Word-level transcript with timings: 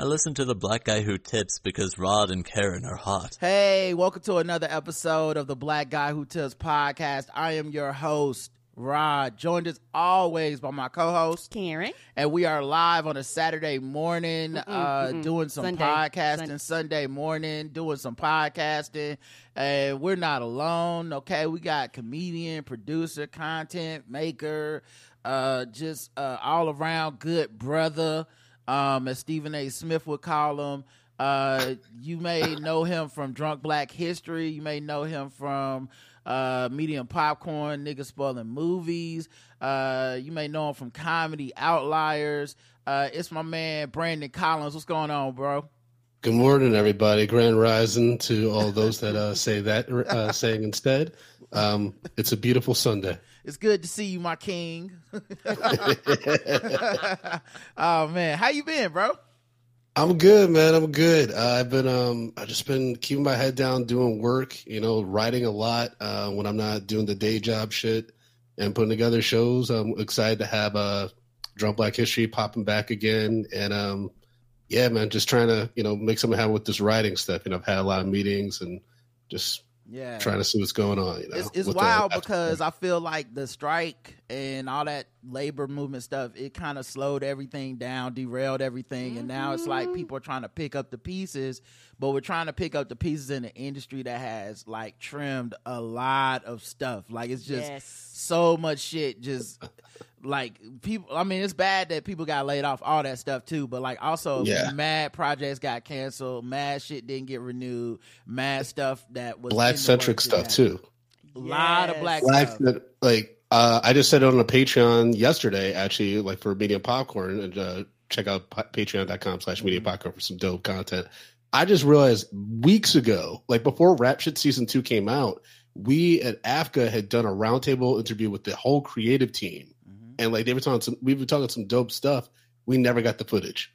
I 0.00 0.04
listen 0.04 0.34
to 0.34 0.44
the 0.44 0.54
black 0.54 0.84
guy 0.84 1.00
who 1.00 1.18
tips 1.18 1.58
because 1.58 1.98
Rod 1.98 2.30
and 2.30 2.44
Karen 2.44 2.84
are 2.84 2.94
hot. 2.94 3.36
Hey, 3.40 3.94
welcome 3.94 4.22
to 4.22 4.36
another 4.36 4.68
episode 4.70 5.36
of 5.36 5.48
the 5.48 5.56
Black 5.56 5.90
Guy 5.90 6.12
Who 6.12 6.24
Tips 6.24 6.54
podcast. 6.54 7.26
I 7.34 7.54
am 7.54 7.70
your 7.70 7.92
host, 7.92 8.52
Rod, 8.76 9.36
joined 9.36 9.66
as 9.66 9.80
always 9.92 10.60
by 10.60 10.70
my 10.70 10.86
co-host 10.88 11.50
Karen, 11.50 11.90
and 12.14 12.30
we 12.30 12.44
are 12.44 12.62
live 12.62 13.08
on 13.08 13.16
a 13.16 13.24
Saturday 13.24 13.80
morning, 13.80 14.52
Mm-mm, 14.52 14.62
uh, 14.68 15.06
mm-mm. 15.08 15.22
doing 15.24 15.48
some 15.48 15.64
Sunday. 15.64 15.82
podcasting. 15.82 16.46
Sun- 16.46 16.58
Sunday 16.60 17.06
morning, 17.08 17.70
doing 17.70 17.96
some 17.96 18.14
podcasting, 18.14 19.16
and 19.56 20.00
we're 20.00 20.14
not 20.14 20.42
alone. 20.42 21.12
Okay, 21.12 21.48
we 21.48 21.58
got 21.58 21.92
comedian, 21.92 22.62
producer, 22.62 23.26
content 23.26 24.04
maker, 24.08 24.84
uh, 25.24 25.64
just 25.64 26.12
uh, 26.16 26.36
all 26.40 26.70
around 26.70 27.18
good 27.18 27.58
brother, 27.58 28.26
um, 28.68 29.08
as 29.08 29.18
Stephen 29.18 29.54
A. 29.54 29.70
Smith 29.70 30.06
would 30.06 30.20
call 30.20 30.74
him. 30.74 30.84
Uh, 31.18 31.74
you 32.00 32.18
may 32.18 32.54
know 32.54 32.84
him 32.84 33.08
from 33.08 33.32
Drunk 33.32 33.62
Black 33.62 33.90
History. 33.90 34.50
You 34.50 34.62
may 34.62 34.78
know 34.78 35.02
him 35.02 35.30
from 35.30 35.88
uh, 36.24 36.68
Medium 36.70 37.08
Popcorn, 37.08 37.84
Niggas 37.84 38.06
Spoiling 38.06 38.46
Movies. 38.46 39.28
Uh, 39.60 40.18
you 40.20 40.30
may 40.30 40.46
know 40.46 40.68
him 40.68 40.74
from 40.74 40.90
Comedy 40.92 41.52
Outliers. 41.56 42.54
Uh, 42.86 43.08
it's 43.12 43.32
my 43.32 43.42
man 43.42 43.88
Brandon 43.88 44.30
Collins. 44.30 44.74
What's 44.74 44.84
going 44.84 45.10
on, 45.10 45.32
bro? 45.32 45.68
Good 46.20 46.34
morning, 46.34 46.74
everybody. 46.74 47.26
Grand 47.26 47.58
rising 47.58 48.18
to 48.18 48.50
all 48.50 48.70
those 48.70 49.00
that 49.00 49.16
uh, 49.16 49.34
say 49.34 49.60
that 49.60 49.88
uh, 49.88 50.30
saying 50.32 50.62
instead. 50.62 51.14
Um, 51.52 51.94
it's 52.16 52.32
a 52.32 52.36
beautiful 52.36 52.74
Sunday. 52.74 53.18
It's 53.48 53.56
good 53.56 53.80
to 53.80 53.88
see 53.88 54.04
you, 54.04 54.20
my 54.20 54.36
king. 54.36 54.92
oh 57.78 58.08
man, 58.08 58.36
how 58.36 58.50
you 58.50 58.62
been, 58.62 58.92
bro? 58.92 59.12
I'm 59.96 60.18
good, 60.18 60.50
man. 60.50 60.74
I'm 60.74 60.92
good. 60.92 61.32
Uh, 61.32 61.56
I've 61.58 61.70
been 61.70 61.88
um, 61.88 62.34
I've 62.36 62.48
just 62.48 62.66
been 62.66 62.96
keeping 62.96 63.24
my 63.24 63.36
head 63.36 63.54
down, 63.54 63.84
doing 63.84 64.20
work. 64.20 64.66
You 64.66 64.82
know, 64.82 65.00
writing 65.00 65.46
a 65.46 65.50
lot 65.50 65.92
uh, 65.98 66.30
when 66.30 66.46
I'm 66.46 66.58
not 66.58 66.86
doing 66.86 67.06
the 67.06 67.14
day 67.14 67.40
job 67.40 67.72
shit 67.72 68.12
and 68.58 68.74
putting 68.74 68.90
together 68.90 69.22
shows. 69.22 69.70
I'm 69.70 69.98
excited 69.98 70.40
to 70.40 70.46
have 70.46 70.76
uh, 70.76 71.08
Drunk 71.56 71.78
Black 71.78 71.96
History 71.96 72.26
popping 72.26 72.64
back 72.64 72.90
again, 72.90 73.46
and 73.54 73.72
um, 73.72 74.10
yeah, 74.68 74.90
man, 74.90 75.08
just 75.08 75.26
trying 75.26 75.48
to 75.48 75.70
you 75.74 75.84
know 75.84 75.96
make 75.96 76.18
something 76.18 76.38
happen 76.38 76.52
with 76.52 76.66
this 76.66 76.82
writing 76.82 77.16
stuff. 77.16 77.46
You 77.46 77.52
know, 77.52 77.56
I've 77.56 77.64
had 77.64 77.78
a 77.78 77.82
lot 77.82 78.02
of 78.02 78.08
meetings 78.08 78.60
and 78.60 78.82
just 79.30 79.62
Yeah, 79.90 80.18
trying 80.18 80.38
to 80.38 80.44
see 80.44 80.58
what's 80.58 80.72
going 80.72 80.98
on. 80.98 81.22
You 81.22 81.28
know, 81.28 81.36
it's, 81.36 81.50
it's 81.54 81.68
the- 81.68 81.74
wild 81.74 82.12
because 82.14 82.60
I 82.60 82.70
feel 82.70 83.00
like 83.00 83.34
the 83.34 83.46
strike 83.46 84.17
and 84.30 84.68
all 84.68 84.84
that 84.84 85.06
labor 85.26 85.66
movement 85.66 86.02
stuff 86.02 86.32
it 86.34 86.52
kind 86.52 86.78
of 86.78 86.84
slowed 86.84 87.22
everything 87.22 87.76
down, 87.76 88.14
derailed 88.14 88.60
everything, 88.60 89.18
and 89.18 89.26
now 89.28 89.52
it's 89.52 89.66
like 89.66 89.86
mm-hmm. 89.86 89.96
people 89.96 90.16
are 90.16 90.20
trying 90.20 90.42
to 90.42 90.48
pick 90.48 90.74
up 90.76 90.90
the 90.90 90.98
pieces, 90.98 91.62
but 91.98 92.10
we're 92.10 92.20
trying 92.20 92.46
to 92.46 92.52
pick 92.52 92.74
up 92.74 92.88
the 92.88 92.96
pieces 92.96 93.30
in 93.30 93.44
an 93.44 93.52
industry 93.54 94.02
that 94.02 94.20
has 94.20 94.66
like 94.68 94.98
trimmed 94.98 95.54
a 95.64 95.80
lot 95.80 96.44
of 96.44 96.62
stuff. 96.62 97.04
Like 97.10 97.30
it's 97.30 97.44
just 97.44 97.68
yes, 97.70 97.84
so 97.84 98.56
much 98.56 98.80
shit 98.80 99.20
just 99.20 99.62
like 100.24 100.60
people 100.82 101.16
i 101.16 101.22
mean 101.22 101.42
it's 101.42 101.52
bad 101.52 101.90
that 101.90 102.04
people 102.04 102.24
got 102.24 102.44
laid 102.44 102.64
off 102.64 102.82
all 102.84 103.02
that 103.02 103.18
stuff 103.18 103.44
too 103.44 103.68
but 103.68 103.80
like 103.80 103.98
also 104.02 104.44
Yeah. 104.44 104.72
mad 104.72 105.12
projects 105.12 105.60
got 105.60 105.84
canceled 105.84 106.44
mad 106.44 106.82
shit 106.82 107.06
didn't 107.06 107.26
get 107.26 107.40
renewed 107.40 108.00
mad 108.26 108.66
stuff 108.66 109.04
that 109.12 109.40
was 109.40 109.54
black 109.54 109.76
centric 109.76 110.20
stuff 110.20 110.44
that- 110.44 110.50
too. 110.50 110.80
a 111.36 111.38
lot 111.38 111.90
of 111.90 112.00
black 112.00 112.22
Black 112.22 112.48
stuff. 112.48 112.76
like 113.00 113.37
uh, 113.50 113.80
I 113.82 113.92
just 113.92 114.10
said 114.10 114.22
it 114.22 114.26
on 114.26 114.38
a 114.38 114.44
Patreon 114.44 115.16
yesterday, 115.16 115.72
actually, 115.74 116.20
like 116.20 116.38
for 116.38 116.54
Medium 116.54 116.82
Popcorn, 116.82 117.40
and 117.40 117.56
uh, 117.58 117.84
check 118.10 118.26
out 118.26 118.50
pa- 118.50 118.64
patreon.com 118.72 119.40
slash 119.40 119.62
Medium 119.64 119.84
Popcorn 119.84 120.14
for 120.14 120.20
some 120.20 120.36
dope 120.36 120.62
content. 120.62 121.06
I 121.52 121.64
just 121.64 121.84
realized 121.84 122.26
weeks 122.32 122.94
ago, 122.94 123.42
like 123.48 123.62
before 123.62 123.96
Rap 123.96 124.20
Shit 124.20 124.36
season 124.36 124.66
two 124.66 124.82
came 124.82 125.08
out, 125.08 125.42
we 125.74 126.20
at 126.22 126.42
AFCA 126.42 126.90
had 126.90 127.08
done 127.08 127.24
a 127.24 127.30
roundtable 127.30 127.98
interview 127.98 128.28
with 128.28 128.44
the 128.44 128.54
whole 128.54 128.82
creative 128.82 129.32
team, 129.32 129.74
Mhm. 129.88 130.14
and 130.18 130.32
like 130.32 130.44
they 130.44 130.52
were 130.52 130.60
talking 130.60 130.82
some, 130.82 130.96
we 131.00 131.14
were 131.14 131.24
talking 131.24 131.48
some 131.48 131.66
dope 131.66 131.90
stuff. 131.90 132.28
We 132.66 132.76
never 132.76 133.00
got 133.00 133.16
the 133.16 133.24
footage. 133.24 133.72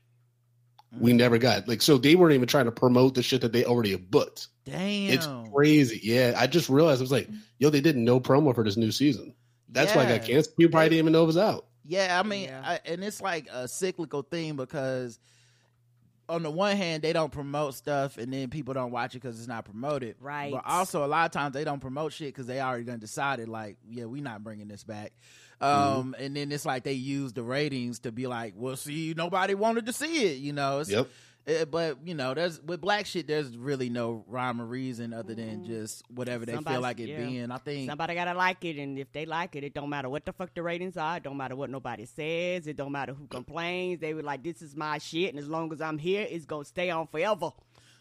We 0.99 1.13
Mhm. 1.13 1.15
never 1.15 1.37
got 1.39 1.67
like 1.67 1.81
so 1.81 1.97
they 1.97 2.13
weren't 2.13 2.35
even 2.35 2.47
trying 2.47 2.65
to 2.65 2.71
promote 2.71 3.15
the 3.15 3.23
shit 3.23 3.41
that 3.41 3.51
they 3.53 3.65
already 3.65 3.91
have 3.91 4.11
booked. 4.11 4.49
damn 4.65 5.09
It's 5.11 5.27
crazy. 5.51 5.99
Yeah, 6.03 6.35
I 6.37 6.45
just 6.47 6.69
realized 6.69 7.01
I 7.01 7.03
was 7.03 7.11
like, 7.11 7.29
yo, 7.57 7.69
they 7.71 7.81
did 7.81 7.97
no 7.97 8.19
promo 8.19 8.53
for 8.53 8.63
this 8.63 8.77
new 8.77 8.91
season. 8.91 9.33
That's 9.73 9.95
why 9.95 10.03
I 10.03 10.05
got 10.05 10.27
Yeah. 10.27 10.33
canceled. 10.35 10.55
People 10.57 10.71
probably 10.71 10.89
didn't 10.89 10.99
even 10.99 11.13
know 11.13 11.23
it 11.23 11.27
was 11.27 11.37
out. 11.37 11.65
Yeah, 11.85 12.19
I 12.19 12.23
mean, 12.27 12.45
Yeah. 12.45 12.61
I, 12.63 12.79
and 12.85 13.03
it's 13.03 13.19
like 13.21 13.47
a 13.51 13.67
cyclical 13.67 14.21
thing 14.21 14.55
because 14.55 15.19
on 16.29 16.41
the 16.43 16.49
one 16.49 16.77
hand 16.77 17.03
they 17.03 17.11
don't 17.11 17.31
promote 17.31 17.75
stuff, 17.75 18.17
and 18.17 18.31
then 18.31 18.49
people 18.49 18.73
don't 18.73 18.91
watch 18.91 19.13
it 19.15 19.21
because 19.21 19.37
it's 19.37 19.47
not 19.49 19.65
promoted. 19.65 20.15
Right. 20.21 20.51
But 20.53 20.63
also 20.65 21.03
a 21.03 21.07
lot 21.07 21.25
of 21.25 21.31
times 21.31 21.53
they 21.53 21.65
don't 21.65 21.81
promote 21.81 22.13
shit 22.13 22.29
because 22.29 22.47
they 22.47 22.61
already 22.61 22.85
done 22.85 22.99
decided 22.99 23.49
like, 23.49 23.77
yeah, 23.89 24.05
we're 24.05 24.23
not 24.23 24.43
bringing 24.43 24.67
this 24.69 24.83
back. 24.85 25.11
Um, 25.59 26.13
and 26.19 26.35
then 26.35 26.51
it's 26.51 26.65
like 26.65 26.83
they 26.83 26.93
use 26.93 27.31
the 27.33 27.43
ratings 27.43 27.99
to 27.99 28.11
be 28.11 28.27
like, 28.27 28.53
well, 28.57 28.75
see, 28.75 29.13
nobody 29.15 29.53
wanted 29.55 29.85
to 29.85 29.93
see 29.93 30.25
it, 30.33 30.37
you 30.37 30.51
know. 30.53 30.79
It's, 30.79 30.89
Yep. 30.89 31.07
Eh, 31.47 31.65
but 31.65 31.97
you 32.05 32.15
know, 32.15 32.33
there's 32.33 32.61
with 32.61 32.81
black 32.81 33.05
shit, 33.05 33.27
there's 33.27 33.55
really 33.57 33.89
no 33.89 34.23
rhyme 34.27 34.61
or 34.61 34.65
reason 34.65 35.13
other 35.13 35.33
than 35.35 35.65
just 35.65 36.03
whatever 36.09 36.45
they 36.45 36.55
feel 36.57 36.81
like 36.81 36.99
it 36.99 37.09
yeah. 37.09 37.25
being. 37.25 37.51
I 37.51 37.57
think 37.57 37.89
somebody 37.89 38.15
gotta 38.15 38.33
like 38.33 38.63
it, 38.65 38.77
and 38.77 38.97
if 38.97 39.11
they 39.11 39.25
like 39.25 39.55
it, 39.55 39.63
it 39.63 39.73
don't 39.73 39.89
matter 39.89 40.09
what 40.09 40.25
the 40.25 40.33
fuck 40.33 40.53
the 40.53 40.63
ratings 40.63 40.97
are. 40.97 41.17
It 41.17 41.23
don't 41.23 41.37
matter 41.37 41.55
what 41.55 41.69
nobody 41.69 42.05
says. 42.05 42.67
It 42.67 42.77
don't 42.77 42.91
matter 42.91 43.13
who 43.13 43.27
complains. 43.27 43.99
They 43.99 44.13
were 44.13 44.23
like, 44.23 44.43
"This 44.43 44.61
is 44.61 44.75
my 44.75 44.97
shit," 44.97 45.29
and 45.29 45.39
as 45.39 45.47
long 45.47 45.71
as 45.73 45.81
I'm 45.81 45.97
here, 45.97 46.25
it's 46.29 46.45
gonna 46.45 46.65
stay 46.65 46.89
on 46.89 47.07
forever. 47.07 47.51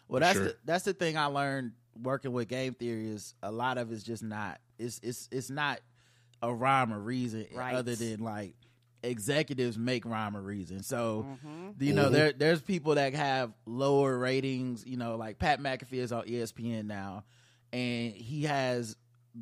Well, 0.07 0.19
that's 0.19 0.37
Sure. 0.37 0.45
the, 0.45 0.57
that's 0.65 0.83
the 0.85 0.93
thing 0.93 1.17
I 1.17 1.25
learned 1.25 1.71
working 2.01 2.31
with 2.31 2.47
game 2.47 2.73
theory 2.73 3.07
is 3.09 3.35
a 3.43 3.51
lot 3.51 3.77
of 3.77 3.91
it's 3.91 4.03
just 4.03 4.23
not 4.23 4.59
it's 4.79 4.99
it's 5.03 5.29
it's 5.31 5.49
not 5.49 5.79
a 6.41 6.53
rhyme 6.53 6.91
or 6.91 6.99
reason 6.99 7.47
Right. 7.53 7.75
other 7.75 7.95
than 7.95 8.19
like 8.19 8.55
executives 9.03 9.77
make 9.77 10.05
rhyme 10.05 10.35
or 10.35 10.41
reason. 10.41 10.81
So 10.83 11.25
Mhm. 11.45 11.75
you 11.79 11.93
know 11.93 12.09
Mhm. 12.09 12.11
there 12.13 12.31
there's 12.33 12.61
people 12.61 12.95
that 12.95 13.13
have 13.13 13.51
lower 13.65 14.17
ratings. 14.17 14.85
You 14.85 14.97
know, 14.97 15.15
like 15.17 15.39
Pat 15.39 15.59
McAfee 15.59 15.99
is 15.99 16.11
on 16.11 16.25
ESPN 16.27 16.85
now, 16.87 17.23
and 17.71 18.13
he 18.13 18.43
has 18.43 18.95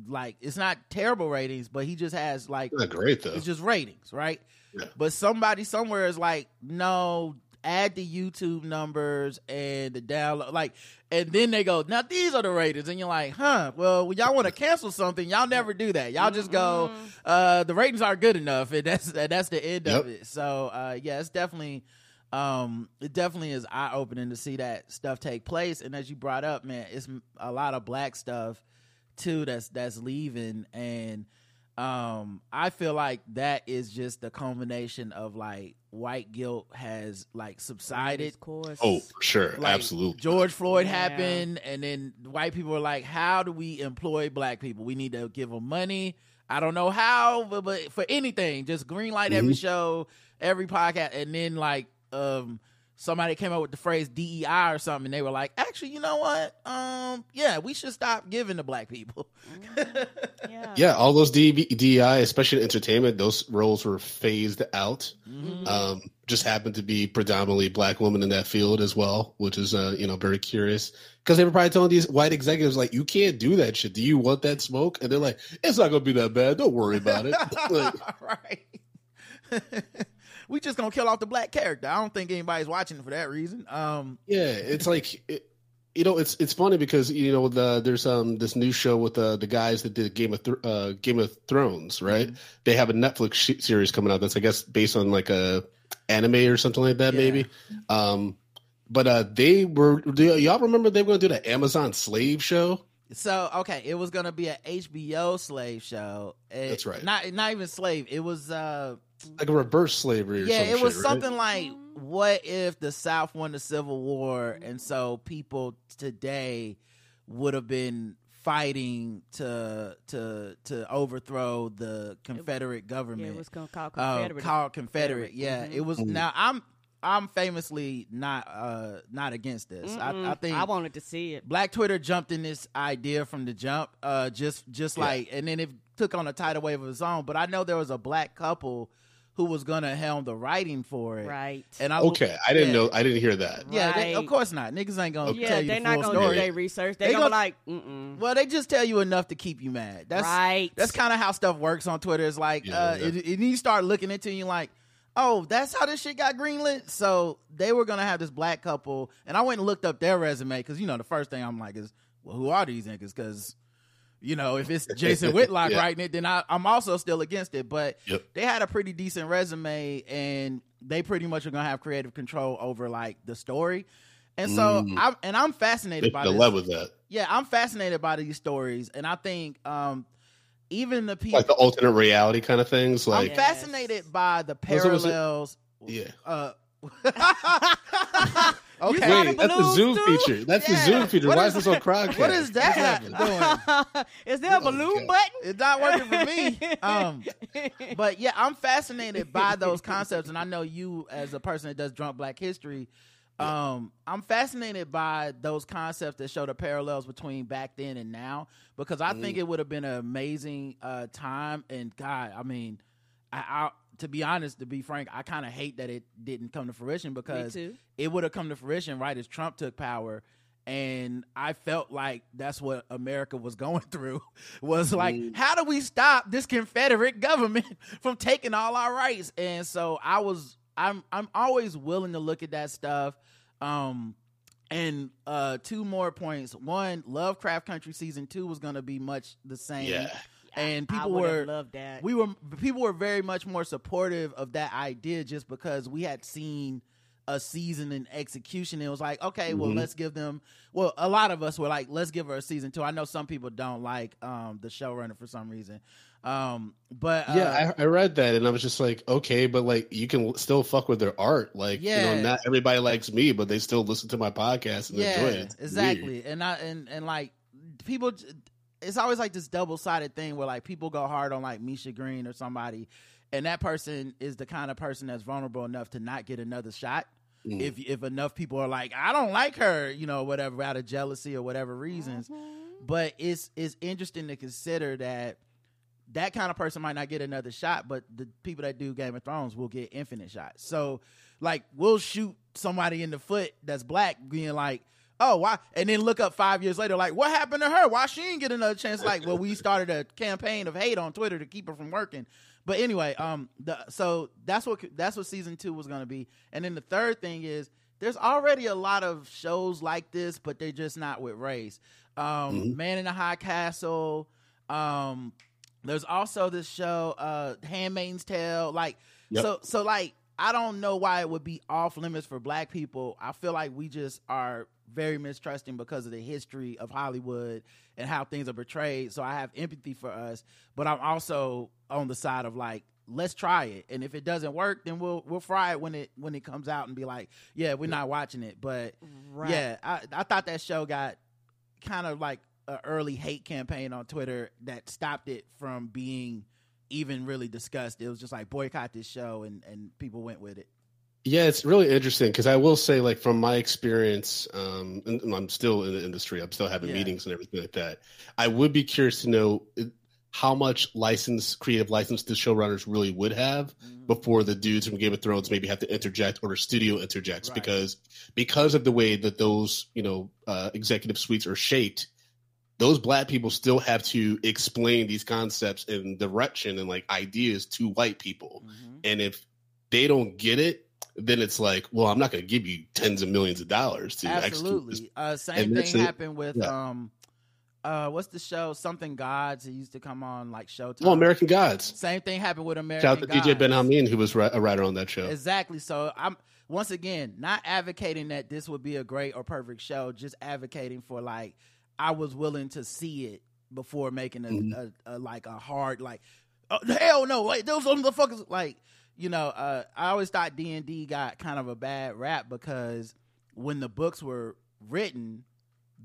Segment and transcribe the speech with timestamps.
[0.08, 3.32] like it's not terrible ratings, but he just has like great though.
[3.34, 4.40] it's just ratings, right?
[4.74, 4.86] Yeah.
[4.96, 10.72] But somebody somewhere is like, no, add the YouTube numbers and the download, like,
[11.10, 13.72] and then they go, now these are the ratings, and you're like, huh?
[13.76, 16.12] Well, when y'all want to cancel something, y'all never do that.
[16.12, 16.90] Y'all just go,
[17.24, 20.26] uh, the ratings aren't good enough, and that's and that's the end of it.
[20.26, 21.84] So, uh, yeah, it's definitely.
[22.32, 26.16] Um, it definitely is eye opening to see that stuff take place, and as you
[26.16, 27.06] brought up, man, it's
[27.36, 28.56] a lot of black stuff
[29.18, 31.26] too that's that's leaving, and
[31.78, 37.60] um i feel like that is just the culmination of like white guilt has like
[37.60, 38.78] subsided Of course.
[38.82, 39.54] oh, for sure.
[39.58, 40.20] like Absolutely.
[40.20, 40.92] george floyd Yeah.
[41.08, 45.12] happened and then white people are like how do we employ black people we need
[45.12, 46.16] to give them money
[46.50, 50.06] i don't know how but, but for anything just green light every show
[50.40, 52.60] every podcast and then like um
[52.96, 55.98] somebody came up with the phrase DEI or something and they were like actually you
[56.00, 59.26] know what um yeah we should stop giving to black people
[60.48, 60.72] Yeah.
[60.76, 65.12] yeah, all those DEI, especially in entertainment, those roles were phased out.
[65.28, 65.66] Mhm.
[65.66, 69.74] Um, just happened to be predominantly black women in that field as well, which is
[69.74, 73.04] uh, you know very curious because they were probably telling these white executives like, "You
[73.04, 73.92] can't do that shit.
[73.94, 76.58] Do you want that smoke?" And they're like, "It's not gonna be that bad.
[76.58, 77.34] Don't worry about it."
[77.70, 78.66] like, right.
[80.52, 81.88] we just gonna kill off the black character.
[81.88, 83.66] I don't think anybody's watching for that reason.
[83.68, 85.48] Um, Yeah, it's like it,
[85.94, 89.14] you know, it's it's funny because you know the there's um this new show with
[89.14, 92.28] the the guys that did Game of Th- uh, Game of Thrones, right?
[92.28, 92.36] Mm-hmm.
[92.64, 95.64] They have a Netflix sh- series coming out that's I guess based on like a
[96.08, 97.20] anime or something like that, Yeah.
[97.20, 97.46] maybe.
[97.88, 98.36] Um,
[98.90, 100.00] but uh, they were.
[100.02, 102.84] Do y'all remember they were going to do the Amazon slave show?
[103.12, 106.34] So okay, it was gonna be an HBO slave show.
[106.50, 107.02] It- That's right.
[107.04, 108.06] Not not even slave.
[108.10, 108.96] It was uh
[109.38, 110.42] Like a reverse slavery.
[110.42, 111.10] Or yeah, some it was shit, right?
[111.10, 116.78] something like what if the South won the Civil War and so people today
[117.26, 123.28] would have been fighting to to to overthrow the Confederate Yeah, government.
[123.30, 124.42] it was called called uh, Confederate.
[124.42, 125.32] called Confederate.
[125.34, 125.72] Yeah, Mhm.
[125.72, 125.98] it was.
[125.98, 126.06] Mhm.
[126.06, 126.62] Now I'm
[127.04, 129.96] I'm famously not uh not against this.
[129.96, 131.48] I, I think I wanted to see it.
[131.48, 135.04] Black Twitter jumped in this idea from the jump, uh, just just Yeah.
[135.04, 137.24] like, and then it took on a tidal wave of its own.
[137.24, 138.90] But I know there was a black couple
[139.34, 141.64] who was gonna helm the writing for it, Right.
[141.80, 142.74] And I Okay, I didn't yeah.
[142.74, 142.90] know.
[142.92, 143.64] I didn't hear that.
[143.70, 144.74] Yeah, they, of course not.
[144.74, 146.34] Niggas ain't gonna Yeah, tell you they're the not gonna story.
[146.36, 146.98] do their research.
[146.98, 149.70] They're They gonna, gonna- like, mm Well, they just tell you enough to keep you
[149.70, 150.06] mad.
[150.08, 150.70] That's right.
[150.76, 152.24] that's kind of how stuff works on Twitter.
[152.26, 153.06] It's like Yeah, uh, yeah.
[153.06, 154.68] It, it, you start looking into you like,
[155.16, 156.90] oh, that's how this shit got greenlit.
[156.90, 160.18] So they were gonna have this black couple, and I went and looked up their
[160.18, 161.92] resume because you know the first thing I'm like is,
[162.22, 163.14] well, who are these niggas?
[163.14, 163.56] Because
[164.22, 165.78] you know if it's Jason Whitlock Yeah.
[165.78, 167.68] writing it, then I, I'm also still against it.
[167.68, 168.22] But Yep.
[168.34, 172.56] they had a pretty decent resume, and they pretty much are gonna have creative control
[172.60, 173.84] over like the story.
[174.38, 174.94] And so Mm.
[174.98, 178.16] I'm and I'm They fascinated by the this love of that, yeah, I'm fascinated by
[178.16, 180.06] these stories, and I think um,
[180.70, 183.06] even the people like the alternate reality kind of things.
[183.06, 183.36] I'm Like, Yes.
[183.36, 185.56] fascinated by the Was it- was it- parallels.
[185.86, 186.10] yeah.
[186.24, 186.52] Uh,
[186.82, 186.90] You
[188.82, 190.18] okay, Wait, that's the Zoom too?
[190.18, 190.44] feature.
[190.44, 190.74] That's Yeah.
[190.74, 191.28] the Zoom feature.
[191.28, 192.18] What Why is- is this on Crowdcast?
[192.18, 193.12] what is that happening?
[193.16, 194.04] doing?
[194.26, 195.08] is there a Oh, balloon God.
[195.08, 195.50] button?
[195.50, 196.58] It's not working for me.
[196.82, 197.24] Um,
[197.96, 201.76] but yeah, I'm fascinated by those concepts, and I know you, as a person that
[201.76, 202.88] does drunk Black history,
[203.38, 208.48] um, I'm fascinated by those concepts that show the parallels between back then and now,
[208.76, 211.64] because I think it would have been an amazing uh, time.
[211.70, 212.80] And God, I mean,
[213.32, 213.70] I, I
[214.02, 216.72] to be honest, to be frank, I kind of hate that it didn't come to
[216.72, 217.54] fruition because
[217.96, 220.22] it would have come to fruition right as Trump took power.
[220.66, 224.22] And I felt like that's what America was going through
[224.60, 225.34] was like, Mm.
[225.36, 227.66] how do we stop this Confederate government
[228.00, 229.32] from taking all our rights?
[229.36, 233.14] And so I was, I'm, I'm always willing to look at that stuff.
[233.60, 234.14] Um,
[234.70, 236.54] and uh, two more points.
[236.54, 239.88] One, Lovecraft Country season two was going to be much the same.
[239.88, 240.10] Yeah.
[240.54, 242.02] And people would've were loved that.
[242.02, 242.28] we were
[242.58, 246.82] people were very much more supportive of that idea just because we had seen
[247.28, 248.82] a season in execution.
[248.82, 249.76] It was like, okay, well, Mhm.
[249.76, 250.40] let's give them.
[250.72, 252.82] Well, a lot of us were like, let's give her a season two.
[252.82, 255.80] I know some people don't like um, the showrunner for some reason,
[256.24, 259.62] um, but uh, Yeah, I, I read that and I was just like, okay, but
[259.62, 261.54] like you can still fuck with their art.
[261.54, 262.14] Like, you Yeah.
[262.16, 265.28] know, not everybody likes me, but they still listen to my podcast and yeah, enjoy
[265.38, 265.42] it.
[265.44, 266.02] It's exactly.
[266.08, 266.26] weird.
[266.26, 267.32] And I and and like
[267.84, 268.10] people,
[268.82, 271.92] it's always like this double sided thing where like people go hard on like Misha
[271.92, 272.88] Green or somebody,
[273.32, 276.72] and that person is the kind of person that's vulnerable enough to not get another
[276.72, 277.06] shot.
[277.46, 277.60] Mm.
[277.60, 280.86] If if enough people are like, I don't like her, you know, whatever, out of
[280.86, 282.30] jealousy or whatever reasons.
[282.84, 285.38] But it's it's interesting to consider that
[286.12, 289.14] that kind of person might not get another shot, but the people that do Game
[289.14, 290.66] of Thrones will get infinite shots.
[290.66, 291.00] So,
[291.40, 294.82] like, we'll shoot somebody in the foot that's black, being like,
[295.20, 297.88] "Oh, why?" And then look up five years later, like, "What happened to her?
[297.88, 301.12] Why she didn't get another chance?" Like, well, we started a campaign of hate on
[301.12, 302.26] Twitter to keep her from working.
[302.64, 306.28] But anyway, um, the so that's what that's what season two was going to be.
[306.52, 310.58] And then the third thing is there's already a lot of shows like this, but
[310.58, 311.80] they're just not with race.
[312.16, 312.76] Um, Mhm.
[312.76, 314.28] Man in the High Castle.
[314.68, 315.32] Um,
[315.84, 318.70] there's also this show, uh, Handmaid's Tale.
[318.72, 318.96] Like,
[319.30, 319.42] Yep.
[319.42, 323.16] so, so like, I don't know why it would be off limits for black people.
[323.20, 327.62] I feel like we just are very mistrusting because of the history of Hollywood
[327.96, 329.12] and how things are portrayed.
[329.12, 330.42] So I have empathy for us,
[330.74, 333.86] but I'm also on the side of like, let's try it.
[333.88, 336.66] And if it doesn't work, then we'll we'll fry it when it when it comes
[336.66, 338.56] out and be like, yeah, we're not watching it.
[338.60, 338.94] But
[339.30, 339.50] Right.
[339.50, 341.18] yeah, I, I thought that show got
[341.84, 346.44] kind of like an early hate campaign on Twitter that stopped it from being
[346.92, 348.00] even really discussed.
[348.00, 350.68] It was just like boycott this show, and and people went with it.
[351.24, 355.84] Yeah, it's really interesting because I will say, like from my experience, um, I'm still
[355.84, 356.40] in the industry.
[356.42, 356.96] I'm still having Yeah.
[356.96, 357.98] meetings and everything like that.
[358.36, 359.66] I would be curious to know
[360.32, 363.72] how much license, creative license, the showrunners really would have
[364.08, 367.50] before the dudes from Game of Thrones maybe have to interject or the studio interjects
[367.50, 367.54] Right.
[367.54, 367.98] because
[368.34, 372.08] because of the way that those you know uh, executive suites are shaped.
[372.78, 377.88] Those black people still have to explain these concepts and direction and like ideas to
[377.88, 378.64] white people.
[378.66, 378.98] Mhm.
[379.04, 379.44] And if
[379.90, 380.86] they don't get it,
[381.16, 384.16] then it's like, well, I'm not going to give you tens of millions of dollars
[384.16, 384.28] to.
[384.28, 385.10] Absolutely.
[385.14, 386.04] Uh, same thing it.
[386.04, 386.88] happened with Yeah.
[386.88, 387.10] um,
[387.84, 388.72] uh, what's the show?
[388.72, 389.66] Something Gods.
[389.66, 391.04] It used to come on like Showtime.
[391.04, 391.84] Oh, American Gods.
[391.98, 394.82] Same thing happened with American Shout out to DJ Ben Hameen, who was a writer
[394.82, 395.26] on that show.
[395.26, 395.78] Exactly.
[395.78, 396.36] So I'm
[396.68, 401.02] once again, not advocating that this would be a great or perfect show, just advocating
[401.02, 401.54] for like
[402.02, 403.42] I was willing to see it
[403.72, 404.72] before making a, Mhm.
[405.06, 406.20] a, a like a hard like
[406.70, 408.76] oh, hell no like those motherfuckers like
[409.16, 412.48] you know uh, I always thought D and D got kind of a bad rap
[412.48, 413.14] because
[413.54, 414.56] when the books were
[414.88, 415.44] written,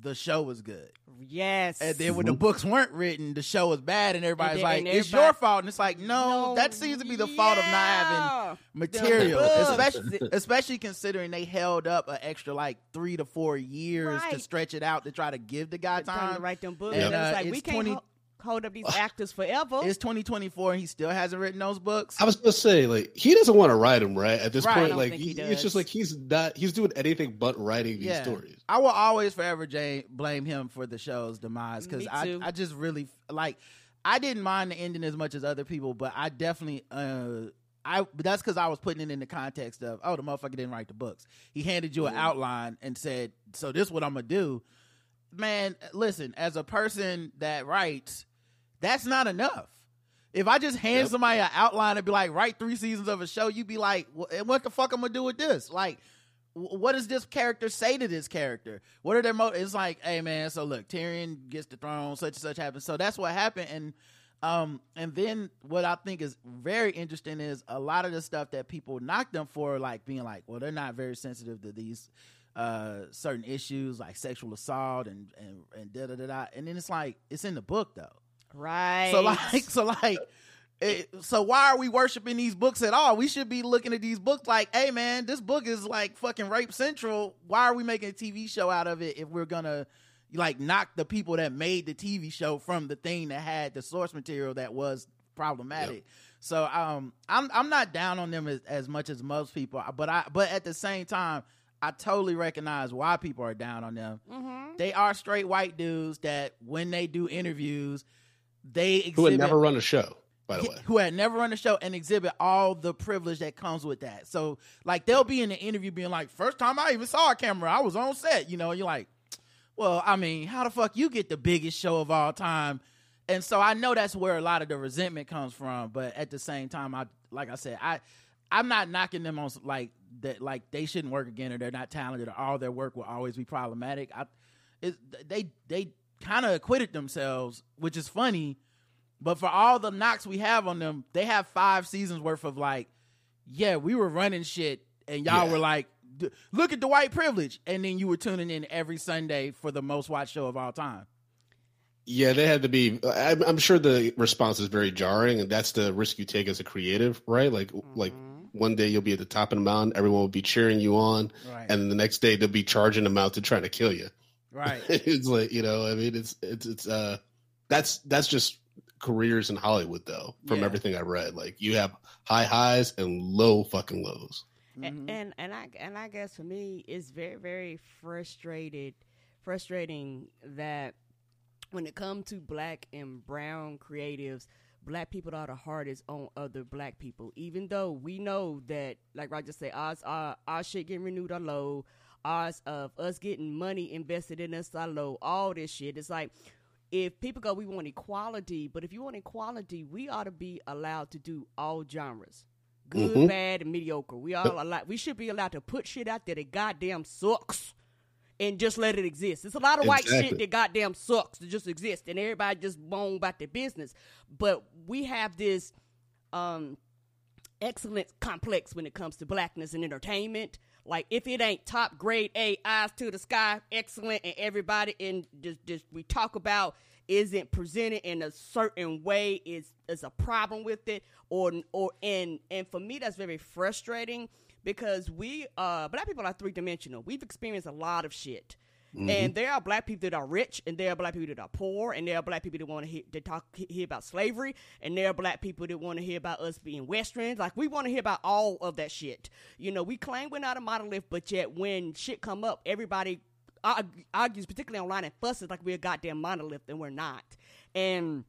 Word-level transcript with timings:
the 0.01 0.16
show 0.16 0.42
was 0.42 0.62
good. 0.62 0.89
Yes. 1.20 1.82
And 1.82 1.98
then 1.98 2.16
when 2.16 2.27
the 2.27 2.34
books 2.34 2.63
weren't 2.63 2.92
written, 2.92 3.34
the 3.34 3.42
show 3.42 3.70
was 3.70 3.82
bad, 3.82 4.16
and 4.16 4.24
everybody's 4.24 4.58
then- 4.58 4.63
like, 4.63 4.77
and 4.80 4.88
"It's 4.88 5.12
your 5.12 5.34
fault." 5.34 5.60
And 5.62 5.68
it's 5.68 5.80
like, 5.80 5.98
no, 5.98 6.54
that 6.56 6.74
seems 6.75 7.01
to 7.01 7.08
be 7.08 7.16
the 7.16 7.25
fault 7.27 7.58
of 7.58 7.66
not 7.66 7.74
having 7.74 8.58
material, 8.75 9.39
especially 9.39 10.20
especially 10.32 10.77
considering 10.77 11.32
they 11.32 11.44
held 11.46 11.88
up 11.88 12.08
an 12.08 12.20
extra 12.22 12.54
like 12.54 12.77
three 12.94 13.18
to 13.18 13.25
four 13.25 13.58
years 13.58 14.22
to 14.30 14.39
stretch 14.39 14.74
it 14.75 14.84
out 14.84 15.06
to 15.06 15.12
try 15.12 15.32
to 15.32 15.38
give 15.39 15.70
the 15.72 15.77
guy 15.80 16.01
time 16.01 16.18
time. 16.20 16.36
to 16.36 16.42
write 16.42 16.62
them 16.62 16.75
books. 16.75 16.98
And, 16.98 17.13
uh, 17.16 17.18
it's 17.18 17.36
like 17.36 17.51
we 17.51 17.62
can't 17.62 17.75
20 17.75 17.92
ho- 17.94 18.04
hold 18.41 18.65
up 18.65 18.74
these 18.74 18.86
actors 18.96 19.32
forever. 19.32 19.82
It's 19.84 19.98
2024, 19.98 20.74
and 20.74 20.79
he 20.82 20.88
still 20.88 21.10
hasn't 21.10 21.41
written 21.41 21.60
those 21.60 21.79
books. 21.79 22.15
I 22.20 22.25
was 22.25 22.36
gonna 22.36 22.51
say, 22.51 22.88
like, 22.88 23.15
he 23.15 23.34
doesn't 23.34 23.56
want 23.56 23.70
to 23.72 23.75
write 23.75 24.00
them, 24.00 24.17
right? 24.17 24.39
At 24.39 24.53
this 24.53 24.65
Right. 24.65 24.75
Point, 24.75 24.96
like, 24.98 25.13
he 25.13 25.34
he- 25.34 25.41
it's 25.41 25.62
just 25.62 25.75
like 25.75 25.88
he's 25.88 26.17
not. 26.17 26.58
He's 26.58 26.74
doing 26.74 26.91
anything 26.96 27.36
but 27.38 27.58
writing 27.60 27.98
these 27.98 28.06
Yeah. 28.08 28.24
stories. 28.24 28.58
I 28.70 28.79
will 28.79 28.88
always 28.88 29.34
forever 29.34 29.65
Jay, 29.67 30.06
blame 30.10 30.46
him 30.46 30.70
for 30.70 30.86
the 30.88 30.98
show's 30.98 31.39
demise 31.39 31.88
because 31.88 32.08
I. 32.08 32.38
I 32.41 32.51
just 32.51 32.74
really 32.74 33.08
like 33.29 33.58
I 34.06 34.20
didn't 34.20 34.44
mind 34.44 34.72
the 34.72 34.75
ending 34.75 35.03
as 35.03 35.17
much 35.17 35.36
as 35.36 35.44
other 35.44 35.65
people, 35.65 35.94
but 35.94 36.13
I 36.15 36.29
definitely 36.29 36.86
uh 36.91 37.50
I 37.84 38.06
that's 38.15 38.41
because 38.41 38.58
I 38.58 38.67
was 38.67 38.79
putting 38.79 39.01
it 39.01 39.12
in 39.12 39.20
the 39.20 39.25
context 39.25 39.82
of 39.84 40.00
oh 40.03 40.15
the 40.15 40.24
motherfucker 40.24 40.51
didn't 40.51 40.72
write 40.72 40.88
the 40.88 40.94
books. 40.94 41.25
He 41.51 41.63
handed 41.63 41.96
you 41.96 42.06
an 42.08 42.15
outline 42.15 42.77
and 42.82 42.98
said 42.98 43.32
so 43.53 43.72
this 43.72 43.84
is 43.88 43.91
what 43.91 44.03
I'm 44.03 44.13
gonna 44.13 44.24
do. 44.24 44.62
Man, 45.38 45.75
listen, 45.94 46.34
as 46.38 46.56
a 46.56 46.63
person 46.63 47.32
that 47.39 47.65
writes, 47.65 48.25
that's 48.82 49.06
not 49.06 49.27
enough. 49.27 49.67
If 50.34 50.48
I 50.48 50.60
just 50.60 50.77
hand 50.77 51.00
Yep. 51.03 51.08
somebody 51.10 51.39
an 51.39 51.50
outline 51.53 51.98
and 51.98 52.06
be 52.06 52.12
like, 52.12 52.32
write 52.34 52.60
three 52.60 52.75
seasons 52.75 53.08
of 53.08 53.22
a 53.22 53.27
show, 53.27 53.48
you'd 53.48 53.67
be 53.67 53.77
like, 53.77 54.08
"Wha- 54.13 54.27
what 54.44 54.63
the 54.63 54.70
fuck 54.70 54.94
am 54.94 54.98
I'm 54.98 55.01
gonna 55.03 55.13
do 55.13 55.24
with 55.24 55.38
this? 55.38 55.72
Like, 55.72 55.98
wh- 56.53 56.74
what 56.74 56.91
does 56.91 57.08
this 57.08 57.25
character 57.25 57.70
say 57.70 57.98
to 57.98 58.08
this 58.08 58.27
character? 58.27 58.82
What 59.01 59.15
are 59.15 59.22
their 59.22 59.34
mo? 59.34 59.48
It's 59.48 59.74
like, 59.74 60.00
hey 60.03 60.22
man, 60.22 60.50
so 60.50 60.63
look, 60.63 60.88
Tyrion 60.89 61.50
gets 61.50 61.65
the 61.67 61.77
throne, 61.77 62.15
such 62.17 62.34
and 62.34 62.41
such 62.41 62.58
happens. 62.58 62.84
So 62.86 62.98
that's 62.98 63.17
what 63.17 63.32
happened, 63.32 63.70
and 63.72 63.94
um, 64.44 64.82
and 64.96 65.15
then 65.15 65.50
what 65.63 65.84
I 65.84 65.96
think 65.96 66.22
is 66.22 66.38
very 66.46 66.91
interesting 66.91 67.39
is 67.39 67.63
a 67.67 67.79
lot 67.79 68.06
of 68.06 68.12
the 68.12 68.22
stuff 68.22 68.51
that 68.51 68.67
people 68.67 69.00
knock 69.00 69.32
them 69.32 69.48
for, 69.51 69.79
like 69.79 70.06
being 70.06 70.24
like, 70.24 70.44
well, 70.46 70.60
they're 70.60 70.72
not 70.72 70.94
very 70.94 71.15
sensitive 71.15 71.62
to 71.63 71.72
these 71.72 72.12
uh 72.58 73.06
certain 73.12 73.44
issues 73.44 74.00
like 74.00 74.18
sexual 74.18 74.52
assault 74.52 75.06
and 75.06 75.32
and 75.38 75.60
and 75.80 75.94
da 75.94 76.08
da 76.08 76.16
da 76.16 76.26
da, 76.26 76.46
and 76.54 76.68
then 76.68 76.76
it's 76.76 76.90
like 76.90 77.16
it's 77.30 77.46
in 77.46 77.54
the 77.54 77.62
book 77.62 77.94
though. 77.96 78.08
right. 78.54 79.12
So 79.12 79.22
like, 79.22 79.64
so 79.70 79.86
like, 79.86 80.18
it, 80.82 81.10
so 81.22 81.44
why 81.44 81.72
are 81.72 81.78
we 81.78 81.88
worshiping 81.88 82.36
these 82.36 82.56
books 82.56 82.82
at 82.82 82.96
all? 82.96 83.16
We 83.16 83.28
should 83.28 83.48
be 83.48 83.62
looking 83.62 83.94
at 83.94 84.02
these 84.02 84.18
books 84.18 84.48
like, 84.48 84.76
hey 84.76 84.90
man, 84.90 85.28
this 85.28 85.40
book 85.40 85.68
is 85.68 85.86
like 85.86 86.18
fucking 86.18 86.50
rape 86.50 86.74
central. 86.74 87.36
Why 87.46 87.68
are 87.68 87.76
we 87.76 87.84
making 87.84 88.10
a 88.10 88.14
TV 88.14 88.50
show 88.50 88.72
out 88.72 88.88
of 88.88 89.04
it 89.04 89.20
if 89.20 89.30
we're 89.30 89.46
gonna 89.46 89.86
like 90.34 90.60
knock 90.60 90.90
the 90.96 91.06
people 91.06 91.38
that 91.38 91.52
made 91.52 91.86
the 91.86 91.94
TV 91.94 92.34
show 92.34 92.58
from 92.58 92.88
the 92.88 92.96
thing 92.96 93.28
that 93.28 93.42
had 93.42 93.76
the 93.76 93.84
source 93.84 94.16
material 94.16 94.56
that 94.56 94.74
was 94.74 95.08
problematic? 95.36 96.06
So 96.40 96.66
um, 96.66 97.14
I'm 97.30 97.52
I'm 97.54 97.70
not 97.70 97.94
down 97.94 98.18
on 98.18 98.32
them 98.32 98.48
as, 98.48 98.62
as 98.68 98.90
much 98.90 99.10
as 99.12 99.22
most 99.22 99.54
people, 99.54 99.84
but 99.96 100.10
I 100.10 100.24
but 100.34 100.52
at 100.52 100.64
the 100.64 100.74
same 100.74 101.06
time. 101.06 101.44
I 101.82 101.92
totally 101.92 102.36
recognize 102.36 102.92
why 102.94 103.18
people 103.18 103.44
are 103.46 103.54
down 103.54 103.84
on 103.84 103.94
them. 103.96 104.20
Mhm. 104.32 104.78
They 104.78 104.94
are 104.94 105.14
straight 105.14 105.48
white 105.48 105.78
dudes 105.78 106.18
that 106.20 106.56
when 106.66 106.90
they 106.92 107.08
do 107.08 107.28
interviews, 107.30 108.04
they 108.64 108.96
exhibit 108.98 109.16
Who 109.16 109.22
would 109.24 109.38
never 109.38 109.60
run 109.60 109.76
a 109.76 109.82
show, 109.82 110.18
by 110.48 110.58
the 110.58 110.70
way. 110.70 110.76
who 110.86 110.98
had 110.98 111.14
never 111.14 111.38
run 111.38 111.54
a 111.54 111.58
show 111.58 111.78
and 111.82 111.94
exhibit 111.94 112.32
all 112.40 112.74
the 112.76 112.94
privilege 112.94 113.40
that 113.40 113.56
comes 113.56 113.86
with 113.86 114.00
that. 114.02 114.28
So 114.28 114.58
like 114.86 115.06
they'll 115.06 115.24
be 115.24 115.42
in 115.42 115.50
the 115.50 115.58
interview 115.60 115.92
being 115.92 116.10
like, 116.10 116.30
first 116.30 116.58
time 116.58 116.80
I 116.80 116.92
even 116.94 117.06
saw 117.08 117.32
a 117.32 117.36
camera, 117.36 117.72
I 117.72 117.82
was 117.82 117.96
on 117.96 118.16
set, 118.16 118.50
you 118.50 118.58
know, 118.58 118.72
you're 118.72 118.86
like, 118.86 119.08
well, 119.76 120.02
I 120.06 120.16
mean, 120.16 120.48
how 120.48 120.64
the 120.64 120.70
fuck 120.72 120.98
you 120.98 121.10
get 121.10 121.30
the 121.30 121.38
biggest 121.38 121.78
show 121.80 122.02
of 122.02 122.10
all 122.10 122.34
time? 122.34 122.82
And 123.30 123.44
so 123.44 123.60
I 123.62 123.74
know 123.76 123.94
that's 123.94 124.16
where 124.16 124.38
a 124.38 124.42
lot 124.42 124.62
of 124.62 124.70
the 124.70 124.78
resentment 124.78 125.28
comes 125.28 125.54
from, 125.54 125.90
but 125.90 126.16
at 126.16 126.30
the 126.32 126.40
same 126.40 126.70
time, 126.70 126.96
I 126.96 127.06
like 127.30 127.50
I 127.52 127.56
said, 127.56 127.78
I 127.82 128.00
I'm 128.51 128.68
not 128.68 128.89
knocking 128.89 129.24
them 129.24 129.39
on 129.39 129.50
like 129.63 129.89
that 130.22 130.42
like 130.42 130.72
they 130.72 130.86
shouldn't 130.86 131.13
work 131.13 131.27
again 131.27 131.51
or 131.51 131.58
they're 131.58 131.72
not 131.72 131.92
talented 131.92 132.27
or 132.27 132.34
all 132.38 132.58
their 132.58 132.72
work 132.72 132.96
will 132.96 133.04
always 133.04 133.36
be 133.36 133.46
problematic. 133.46 134.10
I 134.16 134.25
it, 134.82 134.96
they 135.27 135.50
they 135.68 135.89
kind 136.22 136.46
of 136.46 136.51
acquitted 136.54 136.94
themselves, 136.94 137.63
which 137.77 137.98
is 137.98 138.08
funny. 138.08 138.58
But 139.20 139.39
for 139.39 139.48
all 139.50 139.80
the 139.80 139.89
knocks 139.89 140.27
we 140.27 140.38
have 140.38 140.68
on 140.68 140.77
them, 140.80 141.04
they 141.13 141.25
have 141.25 141.48
five 141.48 141.88
seasons 141.88 142.22
worth 142.22 142.44
of 142.44 142.58
like, 142.58 142.88
yeah, 143.48 143.77
we 143.77 143.96
were 143.96 144.08
running 144.10 144.44
shit, 144.44 144.82
and 145.08 145.25
y'all 145.25 145.46
Yeah. 145.48 145.51
were 145.51 145.58
like, 145.58 145.88
"D- 146.18 146.30
look 146.51 146.72
at 146.72 146.82
the 146.82 146.88
white 146.88 147.12
privilege, 147.12 147.60
and 147.66 147.84
then 147.84 147.98
you 147.98 148.08
were 148.08 148.18
tuning 148.18 148.50
in 148.51 148.68
every 148.70 148.98
Sunday 148.98 149.51
for 149.51 149.72
the 149.72 149.82
most 149.82 150.08
watched 150.10 150.34
show 150.34 150.46
of 150.46 150.56
all 150.56 150.72
time. 150.72 151.08
Yeah, 152.06 152.34
they 152.34 152.46
had 152.46 152.62
to 152.62 152.70
be. 152.70 153.00
I'm, 153.04 153.44
I'm 153.44 153.58
sure 153.58 153.80
the 153.80 154.13
response 154.18 154.60
is 154.60 154.68
very 154.68 154.92
jarring, 154.92 155.42
and 155.42 155.50
that's 155.50 155.72
the 155.74 155.92
risk 155.94 156.20
you 156.20 156.25
take 156.25 156.48
as 156.48 156.60
a 156.60 156.63
creative, 156.63 157.22
right? 157.27 157.51
Like, 157.51 157.72
like 157.96 158.13
one 158.60 158.76
day 158.76 158.88
you'll 158.88 159.02
be 159.02 159.14
at 159.14 159.20
the 159.20 159.26
top 159.26 159.52
of 159.52 159.58
the 159.58 159.64
mountain, 159.64 159.94
everyone 159.96 160.22
will 160.22 160.28
be 160.28 160.42
cheering 160.42 160.80
you 160.80 160.98
on, 160.98 161.32
Right. 161.52 161.66
and 161.70 161.90
the 161.92 161.96
next 161.96 162.20
day 162.20 162.36
they'll 162.36 162.48
be 162.50 162.64
charging 162.64 163.04
the 163.04 163.10
mountain 163.10 163.44
trying 163.44 163.64
to 163.64 163.70
kill 163.70 163.94
you. 163.94 164.10
Right. 164.52 164.82
it's 164.90 165.28
like 165.28 165.52
you 165.52 165.62
know, 165.62 165.86
I 165.86 165.94
mean, 165.96 166.16
it's 166.16 166.36
it's 166.42 166.66
it's 166.66 166.88
uh, 166.88 167.18
that's 167.70 168.00
that's 168.00 168.28
just 168.28 168.58
careers 169.00 169.50
in 169.50 169.56
Hollywood, 169.56 170.06
though. 170.06 170.36
From 170.48 170.60
Yeah. 170.60 170.66
everything 170.66 170.96
I 170.96 171.02
read, 171.02 171.34
like 171.36 171.56
you 171.62 171.76
have 171.76 171.92
high 172.24 172.46
highs 172.46 172.94
and 172.98 173.22
low 173.22 173.64
fucking 173.64 174.04
lows. 174.04 174.44
A- 174.78 174.80
Mhm. 174.92 175.10
and 175.10 175.34
and 175.38 175.54
I 175.54 175.70
and 175.80 175.98
I 175.98 176.08
guess 176.08 176.36
for 176.36 176.44
me, 176.44 176.84
it's 176.88 177.10
very 177.10 177.36
very 177.36 177.80
frustrated, 178.02 178.94
frustrating 179.44 180.28
that 180.44 180.94
when 181.72 181.86
it 181.86 181.96
comes 181.96 182.26
to 182.28 182.36
black 182.36 182.88
and 182.94 183.26
brown 183.26 183.78
creatives, 183.78 184.48
black 184.88 185.12
people 185.12 185.36
are 185.36 185.46
the 185.46 185.53
hardest 185.56 186.01
on 186.08 186.29
other 186.38 186.63
black 186.63 186.98
people. 186.98 187.32
Even 187.36 187.67
though 187.67 187.91
we 187.91 188.17
know 188.17 188.62
that, 188.67 188.96
like 189.13 189.29
Roger 189.32 189.51
said, 189.51 189.72
odds 189.74 190.01
are 190.03 190.38
our 190.48 190.63
shit 190.63 190.88
getting 190.88 191.03
renewed 191.03 191.32
are 191.32 191.39
low, 191.39 191.86
odds 192.25 192.62
of 192.65 192.91
us 192.98 193.20
getting 193.20 193.53
money 193.53 193.94
invested 193.94 194.39
in 194.39 194.53
us 194.53 194.74
are 194.74 194.88
low. 194.88 195.17
All 195.22 195.53
this 195.53 195.70
shit, 195.70 195.98
it's 195.98 196.10
like 196.10 196.32
if 196.89 197.20
people 197.20 197.41
go, 197.41 197.53
we 197.53 197.65
want 197.67 197.86
equality, 197.86 198.70
but 198.70 198.84
if 198.86 198.94
you 198.94 199.03
want 199.03 199.17
equality, 199.17 199.84
we 199.84 200.08
ought 200.08 200.24
to 200.24 200.32
be 200.32 200.62
allowed 200.65 201.12
to 201.12 201.20
do 201.20 201.46
all 201.58 201.84
genres. 201.88 202.46
Good, 202.89 203.17
Mhm. 203.17 203.27
bad, 203.27 203.62
and 203.63 203.72
mediocre. 203.74 204.15
We 204.15 204.34
all 204.36 204.62
allowed. 204.62 204.88
We 204.88 204.96
should 204.96 205.17
be 205.17 205.27
allowed 205.27 205.51
to 205.51 205.60
put 205.60 205.86
shit 205.86 206.08
out 206.08 206.25
there 206.25 206.36
that 206.36 206.51
goddamn 206.51 207.03
sucks, 207.03 207.74
and 208.39 208.60
just 208.60 208.77
let 208.77 208.98
it 208.98 209.06
exist. 209.06 209.46
It's 209.46 209.56
a 209.56 209.60
lot 209.60 209.79
of 209.79 209.88
white 209.88 210.06
shit 210.06 210.38
that 210.38 210.50
goddamn 210.50 210.94
sucks 210.94 211.39
to 211.39 211.48
just 211.48 211.67
exist, 211.67 212.03
and 212.08 212.20
everybody 212.20 212.60
just 212.60 212.79
moan 212.79 213.17
about 213.17 213.39
their 213.39 213.48
business. 213.48 213.94
But 214.38 214.63
we 214.86 215.06
have 215.06 215.38
this 215.38 215.74
um 216.34 216.77
excellence 217.62 218.13
complex 218.20 218.75
when 218.75 218.86
it 218.86 218.94
comes 218.94 219.15
to 219.17 219.25
blackness 219.25 219.74
and 219.74 219.84
entertainment. 219.84 220.60
Like 220.86 221.06
if 221.10 221.27
it 221.27 221.41
ain't 221.41 221.65
top 221.65 221.98
grade 221.98 222.32
A, 222.36 222.58
eyes 222.63 222.91
to 222.98 223.12
the 223.12 223.20
sky, 223.20 223.60
excellent, 223.72 224.22
and 224.24 224.34
everybody 224.38 224.96
in 225.00 225.25
just, 225.41 225.65
just 225.65 225.86
we 225.91 226.03
talk 226.03 226.36
about 226.36 226.75
isn't 227.08 227.51
presented 227.51 228.01
in 228.08 228.22
a 228.22 228.32
certain 228.32 229.01
way 229.03 229.41
is 229.46 229.74
is 229.88 230.03
a 230.03 230.10
problem 230.10 230.63
with 230.63 230.88
it, 230.88 231.03
or 231.29 231.51
or 231.72 231.91
and 232.03 232.39
and 232.51 232.67
for 232.67 232.79
me 232.79 233.00
that's 233.00 233.15
very 233.15 233.38
frustrating 233.38 234.29
because 234.68 235.10
we 235.10 235.48
uh 235.58 235.88
black 235.88 236.06
people 236.06 236.26
are 236.26 236.34
three 236.34 236.52
dimensional. 236.52 237.02
We've 237.02 237.24
experienced 237.24 237.68
a 237.68 237.72
lot 237.72 238.04
of 238.04 238.14
shit. 238.14 238.58
And 239.10 239.36
there 239.36 239.52
are 239.52 239.62
black 239.62 239.86
people 239.86 240.10
that 240.10 240.16
are 240.16 240.26
rich, 240.26 240.62
and 240.66 240.76
there 240.76 240.92
are 240.92 240.96
black 240.96 241.14
people 241.14 241.28
that 241.28 241.40
are 241.40 241.50
poor, 241.50 241.94
and 241.94 242.08
there 242.08 242.18
are 242.18 242.24
black 242.24 242.42
people 242.42 242.58
that 242.58 242.66
want 242.66 242.84
to 242.84 242.92
hear, 242.92 243.04
that 243.12 243.24
talk 243.26 243.46
hear 243.54 243.86
about 243.86 244.04
slavery, 244.04 244.56
and 244.82 244.98
there 244.98 245.08
are 245.10 245.14
black 245.14 245.40
people 245.40 245.68
that 245.68 245.78
want 245.78 246.00
to 246.00 246.04
hear 246.04 246.18
about 246.18 246.40
us 246.40 246.58
being 246.58 246.88
westerns. 246.88 247.38
Like 247.38 247.52
we 247.56 247.68
want 247.68 247.86
to 247.86 247.92
hear 247.92 248.00
about 248.00 248.20
all 248.24 248.58
of 248.60 248.76
that 248.78 248.92
shit. 248.92 249.30
You 249.60 249.72
know, 249.72 249.84
we 249.84 249.98
claim 249.98 250.32
we're 250.32 250.40
not 250.40 250.58
a 250.58 250.62
monolith, 250.62 251.04
but 251.12 251.32
yet 251.32 251.56
when 251.56 251.94
shit 251.94 252.22
come 252.22 252.44
up, 252.44 252.62
everybody 252.66 253.22
argues, 254.14 254.48
particularly 254.48 254.82
online, 254.84 255.04
and 255.04 255.14
fusses 255.22 255.50
like 255.50 255.60
we're 255.64 255.76
a 255.76 255.78
goddamn 255.78 256.20
monolith, 256.20 256.64
and 256.68 256.80
we're 256.80 256.90
not. 256.90 257.24
And 257.76 258.24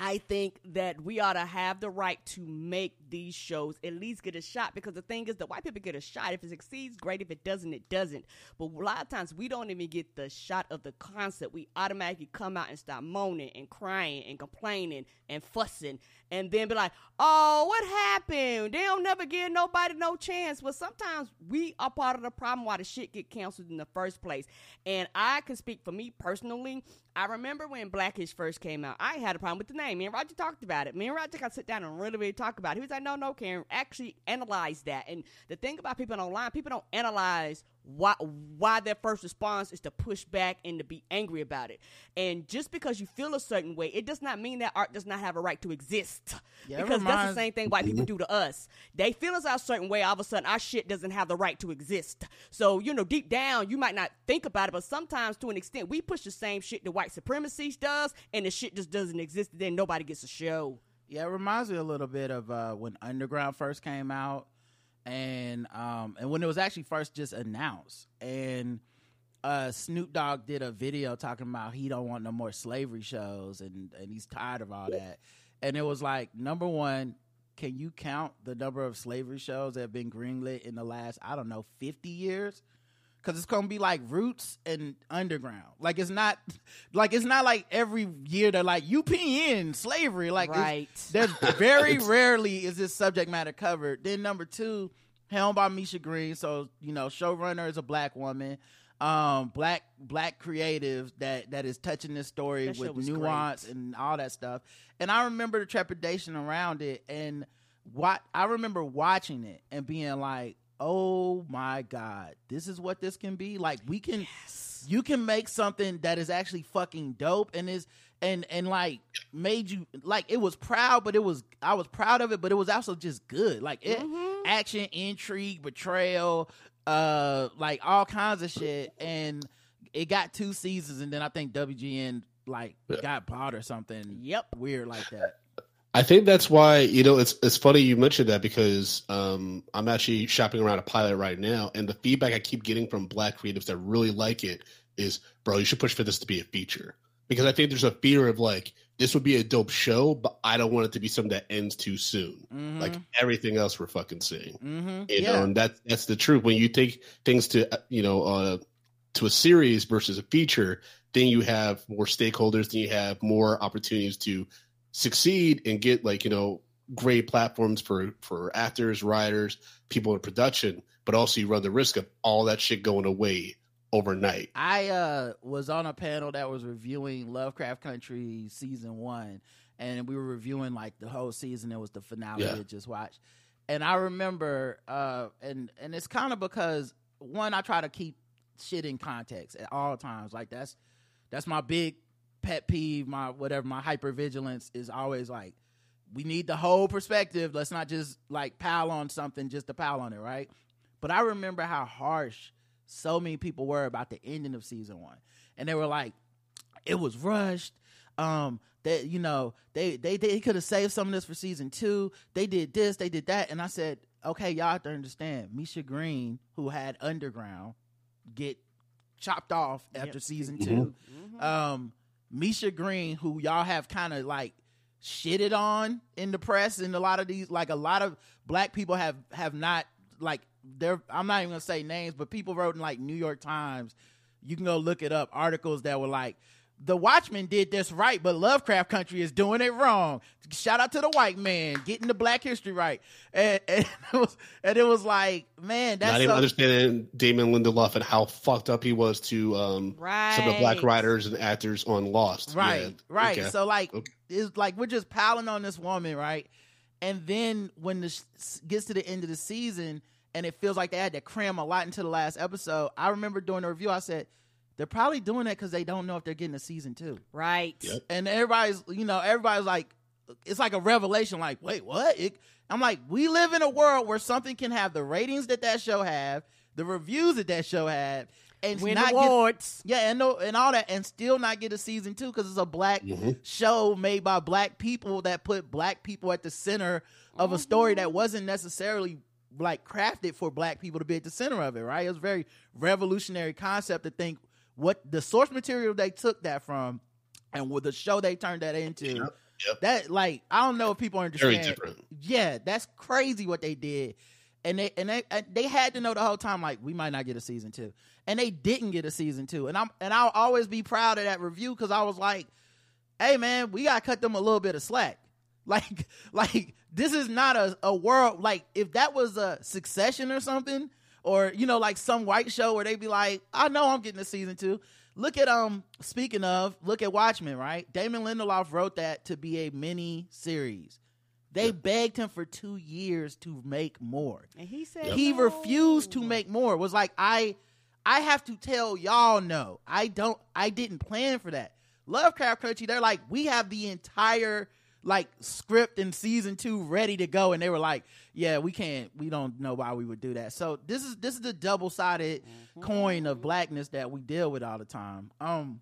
I 0.00 0.18
think 0.18 0.58
that 0.72 1.00
we 1.02 1.20
ought 1.20 1.34
to 1.34 1.40
have 1.40 1.78
the 1.78 1.90
right 1.90 2.18
to 2.26 2.40
make 2.40 2.94
these 3.10 3.34
shows 3.34 3.76
at 3.84 3.94
least 3.94 4.22
get 4.22 4.34
a 4.34 4.40
shot 4.40 4.74
because 4.74 4.94
the 4.94 5.02
thing 5.02 5.26
is 5.26 5.36
the 5.36 5.46
white 5.46 5.64
people 5.64 5.80
get 5.80 5.94
a 5.94 6.00
shot. 6.00 6.32
If 6.32 6.44
it 6.44 6.50
succeeds 6.50 6.96
great. 6.96 7.20
If 7.20 7.30
it 7.30 7.44
doesn't 7.44 7.72
it 7.72 7.88
doesn't. 7.88 8.24
But 8.58 8.66
a 8.66 8.84
lot 8.84 9.02
of 9.02 9.08
times 9.08 9.34
we 9.34 9.48
don't 9.48 9.70
even 9.70 9.88
get 9.88 10.16
the 10.16 10.28
shot 10.30 10.66
of 10.70 10.82
the 10.82 10.92
concept 10.92 11.52
we 11.52 11.68
automatically 11.76 12.28
come 12.32 12.56
out 12.56 12.68
and 12.68 12.78
start 12.78 13.04
moaning 13.04 13.50
and 13.54 13.68
crying 13.68 14.24
and 14.24 14.38
complaining 14.38 15.04
and 15.28 15.44
fussing 15.44 15.98
and 16.30 16.50
then 16.50 16.68
be 16.68 16.74
like 16.74 16.92
oh 17.18 17.66
what 17.68 17.84
happened? 17.84 18.74
They 18.74 18.82
don't 18.82 19.02
never 19.02 19.26
give 19.26 19.52
nobody 19.52 19.94
no 19.94 20.16
chance. 20.16 20.60
But 20.60 20.74
sometimes 20.74 21.30
we 21.48 21.74
are 21.78 21.90
part 21.90 22.16
of 22.16 22.22
the 22.22 22.30
problem 22.30 22.64
why 22.64 22.76
the 22.76 22.84
shit 22.84 23.12
get 23.12 23.30
canceled 23.30 23.70
in 23.70 23.76
the 23.76 23.86
first 23.86 24.22
place. 24.22 24.46
And 24.86 25.08
i 25.14 25.40
can 25.42 25.56
speak 25.56 25.80
for 25.84 25.92
me 25.92 26.12
personally. 26.18 26.82
I 27.16 27.26
remember 27.26 27.66
when 27.66 27.88
Blackish 27.88 28.34
first 28.34 28.60
came 28.60 28.84
out, 28.84 28.96
I 29.00 29.14
had 29.14 29.36
a 29.36 29.38
problem 29.38 29.58
with 29.58 29.68
the 29.68 29.74
name. 29.74 29.98
Me 29.98 30.06
and 30.06 30.14
Roger 30.14 30.34
talked 30.34 30.62
about 30.62 30.86
it. 30.86 30.94
Me 30.94 31.08
and 31.08 31.16
Roger 31.16 31.38
got 31.38 31.52
sit 31.52 31.66
down 31.66 31.82
and 31.82 32.00
really, 32.00 32.16
really 32.16 32.32
talk 32.32 32.58
about 32.58 32.72
it. 32.72 32.74
He 32.76 32.80
was 32.80 32.90
like, 32.90 32.99
no, 33.00 33.16
no, 33.16 33.34
Karen, 33.34 33.64
actually 33.70 34.16
analyze 34.26 34.82
that. 34.82 35.04
And 35.08 35.24
the 35.48 35.56
thing 35.56 35.78
about 35.78 35.98
people 35.98 36.20
online, 36.20 36.50
people 36.50 36.70
don't 36.70 36.84
analyze 36.92 37.64
why 37.82 38.14
why 38.58 38.80
their 38.80 38.94
first 38.94 39.22
response 39.22 39.72
is 39.72 39.80
to 39.80 39.90
push 39.90 40.24
back 40.24 40.58
and 40.64 40.78
to 40.78 40.84
be 40.84 41.02
angry 41.10 41.40
about 41.40 41.70
it. 41.70 41.80
And 42.16 42.46
just 42.46 42.70
because 42.70 43.00
you 43.00 43.06
feel 43.06 43.34
a 43.34 43.40
certain 43.40 43.74
way, 43.74 43.88
it 43.88 44.04
does 44.04 44.20
not 44.20 44.38
mean 44.38 44.58
that 44.58 44.72
art 44.74 44.92
does 44.92 45.06
not 45.06 45.20
have 45.20 45.36
a 45.36 45.40
right 45.40 45.60
to 45.62 45.72
exist. 45.72 46.34
Yeah, 46.68 46.82
because 46.82 47.02
that's 47.02 47.30
the 47.30 47.34
same 47.34 47.52
thing 47.52 47.68
white 47.70 47.86
people 47.86 48.04
do 48.04 48.18
to 48.18 48.30
us. 48.30 48.68
They 48.94 49.12
feel 49.12 49.34
us 49.34 49.44
a 49.48 49.58
certain 49.58 49.88
way, 49.88 50.02
all 50.02 50.12
of 50.12 50.20
a 50.20 50.24
sudden 50.24 50.46
our 50.46 50.58
shit 50.58 50.88
doesn't 50.88 51.10
have 51.10 51.28
the 51.28 51.36
right 51.36 51.58
to 51.60 51.70
exist. 51.70 52.24
So, 52.50 52.78
you 52.78 52.92
know, 52.92 53.04
deep 53.04 53.30
down, 53.30 53.70
you 53.70 53.78
might 53.78 53.94
not 53.94 54.10
think 54.26 54.44
about 54.44 54.68
it, 54.68 54.72
but 54.72 54.84
sometimes 54.84 55.36
to 55.38 55.50
an 55.50 55.56
extent, 55.56 55.88
we 55.88 56.02
push 56.02 56.22
the 56.22 56.30
same 56.30 56.60
shit 56.60 56.84
that 56.84 56.92
white 56.92 57.12
supremacy 57.12 57.74
does, 57.80 58.14
and 58.34 58.46
the 58.46 58.50
shit 58.50 58.74
just 58.74 58.90
doesn't 58.90 59.20
exist, 59.20 59.50
then 59.54 59.74
nobody 59.74 60.04
gets 60.04 60.22
a 60.22 60.28
show. 60.28 60.78
Yeah, 61.10 61.24
it 61.24 61.30
reminds 61.30 61.68
me 61.70 61.76
a 61.76 61.82
little 61.82 62.06
bit 62.06 62.30
of 62.30 62.52
uh, 62.52 62.72
when 62.74 62.96
Underground 63.02 63.56
first 63.56 63.82
came 63.82 64.12
out, 64.12 64.46
and 65.04 65.66
um, 65.74 66.16
and 66.20 66.30
when 66.30 66.40
it 66.40 66.46
was 66.46 66.56
actually 66.56 66.84
first 66.84 67.14
just 67.14 67.32
announced, 67.32 68.06
and 68.20 68.78
uh, 69.42 69.72
Snoop 69.72 70.12
Dogg 70.12 70.46
did 70.46 70.62
a 70.62 70.70
video 70.70 71.16
talking 71.16 71.48
about 71.48 71.74
he 71.74 71.88
don't 71.88 72.06
want 72.06 72.22
no 72.22 72.30
more 72.30 72.52
slavery 72.52 73.02
shows, 73.02 73.60
and 73.60 73.92
and 74.00 74.08
he's 74.08 74.24
tired 74.24 74.62
of 74.62 74.70
all 74.70 74.88
that, 74.92 75.18
and 75.62 75.76
it 75.76 75.82
was 75.82 76.00
like 76.00 76.30
number 76.34 76.66
one. 76.66 77.16
Can 77.56 77.76
you 77.76 77.90
count 77.90 78.32
the 78.44 78.54
number 78.54 78.82
of 78.86 78.96
slavery 78.96 79.38
shows 79.38 79.74
that 79.74 79.80
have 79.80 79.92
been 79.92 80.10
greenlit 80.10 80.62
in 80.62 80.76
the 80.76 80.84
last 80.84 81.18
I 81.20 81.34
don't 81.34 81.48
know 81.48 81.66
fifty 81.80 82.08
years? 82.08 82.62
Cause 83.22 83.36
it's 83.36 83.44
gonna 83.46 83.66
be 83.68 83.78
like 83.78 84.00
Roots 84.08 84.58
and 84.64 84.94
Underground. 85.10 85.62
Like 85.78 85.98
it's 85.98 86.08
not, 86.10 86.38
like 86.94 87.12
it's 87.12 87.24
not 87.26 87.44
like 87.44 87.66
every 87.70 88.08
year 88.26 88.50
they're 88.50 88.62
like 88.62 88.84
UPN 88.84 89.74
slavery. 89.74 90.30
Like 90.30 90.50
Right. 90.50 90.88
there's 91.12 91.30
very 91.58 91.98
rarely 92.02 92.64
is 92.64 92.76
this 92.78 92.94
subject 92.94 93.30
matter 93.30 93.52
covered. 93.52 94.04
Then 94.04 94.22
number 94.22 94.46
two, 94.46 94.90
helmed 95.26 95.56
by 95.56 95.68
Misha 95.68 95.98
Green. 95.98 96.34
So 96.34 96.70
you 96.80 96.92
know, 96.92 97.06
showrunner 97.08 97.68
is 97.68 97.76
a 97.76 97.82
black 97.82 98.16
woman. 98.16 98.56
Um, 99.02 99.48
black 99.54 99.82
black 99.98 100.38
creative 100.38 101.10
that 101.18 101.50
that 101.52 101.64
is 101.64 101.78
touching 101.78 102.12
this 102.14 102.26
story 102.26 102.66
That 102.66 102.78
with 102.78 103.08
nuance 103.08 103.64
great. 103.64 103.74
and 103.74 103.94
all 103.96 104.16
that 104.18 104.32
stuff. 104.32 104.60
And 104.98 105.10
I 105.10 105.24
remember 105.24 105.58
the 105.60 105.66
trepidation 105.66 106.36
around 106.36 106.82
it, 106.82 107.02
and 107.08 107.46
what 107.94 108.20
I 108.34 108.44
remember 108.44 108.84
watching 108.84 109.44
it 109.44 109.62
and 109.72 109.86
being 109.86 110.12
like, 110.20 110.56
"Oh 110.80 111.44
my 111.48 111.82
god, 111.82 112.34
this 112.48 112.66
is 112.66 112.80
what 112.80 113.00
this 113.00 113.16
can 113.16 113.36
be." 113.36 113.58
Like 113.58 113.78
we 113.86 114.00
can 114.00 114.26
you 114.86 115.02
can 115.02 115.26
make 115.26 115.48
something 115.48 115.98
that 115.98 116.18
is 116.18 116.30
actually 116.30 116.62
fucking 116.62 117.12
dope 117.12 117.50
and 117.54 117.68
is 117.68 117.86
and 118.22 118.46
and 118.50 118.66
like 118.66 119.00
made 119.32 119.70
you 119.70 119.86
like 120.02 120.24
it 120.28 120.38
was 120.40 120.56
proud 120.56 121.04
but 121.04 121.14
it 121.14 121.22
was 121.22 121.44
i 121.62 121.74
was 121.74 121.86
proud 121.86 122.20
of 122.22 122.32
it 122.32 122.40
but 122.40 122.50
it 122.50 122.54
was 122.54 122.68
also 122.68 122.94
just 122.94 123.26
good 123.28 123.62
like 123.62 123.78
it 123.82 123.98
Mm-hmm. 123.98 124.46
action 124.46 124.86
intrigue 124.92 125.60
betrayal 125.62 126.50
uh 126.86 127.48
like 127.58 127.80
all 127.84 128.04
kinds 128.06 128.42
of 128.42 128.50
shit 128.50 128.92
and 128.98 129.46
it 129.92 130.08
got 130.08 130.32
two 130.32 130.52
seasons 130.54 131.00
and 131.02 131.12
then 131.12 131.20
i 131.22 131.28
think 131.28 131.52
wgn 131.52 132.22
like 132.46 132.74
Yeah. 132.88 133.00
got 133.02 133.26
bought 133.26 133.54
or 133.54 133.62
something 133.62 134.18
Yep. 134.22 134.46
weird 134.56 134.88
like 134.88 135.08
that 135.10 135.39
I 135.92 136.02
think 136.02 136.24
that's 136.24 136.48
why 136.48 136.80
you 136.80 137.02
know 137.02 137.18
it's 137.18 137.34
it's 137.42 137.56
funny 137.56 137.80
you 137.80 137.96
mentioned 137.96 138.28
that 138.28 138.42
because 138.42 139.02
um, 139.08 139.64
I'm 139.74 139.88
actually 139.88 140.26
shopping 140.26 140.62
around 140.62 140.78
a 140.78 140.82
pilot 140.82 141.16
right 141.16 141.38
now, 141.38 141.70
and 141.74 141.88
the 141.88 141.94
feedback 141.94 142.32
I 142.32 142.38
keep 142.38 142.62
getting 142.62 142.86
from 142.86 143.06
Black 143.06 143.38
creatives 143.38 143.66
that 143.66 143.76
really 143.76 144.10
like 144.12 144.44
it 144.44 144.62
is, 144.96 145.20
bro, 145.42 145.58
you 145.58 145.64
should 145.64 145.80
push 145.80 145.94
for 145.94 146.04
this 146.04 146.20
to 146.20 146.26
be 146.26 146.40
a 146.40 146.44
feature 146.44 146.94
because 147.28 147.46
I 147.46 147.52
think 147.52 147.70
there's 147.70 147.84
a 147.84 147.90
fear 147.90 148.28
of 148.28 148.38
like 148.38 148.72
this 148.98 149.14
would 149.14 149.22
be 149.22 149.36
a 149.36 149.44
dope 149.44 149.70
show, 149.70 150.14
but 150.14 150.38
I 150.44 150.58
don't 150.58 150.72
want 150.72 150.86
it 150.86 150.92
to 150.92 151.00
be 151.00 151.08
something 151.08 151.30
that 151.30 151.46
ends 151.48 151.74
too 151.74 151.96
soon, 151.96 152.46
mm-hmm. 152.52 152.80
like 152.80 152.92
everything 153.18 153.56
else 153.56 153.80
we're 153.80 153.86
fucking 153.86 154.20
seeing. 154.20 154.58
mm-hmm. 154.62 155.04
You 155.08 155.22
yeah 155.22 155.32
know, 155.32 155.42
and 155.44 155.56
that 155.56 155.74
that's 155.86 156.06
the 156.06 156.16
truth. 156.16 156.44
When 156.44 156.56
you 156.56 156.68
take 156.68 157.02
things 157.24 157.48
to 157.48 157.72
uh, 157.74 157.78
you 157.88 158.02
know 158.02 158.22
uh, 158.22 158.58
to 159.14 159.26
a 159.26 159.30
series 159.30 159.84
versus 159.84 160.18
a 160.18 160.22
feature, 160.22 160.82
then 161.14 161.26
you 161.26 161.40
have 161.40 161.84
more 161.88 162.04
stakeholders, 162.04 162.70
then 162.70 162.82
you 162.82 162.90
have 162.90 163.22
more 163.22 163.62
opportunities 163.62 164.16
to 164.18 164.46
succeed 164.92 165.62
and 165.66 165.80
get 165.80 166.04
like 166.04 166.24
you 166.24 166.30
know 166.30 166.60
great 166.94 167.28
platforms 167.28 167.80
for 167.80 168.14
for 168.20 168.50
actors, 168.54 169.02
writers, 169.02 169.58
people 169.88 170.14
in 170.14 170.20
production. 170.20 170.82
But 171.04 171.14
also, 171.14 171.40
you 171.40 171.48
run 171.48 171.62
the 171.62 171.70
risk 171.70 171.96
of 171.96 172.06
all 172.22 172.44
that 172.44 172.60
shit 172.60 172.82
going 172.82 173.06
away 173.06 173.56
overnight. 173.92 174.50
I 174.54 174.88
uh 174.88 175.32
was 175.42 175.70
on 175.70 175.86
a 175.86 175.92
panel 175.92 176.32
that 176.32 176.48
was 176.50 176.64
reviewing 176.64 177.32
Lovecraft 177.32 177.82
Country 177.82 178.46
season 178.48 178.96
one, 178.98 179.40
and 179.78 180.06
we 180.08 180.14
were 180.14 180.24
reviewing 180.24 180.74
like 180.74 180.94
the 181.00 181.08
whole 181.08 181.32
season. 181.32 181.72
It 181.72 181.80
was 181.80 181.90
the 181.90 182.00
finale 182.00 182.44
Yeah. 182.44 182.54
I 182.54 182.62
just 182.62 182.86
watched, 182.86 183.18
and 183.68 183.82
I 183.82 183.94
remember 183.94 184.78
uh 184.86 185.28
and 185.40 185.70
and 185.80 185.94
it's 185.94 186.06
kind 186.06 186.32
of 186.32 186.40
because 186.40 186.94
one 187.18 187.54
I 187.54 187.60
try 187.60 187.80
to 187.80 187.88
keep 187.88 188.16
shit 188.62 188.84
in 188.84 188.98
context 188.98 189.56
at 189.56 189.68
all 189.72 189.96
times. 189.96 190.32
Like 190.32 190.50
that's 190.50 190.76
that's 191.30 191.46
my 191.46 191.60
big 191.60 191.96
pet 192.42 192.66
peeve. 192.66 193.06
My 193.06 193.30
whatever 193.30 193.66
my 193.66 193.80
hypervigilance 193.80 194.70
is 194.74 194.90
always 194.90 195.30
like 195.30 195.54
we 196.12 196.24
need 196.24 196.46
the 196.46 196.56
whole 196.56 196.88
perspective. 196.88 197.54
Let's 197.54 197.70
not 197.70 197.88
just 197.88 198.18
like 198.28 198.58
pile 198.58 198.90
on 198.90 199.08
something 199.08 199.48
just 199.48 199.66
to 199.68 199.74
pile 199.74 200.00
on 200.00 200.12
it, 200.12 200.18
right? 200.18 200.50
But 201.00 201.10
I 201.10 201.20
remember 201.20 201.62
how 201.62 201.84
harsh 201.84 202.50
so 202.86 203.20
many 203.20 203.36
people 203.36 203.66
were 203.66 203.84
about 203.84 204.10
the 204.10 204.20
ending 204.24 204.54
of 204.54 204.64
season 204.64 205.00
one, 205.00 205.16
and 205.56 205.68
they 205.68 205.74
were 205.74 205.86
like, 205.86 206.12
"It 206.84 206.96
was 206.96 207.16
rushed." 207.16 207.74
Um, 208.18 208.60
they, 208.82 209.02
you 209.02 209.18
know, 209.18 209.54
they 209.72 209.96
they 209.96 210.16
they 210.16 210.40
could 210.40 210.56
have 210.56 210.64
saved 210.64 210.92
some 210.92 211.08
of 211.08 211.12
this 211.12 211.24
for 211.24 211.34
season 211.34 211.70
two. 211.70 212.12
They 212.34 212.46
did 212.46 212.72
this, 212.74 212.96
they 212.96 213.08
did 213.08 213.26
that, 213.26 213.50
and 213.50 213.62
I 213.62 213.68
said, 213.68 213.98
"Okay, 214.24 214.50
y'all 214.50 214.72
have 214.72 214.82
to 214.82 214.90
understand." 214.90 215.50
Misha 215.52 215.82
Green, 215.82 216.38
who 216.56 216.68
had 216.70 216.96
Underground, 217.00 217.74
get 218.34 218.58
chopped 219.18 219.52
off 219.52 219.84
after 219.94 220.14
Yep, 220.14 220.22
season 220.22 220.58
season 220.58 220.94
2 221.38 221.40
Um, 221.40 221.92
Misha 222.30 222.70
Green, 222.70 223.16
who 223.16 223.40
y'all 223.40 223.64
have 223.64 223.88
kind 223.88 224.12
of 224.12 224.24
like 224.24 224.54
shitted 225.02 225.52
on 225.56 226.00
in 226.16 226.30
the 226.30 226.38
press 226.38 226.78
and 226.78 226.94
a 226.94 227.00
lot 227.00 227.20
of 227.20 227.26
these 227.26 227.50
like 227.50 227.70
a 227.70 227.74
lot 227.74 228.02
of 228.02 228.16
black 228.46 228.72
people 228.72 228.94
have 228.94 229.16
have 229.32 229.54
not 229.54 229.86
like 230.18 230.42
they're 230.78 231.00
I'm 231.08 231.26
not 231.26 231.40
even 231.42 231.50
gonna 231.50 231.60
say 231.60 231.82
names, 231.82 232.14
but 232.14 232.30
people 232.30 232.54
wrote 232.54 232.74
in 232.74 232.80
like 232.80 232.98
New 232.98 233.14
York 233.14 233.40
Times, 233.40 233.94
you 234.44 234.56
can 234.56 234.64
go 234.64 234.76
look 234.78 235.02
it 235.02 235.12
up, 235.12 235.30
articles 235.32 235.82
that 235.82 236.00
were 236.00 236.08
like 236.08 236.36
the 236.82 236.96
Watchmen 236.96 237.46
did 237.46 237.70
this 237.70 237.92
right, 237.92 238.22
but 238.22 238.34
Lovecraft 238.36 238.88
Country 238.88 239.20
is 239.20 239.32
doing 239.32 239.60
it 239.60 239.72
wrong. 239.74 240.22
Shout 240.50 240.80
out 240.80 240.92
to 240.92 241.00
the 241.00 241.10
white 241.10 241.38
man 241.38 241.76
getting 241.84 242.08
the 242.08 242.14
Black 242.14 242.42
History 242.42 242.72
right, 242.72 243.00
and, 243.32 243.60
and 243.68 243.84
it 244.12 244.16
was 244.16 244.36
and 244.64 244.76
it 244.78 244.82
was 244.82 245.04
like, 245.04 245.46
man, 245.60 245.98
that's 245.98 246.12
Not 246.12 246.20
even 246.22 246.30
so- 246.32 246.36
understanding 246.36 247.08
Damon 247.16 247.52
Lindelof 247.52 247.94
and 247.94 248.02
how 248.04 248.24
fucked 248.24 248.70
up 248.70 248.82
he 248.82 248.92
was 248.92 249.20
to 249.20 249.54
um, 249.56 249.94
some 249.98 250.48
of 250.48 250.54
the 250.54 250.58
black 250.58 250.82
writers 250.82 251.26
and 251.26 251.38
actors 251.38 251.84
on 251.84 252.06
Lost. 252.12 252.54
Right, 252.56 252.82
Yeah. 252.82 252.90
right. 253.08 253.38
Okay. 253.38 253.48
So 253.50 253.64
like, 253.66 253.92
Okay. 253.94 254.10
it's 254.28 254.56
like 254.56 254.76
we're 254.76 254.86
just 254.86 255.08
piling 255.10 255.48
on 255.48 255.62
this 255.62 255.78
woman, 255.78 256.16
right? 256.16 256.46
And 257.02 257.26
then 257.26 257.70
when 257.80 258.00
this 258.00 258.24
gets 258.66 258.86
to 258.86 258.94
the 258.94 259.06
end 259.06 259.22
of 259.22 259.28
the 259.30 259.36
season, 259.36 260.02
and 260.34 260.46
it 260.46 260.54
feels 260.60 260.76
like 260.76 260.90
they 260.92 260.96
had 260.98 261.12
to 261.12 261.20
cram 261.20 261.58
a 261.58 261.64
lot 261.64 261.86
into 261.86 262.02
the 262.02 262.08
last 262.08 262.36
episode. 262.38 262.90
I 262.96 263.08
remember 263.10 263.40
doing 263.40 263.62
the 263.62 263.68
review. 263.68 263.90
I 263.90 263.98
said 264.00 264.26
they're 264.80 264.86
probably 264.86 265.20
doing 265.20 265.44
that 265.44 265.58
because 265.58 265.72
they 265.72 265.84
don't 265.84 266.06
know 266.06 266.16
if 266.16 266.24
they're 266.24 266.32
getting 266.32 266.54
a 266.54 266.58
season 266.58 266.94
two. 266.94 267.18
Right. 267.34 267.76
Yep. 267.82 268.02
And 268.08 268.26
everybody's, 268.26 268.82
you 268.88 269.04
know, 269.04 269.20
everybody's 269.20 269.66
like, 269.66 269.94
it's 270.46 270.58
like 270.58 270.72
a 270.72 270.80
revelation. 270.80 271.38
Like, 271.38 271.58
wait, 271.60 271.84
what? 271.84 272.18
It, 272.18 272.38
I'm 272.70 272.80
like, 272.80 272.98
we 273.06 273.28
live 273.28 273.52
in 273.52 273.60
a 273.60 273.68
world 273.68 274.08
where 274.08 274.18
something 274.18 274.56
can 274.56 274.70
have 274.70 274.94
the 274.94 275.02
ratings 275.04 275.48
that 275.48 275.60
that 275.60 275.82
show 275.82 276.02
have, 276.02 276.44
the 276.76 276.86
reviews 276.86 277.34
that 277.34 277.46
that 277.48 277.66
show 277.66 277.86
had, 277.88 278.28
and 278.62 278.80
Win 278.80 278.94
not 278.94 279.12
get 279.12 279.22
awards. 279.22 279.82
yeah, 279.84 280.08
and 280.08 280.18
no, 280.18 280.36
and 280.38 280.56
all 280.56 280.72
that, 280.72 280.90
and 280.90 281.04
still 281.04 281.38
not 281.38 281.60
get 281.60 281.74
a 281.74 281.78
season 281.78 282.14
two 282.14 282.28
because 282.28 282.48
it's 282.48 282.56
a 282.58 282.64
black 282.64 283.02
Mhm. 283.02 283.36
show 283.42 283.94
made 283.96 284.24
by 284.24 284.40
black 284.40 284.78
people 284.78 285.20
that 285.22 285.44
put 285.44 285.70
black 285.70 286.02
people 286.02 286.32
at 286.32 286.42
the 286.42 286.50
center 286.50 287.02
of 287.36 287.52
a 287.52 287.58
story 287.58 287.92
that 287.94 288.14
wasn't 288.14 288.46
necessarily 288.46 289.18
like 289.58 289.84
crafted 289.84 290.34
for 290.34 290.50
black 290.50 290.80
people 290.80 291.00
to 291.00 291.04
be 291.04 291.16
at 291.16 291.24
the 291.24 291.30
center 291.30 291.60
of 291.62 291.76
it. 291.76 291.80
Right? 291.82 292.06
It 292.06 292.08
was 292.08 292.16
a 292.16 292.20
very 292.20 292.46
revolutionary 292.78 293.52
concept 293.52 294.04
to 294.04 294.10
think 294.10 294.38
what 294.80 295.00
the 295.10 295.20
source 295.20 295.50
material 295.50 295.94
they 295.94 296.10
took 296.10 296.42
that 296.42 296.62
from, 296.62 297.00
and 297.52 297.70
with 297.70 297.84
the 297.84 297.92
show 297.92 298.20
they 298.20 298.36
turned 298.36 298.62
that 298.62 298.74
into. 298.74 299.28
Yep. 299.66 299.80
That 299.82 300.10
like 300.10 300.42
I 300.50 300.64
don't 300.64 300.78
know 300.78 300.92
if 300.92 300.98
people 300.98 301.20
understand. 301.20 301.66
Yeah, 302.20 302.58
that's 302.64 302.88
crazy 302.96 303.46
what 303.46 303.60
they 303.60 303.74
did, 303.74 304.14
and 304.64 304.78
they 304.78 304.90
and 304.96 305.08
they 305.10 305.22
and 305.30 305.44
they 305.52 305.64
had 305.64 305.94
to 305.94 306.00
know 306.00 306.14
the 306.14 306.20
whole 306.20 306.38
time 306.38 306.62
like 306.62 306.78
we 306.82 306.94
might 306.94 307.10
not 307.10 307.26
get 307.26 307.36
a 307.36 307.40
season 307.40 307.70
two, 307.70 307.92
and 308.26 308.38
they 308.38 308.50
didn't 308.50 308.92
get 308.92 309.04
a 309.04 309.10
season 309.10 309.46
two, 309.46 309.68
and 309.68 309.76
I'm 309.76 309.90
and 310.00 310.14
I'll 310.14 310.32
always 310.34 310.66
be 310.66 310.82
proud 310.82 311.18
of 311.18 311.24
that 311.24 311.40
review 311.40 311.74
because 311.74 311.90
I 311.90 312.02
was 312.04 312.16
like, 312.16 312.46
hey 313.18 313.36
man, 313.36 313.70
we 313.70 313.84
gotta 313.84 314.00
cut 314.00 314.22
them 314.22 314.34
a 314.34 314.40
little 314.40 314.60
bit 314.60 314.74
of 314.74 314.82
slack. 314.82 315.18
Like 315.66 316.08
like 316.32 316.74
this 316.92 317.12
is 317.12 317.28
not 317.28 317.54
a, 317.54 317.78
a 317.82 317.94
world 317.94 318.42
like 318.42 318.64
if 318.74 318.92
that 318.92 319.14
was 319.14 319.36
a 319.36 319.58
succession 319.62 320.32
or 320.32 320.40
something, 320.40 320.90
or 321.22 321.52
you 321.54 321.66
know 321.66 321.78
like 321.78 321.96
some 321.96 322.24
white 322.24 322.50
show 322.52 322.74
where 322.74 322.84
they'd 322.84 323.00
be 323.00 323.08
like, 323.08 323.42
I 323.52 323.68
know 323.68 323.88
I'm 323.88 324.00
getting 324.00 324.20
a 324.20 324.24
season 324.24 324.56
two. 324.56 324.80
Look 325.16 325.36
at 325.36 325.48
um 325.48 325.82
speaking 326.00 326.44
of, 326.44 326.76
look 326.82 327.02
at 327.02 327.12
Watchmen, 327.12 327.56
right? 327.56 327.90
Damon 327.92 328.22
Lindelof 328.22 328.72
wrote 328.72 328.96
that 328.96 329.24
to 329.26 329.36
be 329.36 329.66
a 329.66 329.70
mini 329.70 330.26
series. 330.30 330.98
They 331.52 331.72
begged 331.72 332.16
him 332.16 332.28
for 332.28 332.44
two 332.44 332.76
years 332.76 333.34
to 333.36 333.60
make 333.64 334.00
more. 334.00 334.46
And 334.56 334.68
he 334.68 334.84
said 334.84 335.06
He 335.06 335.32
no. 335.32 335.38
refused 335.44 336.12
to 336.12 336.22
make 336.22 336.48
more. 336.48 336.76
Was 336.76 336.92
like, 336.92 337.12
I 337.18 337.56
I 338.06 338.20
have 338.20 338.44
to 338.44 338.56
tell 338.56 338.96
y'all 338.96 339.40
no. 339.40 339.80
I 339.86 340.06
don't 340.06 340.38
I 340.54 340.70
didn't 340.70 341.00
plan 341.00 341.38
for 341.40 341.50
that. 341.50 341.72
Lovecraft 342.06 342.62
Country, 342.62 342.86
they're 342.86 343.00
like, 343.00 343.20
we 343.28 343.46
have 343.46 343.68
the 343.68 343.88
entire 343.88 344.68
like 345.02 345.28
script 345.40 345.98
and 345.98 346.14
season 346.14 346.56
two 346.56 346.82
ready 346.82 347.16
to 347.16 347.26
go. 347.26 347.52
And 347.52 347.62
they 347.62 347.70
were 347.70 347.78
like, 347.78 348.04
Yeah, 348.34 348.58
we 348.58 348.72
can't 348.72 349.10
we 349.16 349.30
don't 349.30 349.58
know 349.60 349.74
why 349.74 349.92
we 349.94 350.04
would 350.04 350.20
do 350.20 350.34
that. 350.34 350.52
So 350.52 350.78
this 350.86 351.04
is 351.04 351.16
this 351.16 351.34
is 351.34 351.40
the 351.40 351.52
double 351.52 351.90
sided 351.90 352.42
coin 352.80 353.26
of 353.26 353.40
blackness 353.40 353.88
that 353.88 354.10
we 354.10 354.20
deal 354.20 354.50
with 354.50 354.62
all 354.62 354.78
the 354.78 354.84
time. 354.84 355.30
Um 355.40 355.80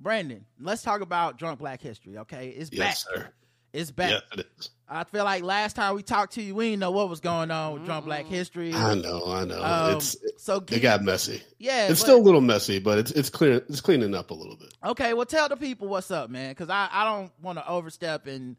Brandon, 0.00 0.44
let's 0.60 0.82
talk 0.82 1.00
about 1.00 1.38
drunk 1.38 1.58
black 1.58 1.80
history, 1.80 2.18
okay? 2.18 2.48
It's 2.50 2.70
Yes, 2.72 3.04
back. 3.04 3.14
sir. 3.16 3.32
It's 3.78 3.90
back. 3.90 4.10
Yes, 4.10 4.22
it 4.32 4.46
is. 4.58 4.70
I 4.88 5.04
feel 5.04 5.24
like 5.24 5.42
last 5.42 5.76
time 5.76 5.94
we 5.94 6.02
talked 6.02 6.34
to 6.34 6.42
you, 6.42 6.54
we 6.54 6.70
didn't 6.70 6.80
know 6.80 6.90
what 6.90 7.08
was 7.10 7.20
going 7.20 7.50
on 7.50 7.74
with 7.74 7.84
drunk 7.84 8.06
black 8.06 8.24
history. 8.26 8.72
I 8.74 8.94
know, 8.94 9.22
I 9.26 9.44
know. 9.44 9.62
Um, 9.62 9.96
it's 9.96 10.16
so 10.38 10.56
it 10.70 10.80
got 10.80 11.02
messy. 11.02 11.42
yeah, 11.58 11.88
It's 11.88 12.00
but- 12.00 12.06
still 12.06 12.16
a 12.16 12.22
little 12.22 12.40
messy, 12.40 12.78
but 12.78 12.98
it's 12.98 13.10
it's 13.12 13.30
clear 13.30 13.56
it's 13.68 13.80
cleaning 13.80 14.14
up 14.14 14.30
a 14.30 14.34
little 14.34 14.56
bit. 14.56 14.72
okay. 14.84 15.12
Well, 15.14 15.26
tell 15.26 15.48
the 15.48 15.56
people 15.56 15.88
what's 15.88 16.10
up, 16.10 16.30
man, 16.30 16.50
because 16.52 16.70
I, 16.70 16.88
I 16.90 17.04
don't 17.04 17.30
want 17.42 17.58
to 17.58 17.68
overstep 17.68 18.26
and 18.26 18.56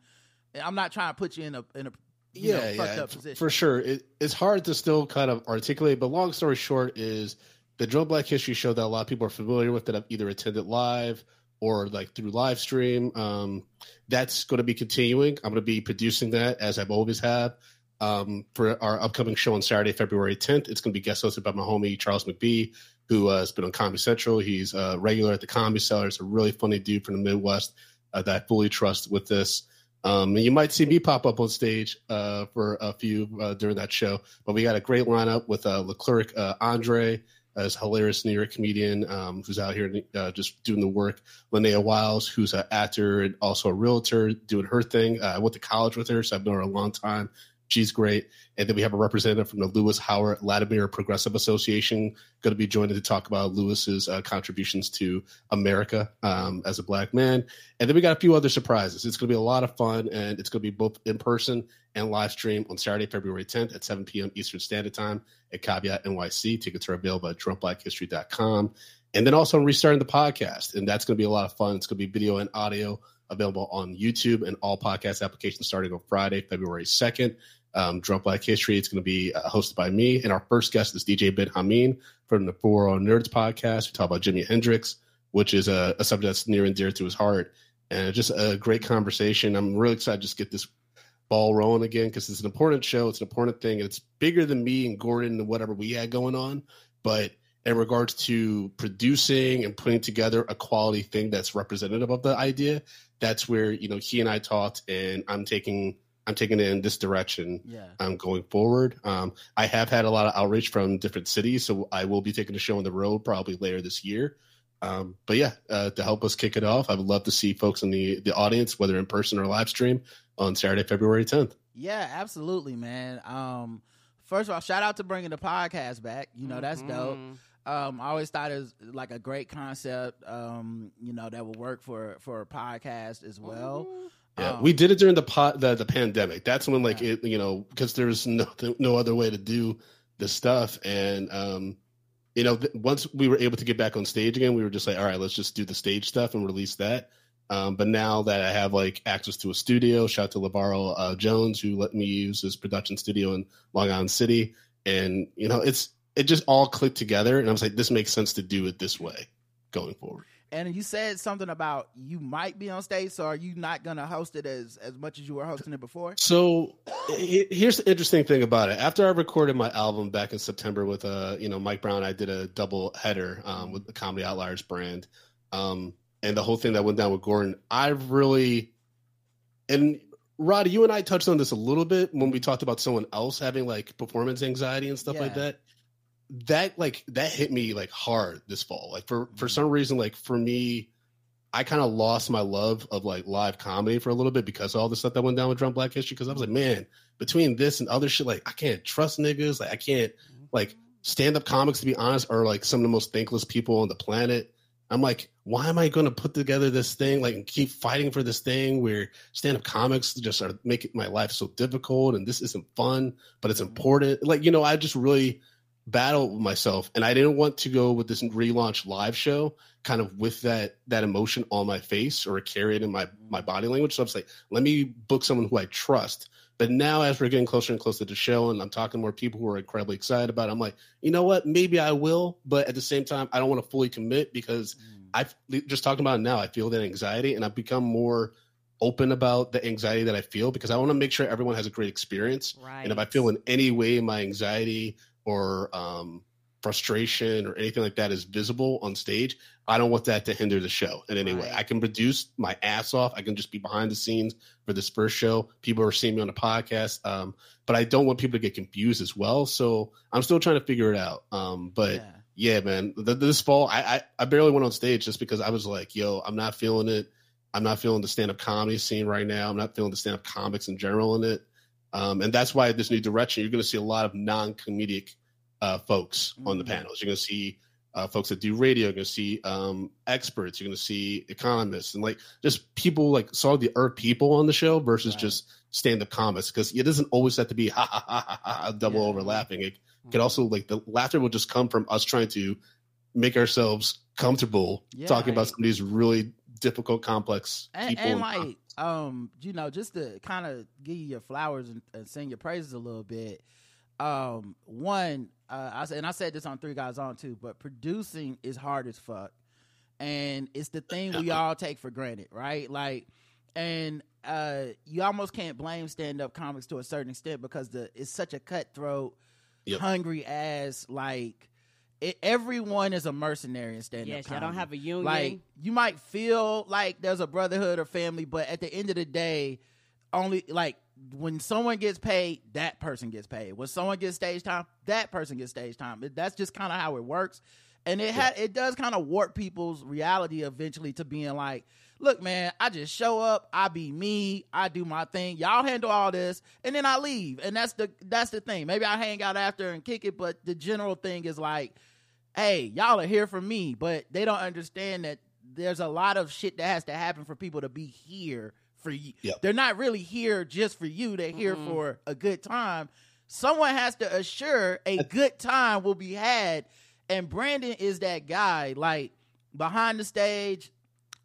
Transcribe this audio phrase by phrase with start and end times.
[0.53, 1.91] and I'm not trying to put you in a in a
[2.33, 3.35] you know, yeah, fucked yeah, up position.
[3.35, 3.79] for sure.
[3.79, 7.35] It, it's hard to still kind of articulate, but long story short is
[7.77, 10.05] the Drunk Black History Show that a lot of people are familiar with that I've
[10.09, 11.23] either attended live
[11.61, 13.11] or like through live stream.
[13.15, 13.63] Um,
[14.07, 15.37] that's going to be continuing.
[15.43, 17.55] I'm going to be producing that as I've always have.
[18.01, 21.43] Um, for our upcoming show on Saturday, February 10th, it's going to be guest hosted
[21.43, 22.73] by my homie Charles McBee,
[23.09, 24.39] who uh, has been on Comedy Central.
[24.39, 26.05] He's a regular at the Comedy Cellar.
[26.05, 27.73] He's a really funny dude from the Midwest
[28.13, 29.63] uh, that I fully trust with this.
[30.03, 33.53] Um, and you might see me pop up on stage uh, for a few uh,
[33.55, 34.21] during that show.
[34.45, 36.53] But we got a great lineup with uh, Leclerc uh,
[37.59, 41.21] As hilarious New York comedian um, who's out here uh, just doing the work.
[41.51, 45.21] Linnea Wiles, who's an actor and also a realtor, doing her thing.
[45.21, 47.29] Uh, I went to college with her, so I've known her a long time.
[47.67, 48.29] She's great.
[48.59, 52.57] And then we have a representative from the Lewis Howard Latimer Progressive Association going to
[52.57, 57.45] be joining to talk about Lewis's uh, contributions to America um, as a black man.
[57.79, 59.05] And then we got a few other surprises.
[59.05, 61.17] It's going to be a lot of fun, and it's going to be both in
[61.17, 64.29] person and live stream on Saturday, February 10th at 7 p.m.
[64.35, 65.21] Eastern Standard Time
[65.53, 66.59] at Caveat NYC.
[66.59, 68.73] Tickets are available at drunkblackhistory.com.
[69.13, 71.53] And then also I'm restarting the podcast, and that's going to be a lot of
[71.53, 71.77] fun.
[71.77, 75.93] It's going to be video and audio available on YouTube and all podcast applications starting
[75.93, 77.35] on Friday, February 2nd.
[77.75, 78.77] Um, Drunk Black History.
[78.77, 81.49] It's going to be uh, hosted by me, and our first guest is DJ Ben
[81.49, 83.87] Hameen from the Four on Nerds podcast.
[83.87, 84.95] We talk about Jimi Hendrix,
[85.31, 87.53] which is a, a subject that's near and dear to his heart,
[87.91, 89.55] and just a great conversation.
[89.55, 90.67] I'm really excited to just get this
[91.29, 93.07] ball rolling again because it's an important show.
[93.07, 93.79] It's an important thing.
[93.79, 96.63] It's bigger than me and Gordon and whatever we had going on.
[97.03, 97.31] But
[97.65, 102.81] in regards to producing and putting together a quality thing that's representative of the idea,
[103.19, 105.97] that's where you know he and I talked, and I'm taking
[106.29, 107.87] I'm taking it in this direction yeah.
[107.99, 108.99] um, going forward.
[109.03, 112.31] Um, I have had a lot of outreach from different cities, so I will be
[112.31, 114.37] taking a show on the road probably later this year.
[114.83, 117.53] Um, but yeah, uh, to help us kick it off, I would love to see
[117.53, 120.03] folks in the the audience, whether in person or live stream,
[120.37, 121.53] on Saturday, February 10th.
[121.73, 123.21] Yeah, absolutely, man.
[123.25, 123.81] Um,
[124.25, 126.29] first of all, shout out to bringing the podcast back.
[126.35, 127.17] You know, that's dope.
[127.17, 127.37] Mhm.
[127.65, 130.23] Um, I always thought it was like a great concept.
[130.27, 133.87] Um, you know, that would work for for a podcast as well.
[134.39, 136.43] Yeah, Um, we did it during the pot the, the pandemic.
[136.45, 138.47] That's when like it you know because there's no
[138.79, 139.77] no other way to do
[140.17, 140.77] the stuff.
[140.85, 141.77] And um
[142.35, 144.69] you know th- once we were able to get back on stage again we were
[144.69, 147.09] just like all right let's just do the stage stuff and release that.
[147.49, 150.93] Um but now that I have like access to a studio shout out to Lavaro
[150.97, 154.55] uh, Jones who let me use his production studio in Long Island City.
[154.85, 158.11] And you know it's it just all clicked together and I was like this makes
[158.11, 159.27] sense to do it this way
[159.71, 160.25] going forward.
[160.51, 164.07] And you said something about you might be on stage, so are you not gonna
[164.07, 166.15] host it as as much as you were hosting it before?
[166.17, 166.75] So
[167.15, 168.79] he- here's the interesting thing about it.
[168.79, 172.13] After I recorded my album back in September with uh, you know, Mike Brown, I
[172.13, 175.07] did a double header um, with the Comedy Outliers brand,
[175.51, 177.55] um, and the whole thing that went down with Gordon.
[177.69, 178.73] I really
[179.69, 179.99] and
[180.39, 183.05] Roddy, you and I touched on this a little bit when we talked about someone
[183.13, 185.59] else having like performance anxiety and stuff like that.
[186.47, 188.89] That like that hit me like hard this fall.
[188.91, 189.47] Like for for mm-hmm.
[189.47, 190.89] some reason, like for me,
[191.51, 194.75] I kind of lost my love of like live comedy for a little bit because
[194.75, 196.15] of all the stuff that went down with Drunk Black History.
[196.15, 196.85] Because I was like, man,
[197.17, 199.59] between this and other shit, like I can't trust niggas.
[199.59, 200.13] Like I can't
[200.51, 203.79] like stand up comics to be honest are like some of the most thankless people
[203.79, 204.53] on the planet.
[204.91, 208.11] I'm like, why am I going to put together this thing like and keep fighting
[208.11, 212.27] for this thing where stand up comics just are making my life so difficult and
[212.27, 213.69] this isn't fun, but it's mm-hmm.
[213.69, 214.25] important.
[214.25, 215.41] Like you know, I just really
[215.89, 220.01] battle with myself, and I didn't want to go with this relaunch live show, kind
[220.01, 223.67] of with that that emotion on my face or carry it in my my body
[223.67, 223.95] language.
[223.95, 226.29] So I was like, let me book someone who I trust.
[226.57, 229.01] But now, as we're getting closer and closer to the show, and I'm talking to
[229.01, 231.45] more people who are incredibly excited about it, I'm like, you know what?
[231.45, 234.75] Maybe I will, but at the same time, I don't want to fully commit because
[234.75, 235.07] mm.
[235.13, 235.33] I've
[235.67, 236.37] just talking about it now.
[236.37, 238.33] I feel that anxiety, and I've become more
[238.81, 241.65] open about the anxiety that I feel because I want to make sure everyone has
[241.65, 242.55] a great experience.
[242.61, 242.83] Right.
[242.83, 246.23] And if I feel in any way my anxiety or um,
[246.61, 250.59] frustration or anything like that is visible on stage, I don't want that to hinder
[250.59, 251.51] the show in any way.
[251.53, 253.13] I can produce my ass off.
[253.15, 255.49] I can just be behind the scenes for this first show.
[255.61, 258.55] People are seeing me on the podcast, um, but I don't want people to get
[258.55, 259.45] confused as well.
[259.45, 261.23] So I'm still trying to figure it out.
[261.31, 262.11] Um, but Yeah.
[262.35, 265.51] yeah, man, th- this fall I, I I barely went on stage just because I
[265.51, 267.07] was like, yo, I'm not feeling it.
[267.53, 269.49] I'm not feeling the stand up comedy scene right now.
[269.49, 271.41] I'm not feeling the stand up comics in general in it.
[271.93, 274.53] Um, and that's why this new direction, you're going to see a lot of non
[274.53, 275.15] comedic
[275.61, 276.67] uh, folks on the Mhm.
[276.67, 277.01] panels.
[277.01, 277.59] You're going to see
[277.95, 278.85] uh, folks that do radio.
[278.85, 280.59] You're going to see um, experts.
[280.59, 284.45] You're going to see economists and like just people like saw the earth people on
[284.45, 285.21] the show versus Right.
[285.21, 288.39] just stand up comics because it doesn't always have to be ha ha ha ha,
[288.43, 289.07] ha double Yeah.
[289.07, 289.63] over laughing.
[289.63, 289.79] It
[290.11, 292.55] could also like the laughter will just come from us trying to
[293.15, 295.07] make ourselves comfortable Yeah.
[295.07, 295.47] talking about Right.
[295.47, 298.11] some of these really difficult, complex and, people.
[298.11, 302.07] and like um you know just to kind of give you your flowers and, and
[302.07, 303.41] sing your praises a little bit
[303.99, 307.59] um one uh i said and i said this on three guys on too but
[307.59, 309.31] producing is hard as fuck
[309.99, 313.05] and it's the thing we all take for granted right like
[313.55, 318.11] and uh you almost can't blame stand-up comics to a certain extent because the it's
[318.11, 319.13] such a cutthroat
[319.65, 319.81] Yep.
[319.81, 321.49] hungry ass like
[322.01, 324.45] it, everyone is a mercenary in stand-up Yes, y'all comedy.
[324.47, 325.03] don't have a union.
[325.05, 328.95] Like you might feel like there's a brotherhood or family, but at the end of
[328.95, 329.59] the day,
[330.13, 330.75] only like
[331.15, 333.53] when someone gets paid, that person gets paid.
[333.53, 336.03] When someone gets stage time, that person gets stage time.
[336.03, 337.41] It- That's just kind of how it works.
[337.85, 341.65] And it had it does kind of warp people's reality eventually to being like,
[341.99, 345.89] look, man, I just show up, I be me, I do my thing, y'all handle
[345.89, 347.39] all this, and then I leave.
[347.41, 348.67] And that's the that's the thing.
[348.67, 351.73] Maybe I hang out after and kick it, but the general thing is like,
[352.39, 355.19] hey, y'all are here for me, but they don't understand that
[355.55, 358.91] there's a lot of shit that has to happen for people to be here for
[358.91, 359.13] you.
[359.21, 359.41] Yep.
[359.41, 361.17] They're not really here just for you.
[361.17, 361.67] They're here Mm-mm.
[361.67, 362.89] for a good time.
[363.27, 366.65] Someone has to assure a good time will be had.
[367.09, 368.73] And Brandon is that guy.
[368.77, 369.11] Like
[369.55, 370.71] behind the stage,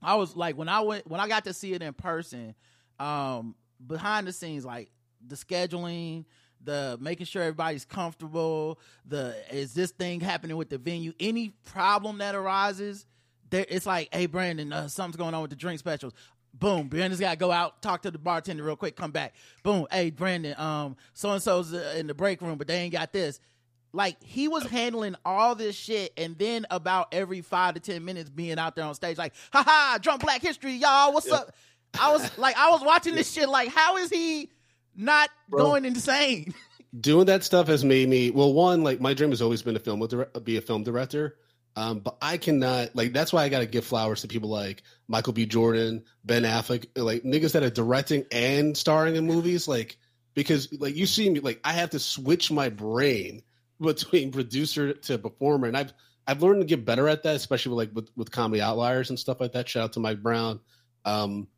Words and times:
I 0.03 0.17
was 0.17 0.35
like 0.35 0.57
when 0.57 0.69
I 0.69 0.81
went 0.81 1.07
when 1.07 1.21
I 1.21 1.29
got 1.29 1.45
to 1.45 1.55
see 1.55 1.73
it 1.75 1.83
in 1.83 1.95
person, 1.95 2.55
um, 2.99 3.55
behind 3.87 4.27
the 4.27 4.33
scenes, 4.33 4.65
like 4.65 4.91
the 5.27 5.37
scheduling, 5.37 6.25
the 6.65 6.99
making 7.01 7.27
sure 7.27 7.43
everybody's 7.43 7.85
comfortable, 7.85 8.79
the 9.07 9.35
is 9.51 9.75
this 9.75 9.91
thing 9.91 10.21
happening 10.21 10.57
with 10.57 10.71
the 10.71 10.79
venue? 10.79 11.13
Any 11.21 11.51
problem 11.65 12.19
that 12.19 12.35
arises, 12.35 13.07
there 13.51 13.67
it's 13.69 13.87
like, 13.87 14.09
hey 14.13 14.27
Brandon, 14.27 14.73
uh, 14.73 14.89
something's 14.89 15.17
going 15.17 15.35
on 15.35 15.43
with 15.43 15.51
the 15.51 15.57
drink 15.57 15.79
specials. 15.79 16.13
Boom, 16.53 16.89
Brandon's 16.89 17.19
got 17.21 17.33
to 17.33 17.37
go 17.37 17.51
out, 17.51 17.83
talk 17.83 18.03
to 18.03 18.11
the 18.11 18.19
bartender 18.19 18.63
real 18.63 18.77
quick, 18.77 18.95
come 18.97 19.11
back. 19.11 19.35
Boom, 19.63 19.87
hey 19.91 20.11
Brandon, 20.11 20.55
um, 20.59 20.97
so 21.13 21.31
and 21.33 21.43
so's 21.43 21.75
uh, 21.75 21.95
in 21.97 22.07
the 22.07 22.15
break 22.15 22.41
room, 22.41 22.57
but 22.59 22.67
they 22.69 22.77
ain't 22.77 22.93
got 22.93 23.13
this. 23.13 23.41
Like 23.93 24.23
he 24.23 24.49
was 24.49 24.65
handling 24.65 25.15
all 25.25 25.55
this 25.55 25.77
shit, 25.77 26.13
and 26.17 26.37
then 26.39 26.67
about 26.71 27.09
every 27.13 27.41
five 27.43 27.75
to 27.75 27.81
ten 27.81 28.05
minutes 28.05 28.31
being 28.31 28.59
out 28.59 28.75
there 28.77 28.85
on 28.85 28.95
stage, 28.95 29.19
like, 29.19 29.35
haha, 29.53 29.99
drunk 29.99 30.23
Black 30.23 30.43
History, 30.43 30.73
y'all, 30.75 31.13
what's 31.13 31.27
Yep. 31.29 31.35
up? 31.35 31.55
I 32.01 32.11
was 32.11 32.37
like, 32.39 32.57
I 32.57 32.71
was 32.71 32.83
watching 32.83 33.15
this 33.15 33.31
shit, 33.31 33.49
like, 33.49 33.69
how 33.69 33.97
is 33.99 34.11
he 34.11 34.51
not 34.97 35.31
Bro. 35.49 35.65
going 35.65 35.85
insane? 35.85 36.55
doing 36.99 37.27
that 37.27 37.43
stuff 37.43 37.67
has 37.67 37.85
made 37.85 38.09
me 38.09 38.31
well 38.31 38.53
one 38.53 38.85
like 38.85 39.01
my 39.01 39.15
dream 39.15 39.31
has 39.31 39.43
always 39.43 39.63
been 39.63 39.75
to 39.75 39.81
film 39.81 39.99
with 40.01 40.15
be 40.45 40.57
a 40.57 40.61
film 40.61 40.85
director. 40.85 41.37
Um, 41.77 41.99
but 41.99 42.17
i 42.23 42.37
cannot 42.37 42.95
like 42.95 43.13
that's 43.13 43.33
why 43.33 43.43
i 43.43 43.49
gotta 43.49 43.67
give 43.67 43.85
flowers 43.85 44.21
to 44.21 44.29
people 44.29 44.49
like 44.49 44.85
michael 45.09 45.33
b. 45.33 45.45
Jordan 45.45 46.05
ben 46.25 46.45
affleck 46.45 46.87
like 46.95 47.25
niggas 47.25 47.53
that 47.53 47.65
are 47.65 47.71
directing 47.71 48.27
and 48.31 48.77
starring 48.77 49.17
in 49.17 49.27
movies 49.27 49.67
like 49.67 49.99
because 50.35 50.73
like 50.79 50.95
you 50.95 51.05
see 51.05 51.29
me 51.29 51.41
like 51.41 51.59
i 51.65 51.73
have 51.73 51.91
to 51.91 51.99
switch 51.99 52.53
my 52.53 52.69
brain 52.69 53.43
between 53.81 54.31
producer 54.31 54.93
to 54.93 55.19
performer. 55.19 55.67
And 55.67 55.77
i've 55.77 55.93
i've 56.29 56.43
learned 56.43 56.61
to 56.61 56.67
get 56.67 56.85
better 56.85 57.09
at 57.09 57.25
that 57.25 57.35
especially 57.35 57.75
with, 57.75 57.89
like 57.89 57.97
with, 57.97 58.11
with 58.15 58.31
comedy 58.31 58.63
outliers 58.63 59.11
and 59.11 59.19
stuff 59.19 59.41
like 59.41 59.53
that. 59.53 59.69
Shout 59.69 59.83
out 59.83 59.93
to 59.95 60.01
mike 60.01 60.23
brown. 60.23 60.61
Um 61.05 61.49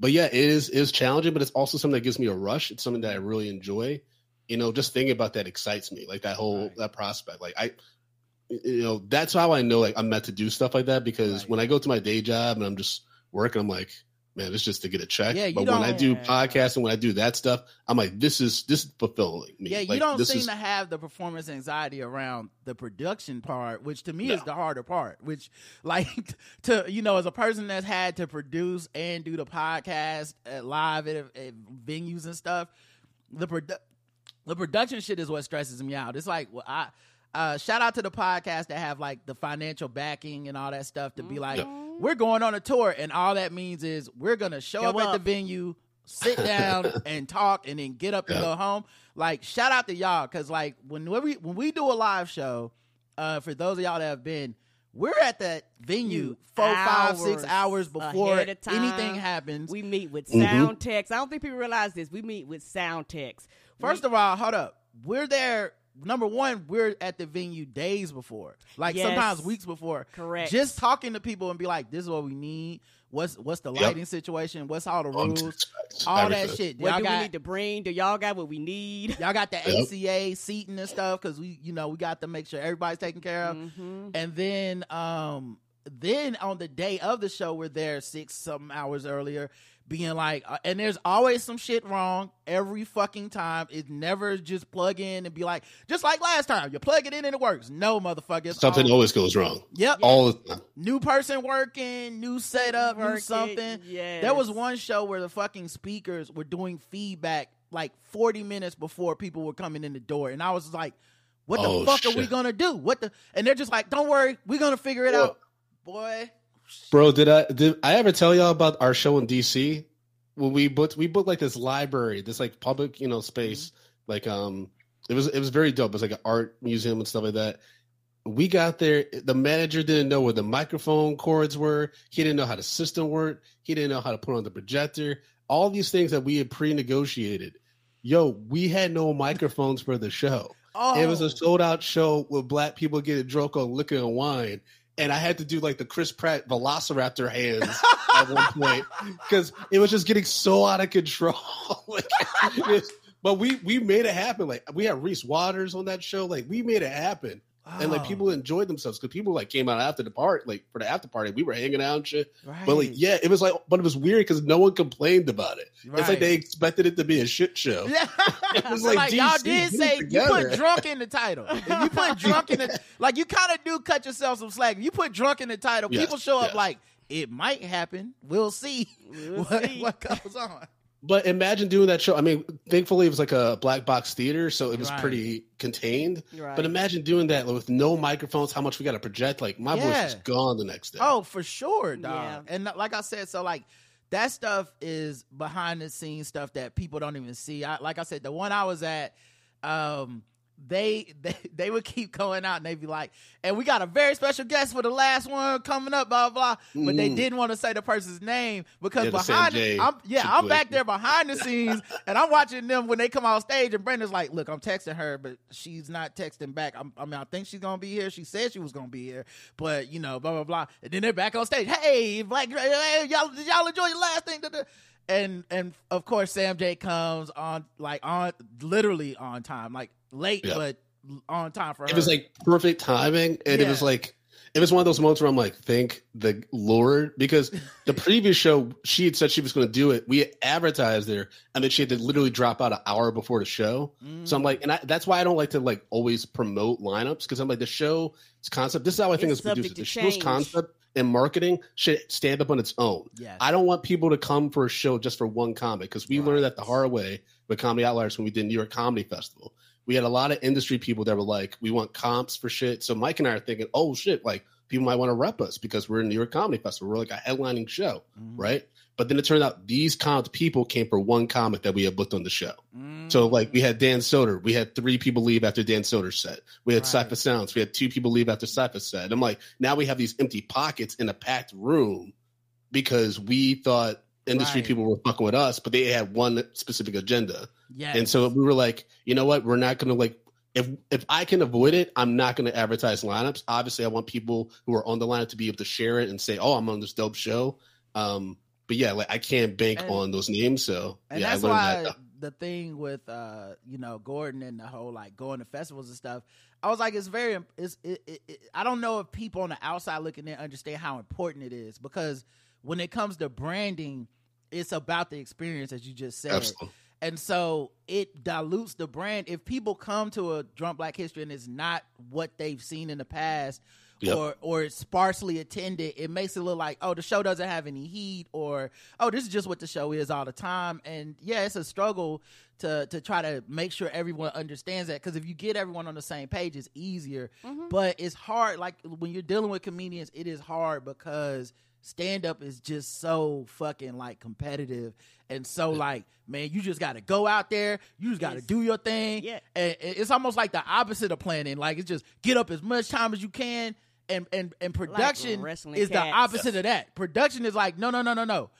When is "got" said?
78.18-78.36, 79.32-79.50, 81.96-82.20, 128.48-128.78, 188.84-188.92, 203.64-203.82, 346.80-346.94, 348.20-348.30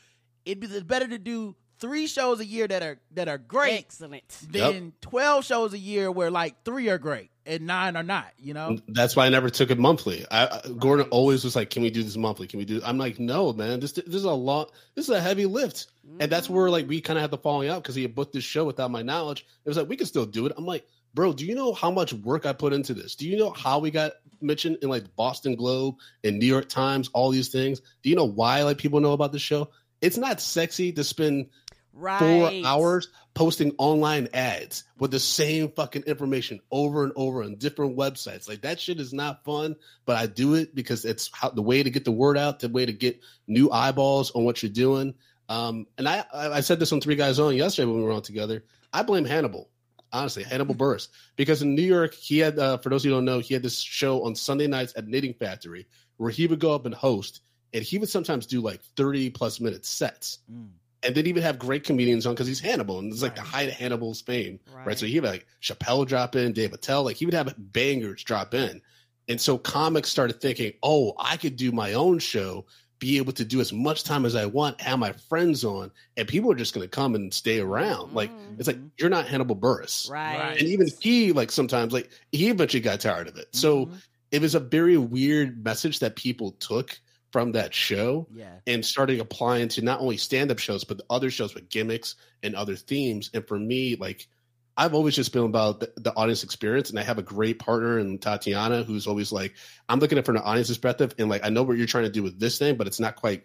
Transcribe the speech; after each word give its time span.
It'd 0.45 0.61
be 0.61 0.67
it 0.67 0.73
is 0.73 0.83
better 0.85 1.09
to 1.09 1.19
do 1.19 1.55
three 1.81 2.07
shows 2.07 2.41
a 2.41 2.45
year 2.47 2.67
that 2.69 2.83
are 2.83 2.99
that 3.13 3.29
are 3.29 3.39
great 3.39 3.79
Excellent. 3.81 4.29
than 4.51 4.93
12 5.03 5.45
shows 5.45 5.73
a 5.75 5.79
year 5.79 6.11
where 6.11 6.31
like 6.31 6.63
three 6.65 6.89
are 6.89 6.99
great 6.99 7.31
and 7.47 7.67
nine 7.67 7.97
are 7.97 8.03
not. 8.03 8.33
You 8.39 8.55
know, 8.55 8.79
That's 8.89 9.17
why 9.17 9.27
I 9.27 9.29
never 9.29 9.51
took 9.51 9.71
it 9.71 9.79
monthly. 9.79 10.25
I, 10.31 10.47
I 10.47 10.69
Gordon 10.79 11.07
always 11.11 11.45
was 11.45 11.57
like, 11.57 11.71
"Can 11.71 11.83
we 11.83 11.91
do 11.91 12.03
this 12.03 12.17
monthly? 12.17 12.47
Can 12.47 12.59
we 12.59 12.65
do?" 12.65 12.81
I'm 12.85 12.99
like, 12.99 13.19
"No, 13.19 13.53
man. 13.53 13.81
This 13.81 13.93
this 13.93 14.07
is 14.07 14.25
a 14.25 14.33
lot. 14.33 14.73
This 14.95 15.07
is 15.09 15.15
a 15.15 15.21
heavy 15.21 15.47
lift." 15.47 15.89
And 16.21 16.31
that's 16.31 16.49
mm. 16.49 16.51
where 16.51 16.71
like 16.71 16.89
we 16.89 17.01
kind 17.01 17.19
of 17.19 17.23
had 17.23 17.31
the 17.31 17.39
falling 17.39 17.69
out 17.69 17.83
because 17.83 17.95
he 17.95 18.03
had 18.03 18.15
booked 18.15 18.33
this 18.33 18.45
show 18.45 18.65
without 18.65 18.91
my 18.91 19.03
knowledge. 19.03 19.47
It 19.65 19.69
was 19.69 19.77
like 19.77 19.89
we 19.89 19.97
could 19.97 20.09
still 20.09 20.27
do 20.27 20.47
it. 20.47 20.53
I'm 20.57 20.67
like, 20.67 20.87
bro, 21.15 21.33
do 21.33 21.47
you 21.47 21.55
know 21.55 21.73
how 21.73 21.91
much 21.91 22.13
work 22.13 22.47
I 22.47 22.53
put 22.53 22.73
into 22.73 22.95
this? 22.95 23.15
Do 23.15 23.29
you 23.29 23.37
know 23.37 23.51
how 23.51 23.79
we 23.79 23.91
got 23.91 24.13
mentioned 24.41 24.79
in 24.83 24.89
like 24.89 25.15
Boston 25.17 25.55
Globe 25.55 25.97
and 26.23 26.39
New 26.39 26.47
York 26.47 26.69
Times, 26.69 27.09
all 27.13 27.31
these 27.31 27.49
things? 27.49 27.81
Do 28.03 28.11
you 28.11 28.17
know 28.17 28.29
why 28.29 28.63
like 28.63 28.79
people 28.79 29.01
know 29.01 29.13
about 29.13 29.33
the 29.33 29.39
show? 29.39 29.71
It's 30.01 30.19
not 30.19 30.41
sexy 30.41 30.93
to 30.93 31.05
spend 31.05 31.47
right. 31.95 32.19
four 32.19 32.69
hours 32.69 33.09
posting 33.35 33.75
online 33.79 34.29
ads 34.35 34.85
with 34.99 35.11
the 35.11 35.19
same 35.19 35.71
fucking 35.71 36.03
information 36.03 36.61
over 36.71 37.05
and 37.05 37.13
over 37.17 37.43
on 37.43 37.57
different 37.57 37.97
websites. 37.97 38.49
Like 38.49 38.63
that 38.63 38.81
shit 38.81 39.01
is 39.01 39.13
not 39.13 39.45
fun, 39.45 39.77
but 40.05 40.17
I 40.17 40.27
do 40.27 40.55
it 40.55 40.75
because 40.75 41.05
it's 41.05 41.31
how, 41.33 41.51
the 41.51 41.63
way 41.63 41.83
to 41.83 41.91
get 41.91 42.05
the 42.05 42.13
word 42.13 42.39
out, 42.39 42.61
the 42.61 42.69
way 42.69 42.87
to 42.87 42.93
get 42.93 43.21
new 43.47 43.71
eyeballs 43.71 44.31
on 44.33 44.45
what 44.45 44.63
you're 44.63 44.73
doing. 44.73 45.15
Um, 45.49 45.87
and 45.99 46.09
I, 46.09 46.25
I 46.33 46.61
said 46.61 46.79
this 46.79 46.93
on 46.93 47.01
Three 47.01 47.17
Guys 47.17 47.39
On 47.39 47.55
yesterday 47.55 47.87
when 47.87 47.99
we 47.99 48.05
were 48.05 48.13
on 48.13 48.23
together. 48.23 48.65
I 48.93 49.03
blame 49.03 49.25
Hannibal, 49.25 49.69
honestly, 50.13 50.43
Hannibal 50.43 50.75
Buress, 50.75 51.09
because 51.37 51.61
in 51.63 51.75
New 51.75 51.83
York 51.83 52.15
he 52.15 52.39
had, 52.39 52.59
uh, 52.59 52.79
for 52.79 52.89
those 52.89 53.05
who 53.05 53.11
don't 53.11 53.25
know, 53.25 53.41
he 53.41 53.55
had 53.55 53.63
this 53.63 53.79
show 53.79 54.25
on 54.25 54.35
Sunday 54.35 54.69
nights 54.69 54.95
at 54.97 55.07
Knitting 55.07 55.35
Factory 55.35 55.87
where 56.17 56.31
he 56.31 56.47
would 56.47 56.61
go 56.61 56.75
up 56.75 56.87
and 56.87 56.95
host, 56.95 57.41
and 57.73 57.83
he 57.83 57.99
would 57.99 58.09
sometimes 58.09 58.47
do 58.47 58.61
like 58.61 58.81
thirty 58.97 59.31
plus 59.31 59.61
minute 59.61 59.85
sets 59.85 60.39
Mm. 60.51 60.69
And 61.05 61.15
then 61.15 61.27
even 61.27 61.43
have 61.43 61.59
great 61.59 61.85
comedians 61.85 62.25
on 62.27 62.35
because 62.35 62.47
he's 62.47 62.61
Hannibal, 62.61 62.99
and 62.99 63.13
it's 63.13 63.23
like 63.23 63.35
the 63.37 63.43
height 63.43 63.69
of 63.69 63.75
Hannibal's 63.75 64.23
fame, 64.23 64.59
right? 64.73 64.87
Right. 64.87 64.99
So 64.99 65.07
he 65.07 65.21
would 65.21 65.29
like 65.29 65.47
Chappelle 65.61 66.07
drop 66.07 66.35
in, 66.35 66.53
Dave 66.53 66.73
Attell, 66.73 67.05
like 67.05 67.17
he 67.17 67.27
would 67.27 67.35
have 67.35 67.55
bangers 67.59 68.25
drop 68.25 68.55
in, 68.55 68.81
and 69.29 69.41
so 69.41 69.59
comics 69.59 70.09
started 70.09 70.41
thinking, 70.41 70.73
oh, 70.83 71.13
I 71.19 71.37
could 71.37 71.57
do 71.57 71.73
my 71.73 71.93
own 71.93 72.19
show, 72.21 72.65
be 73.01 73.19
able 73.19 73.33
to 73.35 73.45
do 73.45 73.61
as 73.61 73.71
much 73.73 74.05
time 74.05 74.25
as 74.25 74.35
I 74.35 74.47
want, 74.47 74.81
have 74.81 74.99
my 74.99 75.13
friends 75.13 75.63
on, 75.65 75.91
and 76.17 76.27
people 76.27 76.51
are 76.51 76.55
just 76.57 76.73
going 76.75 76.85
to 76.85 76.89
come 76.91 77.15
and 77.15 77.35
stay 77.35 77.61
around. 77.61 78.13
Like 78.15 78.31
Mhm. 78.31 78.59
it's 78.59 78.67
like 78.67 78.79
you're 78.99 79.11
not 79.11 79.27
Hannibal 79.27 79.57
Buress, 79.57 80.09
Right. 80.09 80.39
Right. 80.39 80.59
and 80.59 80.69
even 80.69 80.89
he 81.01 81.33
like 81.33 81.53
sometimes 81.53 81.93
like 81.93 82.11
he 82.33 82.49
eventually 82.49 82.81
got 82.81 83.01
tired 83.01 83.29
of 83.29 83.37
it. 83.37 83.49
So 83.53 83.87
Mhm. 83.87 84.03
it 84.31 84.41
was 84.41 84.55
a 84.55 84.61
very 84.61 84.97
weird 84.97 85.63
message 85.65 85.99
that 85.99 86.17
people 86.17 86.53
took 86.53 86.99
from 87.35 87.51
that 87.51 87.75
show 87.75 88.29
yeah, 88.33 88.61
and 88.65 88.87
starting 88.87 89.19
applying 89.19 89.67
to 89.67 89.83
not 89.83 89.99
only 89.99 90.17
stand-up 90.17 90.61
shows 90.61 90.85
but 90.85 90.99
the 90.99 91.05
other 91.11 91.33
shows 91.33 91.53
with 91.53 91.69
gimmicks 91.69 92.15
and 92.45 92.55
other 92.55 92.77
themes. 92.77 93.29
And 93.35 93.45
for 93.45 93.59
me 93.59 93.97
like 93.97 94.29
i've 94.77 94.95
always 94.95 95.17
just 95.17 95.33
been 95.33 95.43
about 95.43 95.81
the, 95.81 95.93
the 95.97 96.15
audience 96.15 96.45
experience 96.45 96.91
and 96.91 96.99
i 97.01 97.03
have 97.03 97.19
a 97.19 97.25
great 97.25 97.59
partner 97.59 97.99
in 97.99 98.19
tatiana 98.19 98.85
who's 98.85 99.09
always 99.09 99.33
like 99.33 99.57
i'm 99.89 99.99
looking 99.99 100.17
at 100.17 100.23
it 100.23 100.27
from 100.27 100.37
the 100.37 100.45
audience 100.45 100.69
perspective 100.69 101.13
and 101.19 101.29
like 101.29 101.45
i 101.45 101.49
know 101.49 101.65
what 101.65 101.77
you're 101.77 101.89
trying 101.89 102.05
to 102.05 102.11
do 102.11 102.23
with 102.23 102.39
this 102.39 102.57
thing 102.57 102.77
but 102.77 102.87
it's 102.87 103.01
not 103.01 103.17
quite 103.17 103.43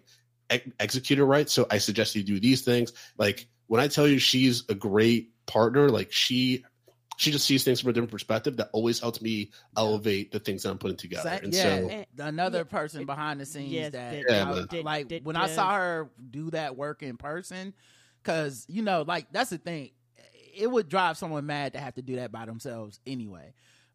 ex- 0.50 0.70
executed 0.78 1.24
right 1.24 1.50
so 1.50 1.66
i 1.68 1.78
suggest 1.78 2.14
you 2.14 2.22
do 2.22 2.38
these 2.38 2.62
things. 2.62 2.92
Like 3.18 3.48
when 3.66 3.80
i 3.80 3.88
tell 3.88 4.06
you 4.06 4.20
she's 4.20 4.62
a 4.68 4.74
great 4.76 5.32
partner 5.46 5.88
like 5.88 6.12
she 6.12 6.64
she 7.20 7.30
just 7.30 7.44
sees 7.46 7.64
things 7.64 7.80
from 7.82 7.90
a 7.90 7.92
different 7.92 8.10
perspective 8.10 8.56
that 8.56 8.70
always 8.72 8.98
helps 8.98 9.20
me 9.20 9.50
elevate 9.76 10.32
the 10.32 10.38
things 10.40 10.62
that 10.62 10.70
i'm 10.70 10.78
putting 10.78 10.96
together 10.96 11.28
Sa- 11.28 11.44
and 11.44 11.52
yeah, 11.52 11.62
so 11.62 11.88
And- 11.88 12.06
another 12.18 12.58
yeah, 12.58 12.64
person 12.78 13.04
behind 13.04 13.38
the 13.40 13.44
scenes 13.46 13.70
yes, 13.72 13.92
that, 13.92 14.12
that- 14.12 14.24
Yeah, 14.26 14.42
I- 14.50 14.54
man. 14.54 14.66
that- 14.70 14.84
like 14.84 15.08
that 15.10 15.24
when 15.24 15.36
I 15.36 15.48
saw 15.48 15.74
her 15.76 16.10
do 16.30 16.50
that 16.52 16.76
work 16.76 17.02
in 17.02 17.18
person, 17.18 17.74
because 18.22 18.64
you 18.68 18.80
know, 18.82 19.02
like 19.06 19.30
that's 19.32 19.50
the 19.50 19.58
thing, 19.58 19.90
it 20.56 20.66
would 20.70 20.88
drive 20.88 21.18
someone 21.18 21.44
mad 21.46 21.74
to 21.74 21.78
have 21.78 21.94
to 21.96 22.02
do 22.02 22.16
that 22.16 22.32
by 22.32 22.46
themselves 22.46 23.00
anyway. 23.06 23.52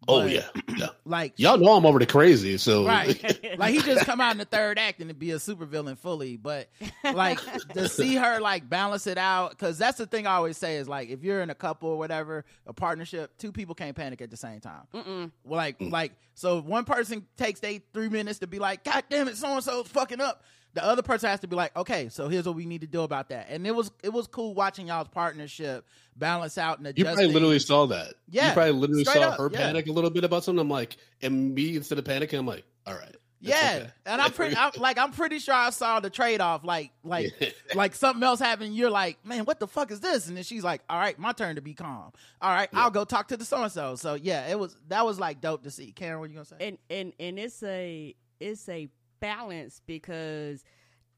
Oh 0.08 0.22
But, 0.22 0.32
yeah, 0.32 0.48
yeah. 0.78 0.88
like 1.06 1.34
y'all 1.38 1.58
know 1.58 1.74
i'm 1.74 1.86
over 1.86 2.00
the 2.00 2.06
crazy 2.06 2.58
so 2.58 2.86
right, 2.86 3.58
like 3.58 3.74
he 3.74 3.82
just 3.82 4.06
come 4.06 4.22
out 4.22 4.32
in 4.32 4.38
the 4.38 4.46
third 4.46 4.78
act 4.78 5.02
and 5.02 5.18
be 5.18 5.32
a 5.32 5.36
supervillain 5.36 5.98
fully, 5.98 6.38
but 6.38 6.70
like 7.04 7.40
to 7.74 7.88
see 7.88 8.16
her 8.16 8.40
like 8.40 8.70
balance 8.70 9.08
it 9.08 9.18
out 9.18 9.52
because 9.52 9.78
that's 9.78 9.98
the 9.98 10.06
thing 10.06 10.28
I 10.28 10.36
always 10.36 10.58
say 10.58 10.78
is 10.78 10.88
like 10.88 11.10
if 11.10 11.24
you're 11.24 11.42
in 11.42 11.50
a 11.50 11.56
couple 11.56 11.90
or 11.90 11.98
whatever, 11.98 12.46
a 12.66 12.74
partnership, 12.74 13.38
two 13.38 13.52
people 13.52 13.76
can't 13.76 13.96
panic 13.96 14.22
at 14.22 14.30
the 14.30 14.38
same 14.38 14.60
time. 14.60 14.84
Mm-mm. 14.94 15.32
Well, 15.44 15.58
like 15.58 15.78
like 15.80 16.14
so 16.34 16.60
if 16.60 16.66
one 16.66 16.86
person 16.86 17.26
takes 17.38 17.60
they 17.60 17.84
three 17.94 18.10
minutes 18.10 18.40
to 18.40 18.48
be 18.48 18.60
like 18.60 18.84
god 18.84 19.04
damn 19.10 19.28
it 19.28 19.38
so 19.38 19.48
and 19.48 19.64
so's 19.64 19.88
fucking 19.88 20.22
up 20.22 20.44
the 20.76 20.84
other 20.84 21.02
person 21.02 21.30
has 21.30 21.40
to 21.40 21.48
be 21.48 21.56
like 21.56 21.76
okay 21.76 22.10
so 22.10 22.28
here's 22.28 22.46
what 22.46 22.56
we 22.56 22.66
need 22.66 22.82
to 22.82 22.88
do 22.88 23.02
about 23.02 23.30
that 23.30 23.48
and 23.50 23.66
it 23.66 23.74
was 23.74 23.90
it 24.04 24.10
was 24.14 24.28
cool 24.28 24.54
watching 24.54 24.88
y'all's 24.88 25.08
partnership 25.08 25.86
balance 26.16 26.58
out 26.58 26.78
and 26.78 26.88
adjust 26.88 26.98
You 26.98 27.06
probably 27.06 27.28
literally 27.28 27.60
saw 27.60 27.86
that. 27.88 28.14
Yeah, 28.30 28.50
You 28.50 28.54
probably 28.54 28.72
literally 28.74 29.04
saw 29.04 29.20
up, 29.20 29.38
her 29.38 29.50
yeah. 29.52 29.58
panic 29.58 29.88
a 29.88 29.92
little 29.92 30.10
bit 30.10 30.24
about 30.24 30.44
something. 30.44 30.62
I'm 30.62 30.70
like, 30.70 30.98
and 31.22 31.54
me 31.54 31.76
instead 31.76 32.00
of 32.00 32.06
panicking, 32.06 32.40
I'm 32.40 32.48
like, 32.48 32.64
all 32.88 32.94
right. 32.94 33.16
yeah 33.42 33.80
okay. 33.82 33.92
and 34.06 34.22
i'm 34.22 34.32
pretty 34.32 34.56
I'm, 34.56 34.72
like 34.78 34.98
i'm 34.98 35.12
pretty 35.12 35.40
sure 35.40 35.54
i 35.54 35.70
saw 35.70 36.00
the 36.00 36.10
trade-off 36.10 36.64
like 36.64 36.92
like 37.04 37.56
like 37.76 37.94
something 37.94 38.24
else 38.24 38.40
happened 38.40 38.76
you're 38.76 38.90
like 38.90 39.24
man 39.26 39.44
what 39.46 39.60
the 39.60 39.68
fuck 39.68 39.92
is 39.92 40.00
this 40.00 40.28
and 40.28 40.38
then 40.38 40.44
she's 40.44 40.64
like 40.64 40.82
all 40.90 40.98
right 40.98 41.20
my 41.20 41.32
turn 41.32 41.56
to 41.56 41.62
be 41.62 41.74
calm 41.74 42.12
all 42.42 42.52
right 42.52 42.70
i'll 42.74 42.90
go 42.90 43.04
talk 43.04 43.28
to 43.28 43.38
the 43.38 43.46
so-and-so 43.46 43.96
so 43.96 44.14
yeah 44.16 44.48
it 44.48 44.58
was 44.58 44.76
that 44.88 45.06
was 45.06 45.20
like 45.20 45.42
dope 45.42 45.64
to 45.64 45.70
see 45.70 45.92
karen 45.92 46.20
what 46.20 46.30
you 46.30 46.36
gonna 46.36 46.46
say 46.46 46.56
and 46.60 46.78
and 46.90 47.14
and 47.20 47.38
it's 47.38 47.62
a 47.64 48.16
it's 48.40 48.68
a 48.70 48.90
balance 49.20 49.82
because 49.86 50.64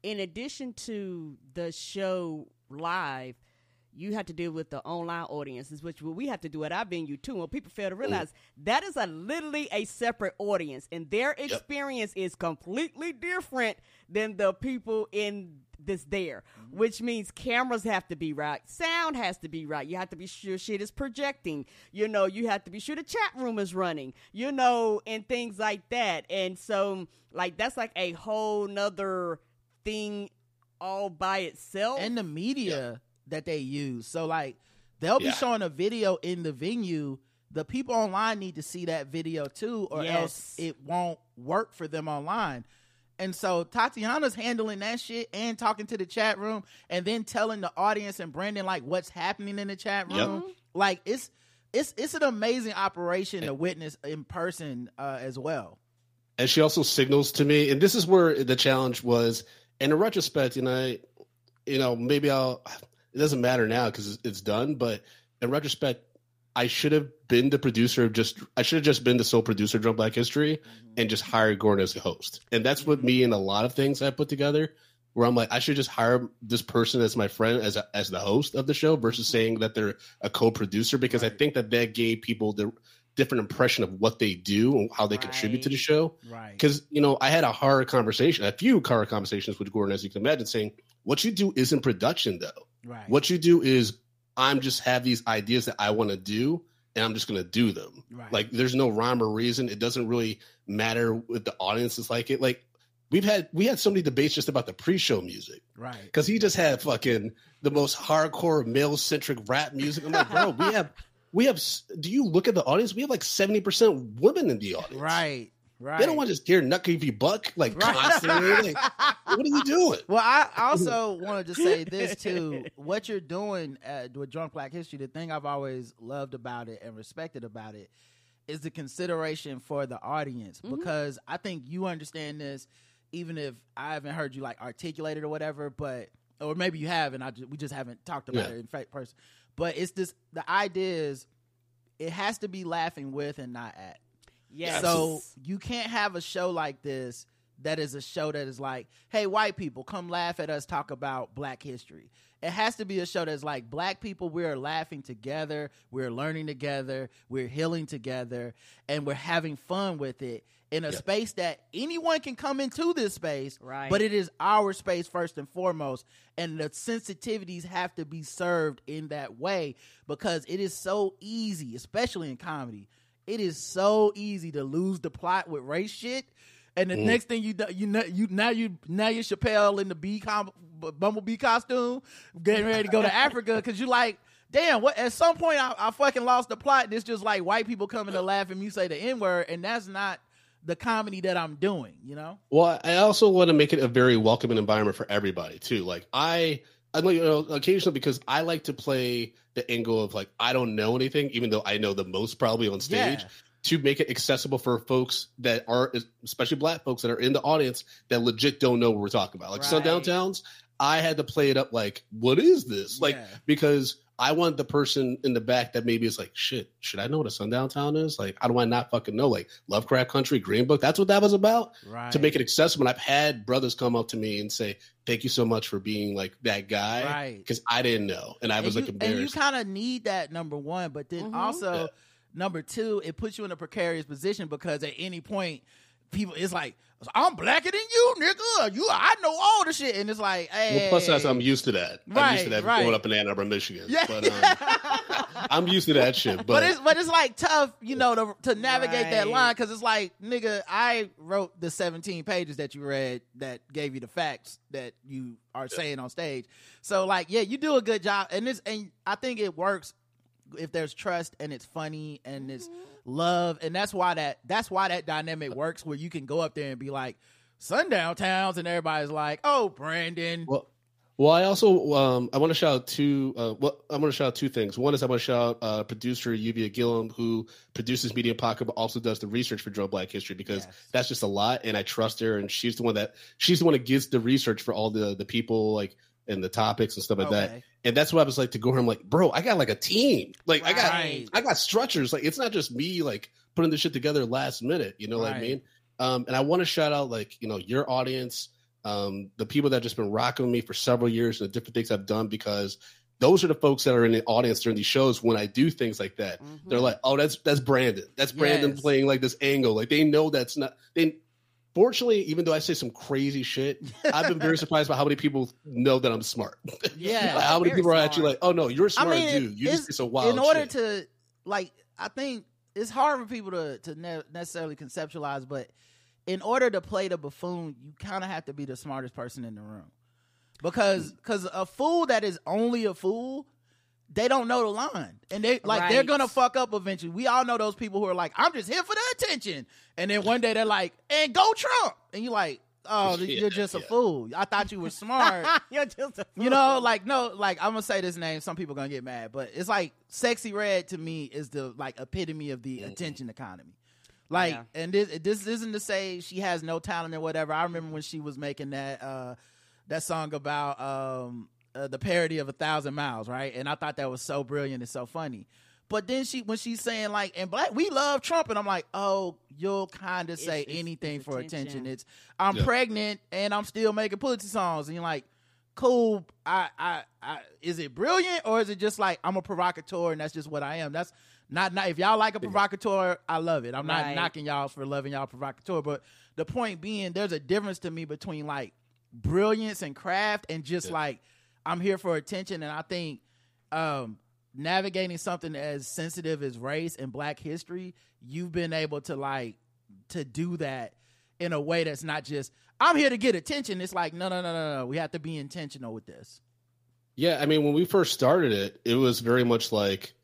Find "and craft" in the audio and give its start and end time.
389.80-390.44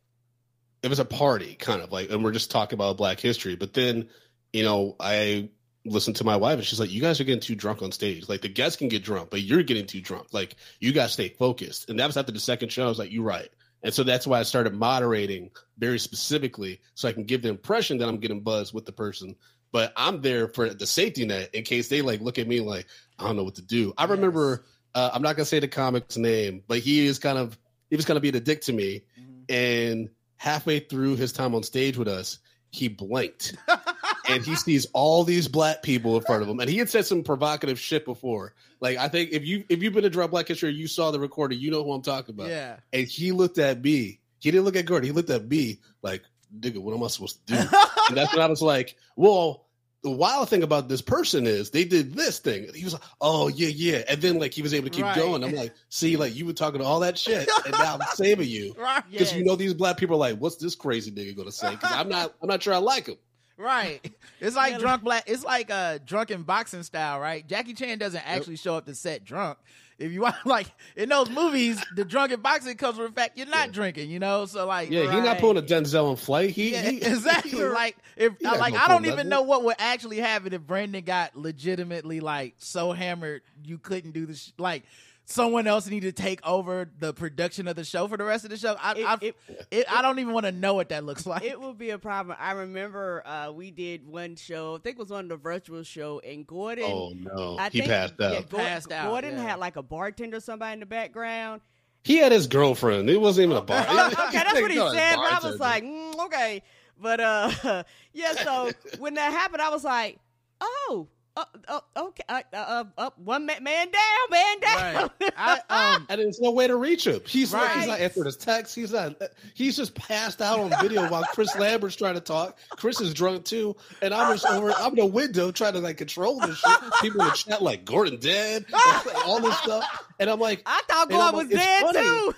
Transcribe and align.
it 0.83 0.89
was 0.89 1.01
a 1.01 1.05
party, 1.05 1.57
kind 1.57 1.83
of 1.83 1.91
like, 1.91 2.11
and 2.11 2.23
we're 2.23 2.31
just 2.31 2.51
talking 2.53 2.77
about 2.77 2.97
Black 2.97 3.19
history. 3.19 3.57
But 3.57 3.75
then, 3.75 4.09
you 4.53 4.63
know, 4.63 4.95
I 5.01 5.49
listened 5.87 6.17
to 6.17 6.25
my 6.25 6.37
wife, 6.37 6.57
and 6.57 6.65
she's 6.65 6.81
like, 6.81 6.93
"You 6.93 7.01
guys 7.01 7.21
are 7.21 7.25
getting 7.25 7.41
too 7.41 7.55
drunk 7.55 7.83
on 7.83 7.93
stage. 7.93 8.29
Like 8.29 8.41
the 8.41 8.49
guests 8.49 8.77
can 8.77 8.89
get 8.89 9.05
drunk, 9.05 9.31
but 9.31 9.43
you're 9.43 9.63
getting 9.63 9.87
too 9.87 10.01
drunk. 10.01 10.29
Like 10.33 10.57
you 10.81 10.93
guys 10.93 11.13
stay 11.13 11.29
focused." 11.29 11.91
And 11.91 11.99
that 11.99 12.07
was 12.07 12.17
after 12.17 12.33
the 12.33 12.41
second 12.41 12.71
show. 12.71 12.85
I 12.85 12.89
was 12.89 12.99
like, 12.99 13.13
"You're 13.13 13.25
right." 13.25 13.49
And 13.85 13.93
so 13.93 14.03
that's 14.03 14.27
why 14.27 14.41
I 14.41 14.45
started 14.45 14.75
moderating 14.75 15.51
very 15.77 15.99
specifically 15.99 16.81
so 16.95 17.07
I 17.07 17.13
can 17.13 17.25
give 17.25 17.43
the 17.43 17.51
impression 17.51 17.99
that 17.99 18.09
I'm 18.09 18.17
getting 18.17 18.41
buzzed 18.41 18.73
with 18.73 18.87
the 18.87 18.93
person. 18.93 19.37
But 19.73 19.93
I'm 19.95 20.23
there 20.23 20.49
for 20.49 20.71
the 20.71 20.87
safety 20.87 21.27
net 21.27 21.55
in 21.55 21.65
case 21.65 21.89
they 21.89 22.01
like 22.01 22.23
look 22.23 22.39
at 22.39 22.49
me 22.49 22.61
like, 22.61 22.87
I 23.19 23.27
don't 23.27 23.37
know 23.37 23.45
what 23.45 23.57
to 23.57 23.63
do. 23.63 23.93
I 23.99 24.07
remember, 24.07 24.65
uh, 24.95 25.11
I'm 25.13 25.21
not 25.21 25.37
going 25.37 25.45
to 25.45 25.49
say 25.49 25.59
the 25.59 25.69
comic's 25.69 26.17
name, 26.17 26.63
but 26.67 26.79
he 26.79 27.07
is 27.07 27.19
kind 27.19 27.37
of, 27.37 27.59
he 27.91 27.97
was 27.97 28.07
kind 28.07 28.17
of 28.17 28.23
being 28.23 28.37
a 28.37 28.41
dick 28.41 28.63
to 28.63 28.73
me. 28.73 29.03
And 29.51 30.09
halfway 30.37 30.79
through 30.79 31.17
his 31.17 31.33
time 31.33 31.55
on 31.55 31.63
stage 31.63 31.99
with 31.99 32.09
us, 32.09 32.39
he 32.71 32.89
blinked 32.89 33.55
and 34.29 34.45
he 34.45 34.55
sees 34.57 34.87
all 34.93 35.25
these 35.25 35.49
black 35.49 35.83
people 35.83 36.17
in 36.17 36.23
front 36.23 36.43
of 36.43 36.49
him. 36.49 36.61
And 36.61 36.69
he 36.71 36.79
had 36.79 36.89
said 36.91 37.07
some 37.07 37.23
provocative 37.23 37.79
shit 37.79 38.05
before. 38.05 38.55
Like 38.81 38.99
I 38.99 39.09
think 39.09 39.31
if 39.33 39.45
you 39.45 39.65
if 39.69 39.83
you've 39.83 39.93
been 39.95 40.03
to 40.03 40.11
Drunk 40.11 40.31
Black 40.31 40.49
History, 40.49 40.73
you 40.73 40.87
saw 40.87 41.11
the 41.11 41.21
recording, 41.21 41.59
you 41.59 41.71
know 41.71 41.85
who 41.85 41.93
I'm 41.93 42.03
talking 42.03 42.35
about. 42.35 42.49
Yeah. 42.49 42.77
And 42.93 43.07
he 43.07 43.33
looked 43.33 43.59
at 43.59 43.83
me. 43.83 44.21
He 44.41 44.51
didn't 44.51 44.65
look 44.65 44.77
at 44.77 44.85
Gordon. 44.87 45.07
He 45.07 45.13
looked 45.13 45.31
at 45.31 45.49
me 45.49 45.81
like, 46.03 46.23
nigga, 46.59 46.79
what 46.79 46.95
am 46.95 47.03
I 47.03 47.07
supposed 47.07 47.47
to 47.47 47.55
do? 47.55 47.59
and 48.09 48.17
that's 48.17 48.33
when 48.35 48.43
I 48.43 48.47
was 48.47 48.61
like, 48.63 48.97
well, 49.17 49.63
the 50.03 50.11
wild 50.11 50.51
thing 50.51 50.63
about 50.63 50.87
this 50.87 51.01
person 51.01 51.47
is 51.47 51.71
they 51.71 51.85
did 51.87 52.13
this 52.13 52.39
thing. 52.39 52.69
He 52.75 52.85
was 52.85 52.93
like, 52.93 53.03
oh 53.23 53.49
yeah, 53.49 53.69
yeah. 53.69 54.03
And 54.07 54.21
then 54.21 54.39
like 54.39 54.53
he 54.53 54.61
was 54.61 54.75
able 54.75 54.85
to 54.85 54.91
keep 54.91 55.07
Right. 55.07 55.17
going. 55.17 55.43
I'm 55.43 55.55
like, 55.55 55.73
see, 55.89 56.19
like 56.19 56.35
you 56.37 56.45
were 56.45 56.53
talking 56.53 56.83
all 56.83 57.01
that 57.01 57.17
shit, 57.17 57.49
and 57.65 57.73
now 57.73 57.95
I'm 57.95 58.03
saving 58.13 58.49
you. 58.51 58.75
Right. 58.79 59.03
Because 59.11 59.33
you 59.35 59.45
know 59.47 59.57
these 59.57 59.73
black 59.73 59.97
people 59.97 60.17
are 60.17 60.19
like, 60.19 60.37
what's 60.37 60.57
this 60.57 60.75
crazy 60.75 61.11
nigga 61.11 61.35
gonna 61.35 61.51
say? 61.51 61.71
Because 61.71 61.91
I'm 61.93 62.11
not, 62.11 62.35
I'm 62.43 62.49
not 62.49 62.63
sure 62.63 62.75
I 62.75 62.79
like 62.79 63.07
him. 63.07 63.17
Right. 63.57 64.01
It's 64.41 64.57
like 64.57 64.73
Yeah, 64.73 64.79
drunk 64.79 65.05
black. 65.05 65.25
It's 65.27 65.43
like 65.45 65.71
uh 65.71 65.99
drunken 66.05 66.43
boxing 66.43 66.83
style, 66.83 67.19
right? 67.19 67.47
Jackie 67.49 67.73
Chan 67.73 67.97
doesn't 67.99 68.29
actually 68.29 68.57
show 68.57 68.75
up 68.77 68.85
to 68.87 68.95
set 68.95 69.25
drunk. 69.25 69.57
If 69.97 70.13
you 70.13 70.21
want, 70.23 70.35
like 70.45 70.67
in 70.97 71.09
those 71.09 71.31
movies, 71.31 71.83
the 71.97 72.05
drunken 72.05 72.41
boxing 72.43 72.77
comes 72.77 72.97
from 72.97 73.07
the 73.07 73.13
fact 73.13 73.39
you're 73.39 73.47
not 73.47 73.73
drinking, 73.73 74.11
you 74.11 74.19
know. 74.19 74.45
So 74.45 74.67
like, 74.67 74.91
Yeah, 74.91 75.03
he's 75.15 75.25
not 75.25 75.39
pulling 75.39 75.57
a 75.57 75.63
Denzel 75.63 76.11
in 76.11 76.17
flight. 76.17 76.51
He, 76.51 76.73
yeah, 76.73 76.83
he 76.91 76.97
exactly. 77.03 77.63
like 77.65 77.97
if 78.17 78.33
like 78.43 78.73
gonna 78.75 78.85
I 78.85 78.89
don't 78.89 79.05
even 79.07 79.17
nothing. 79.17 79.29
know 79.31 79.43
what 79.43 79.65
would 79.65 79.77
actually 79.79 80.19
happen 80.19 80.53
if 80.53 80.61
Brandon 80.63 81.03
got 81.05 81.35
legitimately 81.37 82.21
like 82.21 82.55
so 82.59 82.93
hammered 82.93 83.43
you 83.65 83.79
couldn't 83.79 84.11
do 84.11 84.27
this. 84.27 84.43
sh- 84.43 84.51
like 84.59 84.83
someone 85.27 85.67
else 85.67 85.87
need 85.89 86.01
to 86.01 86.13
take 86.13 86.47
over 86.47 86.91
the 86.99 87.13
production 87.15 87.67
of 87.69 87.77
the 87.77 87.85
show 87.85 88.07
for 88.09 88.17
the 88.17 88.25
rest 88.25 88.45
of 88.45 88.51
the 88.51 88.57
show. 88.59 88.77
I 88.81 88.93
It- 88.93 89.05
I, 89.07 89.19
it- 89.23 89.37
it, 89.71 89.87
I 89.93 90.03
don't 90.03 90.19
even 90.19 90.33
want 90.35 90.47
to 90.47 90.53
know 90.53 90.75
what 90.75 90.91
that 90.91 91.05
looks 91.05 91.27
like. 91.27 91.43
it 91.45 91.59
would 91.61 91.79
be 91.79 91.91
a 91.91 91.99
problem. 91.99 92.37
I 92.39 92.53
remember 92.53 93.23
uh, 93.27 93.51
we 93.53 93.71
did 93.71 94.07
one 94.07 94.37
show. 94.37 94.77
I 94.77 94.79
think 94.79 94.97
it 94.97 95.01
was 95.01 95.11
on 95.13 95.29
the 95.29 95.37
virtual 95.37 95.83
show, 95.83 96.21
and 96.21 96.47
Gordon. 96.47 96.85
Oh 96.87 97.13
no, 97.15 97.57
I 97.59 97.71
he 97.71 97.79
think, 97.81 97.91
passed 97.91 98.21
out. 98.21 98.33
Yeah, 98.35 98.43
Gor- 98.43 98.61
Passed 98.61 98.93
out, 98.93 99.09
Gordon 99.11 99.37
yeah. 99.37 99.43
had 99.43 99.59
like 99.59 99.77
a 99.77 99.83
bartender, 99.83 100.37
or 100.37 100.41
somebody 100.41 100.75
in 100.75 100.81
the 100.81 100.87
background. 100.87 101.61
He 102.03 102.19
had 102.19 102.33
his 102.33 102.47
girlfriend. 102.47 103.09
It 103.09 103.19
wasn't 103.19 103.47
even 103.47 103.57
a 103.57 103.63
bar. 103.63 103.81
okay, 103.89 104.31
that's 104.33 104.53
what 104.61 104.71
he 104.71 104.77
said. 104.77 105.17
But 105.17 105.33
I 105.33 105.41
was 105.43 105.59
like, 105.59 105.83
mm, 105.85 106.27
okay, 106.27 106.63
but 107.01 107.19
uh, 107.21 107.83
yeah. 108.13 108.33
So 108.35 108.71
when 108.99 109.15
that 109.15 109.33
happened, 109.33 109.63
I 109.63 109.71
was 109.71 109.85
like, 109.85 110.19
oh, 110.61 111.09
uh, 111.37 111.45
uh, 111.69 111.81
okay, 111.97 112.23
uh, 112.29 112.43
uh, 112.53 112.85
uh, 112.97 113.11
one 113.17 113.47
man, 113.47 113.63
man 113.63 113.89
down, 113.91 114.31
man 114.31 114.61
down. 114.61 115.11
Right. 115.21 115.33
I 115.37 115.61
um 115.97 116.07
and 116.09 116.21
there's 116.21 116.41
no 116.41 116.53
way 116.53 116.67
to 116.69 116.77
reach 116.77 117.07
him. 117.07 117.21
He's 117.27 117.53
like, 117.53 117.73
he's 117.73 117.87
not 117.89 117.99
answering 117.99 118.27
his 118.27 118.37
text. 118.37 118.75
He's 118.75 118.93
not. 118.93 119.21
He's 119.55 119.77
just 119.77 119.95
passed 119.97 120.41
out 120.41 120.61
on 120.61 120.73
video 120.81 121.09
while 121.09 121.25
Chris 121.33 121.55
Lambert's 121.57 121.97
trying 121.97 122.15
to 122.15 122.21
talk. 122.21 122.59
Chris 122.71 123.01
is 123.01 123.13
drunk 123.13 123.45
too, 123.45 123.75
and 124.01 124.15
I'm 124.15 124.33
just 124.33 124.47
over. 124.47 124.73
I'm 124.73 124.91
in 124.91 124.97
the 124.97 125.07
window 125.07 125.51
trying 125.51 125.73
to 125.73 125.81
like 125.81 125.97
control 125.97 126.39
this 126.41 126.59
shit. 126.59 126.79
People 127.01 127.23
in 127.23 127.29
the 127.29 127.33
chat 127.35 127.63
like 127.63 127.85
Gordon 127.85 128.19
dead, 128.21 128.67
all 129.27 129.41
this 129.41 129.59
stuff, 129.59 129.85
and 130.21 130.31
I'm 130.31 130.39
like, 130.39 130.63
I 130.67 130.83
thought 130.89 131.03
I'm 131.03 131.09
Gordon 131.09 131.37
was 131.37 131.47
like, 131.47 131.55
it's 131.55 131.65
dead 131.65 131.83
funny. 131.83 132.01
too. 132.01 132.35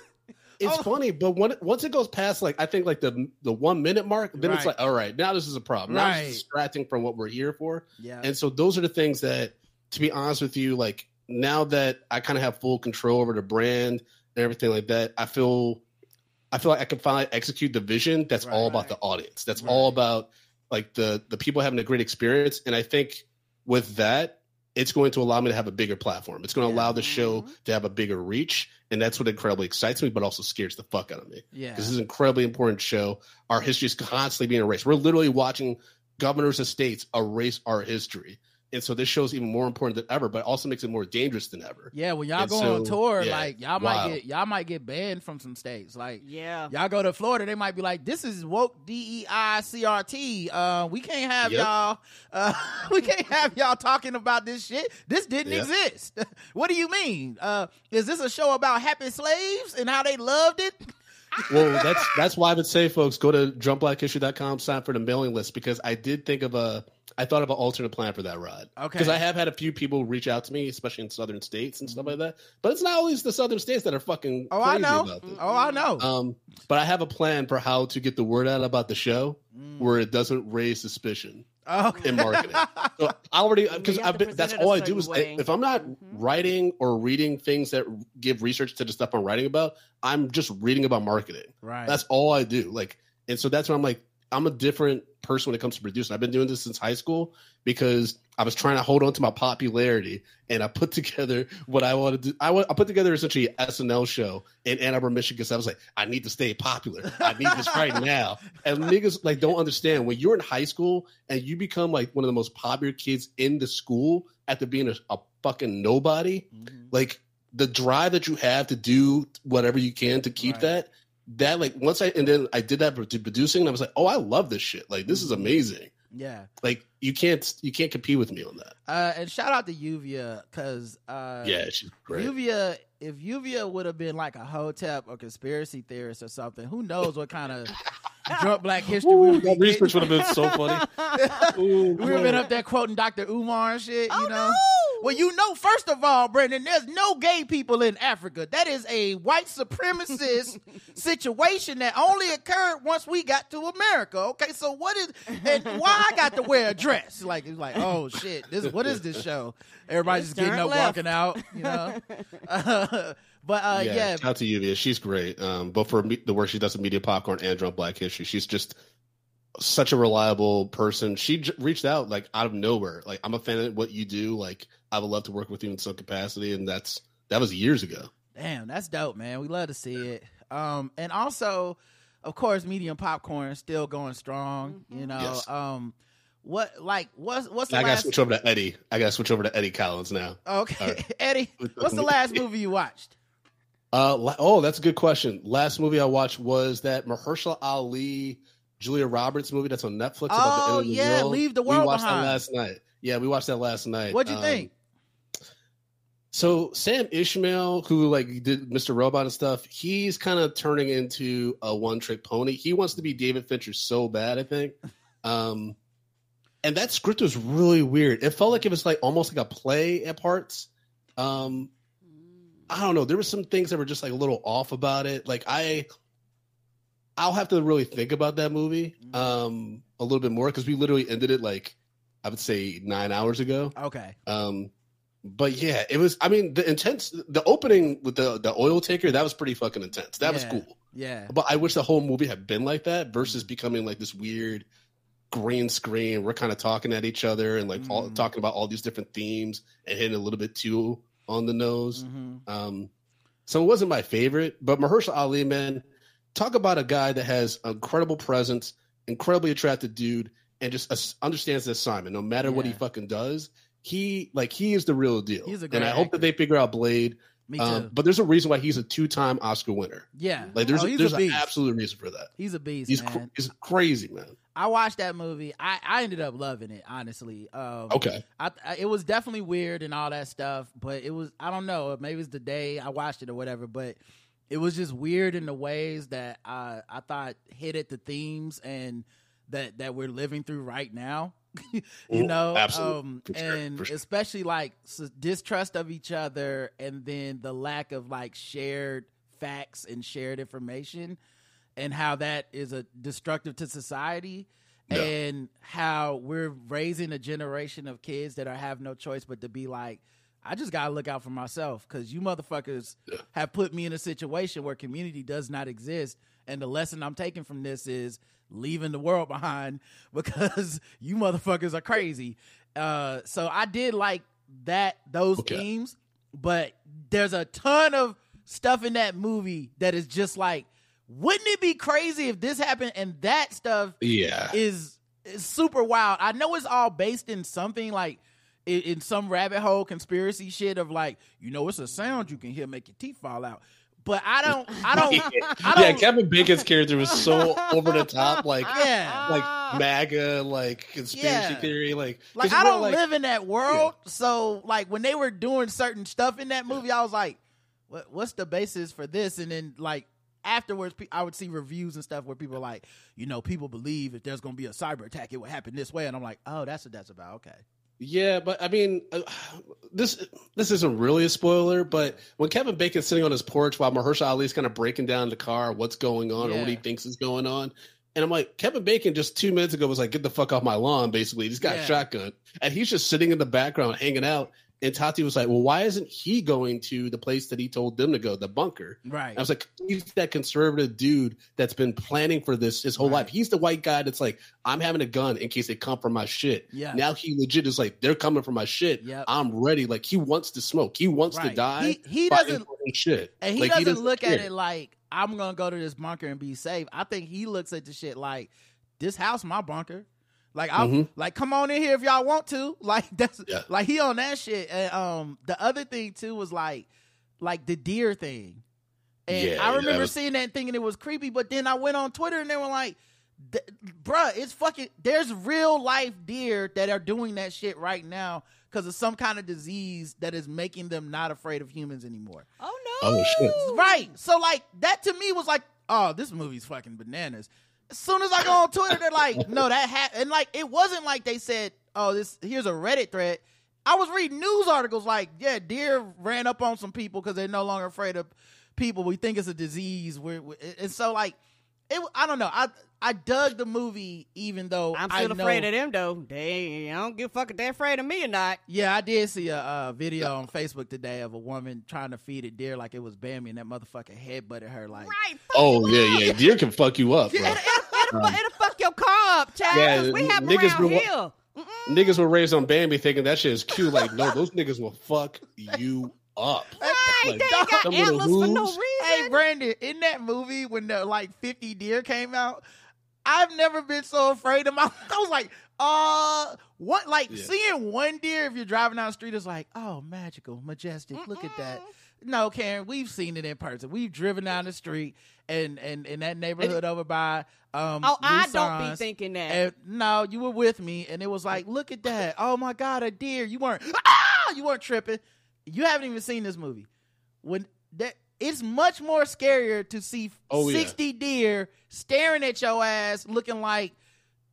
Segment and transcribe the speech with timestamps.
[0.59, 0.83] It's Oh.
[0.83, 4.07] funny, but when once it goes past like I think like the the one minute
[4.07, 5.95] mark, then it's like all right, now this is a problem.
[5.95, 6.21] Now Right.
[6.21, 7.85] it's distracting from what we're here for.
[7.99, 8.21] yeah.
[8.23, 9.53] And so those are the things that,
[9.91, 13.33] to be honest with you, like now that I kind of have full control over
[13.33, 14.01] the brand
[14.35, 15.81] and everything like that, I feel,
[16.51, 18.25] I feel like I can finally execute the vision.
[18.29, 19.43] That's all about the audience.
[19.43, 20.29] That's all about
[20.71, 22.61] like the the people having a great experience.
[22.65, 23.25] And I think
[23.65, 24.36] with that,
[24.77, 26.43] it's going to allow me to have a bigger platform.
[26.43, 26.79] It's going to Yeah.
[26.81, 27.63] allow the show Mhm.
[27.65, 30.83] to have a bigger reach, and that's what incredibly excites me, but also scares the
[30.83, 31.41] fuck out of me.
[31.51, 31.73] yeah.
[31.75, 33.19] This is an incredibly important show.
[33.49, 34.85] Our history is constantly being erased.
[34.85, 35.77] We're literally watching
[36.19, 38.39] governors of states erase our history.
[38.73, 41.05] And so this show is even more important than ever, but also makes it more
[41.05, 41.89] dangerous than ever.
[41.93, 43.83] Yeah, when y'all And go on tour, yeah, like y'all wild.
[43.83, 45.95] might get y'all might get banned from some states.
[45.95, 46.67] Like Yeah.
[46.71, 49.85] y'all go to Florida, they might be like, "This is woke D E I C
[49.85, 50.49] R T.
[50.51, 51.61] Uh, we can't have Yep.
[51.61, 51.97] y'all.
[52.33, 52.53] Uh,
[52.91, 54.91] we can't have y'all talking about this shit.
[55.07, 55.61] This didn't Yep.
[55.61, 56.19] exist.
[56.53, 57.37] what do you mean?
[57.39, 60.73] Uh, is this a show about happy slaves and how they loved it?
[61.51, 65.33] Well, that's that's why I would say, folks, go to drunkblackhistory.com, sign for the mailing
[65.35, 66.83] list because I did think of a,
[67.17, 68.67] I thought of an alternate plan for that ride.
[68.77, 68.87] Okay.
[68.89, 71.81] Because I have had a few people reach out to me, especially in southern states
[71.81, 72.35] and stuff like that.
[72.61, 75.01] But it's not always the southern states that are fucking Oh, I know.
[75.03, 75.37] about this.
[75.39, 75.99] Oh, I know.
[75.99, 76.35] Um,
[76.67, 79.39] but I have a plan for how to get the word out about the show
[79.57, 79.79] Mm.
[79.79, 82.09] where it doesn't raise suspicion okay.
[82.09, 82.51] in marketing.
[82.99, 85.23] so I already because I've been, that's present it a all I do is certain
[85.23, 85.35] way.
[85.39, 85.95] if I'm not Mhm.
[86.13, 87.85] writing or reading things that
[88.21, 91.51] give research to the stuff I'm writing about, I'm just reading about marketing.
[91.61, 91.87] right.
[91.87, 92.69] That's all I do.
[92.69, 93.99] Like, and so that's when I'm like,
[94.31, 96.13] I'm a different person when it comes to producing.
[96.13, 99.21] I've been doing this since high school because I was trying to hold on to
[99.21, 102.35] my popularity, and I put together what I wanted to.
[102.39, 105.37] I, I put together essentially an SNL show in Ann Arbor, Michigan.
[105.37, 107.11] Because I was like, I need to stay popular.
[107.19, 108.37] I need this right now.
[108.65, 112.23] And niggas like don't understand when you're in high school and you become like one
[112.23, 116.87] of the most popular kids in the school after being a, a fucking nobody Mhm.
[116.91, 117.19] like
[117.53, 120.61] the drive that you have to do whatever you can to keep Right.
[120.61, 120.89] that
[121.35, 123.91] that like once i and then i did that to producing and i was like
[123.97, 125.41] oh i love this shit like this is Mm-hmm.
[125.41, 126.45] amazing yeah.
[126.63, 129.73] like you can't you can't compete with me on that Uh, and shout out to
[129.73, 135.03] Uvia because uh, yeah she's great Uvia, if Uvia would have been like a hotep
[135.07, 137.67] or conspiracy theorist or something, who knows what kind of
[138.41, 140.85] drunk black history we Ooh, be that research would have been so funny
[141.59, 143.25] Ooh, We would have been up there quoting Dr.
[143.29, 144.47] Umar and shit, you Oh, know?
[144.49, 144.53] no!
[145.01, 148.47] Well, you know, first of all, Brendan, there's no gay people in Africa.
[148.49, 150.59] That is a white supremacist
[150.95, 154.17] situation that only occurred once we got to America.
[154.19, 155.13] Okay, so what is
[155.45, 157.23] and why I got to wear a dress?
[157.23, 159.53] Like it's like, oh shit, this what is this show?
[159.89, 160.97] Everybody's Just just getting up, left.
[160.97, 161.99] walking out, you know.
[162.49, 163.15] but
[163.63, 164.75] uh, yeah, yeah, shout out to Yuvia.
[164.75, 165.39] She's great.
[165.41, 168.25] Um, both for me, the work she does in Medium Popcorn and Drunk Black History.
[168.25, 168.75] She's just
[169.59, 171.15] such a reliable person.
[171.15, 173.01] She j- reached out like out of nowhere.
[173.05, 174.35] Like I'm a fan of what you do.
[174.37, 177.53] Like I would love to work with you in some capacity, and that's that was
[177.53, 178.09] years ago.
[178.35, 179.39] Damn, that's dope, man.
[179.39, 180.23] We love to see it.
[180.51, 181.77] Um, and also,
[182.23, 184.85] of course, medium popcorn still going strong.
[184.89, 185.47] You know, Yes.
[185.49, 185.93] um,
[186.43, 188.03] what like what's what's the I gotta last?
[188.03, 188.75] switch over to Eddie.
[188.91, 190.37] I gotta switch over to Eddie Collins now.
[190.47, 191.11] Okay, All right.
[191.19, 193.15] Eddie, what's the last movie you watched?
[193.91, 195.41] Uh, oh, that's a good question.
[195.43, 198.39] Last movie I watched was that Mahershala Ali,
[198.79, 200.25] Julia Roberts movie that's on Netflix.
[200.27, 201.31] about the Oh, end of the yeah, world.
[201.31, 202.23] Leave the World We watched Behind.
[202.25, 202.79] that last night.
[203.01, 204.13] Yeah, we watched that last night.
[204.13, 204.71] What'd you Um, think?
[206.37, 208.95] So Sam Esmail, who like did Mr.
[208.95, 212.51] Robot and stuff, he's kind of turning into a one trick pony.
[212.51, 214.73] He wants to be David Fincher so bad, I think.
[215.23, 215.75] Um,
[216.63, 218.23] and that script was really weird.
[218.23, 220.67] It felt like it was like almost like a play at parts.
[221.17, 221.69] Um,
[222.69, 223.05] I don't know.
[223.05, 225.27] There were some things that were just like a little off about it.
[225.27, 225.87] Like I,
[227.17, 230.75] I'll have to really think about that movie um a little bit more because we
[230.75, 231.75] literally ended it like
[232.23, 233.71] I would say nine hours ago.
[233.75, 234.69] Okay, Um,
[235.23, 236.17] but yeah, it was.
[236.21, 239.83] I mean, the intense, the opening with the the oil taker that was pretty fucking
[239.83, 240.17] intense.
[240.19, 240.65] That was cool.
[240.93, 244.13] yeah, But I wish the whole movie had been like that versus becoming like this
[244.15, 244.65] weird
[245.31, 246.23] green screen.
[246.23, 248.15] We're kind of talking at each other and like all, Mhm.
[248.15, 252.03] talking about all these different themes and hitting a little bit too on the nose.
[252.03, 252.89] hmm Um,
[253.45, 255.83] so it wasn't my favorite, but Mahershala Ali, man,
[256.33, 258.73] talk about a guy that has incredible presence,
[259.07, 262.13] incredibly attractive dude, and just as- understands the assignment.
[262.13, 263.49] No matter what he fucking does,
[263.87, 265.45] he like he is the real deal.
[265.45, 267.17] He's a and great I hope that they figure out Blade.
[267.47, 267.63] me too.
[267.63, 270.03] Um, but there's a reason why he's a two-time Oscar winner.
[270.17, 272.27] yeah, Like there's Oh, there's an absolute reason for that.
[272.37, 273.11] He's a beast, He's man.
[273.13, 274.35] cr- he's crazy, man.
[274.55, 275.53] I watched that movie.
[275.59, 277.47] I, I ended up loving it, honestly.
[277.53, 278.23] Um, Okay.
[278.39, 281.65] I, I it was definitely weird and all that stuff, but it was I don't
[281.65, 283.95] know maybe it was the day I watched it or whatever, but
[284.49, 288.59] it was just weird in the ways that I I thought hit at the themes
[288.63, 289.03] and
[289.49, 291.33] that that we're living through right now.
[292.11, 293.87] you Mm, know, um, sure, and sure.
[293.89, 294.73] especially like
[295.19, 299.05] distrust of each other, and then the lack of like shared
[299.39, 301.17] facts and shared information,
[301.75, 304.47] and how that is a destructive to society
[304.95, 309.49] and how we're raising a generation of kids that are have no choice but to
[309.49, 309.99] be like
[310.49, 312.95] I just gotta look out for myself because you motherfuckers
[313.31, 316.17] have put me in a situation where community does not exist.
[316.47, 318.19] And the lesson I'm taking from this is
[318.49, 319.79] leaving the world behind
[320.13, 322.37] because you motherfuckers are crazy.
[322.75, 324.21] Uh, so I did like
[324.65, 325.57] that those Okay.
[325.57, 325.97] themes,
[326.33, 326.71] but
[327.09, 330.65] there's a ton of stuff in that movie that is just like,
[331.09, 332.93] wouldn't it be crazy if this happened?
[332.95, 334.49] And that stuff Yeah.
[334.53, 336.19] is, is super wild.
[336.21, 338.19] I know it's all based in something like
[338.67, 342.37] in, in some rabbit hole conspiracy shit of like, you know, it's a sound you
[342.37, 343.61] can hear make your teeth fall out.
[344.03, 345.13] But I don't, I don't,
[345.65, 349.27] I yeah, don't, Kevin Bacon's character was so over the top, like yeah.
[349.29, 351.55] like MAGA, like conspiracy Yeah.
[351.55, 355.29] theory, like, Like I don't like- live in that world, so like when they were
[355.31, 357.37] doing certain stuff in that movie, I was like,
[357.89, 360.07] what, "What's the basis for this?" And then like
[360.45, 362.85] afterwards, I would see reviews and stuff where people like,
[363.17, 365.75] you know, people believe if there's going to be a cyber attack, it would happen
[365.75, 367.51] this way, and I'm like, "Oh, that's what that's about." Okay,
[367.99, 369.21] Yeah, but I mean, uh,
[369.91, 370.23] this
[370.55, 374.27] this isn't really a spoiler, but when Kevin Bacon's sitting on his porch while Mahershala
[374.31, 377.15] Ali's kind of breaking down the car, what's going on, or what he thinks is
[377.15, 377.71] going on,
[378.15, 380.61] and I'm like, Kevin Bacon just two minutes ago was like, "Get the fuck off
[380.63, 381.83] my lawn!" Basically, he's got Yeah.
[381.83, 384.51] a shotgun, and he's just sitting in the background hanging out.
[384.81, 387.97] And Tati was like, "Well, why isn't he going to the place that he told
[387.97, 391.93] them to go, the bunker?" right, I was like, he's that conservative dude that's been
[391.93, 393.21] planning for this his whole Right.
[393.21, 393.29] life.
[393.29, 396.09] He's the white guy that's like, I'm having a gun in case they come for
[396.09, 396.67] my shit.
[396.71, 396.93] Yeah.
[396.93, 399.01] Now he legit is like, they're coming for my shit.
[399.01, 399.25] Yep.
[399.27, 399.87] I'm ready.
[399.87, 400.95] Like he wants to smoke.
[400.95, 401.97] He wants to die.
[402.05, 403.35] He- he doesn't- shit.
[403.41, 406.39] and he Like, doesn't look at it like I'm gonna go to this bunker and
[406.39, 406.87] be safe.
[406.93, 408.51] I think he looks at the shit like
[408.99, 410.05] this house my bunker.
[410.57, 411.07] Like I'm Mhm.
[411.15, 412.75] like come on in here if y'all want to.
[412.81, 413.61] Like that's Yeah.
[413.69, 414.69] like he on that shit.
[414.71, 416.87] And um the other thing too was like
[417.39, 418.63] like the deer thing.
[419.27, 421.67] And Yeah, I that remember was- seeing that thing and it was creepy, but then
[421.67, 422.95] I went on Twitter and they were like
[424.03, 428.87] bruh, it's fucking there's real life deer that are doing that shit right now because
[428.87, 432.45] of some kind of disease that is making them not afraid of humans anymore.
[432.59, 433.09] Oh no!
[433.09, 433.77] Oh, shit.
[433.77, 434.09] Right.
[434.15, 437.47] So like that to me was like, oh, this movie's fucking bananas.
[437.89, 440.21] As soon as I go on Twitter, they're like, no, that happened.
[440.21, 443.39] And like, it wasn't like they said, oh, this here's a Reddit thread.
[443.85, 447.47] I was reading news articles like, yeah, deer ran up on some people because they're
[447.47, 448.27] no longer afraid of
[448.75, 449.05] people.
[449.05, 450.19] We think it's a disease.
[450.19, 451.35] We're, we and so like,
[451.89, 452.01] it.
[452.13, 452.49] I don't know.
[452.51, 452.67] I
[453.01, 456.25] I dug the movie even though I'm I still know- afraid of them though.
[456.27, 458.57] They I don't give a fuck if they're afraid of me or not.
[458.67, 462.17] Yeah, I did see a uh, video on Facebook today of a woman trying to
[462.17, 465.07] feed a deer like it was Bambi, and that motherfucker headbutted her like.
[465.07, 465.39] Right?
[465.55, 466.33] Oh yeah, yeah.
[466.33, 467.39] Deer can fuck you up, bro.
[467.39, 469.77] It'll, it'll, it'll, it'll fuck your car up, child.
[470.07, 471.65] Yeah, we have 'em niggas around been wa- here.
[471.89, 473.93] niggas were raised on Bambi thinking that shit is cute.
[473.93, 476.65] Like, no, those niggas will fuck you up.
[476.81, 476.93] Right,
[477.25, 478.81] Like, they got some little antlers for no reason.
[479.03, 482.63] Hey, Hey Brandon, in that movie when the like 50 deer came out,
[483.27, 487.43] I've never been so afraid of my I was like, uh what like Yeah.
[487.43, 491.27] seeing one deer if you're driving down the street is like, oh magical, majestic.
[491.27, 491.81] Look at that.
[492.23, 493.91] No, Karen, we've seen it in person.
[493.91, 495.15] We've driven down the street
[495.47, 499.51] and and in that neighborhood over by um Oh, I don't be thinking that.
[499.51, 502.33] and no, you were with me, and it was like, look at that!
[502.39, 503.43] Oh my god, a deer!
[503.45, 505.19] You weren't, ah, you weren't tripping.
[505.65, 506.87] You haven't even seen this movie.
[507.41, 507.67] When
[507.97, 510.79] that, it's much more scarier to see Oh, yeah.
[510.79, 513.93] sixty deer staring at your ass, looking like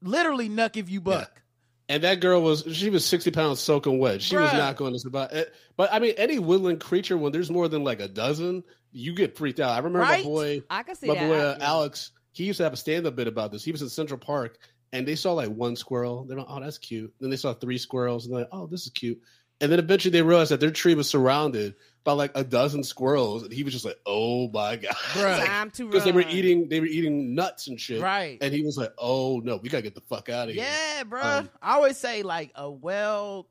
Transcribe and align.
literally 0.03 0.49
nuck 0.49 0.77
if 0.77 0.89
you 0.91 1.01
buck. 1.01 1.43
And 1.89 2.03
that 2.05 2.21
girl 2.21 2.41
was 2.43 2.65
she 2.73 2.89
was 2.91 3.05
sixty 3.05 3.31
pounds 3.31 3.61
soaking 3.61 3.99
wet. 3.99 4.23
She 4.23 4.37
was 4.37 4.53
not 4.55 4.77
going 4.77 4.95
to 4.95 4.99
survive. 4.99 5.29
Eh, 5.33 5.45
But 5.77 5.93
I 5.93 5.99
mean, 5.99 6.15
any 6.17 6.39
woodland 6.39 6.81
creature 6.81 7.19
when 7.19 7.31
there's 7.33 7.51
more 7.51 7.69
than 7.69 7.85
like 7.85 8.01
a 8.01 8.09
dozen, 8.09 8.65
you 8.91 9.15
get 9.15 9.37
freaked 9.37 9.61
out. 9.61 9.71
I 9.73 9.77
remember 9.79 9.99
Right? 9.99 10.25
my 10.25 10.31
boy, 10.31 10.63
I 10.71 10.83
can 10.83 10.95
see 10.97 11.09
my 11.09 11.15
that. 11.15 11.29
boy 11.29 11.37
uh, 11.39 11.59
Alex. 11.61 12.11
He 12.33 12.45
used 12.45 12.57
to 12.57 12.65
have 12.65 12.73
a 12.73 12.77
stand-up 12.77 13.15
bit 13.15 13.29
about 13.29 13.53
this. 13.53 13.63
He 13.63 13.71
was 13.71 13.81
in 13.83 13.89
Central 13.89 14.19
Park, 14.19 14.59
and 14.93 15.07
they 15.07 15.15
saw 15.15 15.35
like 15.35 15.51
one 15.51 15.77
squirrel. 15.77 16.25
They're 16.25 16.39
like, 16.39 16.47
"Oh, 16.49 16.59
that's 16.59 16.79
cute." 16.79 17.13
Then 17.21 17.31
they 17.31 17.37
saw 17.37 17.53
three 17.55 17.79
squirrels, 17.79 18.25
and 18.25 18.35
they're 18.35 18.41
like, 18.41 18.49
"Oh, 18.51 18.67
this 18.67 18.87
is 18.87 18.91
cute." 18.93 19.21
And 19.61 19.71
then 19.71 19.79
eventually 19.79 20.11
they 20.11 20.23
realized 20.23 20.51
that 20.51 20.59
their 20.61 20.71
tree 20.73 20.95
was 20.95 21.09
surrounded 21.09 21.75
by 22.05 22.13
like 22.13 22.33
a 22.35 22.45
dozen 22.45 22.85
squirrels, 22.85 23.43
and 23.43 23.53
he 23.53 23.65
was 23.65 23.73
just 23.73 23.85
like, 23.85 23.99
"Oh 24.07 24.49
my 24.49 24.77
god!" 24.77 24.95
Bruh. 25.13 25.45
Time 25.47 25.71
to 25.73 25.87
Because 25.87 26.05
they 26.05 26.13
were 26.13 26.25
eating, 26.29 26.69
they 26.69 26.81
were 26.81 26.87
eating 26.87 27.35
nuts 27.35 27.67
and 27.67 27.81
shit, 27.81 28.01
Right. 28.03 28.39
And 28.41 28.53
he 28.53 28.63
was 28.63 28.77
like, 28.77 28.93
"Oh 28.99 29.41
no, 29.43 29.57
we 29.57 29.69
gotta 29.71 29.83
get 29.83 29.95
the 29.95 30.03
fuck 30.03 30.29
out 30.29 30.49
of 30.49 30.55
here." 30.55 30.65
Yeah, 30.65 31.05
bro. 31.05 31.23
Um, 31.23 31.51
I 31.63 31.75
always 31.75 31.97
say 31.97 32.23
like 32.23 32.53
a 32.55 32.71
well, 32.71 33.49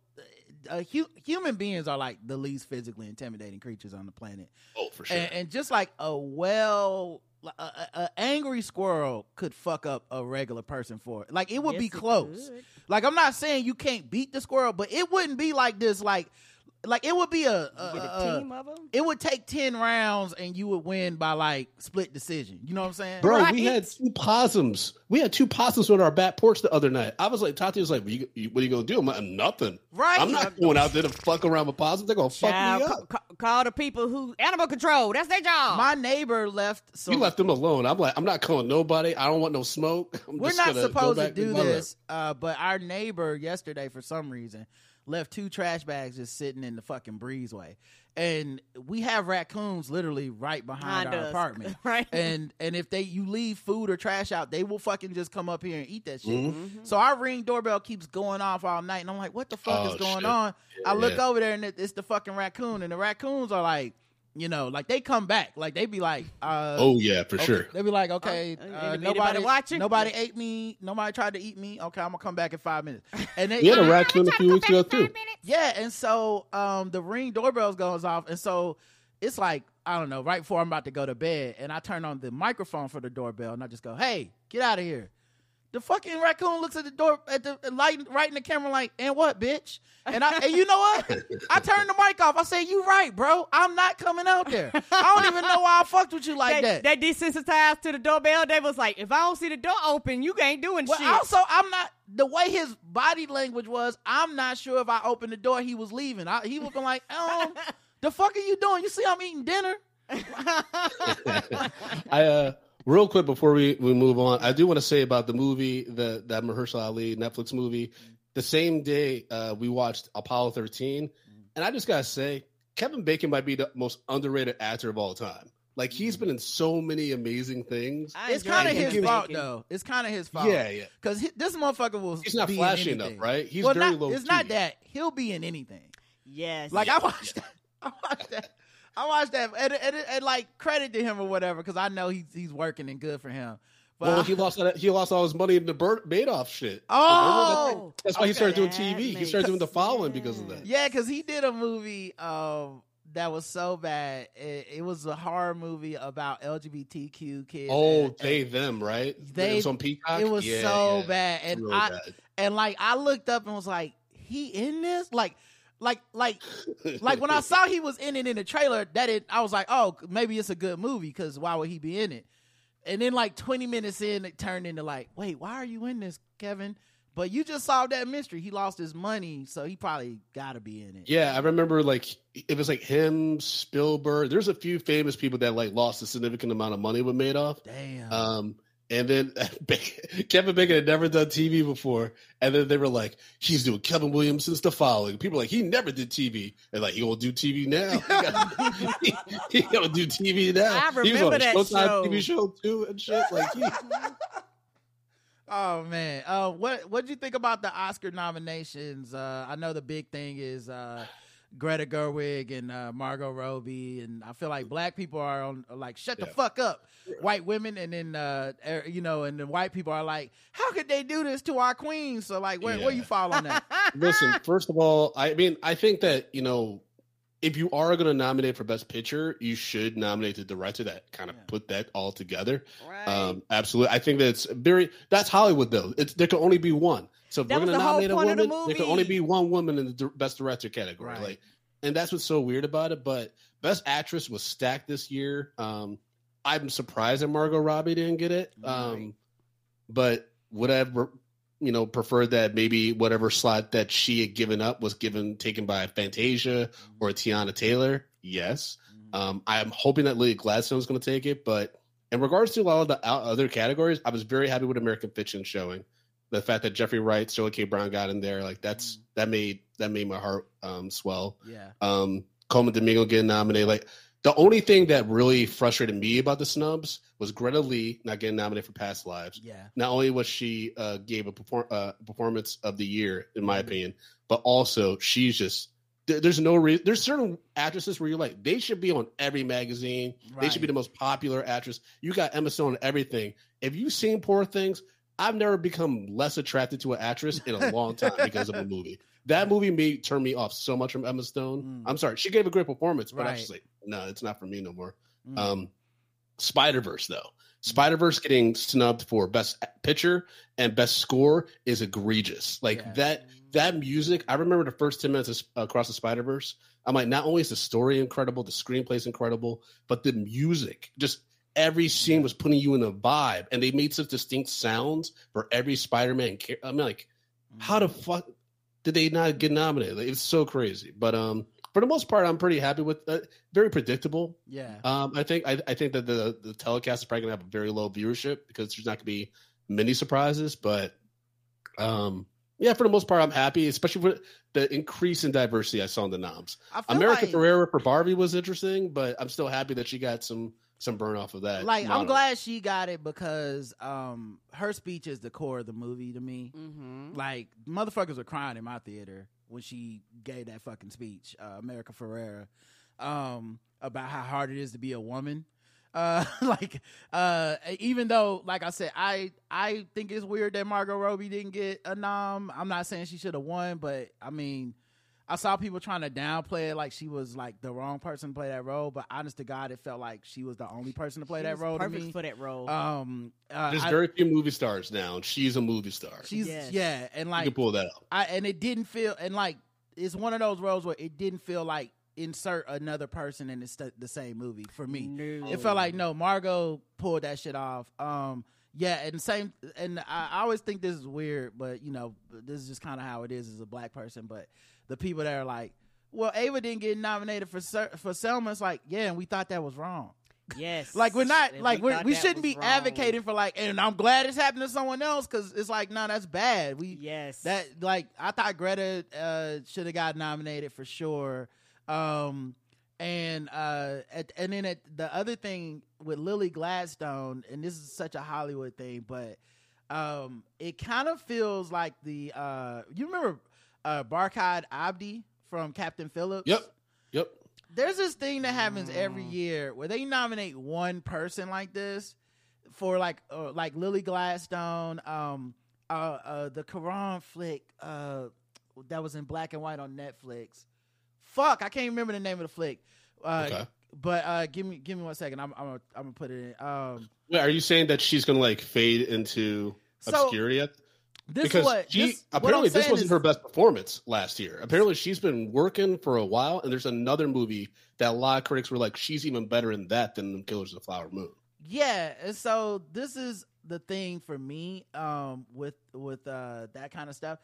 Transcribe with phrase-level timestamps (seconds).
[0.69, 4.49] uh, hu- human beings are like the least physically intimidating creatures on the planet.
[4.77, 5.17] Oh, for sure.
[5.17, 7.21] and, and just like a well
[7.57, 11.61] a, a, a angry squirrel could fuck up a regular person for it like it
[11.61, 12.49] would Yes, be close
[12.87, 16.01] like i'm not saying you can't beat the squirrel but it wouldn't be like this
[16.01, 16.31] like
[16.85, 18.75] like it would be a, a, a- a a- team of them.
[18.91, 22.81] it would take 10 rounds and you would win by like split decision you know
[22.81, 23.53] what i'm saying Bro, Right.
[23.53, 24.93] we had two possums.
[25.09, 27.13] We had two possums on our back porch the other night.
[27.19, 29.05] I was like, Tati was like, "What you, you- what are you gonna do?" I'm
[29.05, 29.77] like, "Nothing.
[29.91, 32.07] right I'm not going out there to fuck around with possums.
[32.07, 35.13] They're gonna fuck Child, me up." ca- call the people who animal control.
[35.13, 35.77] That's their job.
[35.77, 37.85] my neighbor left so You left them alone.
[37.85, 39.15] I'm like, I'm not calling nobody.
[39.15, 40.19] I don't want no smoke.
[40.27, 44.01] I'm We're just not gonna supposed to do this, uh, but our neighbor yesterday, for
[44.01, 44.65] some reason,
[45.05, 47.75] left two trash bags just sitting in the fucking breezeway,
[48.15, 51.29] and we have raccoons literally right behind Behind our us.
[51.31, 51.75] apartment.
[51.83, 52.07] right?
[52.13, 55.49] And and if they you leave food or trash out, they will fucking just come
[55.49, 56.31] up here and eat that shit.
[56.53, 56.85] Mhm.
[56.85, 59.79] So our ring doorbell keeps going off all night, and I'm like, "What the fuck
[59.89, 60.25] Oh, is going shit.
[60.25, 60.53] on?"
[60.85, 61.27] I look Yeah.
[61.27, 63.93] over there, and it- it's the fucking raccoon, and the raccoons are like,
[64.35, 67.45] you know, like they come back, like they be like, uh, Oh yeah, for Okay.
[67.45, 67.67] sure.
[67.73, 69.79] They be like, okay, Uh, uh, nobody, watching?
[69.79, 70.77] nobody ate me.
[70.81, 71.79] Nobody tried to eat me.
[71.79, 73.05] Okay, I'm gonna come back in five minutes.
[73.37, 75.09] And they, We had a raccoon a few weeks ago too.
[75.43, 78.77] yeah, and so um, the ring doorbell goes off, and so
[79.21, 81.79] it's like I don't know, right before I'm about to go to bed, and I
[81.79, 84.85] turn on the microphone for the doorbell, and I just go, "Hey, get out of
[84.85, 85.09] here."
[85.73, 88.91] The fucking raccoon looks at the door at the light right in the camera like,
[88.99, 89.79] and what, bitch?
[90.05, 91.09] And I and you know what?
[91.49, 92.37] I turned the mic off.
[92.37, 93.47] I said, You right, bro.
[93.51, 94.71] I'm not coming out there.
[94.91, 96.83] I don't even know why I fucked with you like they, that.
[96.83, 98.45] they desensitized to the doorbell.
[98.45, 101.07] They was like, if I don't see the door open, you ain't doing Well, shit.
[101.07, 103.97] also, I'm not the way his body language was.
[104.05, 106.27] I'm not sure if I opened the door, he was leaving.
[106.27, 107.53] I, he was been like, "Um,
[108.01, 108.83] the fuck are you doing?
[108.83, 109.73] You see, I'm eating dinner."
[110.09, 111.71] I
[112.11, 112.51] uh
[112.85, 115.83] real quick before we, we move on, I do want to say about the movie
[115.83, 117.91] the that Mahershala Ali Netflix movie.
[118.33, 121.09] The same day uh, we watched Apollo 13,
[121.55, 125.13] and I just gotta say, Kevin Bacon might be the most underrated actor of all
[125.13, 125.51] time.
[125.75, 128.13] Like he's been in so many amazing things.
[128.15, 129.07] I It's kind of Kevin his Bacon.
[129.07, 129.65] fault, though.
[129.69, 130.47] It's kind of his fault.
[130.47, 130.85] Yeah, yeah.
[131.01, 132.17] because this motherfucker will.
[132.17, 133.47] He's not be in flashy enough, right?
[133.47, 134.11] He's well, very not, low.
[134.11, 135.89] It's not that he'll be in anything.
[136.25, 136.71] Yes.
[136.71, 137.53] Like Yeah, I watched that.
[137.81, 138.49] I watched that.
[138.95, 142.09] I watched that, and, and, and like credit to him or whatever, because I know
[142.09, 143.57] he's he's working and good for him.
[143.99, 146.83] But Well, I- he lost he lost all his money in the Bert Madoff shit.
[146.89, 147.67] Oh!
[147.69, 149.15] Remember that's why he started doing TV.
[149.15, 150.65] He started doing the following because of that.
[150.65, 152.81] Yeah, because he did a movie um,
[153.13, 154.27] that was so bad.
[154.35, 157.69] It, it was a horror movie about LGBTQ kids.
[157.73, 159.15] Oh, and- they them right?
[159.33, 160.21] They- it was on Peacock.
[160.21, 161.05] it was Yeah, so yeah.
[161.07, 161.99] bad, and Really I bad.
[162.37, 165.11] and like I looked up and was like, he in this?
[165.13, 165.35] Like,
[165.83, 166.41] like, like,
[167.01, 169.51] like when I saw he was in it in the trailer, that it, I was
[169.51, 172.25] like, oh, maybe it's a good movie because why would he be in it?
[172.85, 175.99] And then like 20 minutes in, it turned into like, wait, why are you in
[175.99, 176.75] this, Kevin?
[177.15, 178.41] But you just solved that mystery.
[178.41, 181.03] He lost his money, so he probably got to be in it.
[181.07, 184.31] Yeah, I remember like it was like him, Spielberg.
[184.31, 187.63] There's a few famous people that like lost a significant amount of money with Madoff.
[187.63, 188.11] Damn.
[188.11, 188.55] Um,
[188.89, 189.33] and then
[190.29, 194.11] Kevin Bacon had never done TV before, and then they were like, "He's doing Kevin
[194.11, 197.31] Williamson's The Following." People were like, "He never did TV," and like, "He gonna do
[197.31, 197.99] TV now?
[199.01, 199.15] He he,
[199.49, 202.05] he gonna do TV now?" I he was on remember a that Showtime show.
[202.05, 203.23] TV show too and shit.
[203.31, 203.63] Like, he,
[205.47, 209.13] Oh man, uh, what what did you think about the Oscar nominations?
[209.13, 211.05] Uh, I know the big thing is uh,
[211.57, 215.75] Greta Gerwig and uh, Margot Robbie, and I feel like black people are on are
[215.75, 216.85] like shut the fuck up,
[217.21, 220.71] white women, and then uh, er, you know, and then white people are like, how
[220.71, 222.25] could they do this to our queens?
[222.25, 223.63] So like, where where you fall on that?
[223.95, 226.81] listen, first of all, I mean, I think that you know,
[227.41, 231.11] if you are going to nominate for best picture, you should nominate the director that
[231.11, 231.41] kind of Yeah.
[231.47, 232.63] put that all together.
[232.87, 233.07] Right.
[233.07, 235.93] Um, absolutely, I think that's very that's Hollywood though.
[235.97, 237.07] It's there can only be one.
[237.33, 239.19] So if That we're going to nominate a of the woman, there can only be
[239.19, 241.13] one woman in the best director category.
[241.13, 241.21] Right.
[241.21, 241.41] Like,
[241.81, 243.03] and that's what's so weird about it.
[243.03, 245.51] But best actress was stacked this year.
[245.57, 245.97] Um,
[246.45, 248.53] I'm surprised that Margot Robbie didn't get it.
[248.63, 249.13] Um, Right.
[249.89, 250.93] but would I have,
[251.59, 255.65] you know, preferred that maybe whatever slot that she had given up was given taken
[255.65, 256.69] by Fantasia
[256.99, 258.05] or Teyana Taylor?
[258.21, 258.77] Yes.
[258.93, 259.15] Mm-hmm.
[259.19, 261.43] Um, I'm hoping that Lily Gladstone is going to take it.
[261.45, 261.73] But
[262.11, 265.09] in regards to a lot of the other categories, I was very happy with American
[265.09, 265.83] Fiction showing.
[266.33, 267.63] The fact that Jeffrey Wright, Sterling K.
[267.63, 268.99] Brown got in there, like that's Mhm.
[269.15, 271.37] that made that made my heart um, swell.
[271.47, 271.71] yeah.
[271.81, 273.87] Um, Colman Domingo getting nominated, like
[274.23, 278.35] the only thing that really frustrated me about the snubs was Greta Lee not getting
[278.37, 279.67] nominated for Past Lives Yeah.
[279.75, 283.57] not only was she uh, gave a perform- uh, performance of the year, in my
[283.57, 283.61] Mhm.
[283.65, 283.93] opinion,
[284.27, 285.69] but also she's just
[286.07, 286.83] there- there's no reason.
[286.85, 290.15] There's certain actresses where you're like they should be on every magazine.
[290.41, 291.79] They should be the most popular actress.
[292.01, 293.33] You got Emma Stone and everything.
[293.61, 294.81] If you've seen Poor Things,
[295.19, 298.65] I've never become less attracted to an actress in a long time because of a
[298.65, 298.99] movie.
[299.25, 301.63] That movie made turn me off so much from Emma Stone.
[301.63, 301.83] Mm.
[301.85, 303.31] I'm sorry, she gave a great performance, but I Right.
[303.33, 304.95] was just like, no, it's not for me no more.
[305.29, 305.37] Mm.
[305.39, 305.69] Um,
[306.39, 307.29] Spider Verse though,
[307.61, 310.25] Spider Verse getting snubbed for best picture
[310.57, 312.59] and best score is egregious.
[312.61, 312.93] Like Yeah.
[312.93, 314.25] that that music.
[314.27, 316.55] I remember the first ten minutes of, across the Spider Verse.
[316.85, 320.91] I'm like, not only is the story incredible, the screenplay is incredible, but the music
[320.97, 321.19] just.
[321.55, 325.47] Every scene was putting you in a vibe, and they made such distinct sounds for
[325.51, 326.39] every Spider-Man.
[326.63, 327.07] I'm like,
[327.59, 328.27] how the fuck
[328.83, 329.97] did they not get nominated?
[329.97, 330.91] Like, it's so crazy.
[330.97, 333.07] But um, for the most part, I'm pretty happy with.
[333.07, 333.19] Uh,
[333.53, 334.37] very predictable.
[334.47, 334.75] Yeah.
[334.83, 337.49] Um, I think I, I think that the the telecast is probably gonna have a
[337.49, 339.31] very low viewership because there's not gonna be
[339.67, 340.55] many surprises.
[340.55, 340.95] But
[341.77, 342.25] um,
[342.57, 344.21] yeah, for the most part, I'm happy, especially with
[344.53, 346.57] the increase in diversity I saw in the noms.
[346.87, 350.53] America like, Ferrera for Barbie was interesting, but I'm still happy that she got some
[350.83, 351.63] some burn off of that.
[351.63, 355.73] like I'm glad she got it because um her speech is the core of the
[355.73, 356.51] movie to me.
[356.55, 357.17] mm-hmm.
[357.17, 361.93] Like motherfuckers were crying in my theater when she gave that fucking speech, uh, America
[361.93, 362.47] Ferrera,
[362.99, 365.45] um, about how hard it is to be a woman.
[365.93, 366.81] Uh, like,
[367.11, 371.51] uh, even though, like I said, I I think it's weird that Margot Robbie didn't
[371.51, 372.51] get a nom.
[372.55, 374.73] I'm not saying she should have won, but I mean,
[375.27, 378.35] I saw people trying to downplay it like she was like the wrong person to
[378.35, 378.91] play that role.
[378.91, 381.43] But honest to God, it felt like she was the only person to play She
[381.43, 382.11] that was role to perfect me.
[382.11, 382.69] for that role.
[382.69, 386.21] Um, uh, There's I- very few movie stars now, she's a movie star.
[386.25, 386.71] she's Yes.
[386.71, 388.05] yeah, and you like can pull that out.
[388.11, 389.57] I and it didn't feel and like
[389.95, 393.91] it's one of those roles where it didn't feel like insert another person in the,
[393.97, 395.07] the same movie for me.
[395.07, 395.49] No.
[395.51, 397.87] It felt like no, Margot pulled that shit off.
[397.97, 398.43] Um,
[398.75, 402.59] yeah, and same, and I, I always think this is weird, but you know, this
[402.59, 404.25] is just kind of how it is as a black person.
[404.27, 404.47] But
[404.87, 405.73] the people that are like,
[406.11, 407.59] well, Ava didn't get nominated for
[407.97, 408.51] for Selma.
[408.51, 410.11] It's like, yeah, and we thought that was wrong.
[410.57, 410.93] Yes.
[410.95, 412.63] Like we're not And like we we're, we shouldn't be wrong.
[412.65, 416.05] advocating for like, and I'm glad it's happened to someone else because it's like, no,
[416.07, 416.79] that's bad.
[416.79, 417.41] We Yes.
[417.43, 421.47] that like I thought Greta uh, should have got nominated for sure.
[421.87, 422.55] Um,
[422.99, 427.91] and uh, at, and then at, the other thing with Lily Gladstone, and this is
[427.95, 429.37] such a Hollywood thing, but
[429.89, 433.39] um, it kind of feels like the uh, you remember
[433.85, 436.47] uh, Barkhad Abdi from Captain Phillips?
[436.47, 436.61] Yep,
[437.11, 437.27] yep.
[437.73, 439.31] there's this thing that happens every Mm.
[439.31, 442.15] year where they nominate one person like this
[442.73, 445.53] for like uh, like Lily Gladstone, um,
[445.89, 448.25] uh, uh, the Cuarón flick uh,
[448.87, 450.65] that was in black and white on Netflix.
[451.21, 452.79] Fuck, I can't remember the name of the flick.
[453.23, 453.67] Uh, Okay.
[454.01, 455.39] But uh, give me give me one second.
[455.39, 456.65] I'm I'm gonna, I'm gonna put it in.
[456.67, 460.61] Um, Wait, are you saying that she's gonna like fade into So, obscurity?
[460.61, 460.71] At,
[461.27, 464.39] this because is what she this, apparently I'm this wasn't is- her best performance last
[464.39, 464.59] year.
[464.61, 468.43] Apparently she's been working for a while, and there's another movie that a lot of
[468.43, 471.29] critics were like, she's even better in that than Killers of the Flower Moon.
[471.65, 477.09] Yeah, and so this is the thing for me um with with uh that kind
[477.09, 477.39] of stuff.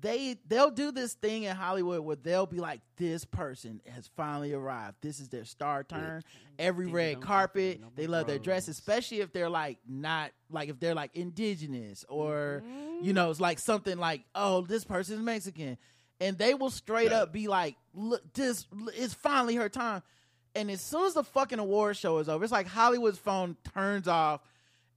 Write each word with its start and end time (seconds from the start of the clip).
They 0.00 0.36
they'll 0.48 0.70
do 0.70 0.90
this 0.90 1.14
thing 1.14 1.44
in 1.44 1.54
Hollywood 1.54 2.00
where 2.00 2.16
they'll 2.16 2.46
be 2.46 2.58
like, 2.58 2.80
This 2.96 3.24
person 3.24 3.80
has 3.94 4.08
finally 4.16 4.52
arrived. 4.52 4.96
This 5.00 5.20
is 5.20 5.28
their 5.28 5.44
star 5.44 5.84
turn. 5.84 6.22
Every 6.58 6.86
red 6.86 7.20
carpet, 7.20 7.80
no 7.80 7.88
they 7.94 8.06
love 8.06 8.26
their 8.26 8.38
dress, 8.38 8.68
especially 8.68 9.20
if 9.20 9.32
they're 9.32 9.48
like 9.50 9.78
not 9.88 10.30
like 10.50 10.68
if 10.68 10.80
they're 10.80 10.94
like 10.94 11.10
indigenous 11.14 12.04
or 12.08 12.62
Mm-hmm. 12.64 13.04
you 13.04 13.12
know, 13.12 13.30
it's 13.30 13.40
like 13.40 13.58
something 13.58 13.98
like, 13.98 14.22
oh, 14.34 14.62
this 14.62 14.84
person's 14.84 15.20
Mexican. 15.20 15.76
And 16.20 16.38
they 16.38 16.54
will 16.54 16.70
straight 16.70 17.10
Yeah. 17.10 17.22
up 17.22 17.32
be 17.32 17.48
like, 17.48 17.76
look, 17.94 18.22
this 18.34 18.66
is 18.96 19.12
finally 19.14 19.56
her 19.56 19.68
time. 19.68 20.02
And 20.54 20.70
as 20.70 20.80
soon 20.82 21.06
as 21.06 21.14
the 21.14 21.24
fucking 21.24 21.58
award 21.58 21.96
show 21.96 22.18
is 22.18 22.28
over, 22.28 22.44
it's 22.44 22.52
like 22.52 22.66
Hollywood's 22.66 23.18
phone 23.18 23.56
turns 23.74 24.06
off 24.06 24.40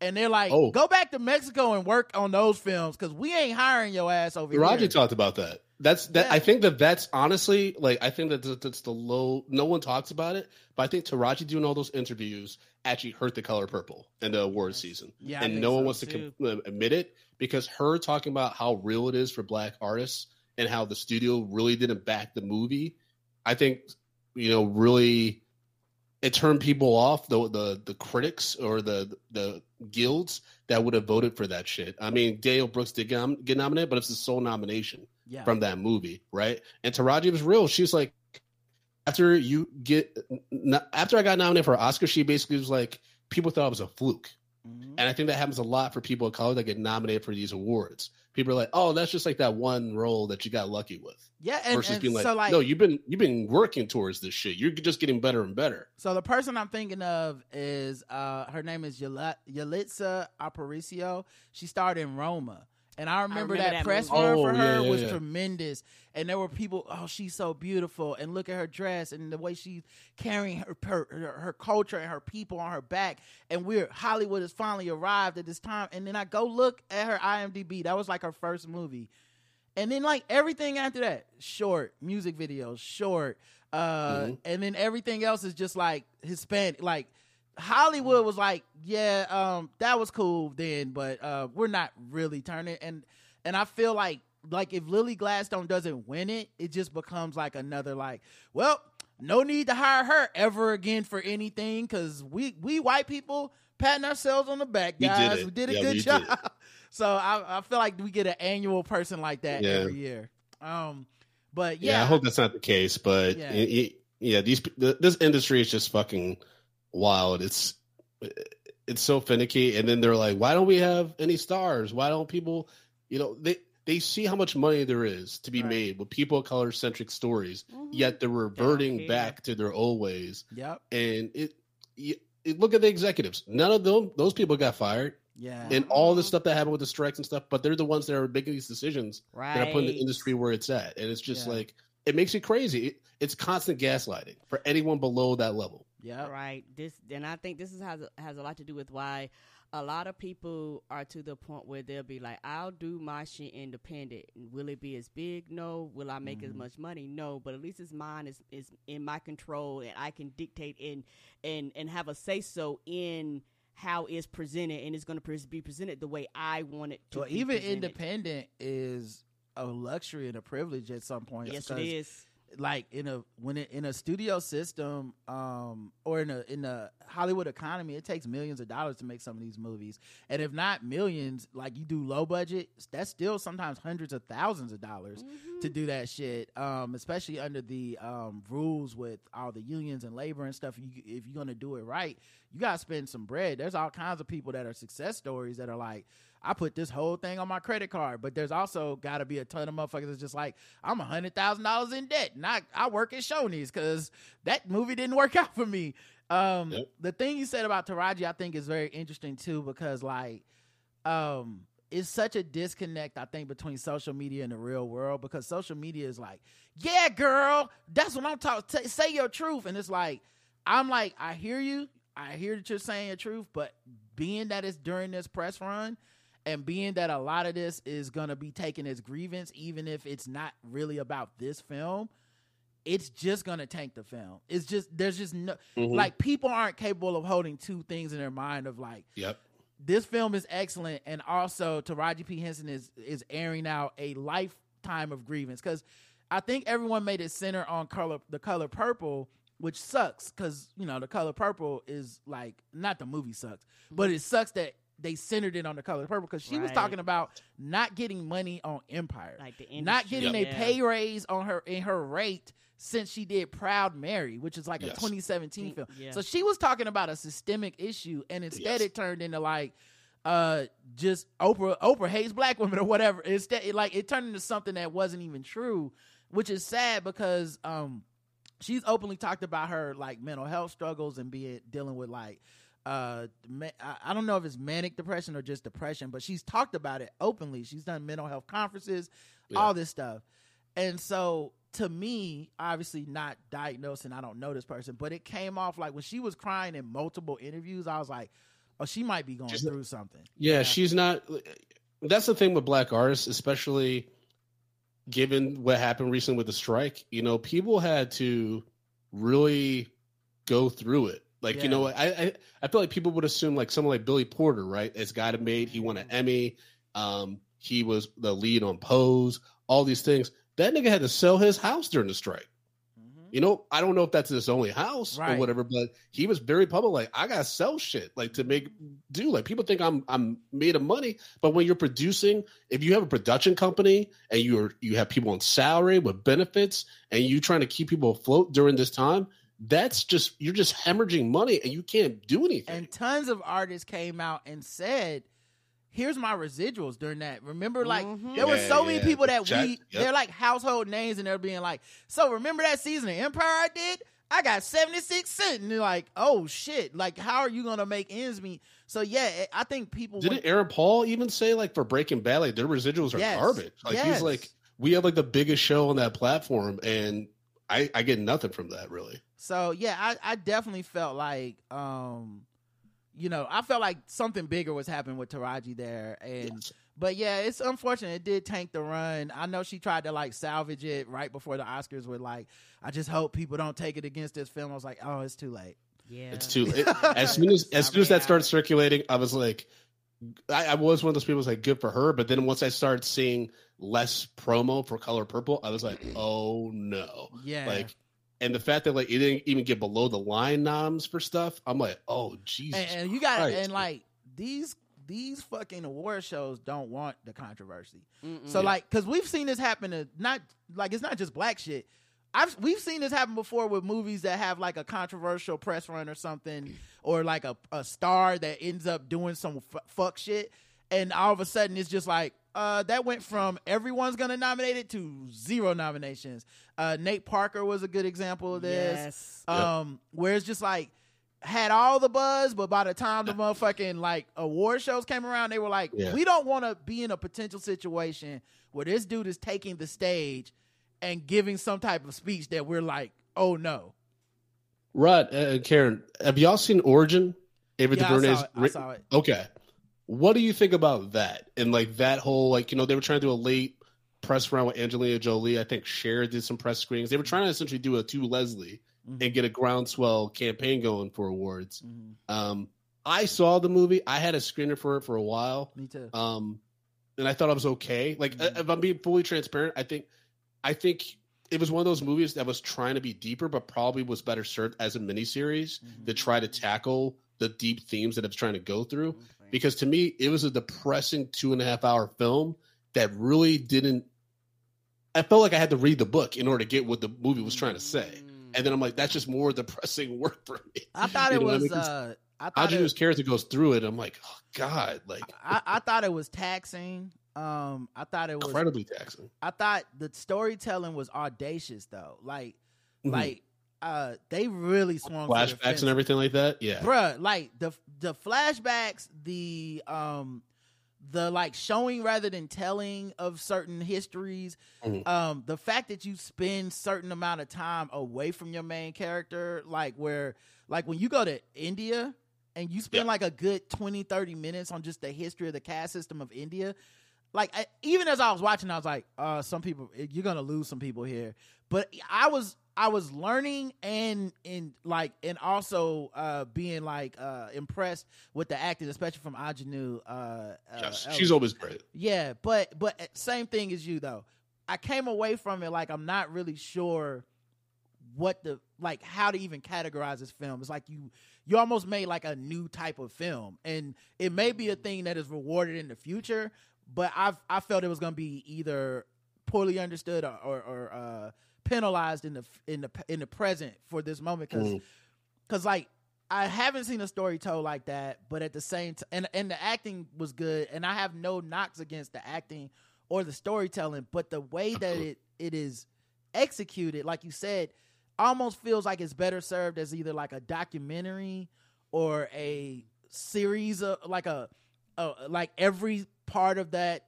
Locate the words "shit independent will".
153.26-154.70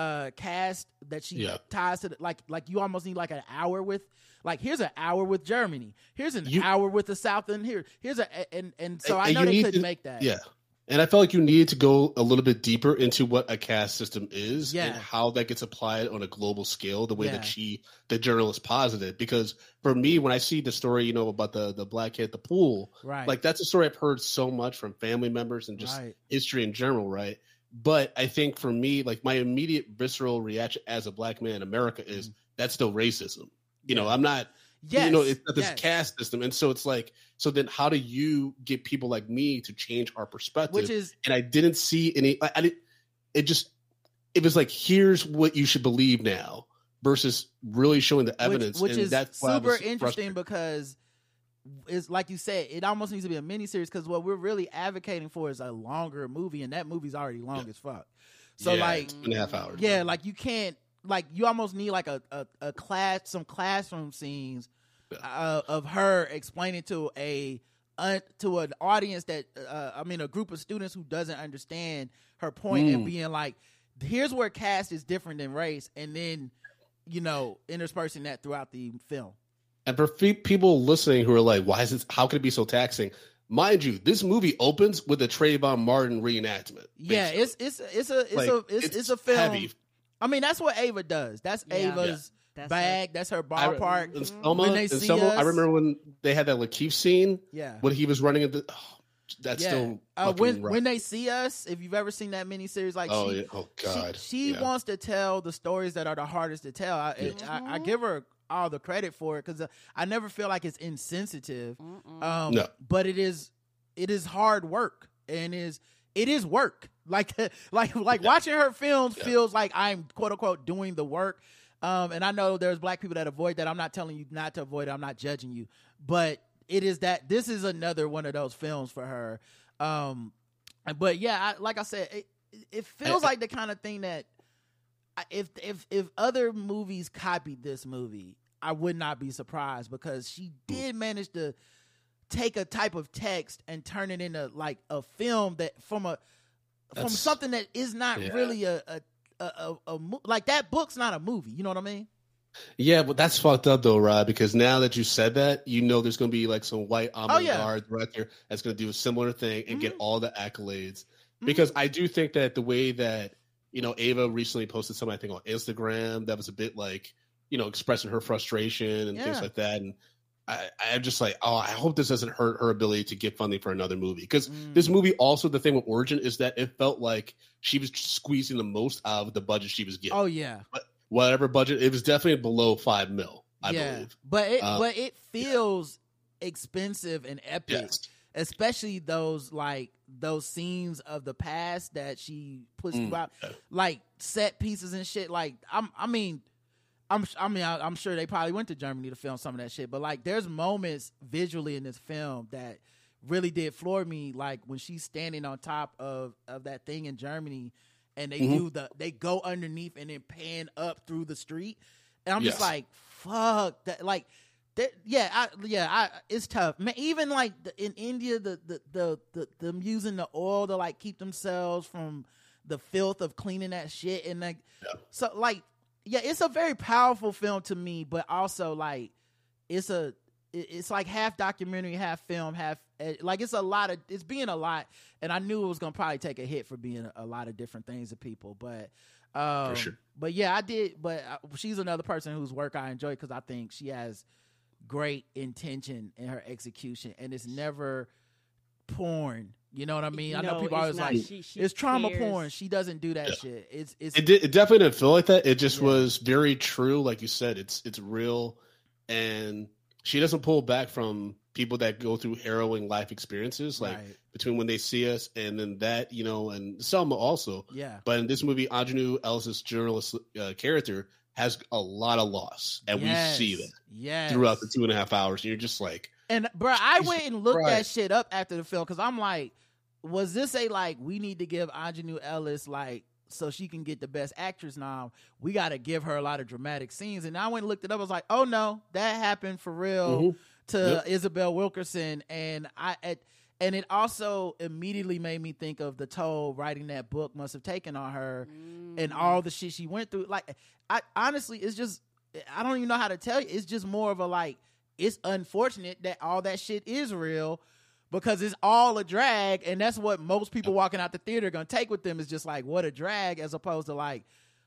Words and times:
uh 0.00 0.30
cast 0.36 0.86
that 1.08 1.22
she 1.24 1.36
Yeah. 1.36 1.58
ties 1.68 2.00
to 2.00 2.08
the, 2.10 2.16
like 2.20 2.38
like 2.48 2.68
you 2.68 2.80
almost 2.80 3.04
need 3.06 3.16
like 3.16 3.30
an 3.30 3.42
hour 3.50 3.82
with 3.82 4.02
like 4.44 4.60
here's 4.60 4.80
an 4.80 4.90
hour 4.96 5.22
with 5.24 5.44
Germany 5.44 5.94
here's 6.14 6.34
an 6.34 6.46
You- 6.48 6.62
hour 6.62 6.88
with 6.88 7.06
the 7.06 7.16
South 7.16 7.48
and 7.48 7.64
here 7.66 7.84
here's 8.00 8.18
a 8.18 8.54
and 8.54 8.72
and 8.78 9.02
so 9.02 9.18
And- 9.18 9.28
I 9.28 9.32
know 9.32 9.40
you 9.40 9.46
they 9.46 9.52
need 9.52 9.64
couldn't 9.64 9.80
to- 9.80 9.82
make 9.82 10.02
that 10.04 10.22
Yeah. 10.22 10.38
And 10.92 11.00
I 11.00 11.06
felt 11.06 11.20
like 11.20 11.34
you 11.34 11.40
needed 11.40 11.68
to 11.68 11.76
go 11.76 12.12
a 12.16 12.22
little 12.22 12.42
bit 12.44 12.64
deeper 12.64 12.92
into 12.92 13.24
what 13.24 13.48
a 13.48 13.56
caste 13.56 13.94
system 13.96 14.26
is 14.32 14.74
Yeah. 14.74 14.86
and 14.86 14.96
how 14.96 15.30
that 15.30 15.46
gets 15.46 15.62
applied 15.62 16.08
on 16.08 16.20
a 16.24 16.26
global 16.26 16.64
scale, 16.64 17.06
the 17.06 17.14
way 17.14 17.26
Yeah. 17.26 17.32
that 17.36 17.44
she, 17.44 17.82
the 18.08 18.18
journalist, 18.18 18.64
posited. 18.64 19.16
Because 19.16 19.54
for 19.84 19.94
me, 19.94 20.18
when 20.18 20.32
I 20.32 20.38
see 20.38 20.60
the 20.62 20.72
story, 20.72 21.04
you 21.04 21.12
know, 21.12 21.28
about 21.28 21.52
the 21.52 21.72
the 21.72 21.86
black 21.86 22.14
kid 22.14 22.24
at 22.24 22.32
the 22.32 22.38
pool, 22.38 22.92
right 23.04 23.28
like 23.28 23.40
that's 23.40 23.60
a 23.60 23.64
story 23.64 23.86
I've 23.86 23.94
heard 23.94 24.20
so 24.20 24.50
much 24.50 24.76
from 24.76 24.94
family 24.94 25.28
members 25.28 25.68
and 25.68 25.78
just 25.78 25.96
right 25.96 26.16
history 26.28 26.64
in 26.64 26.72
general, 26.72 27.08
right? 27.08 27.38
But 27.72 28.12
I 28.16 28.26
think 28.26 28.58
for 28.58 28.72
me, 28.72 29.02
like 29.02 29.24
my 29.24 29.34
immediate 29.34 29.86
visceral 29.96 30.40
reaction 30.42 30.82
as 30.86 31.06
a 31.06 31.12
black 31.12 31.40
man 31.40 31.56
in 31.56 31.62
America 31.62 32.08
is 32.08 32.28
mm-hmm. 32.28 32.34
that's 32.56 32.74
still 32.74 32.92
racism. 32.92 33.48
You 33.86 33.94
know, 33.94 34.08
I'm 34.08 34.22
not 34.22 34.48
Yes, 34.88 35.06
you 35.06 35.10
know, 35.10 35.20
it's 35.20 35.40
not 35.46 35.54
this 35.56 35.66
yes. 35.66 35.80
caste 35.80 36.18
system, 36.18 36.42
and 36.42 36.54
so 36.54 36.70
it's 36.70 36.86
like, 36.86 37.12
so 37.36 37.50
then 37.50 37.66
how 37.66 37.90
do 37.90 37.96
you 37.96 38.54
get 38.64 38.82
people 38.82 39.10
like 39.10 39.28
me 39.28 39.60
to 39.60 39.74
change 39.74 40.10
our 40.16 40.24
perspective? 40.24 40.74
which 40.74 40.88
is 40.88 41.14
and 41.24 41.34
I 41.34 41.42
didn't 41.42 41.76
see 41.76 42.16
any. 42.16 42.38
I, 42.42 42.50
I 42.56 42.60
didn't. 42.62 42.78
It 43.34 43.42
just. 43.42 43.70
It 44.32 44.44
was 44.44 44.54
like, 44.54 44.70
here's 44.70 45.26
what 45.26 45.56
you 45.56 45.66
should 45.66 45.82
believe 45.82 46.22
now, 46.22 46.66
versus 47.02 47.48
really 47.68 48.00
showing 48.00 48.26
the 48.26 48.40
evidence, 48.40 48.80
which, 48.80 48.90
which 48.90 48.98
and 48.98 49.00
is 49.02 49.10
that's 49.10 49.40
super 49.40 49.76
interesting 49.82 50.32
because 50.32 50.96
it's 51.88 52.08
like 52.10 52.30
you 52.30 52.36
said, 52.36 52.68
it 52.70 52.84
almost 52.84 53.12
needs 53.12 53.24
to 53.24 53.28
be 53.28 53.36
a 53.36 53.42
mini 53.42 53.66
series 53.66 53.90
because 53.90 54.08
what 54.08 54.24
we're 54.24 54.34
really 54.34 54.70
advocating 54.72 55.28
for 55.28 55.50
is 55.50 55.60
a 55.60 55.70
longer 55.70 56.28
movie, 56.28 56.62
and 56.62 56.72
that 56.72 56.86
movie's 56.86 57.14
already 57.14 57.40
long 57.40 57.68
as 57.68 57.78
fuck. 57.78 58.06
So 58.56 58.74
Yeah, 58.74 58.80
like, 58.80 59.08
two 59.08 59.14
and 59.24 59.32
a 59.34 59.36
half 59.36 59.54
hours. 59.54 59.80
yeah, 59.80 60.02
like 60.02 60.24
you 60.24 60.32
can't 60.32 60.76
like 61.04 61.26
you 61.32 61.46
almost 61.46 61.74
need 61.74 61.90
like 61.90 62.06
a 62.08 62.22
a, 62.30 62.46
a 62.60 62.72
class 62.72 63.20
some 63.24 63.44
classroom 63.44 64.12
scenes 64.12 64.68
uh, 65.22 65.62
of 65.68 65.86
her 65.86 66.24
explaining 66.30 66.82
to 66.84 67.10
a 67.16 67.60
uh, 67.98 68.20
to 68.38 68.60
an 68.60 68.72
audience 68.80 69.24
that 69.24 69.44
uh, 69.68 69.92
I 69.94 70.04
mean 70.04 70.20
a 70.20 70.28
group 70.28 70.50
of 70.50 70.58
students 70.58 70.94
who 70.94 71.02
doesn't 71.04 71.38
understand 71.38 72.10
her 72.38 72.50
point 72.50 72.88
and 72.88 73.02
Mm. 73.02 73.04
being 73.06 73.30
like, 73.30 73.54
here's 74.02 74.32
where 74.32 74.48
caste 74.50 74.92
is 74.92 75.04
different 75.04 75.38
than 75.38 75.52
race, 75.52 75.90
and 75.96 76.14
then 76.16 76.50
you 77.06 77.20
know 77.20 77.58
interspersing 77.68 78.22
that 78.24 78.42
throughout 78.42 78.70
the 78.72 78.92
film. 79.08 79.32
And 79.90 79.96
for 79.96 80.06
fe- 80.06 80.34
people 80.34 80.84
listening 80.84 81.24
who 81.24 81.34
are 81.34 81.40
like, 81.40 81.64
why 81.64 81.82
is 81.82 81.90
this? 81.90 82.06
How 82.08 82.28
could 82.28 82.36
it 82.36 82.42
be 82.42 82.50
so 82.50 82.64
taxing? 82.64 83.10
Mind 83.48 83.82
you, 83.82 83.98
this 83.98 84.22
movie 84.22 84.54
opens 84.60 85.04
with 85.04 85.20
a 85.20 85.26
Trayvon 85.26 85.80
Martin 85.80 86.22
reenactment. 86.22 86.86
Yeah, 86.96 87.32
basically. 87.32 87.66
it's 87.66 87.80
it's 87.80 87.96
it's 87.96 88.10
a 88.10 88.20
it's 88.20 88.34
Like, 88.34 88.48
a 88.48 88.64
it's, 88.68 88.96
it's, 88.96 89.10
a 89.10 89.16
film. 89.16 89.38
heavy. 89.38 89.72
I 90.20 90.28
mean, 90.28 90.42
that's 90.42 90.60
what 90.60 90.78
Ava 90.78 91.02
does. 91.02 91.40
That's 91.40 91.64
Yeah. 91.68 91.74
Ava's 91.92 92.30
That's 92.54 92.68
bag. 92.68 93.12
That's 93.12 93.30
her 93.30 93.42
ballpark. 93.42 94.14
in 94.14 94.24
Selma, 94.24 94.62
When 94.62 94.74
they 94.74 94.86
see 94.86 95.06
Selma, 95.06 95.26
I 95.30 95.40
remember 95.42 95.72
when 95.72 95.96
they 96.22 96.34
had 96.34 96.46
that 96.46 96.58
Lakeith 96.58 96.92
scene 96.92 97.40
yeah. 97.52 97.78
when 97.80 97.92
he 97.92 98.06
was 98.06 98.20
running 98.20 98.44
at 98.44 98.52
the. 98.52 98.64
Oh, 98.68 98.74
that's 99.40 99.62
yeah. 99.64 99.68
still 99.70 100.00
uh, 100.16 100.32
when 100.32 100.62
rough. 100.62 100.70
when 100.72 100.84
they 100.84 100.98
see 100.98 101.28
us, 101.30 101.66
if 101.66 101.80
you've 101.82 101.94
ever 101.94 102.12
seen 102.12 102.30
that 102.32 102.46
miniseries, 102.48 102.94
like 102.94 103.10
oh 103.12 103.30
she, 103.30 103.38
yeah, 103.38 103.42
oh 103.52 103.68
god, 103.82 104.16
she, 104.16 104.52
yeah. 104.52 104.60
wants 104.62 104.84
to 104.84 104.96
tell 104.96 105.40
the 105.40 105.52
stories 105.52 105.94
that 105.94 106.06
are 106.06 106.14
the 106.16 106.26
hardest 106.26 106.62
to 106.64 106.72
tell. 106.72 106.96
I, 106.96 107.10
it- 107.12 107.48
I, 107.48 107.74
I 107.74 107.78
give 107.80 108.00
her 108.00 108.24
all 108.50 108.68
the 108.68 108.78
credit 108.78 109.14
for 109.14 109.38
it 109.38 109.44
because 109.46 109.66
I 109.96 110.04
never 110.04 110.28
feel 110.28 110.48
like 110.48 110.64
it's 110.64 110.76
insensitive. 110.78 111.78
Um, 112.20 112.52
No. 112.54 112.66
but 112.88 113.06
it 113.06 113.18
is 113.18 113.50
it 113.96 114.10
is 114.10 114.26
hard 114.26 114.64
work 114.64 115.08
and 115.28 115.54
is 115.54 115.80
it 116.14 116.28
is 116.28 116.44
work. 116.44 116.88
Like 117.10 117.32
like 117.72 117.96
like 117.96 118.22
watching 118.22 118.52
her 118.54 118.70
films 118.72 119.16
Yeah. 119.18 119.24
feels 119.24 119.52
like 119.52 119.72
I'm 119.74 120.06
quote 120.14 120.30
unquote 120.30 120.64
doing 120.64 120.94
the 120.94 121.04
work. 121.04 121.42
Um, 121.82 122.12
and 122.12 122.24
I 122.24 122.30
know 122.30 122.56
there's 122.58 122.78
black 122.78 123.00
people 123.00 123.14
that 123.14 123.26
avoid 123.26 123.56
that. 123.56 123.66
I'm 123.66 123.76
not 123.78 123.92
telling 123.92 124.16
you 124.16 124.26
not 124.30 124.54
to 124.54 124.62
avoid 124.62 124.86
it. 124.86 124.90
I'm 124.92 125.00
not 125.00 125.16
judging 125.16 125.50
you, 125.50 125.66
but 126.06 126.40
it 126.68 126.84
is 126.84 126.98
that 127.00 127.28
this 127.28 127.48
is 127.48 127.64
another 127.64 128.08
one 128.08 128.26
of 128.26 128.32
those 128.34 128.54
films 128.54 128.92
for 128.92 129.04
her. 129.04 129.40
Um, 129.80 130.32
but 130.98 131.18
yeah, 131.18 131.38
I, 131.40 131.60
like 131.60 131.78
I 131.78 131.82
said, 131.82 132.08
it, 132.12 132.26
it 132.70 132.84
feels 132.86 133.22
like 133.24 133.40
the 133.40 133.48
kind 133.48 133.70
of 133.72 133.80
thing 133.80 134.02
that 134.02 134.26
if 135.30 135.48
if 135.62 135.84
if 135.90 136.06
other 136.16 136.52
movies 136.52 137.08
copied 137.08 137.62
this 137.62 137.84
movie, 137.84 138.36
I 138.62 138.72
would 138.72 138.96
not 138.96 139.18
be 139.18 139.30
surprised 139.30 139.90
because 139.90 140.28
she 140.28 140.52
did 140.66 140.94
manage 140.94 141.30
to 141.32 141.54
take 142.28 142.56
a 142.56 142.64
type 142.64 142.94
of 142.94 143.10
text 143.10 143.62
and 143.66 143.84
turn 143.84 144.10
it 144.10 144.20
into 144.20 144.50
like 144.54 144.78
a 144.88 145.02
film 145.02 145.56
that 145.58 145.72
from 145.82 146.06
a 146.06 146.18
from 146.94 147.08
something 147.08 147.52
that 147.52 147.66
is 147.74 147.94
not 147.94 148.20
yeah. 148.20 148.32
really 148.32 148.64
a 148.64 148.82
a, 148.86 149.00
a, 149.40 149.44
a, 149.44 149.76
a 149.94 149.98
like 150.24 150.46
that 150.46 150.70
book's 150.70 150.96
not 150.96 151.14
a 151.14 151.18
movie. 151.18 151.50
You 151.50 151.62
know 151.62 151.70
what 151.70 151.78
I 151.78 151.82
mean? 151.82 152.06
Yeah, 152.76 153.04
but 153.04 153.16
that's 153.16 153.38
fucked 153.38 153.66
up 153.68 153.82
though, 153.82 153.98
Rod. 153.98 154.26
Because 154.26 154.54
now 154.54 154.80
that 154.80 154.96
you 154.96 155.04
said 155.04 155.34
that, 155.34 155.66
you 155.68 155.82
know 155.82 156.00
there's 156.00 156.16
going 156.16 156.30
to 156.30 156.36
be 156.36 156.46
like 156.46 156.64
some 156.64 156.88
white 156.88 157.10
Oh, 157.14 157.38
yeah. 157.38 157.54
avant-garde 157.54 157.88
director 157.88 158.28
that's 158.48 158.62
going 158.62 158.76
to 158.76 158.82
do 158.82 158.90
a 158.90 158.92
similar 158.92 159.32
thing 159.32 159.64
and 159.68 159.80
get 159.80 159.94
Mhm. 159.94 159.98
all 160.00 160.20
the 160.20 160.32
accolades. 160.36 161.04
Mm-hmm. 161.04 161.46
Because 161.46 161.72
I 161.76 161.86
do 161.86 162.08
think 162.08 162.32
that 162.34 162.54
the 162.54 162.62
way 162.62 162.92
that 162.92 163.34
you 163.72 163.82
know 163.82 163.94
Ava 163.96 164.28
recently 164.28 164.66
posted 164.66 164.96
something 164.96 165.14
I 165.14 165.16
think 165.16 165.32
on 165.32 165.40
Instagram 165.42 166.26
that 166.26 166.36
was 166.36 166.48
a 166.48 166.52
bit 166.52 166.76
like 166.76 167.14
you 167.50 167.58
know 167.58 167.66
expressing 167.66 168.10
her 168.10 168.20
frustration 168.20 169.08
and 169.08 169.18
things 169.20 169.40
like 169.42 169.54
that, 169.54 169.80
and 169.80 169.94
I, 170.48 170.68
I'm 170.92 171.02
just 171.02 171.20
like, 171.20 171.36
oh, 171.42 171.54
I 171.56 171.70
hope 171.70 171.94
this 171.96 172.08
doesn't 172.08 172.32
hurt 172.32 172.58
her 172.60 172.70
ability 172.70 173.04
to 173.04 173.16
get 173.16 173.36
funding 173.36 173.60
for 173.60 173.70
another 173.70 173.96
movie. 173.96 174.22
Because 174.22 174.48
Mm. 174.48 174.74
this 174.74 174.88
movie 174.88 175.14
also 175.16 175.48
the 175.48 175.58
thing 175.60 175.74
with 175.74 175.84
Origin 175.86 176.18
is 176.18 176.38
that 176.38 176.58
it 176.58 176.76
felt 176.78 176.98
like 177.00 177.34
she 177.60 177.78
was 177.78 177.90
squeezing 177.94 178.56
the 178.56 178.64
most 178.64 179.00
out 179.04 179.26
of 179.28 179.34
the 179.34 179.40
budget 179.40 179.70
she 179.70 179.84
was 179.84 179.96
getting. 179.98 180.16
Oh 180.18 180.24
yeah, 180.24 180.60
but 180.72 180.84
Whatever 181.08 181.48
budget, 181.48 181.82
it 181.82 181.90
was 181.90 182.02
definitely 182.04 182.40
below 182.40 182.76
five 182.76 183.10
mil. 183.10 183.44
I 183.62 183.70
yeah. 183.72 183.94
believe. 183.94 184.16
But 184.24 184.48
it 184.48 184.62
Uh, 184.62 184.78
but 184.78 184.96
it 184.96 185.16
feels 185.32 185.98
expensive 186.40 187.24
and 187.26 187.40
epic. 187.44 187.80
Yes. 187.82 188.08
especially 188.34 189.00
those 189.00 189.52
like 189.52 189.90
those 190.08 190.46
scenes 190.46 191.00
of 191.00 191.24
the 191.24 191.34
past 191.34 191.94
that 191.94 192.18
she 192.18 192.62
puts 192.76 192.96
Mm, 192.96 193.08
throughout, 193.08 193.32
yeah. 193.42 193.48
like 193.70 194.00
set 194.18 194.58
pieces 194.60 194.92
and 194.92 195.04
shit. 195.06 195.30
Like 195.30 195.54
I'm, 195.72 195.90
I 195.98 196.06
mean, 196.06 196.40
I'm, 197.10 197.26
I 197.38 197.48
mean, 197.48 197.64
I, 197.64 197.84
I'm 197.84 197.96
sure 197.96 198.14
they 198.14 198.26
probably 198.26 198.52
went 198.52 198.68
to 198.68 198.74
Germany 198.74 199.10
to 199.10 199.16
film 199.16 199.36
some 199.36 199.54
of 199.54 199.60
that 199.60 199.72
shit. 199.72 199.90
But 199.90 200.00
like, 200.00 200.22
there's 200.24 200.48
moments 200.48 201.12
visually 201.28 201.76
in 201.76 201.82
this 201.82 201.98
film 201.98 202.48
that 202.52 202.78
really 203.28 203.50
did 203.50 203.74
floor 203.74 204.04
me. 204.04 204.32
Like 204.34 204.60
when 204.66 204.78
she's 204.78 205.02
standing 205.04 205.44
on 205.44 205.58
top 205.58 205.92
of 205.98 206.34
of 206.48 206.64
that 206.64 206.86
thing 206.86 207.06
in 207.06 207.16
Germany, 207.16 207.72
and 208.16 208.30
they 208.32 208.40
Mhm. 208.40 208.56
do 208.56 208.70
the 208.70 208.88
they 208.96 209.10
go 209.10 209.40
underneath 209.44 209.96
and 209.96 210.08
then 210.10 210.20
pan 210.20 210.70
up 210.76 211.06
through 211.06 211.24
the 211.24 211.36
street, 211.36 211.76
and 212.26 212.34
I'm 212.34 212.42
just 212.42 212.60
like, 212.60 212.86
fuck 213.08 213.84
that, 213.84 214.04
like. 214.04 214.26
That, 214.76 214.92
yeah, 215.04 215.28
I, 215.32 215.48
yeah, 215.64 215.88
I, 215.90 216.08
it's 216.28 216.46
tough. 216.46 216.78
Man, 216.78 216.94
even 216.96 217.28
like 217.28 217.52
the, 217.64 217.84
in 217.84 217.92
India, 217.94 218.38
the, 218.38 218.58
the 218.64 218.80
the 218.92 219.18
the 219.32 219.48
them 219.58 219.80
using 219.82 220.14
the 220.14 220.28
oil 220.32 220.68
to 220.68 220.76
like 220.76 221.00
keep 221.00 221.18
themselves 221.18 221.88
from 221.88 222.24
the 222.64 222.78
filth 222.78 223.20
of 223.20 223.34
cleaning 223.34 223.70
that 223.70 223.90
shit, 223.90 224.24
and 224.26 224.38
like, 224.38 224.58
Yeah. 224.84 224.92
so 225.10 225.28
like, 225.34 225.62
yeah, 226.04 226.20
it's 226.22 226.40
a 226.40 226.48
very 226.48 226.74
powerful 226.74 227.32
film 227.32 227.62
to 227.62 227.74
me, 227.74 228.04
but 228.04 228.24
also 228.28 228.74
like, 228.74 229.10
it's 229.68 229.90
a, 229.90 230.14
it's 230.52 230.90
like 230.90 231.06
half 231.06 231.36
documentary, 231.36 231.94
half 231.94 232.20
film, 232.26 232.54
half 232.54 232.78
eh, 232.98 233.14
like 233.20 233.40
it's 233.40 233.52
a 233.52 233.62
lot 233.62 233.90
of 233.90 233.98
it's 234.08 234.24
being 234.24 234.48
a 234.48 234.56
lot, 234.56 234.86
and 235.22 235.32
I 235.32 235.38
knew 235.38 235.62
it 235.62 235.68
was 235.68 235.78
gonna 235.78 235.92
probably 235.92 236.18
take 236.18 236.38
a 236.38 236.44
hit 236.44 236.66
for 236.66 236.76
being 236.76 237.06
a, 237.06 237.12
a 237.16 237.26
lot 237.26 237.48
of 237.48 237.56
different 237.56 237.86
things 237.86 238.10
to 238.10 238.16
people, 238.16 238.56
but. 238.58 238.90
Um, 239.32 239.76
sure. 239.76 239.96
But 240.18 240.32
yeah, 240.34 240.56
I 240.56 240.60
did. 240.60 241.00
But 241.00 241.22
uh, 241.30 241.38
she's 241.54 241.78
another 241.78 242.02
person 242.02 242.34
whose 242.34 242.52
work 242.52 242.74
I 242.74 242.90
enjoy 242.90 243.10
because 243.10 243.30
I 243.30 243.38
think 243.38 243.70
she 243.70 243.86
has 243.86 244.24
great 244.88 245.24
intention 245.36 246.12
in 246.16 246.26
her 246.26 246.42
execution, 246.46 247.14
and 247.16 247.32
it's 247.32 247.46
never 247.46 248.08
porn. 248.88 249.54
You 249.72 249.86
know 249.86 249.94
what 249.94 250.04
I 250.04 250.10
mean? 250.10 250.34
I 250.34 250.40
know 250.40 250.54
No, 250.54 250.60
people 250.62 250.78
it's 250.78 250.82
always 250.82 250.96
not. 250.96 251.14
like 251.14 251.26
She- 251.26 251.42
she 251.42 251.60
it's 251.60 251.72
trauma 251.72 252.08
cares. 252.08 252.20
porn. 252.20 252.48
She 252.50 252.68
doesn't 252.68 253.00
do 253.00 253.14
that 253.14 253.28
Yeah. 253.28 253.34
shit. 253.36 253.68
It's 253.70 253.96
it's 254.00 254.18
It, 254.18 254.26
did, 254.26 254.44
it 254.44 254.52
definitely 254.52 254.84
didn't 254.86 254.96
feel 254.96 255.12
like 255.12 255.26
that. 255.26 255.46
It 255.46 255.56
just 255.56 255.78
Yeah. 255.78 255.84
was 255.84 256.16
very 256.16 256.56
true, 256.56 257.02
like 257.02 257.22
you 257.22 257.28
said. 257.28 257.56
It's 257.58 257.80
it's 257.84 257.98
real, 258.00 258.58
and 259.08 259.68
she 260.02 260.20
doesn't 260.20 260.40
pull 260.42 260.62
back 260.62 260.88
from 260.88 261.36
people 261.54 261.78
that 261.78 261.98
go 262.00 262.16
through 262.16 262.36
harrowing 262.36 262.88
life 262.88 263.12
experiences, 263.12 263.80
like 263.80 263.96
right. 263.96 264.16
between 264.32 264.56
when 264.56 264.66
they 264.66 264.78
see 264.78 265.10
us 265.10 265.28
and 265.34 265.58
then 265.58 265.78
that, 265.78 266.12
you 266.12 266.22
know, 266.24 266.50
and 266.50 266.82
Selma 266.84 267.16
also. 267.16 267.66
Yeah, 267.74 267.98
But 268.04 268.20
in 268.20 268.26
this 268.28 268.42
movie, 268.44 268.66
Aunjanue 268.68 269.18
Ellis's 269.24 269.60
journalist 269.62 270.14
uh, 270.40 270.54
character 270.56 271.08
has 271.34 271.58
a 271.72 271.80
lot 271.80 272.18
of 272.18 272.28
loss, 272.28 272.82
and 272.86 273.00
Yes. 273.02 273.38
we 273.38 273.46
see 273.46 273.54
that 273.62 273.72
yes. 273.92 274.32
throughout 274.32 274.60
the 274.60 274.68
two 274.72 274.84
and 274.84 274.92
a 274.92 274.94
half 274.96 275.12
hours. 275.12 275.42
And 275.42 275.48
you're 275.48 275.56
just 275.56 275.80
like, 275.80 276.10
And 276.30 276.48
bro, 276.54 276.74
I 276.78 277.00
went 277.00 277.24
and 277.24 277.42
looked 277.44 277.64
that 277.66 277.86
shit 277.86 278.10
up 278.12 278.28
after 278.32 278.56
the 278.56 278.64
film 278.64 278.84
because 278.84 278.98
I'm 278.98 279.18
like, 279.18 279.52
was 280.02 280.32
this 280.32 280.54
a 280.54 280.68
like 280.68 280.96
we 281.00 281.18
need 281.18 281.40
to 281.40 281.46
give 281.46 281.68
Aunjanue 281.70 282.18
Ellis 282.22 282.66
like 282.66 283.04
so 283.28 283.50
she 283.50 283.68
can 283.68 283.82
get 283.82 284.00
the 284.00 284.08
best 284.08 284.32
actress 284.36 284.76
now? 284.76 285.12
We 285.40 285.52
got 285.52 285.70
to 285.70 285.78
give 285.78 286.04
her 286.04 286.16
a 286.16 286.22
lot 286.22 286.40
of 286.40 286.46
dramatic 286.46 286.90
scenes. 286.92 287.24
And 287.24 287.36
I 287.36 287.48
went 287.48 287.64
and 287.64 287.68
looked 287.68 287.84
it 287.84 287.90
up. 287.92 287.98
I 287.98 288.00
was 288.00 288.10
like, 288.10 288.24
oh 288.30 288.44
no, 288.44 288.80
that 288.92 289.16
happened 289.16 289.60
for 289.60 289.72
real 289.72 290.22
Mhm. 290.32 290.36
to 290.68 290.78
Yep. 290.78 291.04
Isabel 291.08 291.54
Wilkerson, 291.54 292.22
and 292.30 292.66
I 292.76 292.96
at, 293.02 293.18
and 293.60 293.74
it 293.74 293.84
also 293.90 294.56
immediately 294.58 295.18
made 295.18 295.42
me 295.42 295.52
think 295.52 295.80
of 295.80 295.98
the 295.98 296.06
toll 296.06 296.54
writing 296.54 296.86
that 296.86 297.10
book 297.10 297.36
must 297.36 297.52
have 297.52 297.62
taken 297.62 297.94
on 297.94 298.12
her 298.12 298.48
and 298.96 299.12
all 299.12 299.42
the 299.42 299.50
shit 299.50 299.72
she 299.74 299.86
went 299.86 300.10
through. 300.10 300.26
Like, 300.28 300.56
I 300.88 301.00
honestly, 301.14 301.58
it's 301.58 301.76
just 301.76 302.00
I 302.56 302.62
don't 302.62 302.76
even 302.76 302.88
know 302.88 302.96
how 302.96 303.08
to 303.08 303.16
tell 303.18 303.40
you. 303.40 303.48
It's 303.50 303.66
just 303.66 303.84
more 303.86 304.10
of 304.12 304.20
a 304.20 304.26
like. 304.26 304.56
It's 305.00 305.18
unfortunate 305.24 305.98
that 306.02 306.18
all 306.20 306.42
that 306.42 306.60
shit 306.60 306.82
is 306.86 307.14
real 307.14 307.60
because 308.10 308.42
it's 308.42 308.54
all 308.62 308.98
a 308.98 309.04
drag, 309.04 309.62
and 309.66 309.80
that's 309.80 309.98
what 309.98 310.20
most 310.20 310.52
people 310.52 310.74
walking 310.74 311.00
out 311.00 311.12
the 311.12 311.18
theater 311.18 311.46
are 311.46 311.50
gonna 311.50 311.64
take 311.64 311.90
with 311.90 312.02
them 312.02 312.20
is 312.20 312.26
just 312.26 312.44
like 312.44 312.64
what 312.64 312.84
a 312.84 312.90
drag, 312.90 313.38
as 313.38 313.54
opposed 313.54 313.86
to 313.86 313.94
like, 313.94 314.24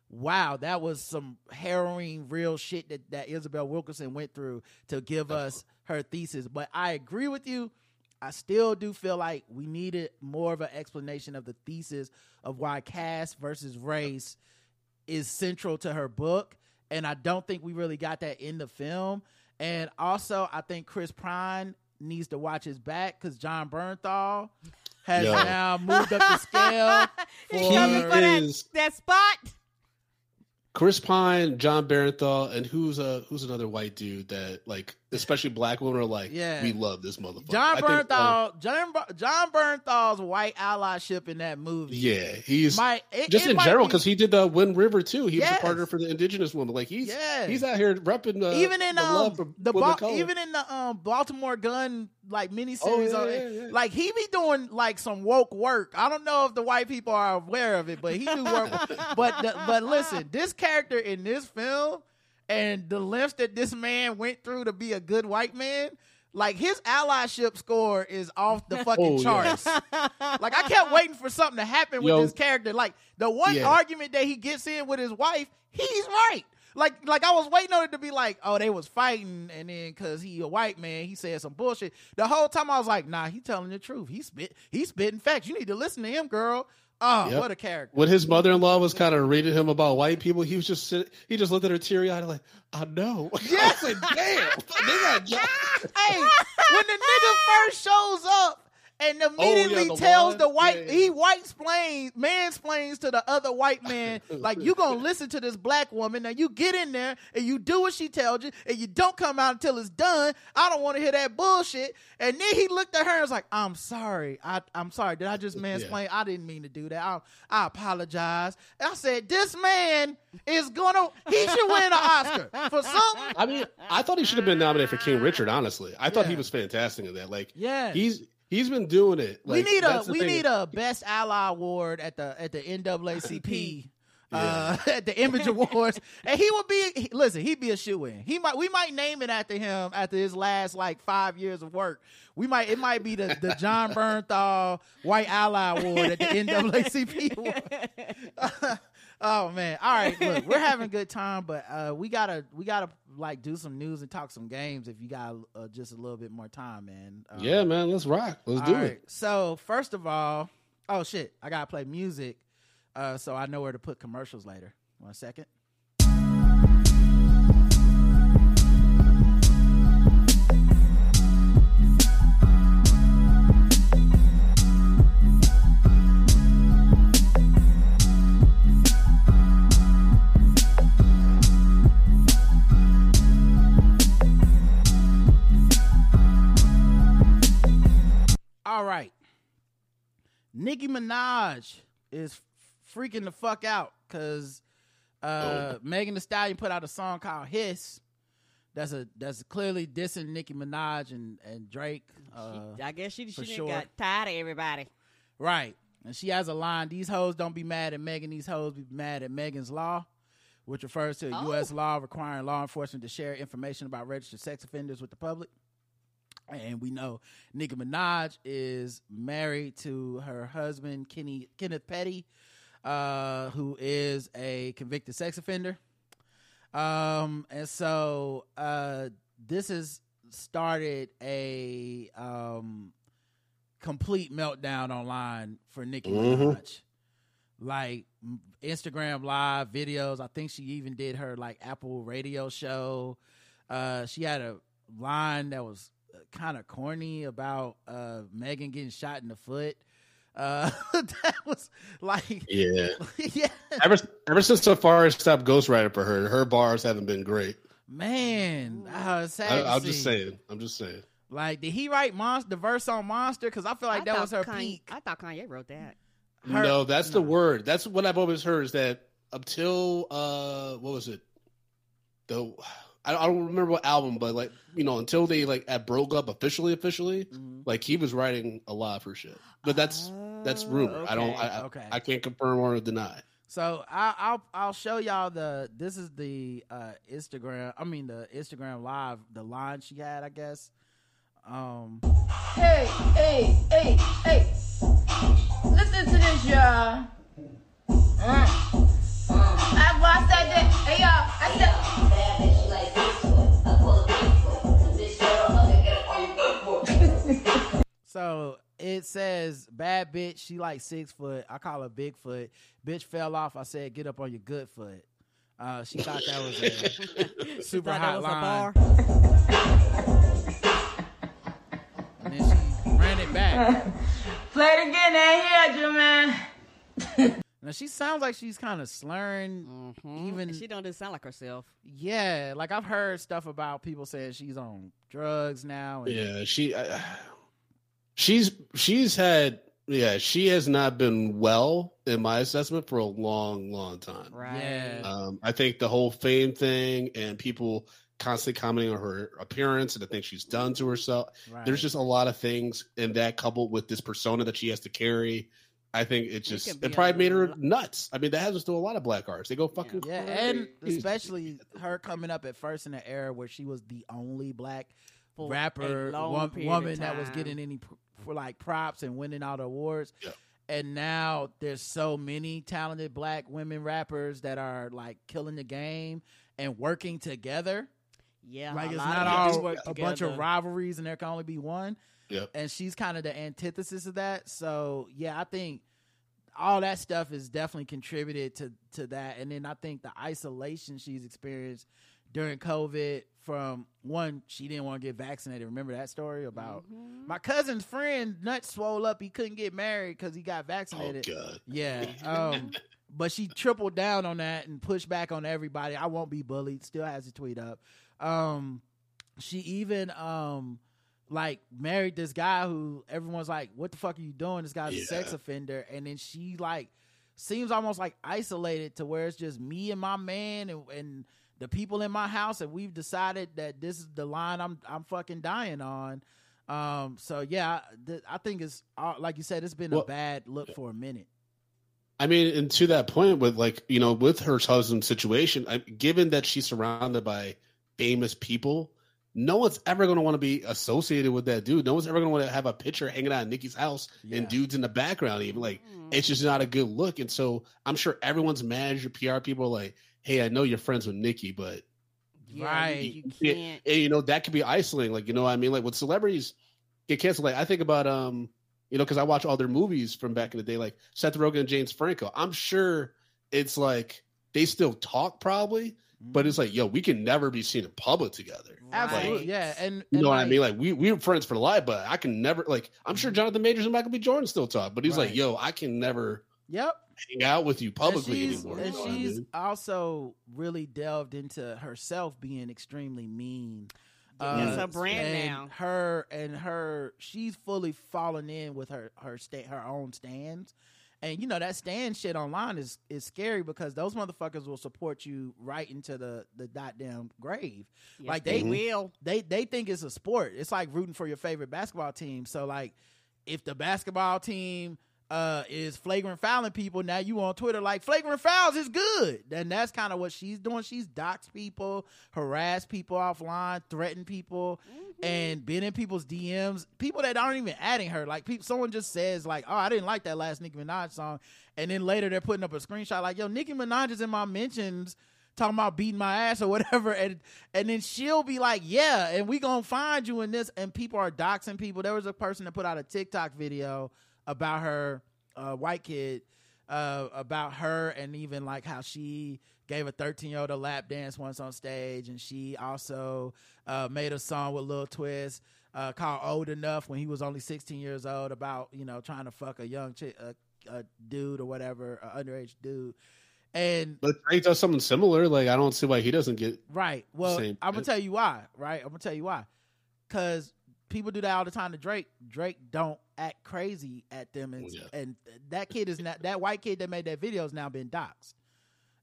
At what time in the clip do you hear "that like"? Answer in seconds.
34.29-34.95, 127.15-127.51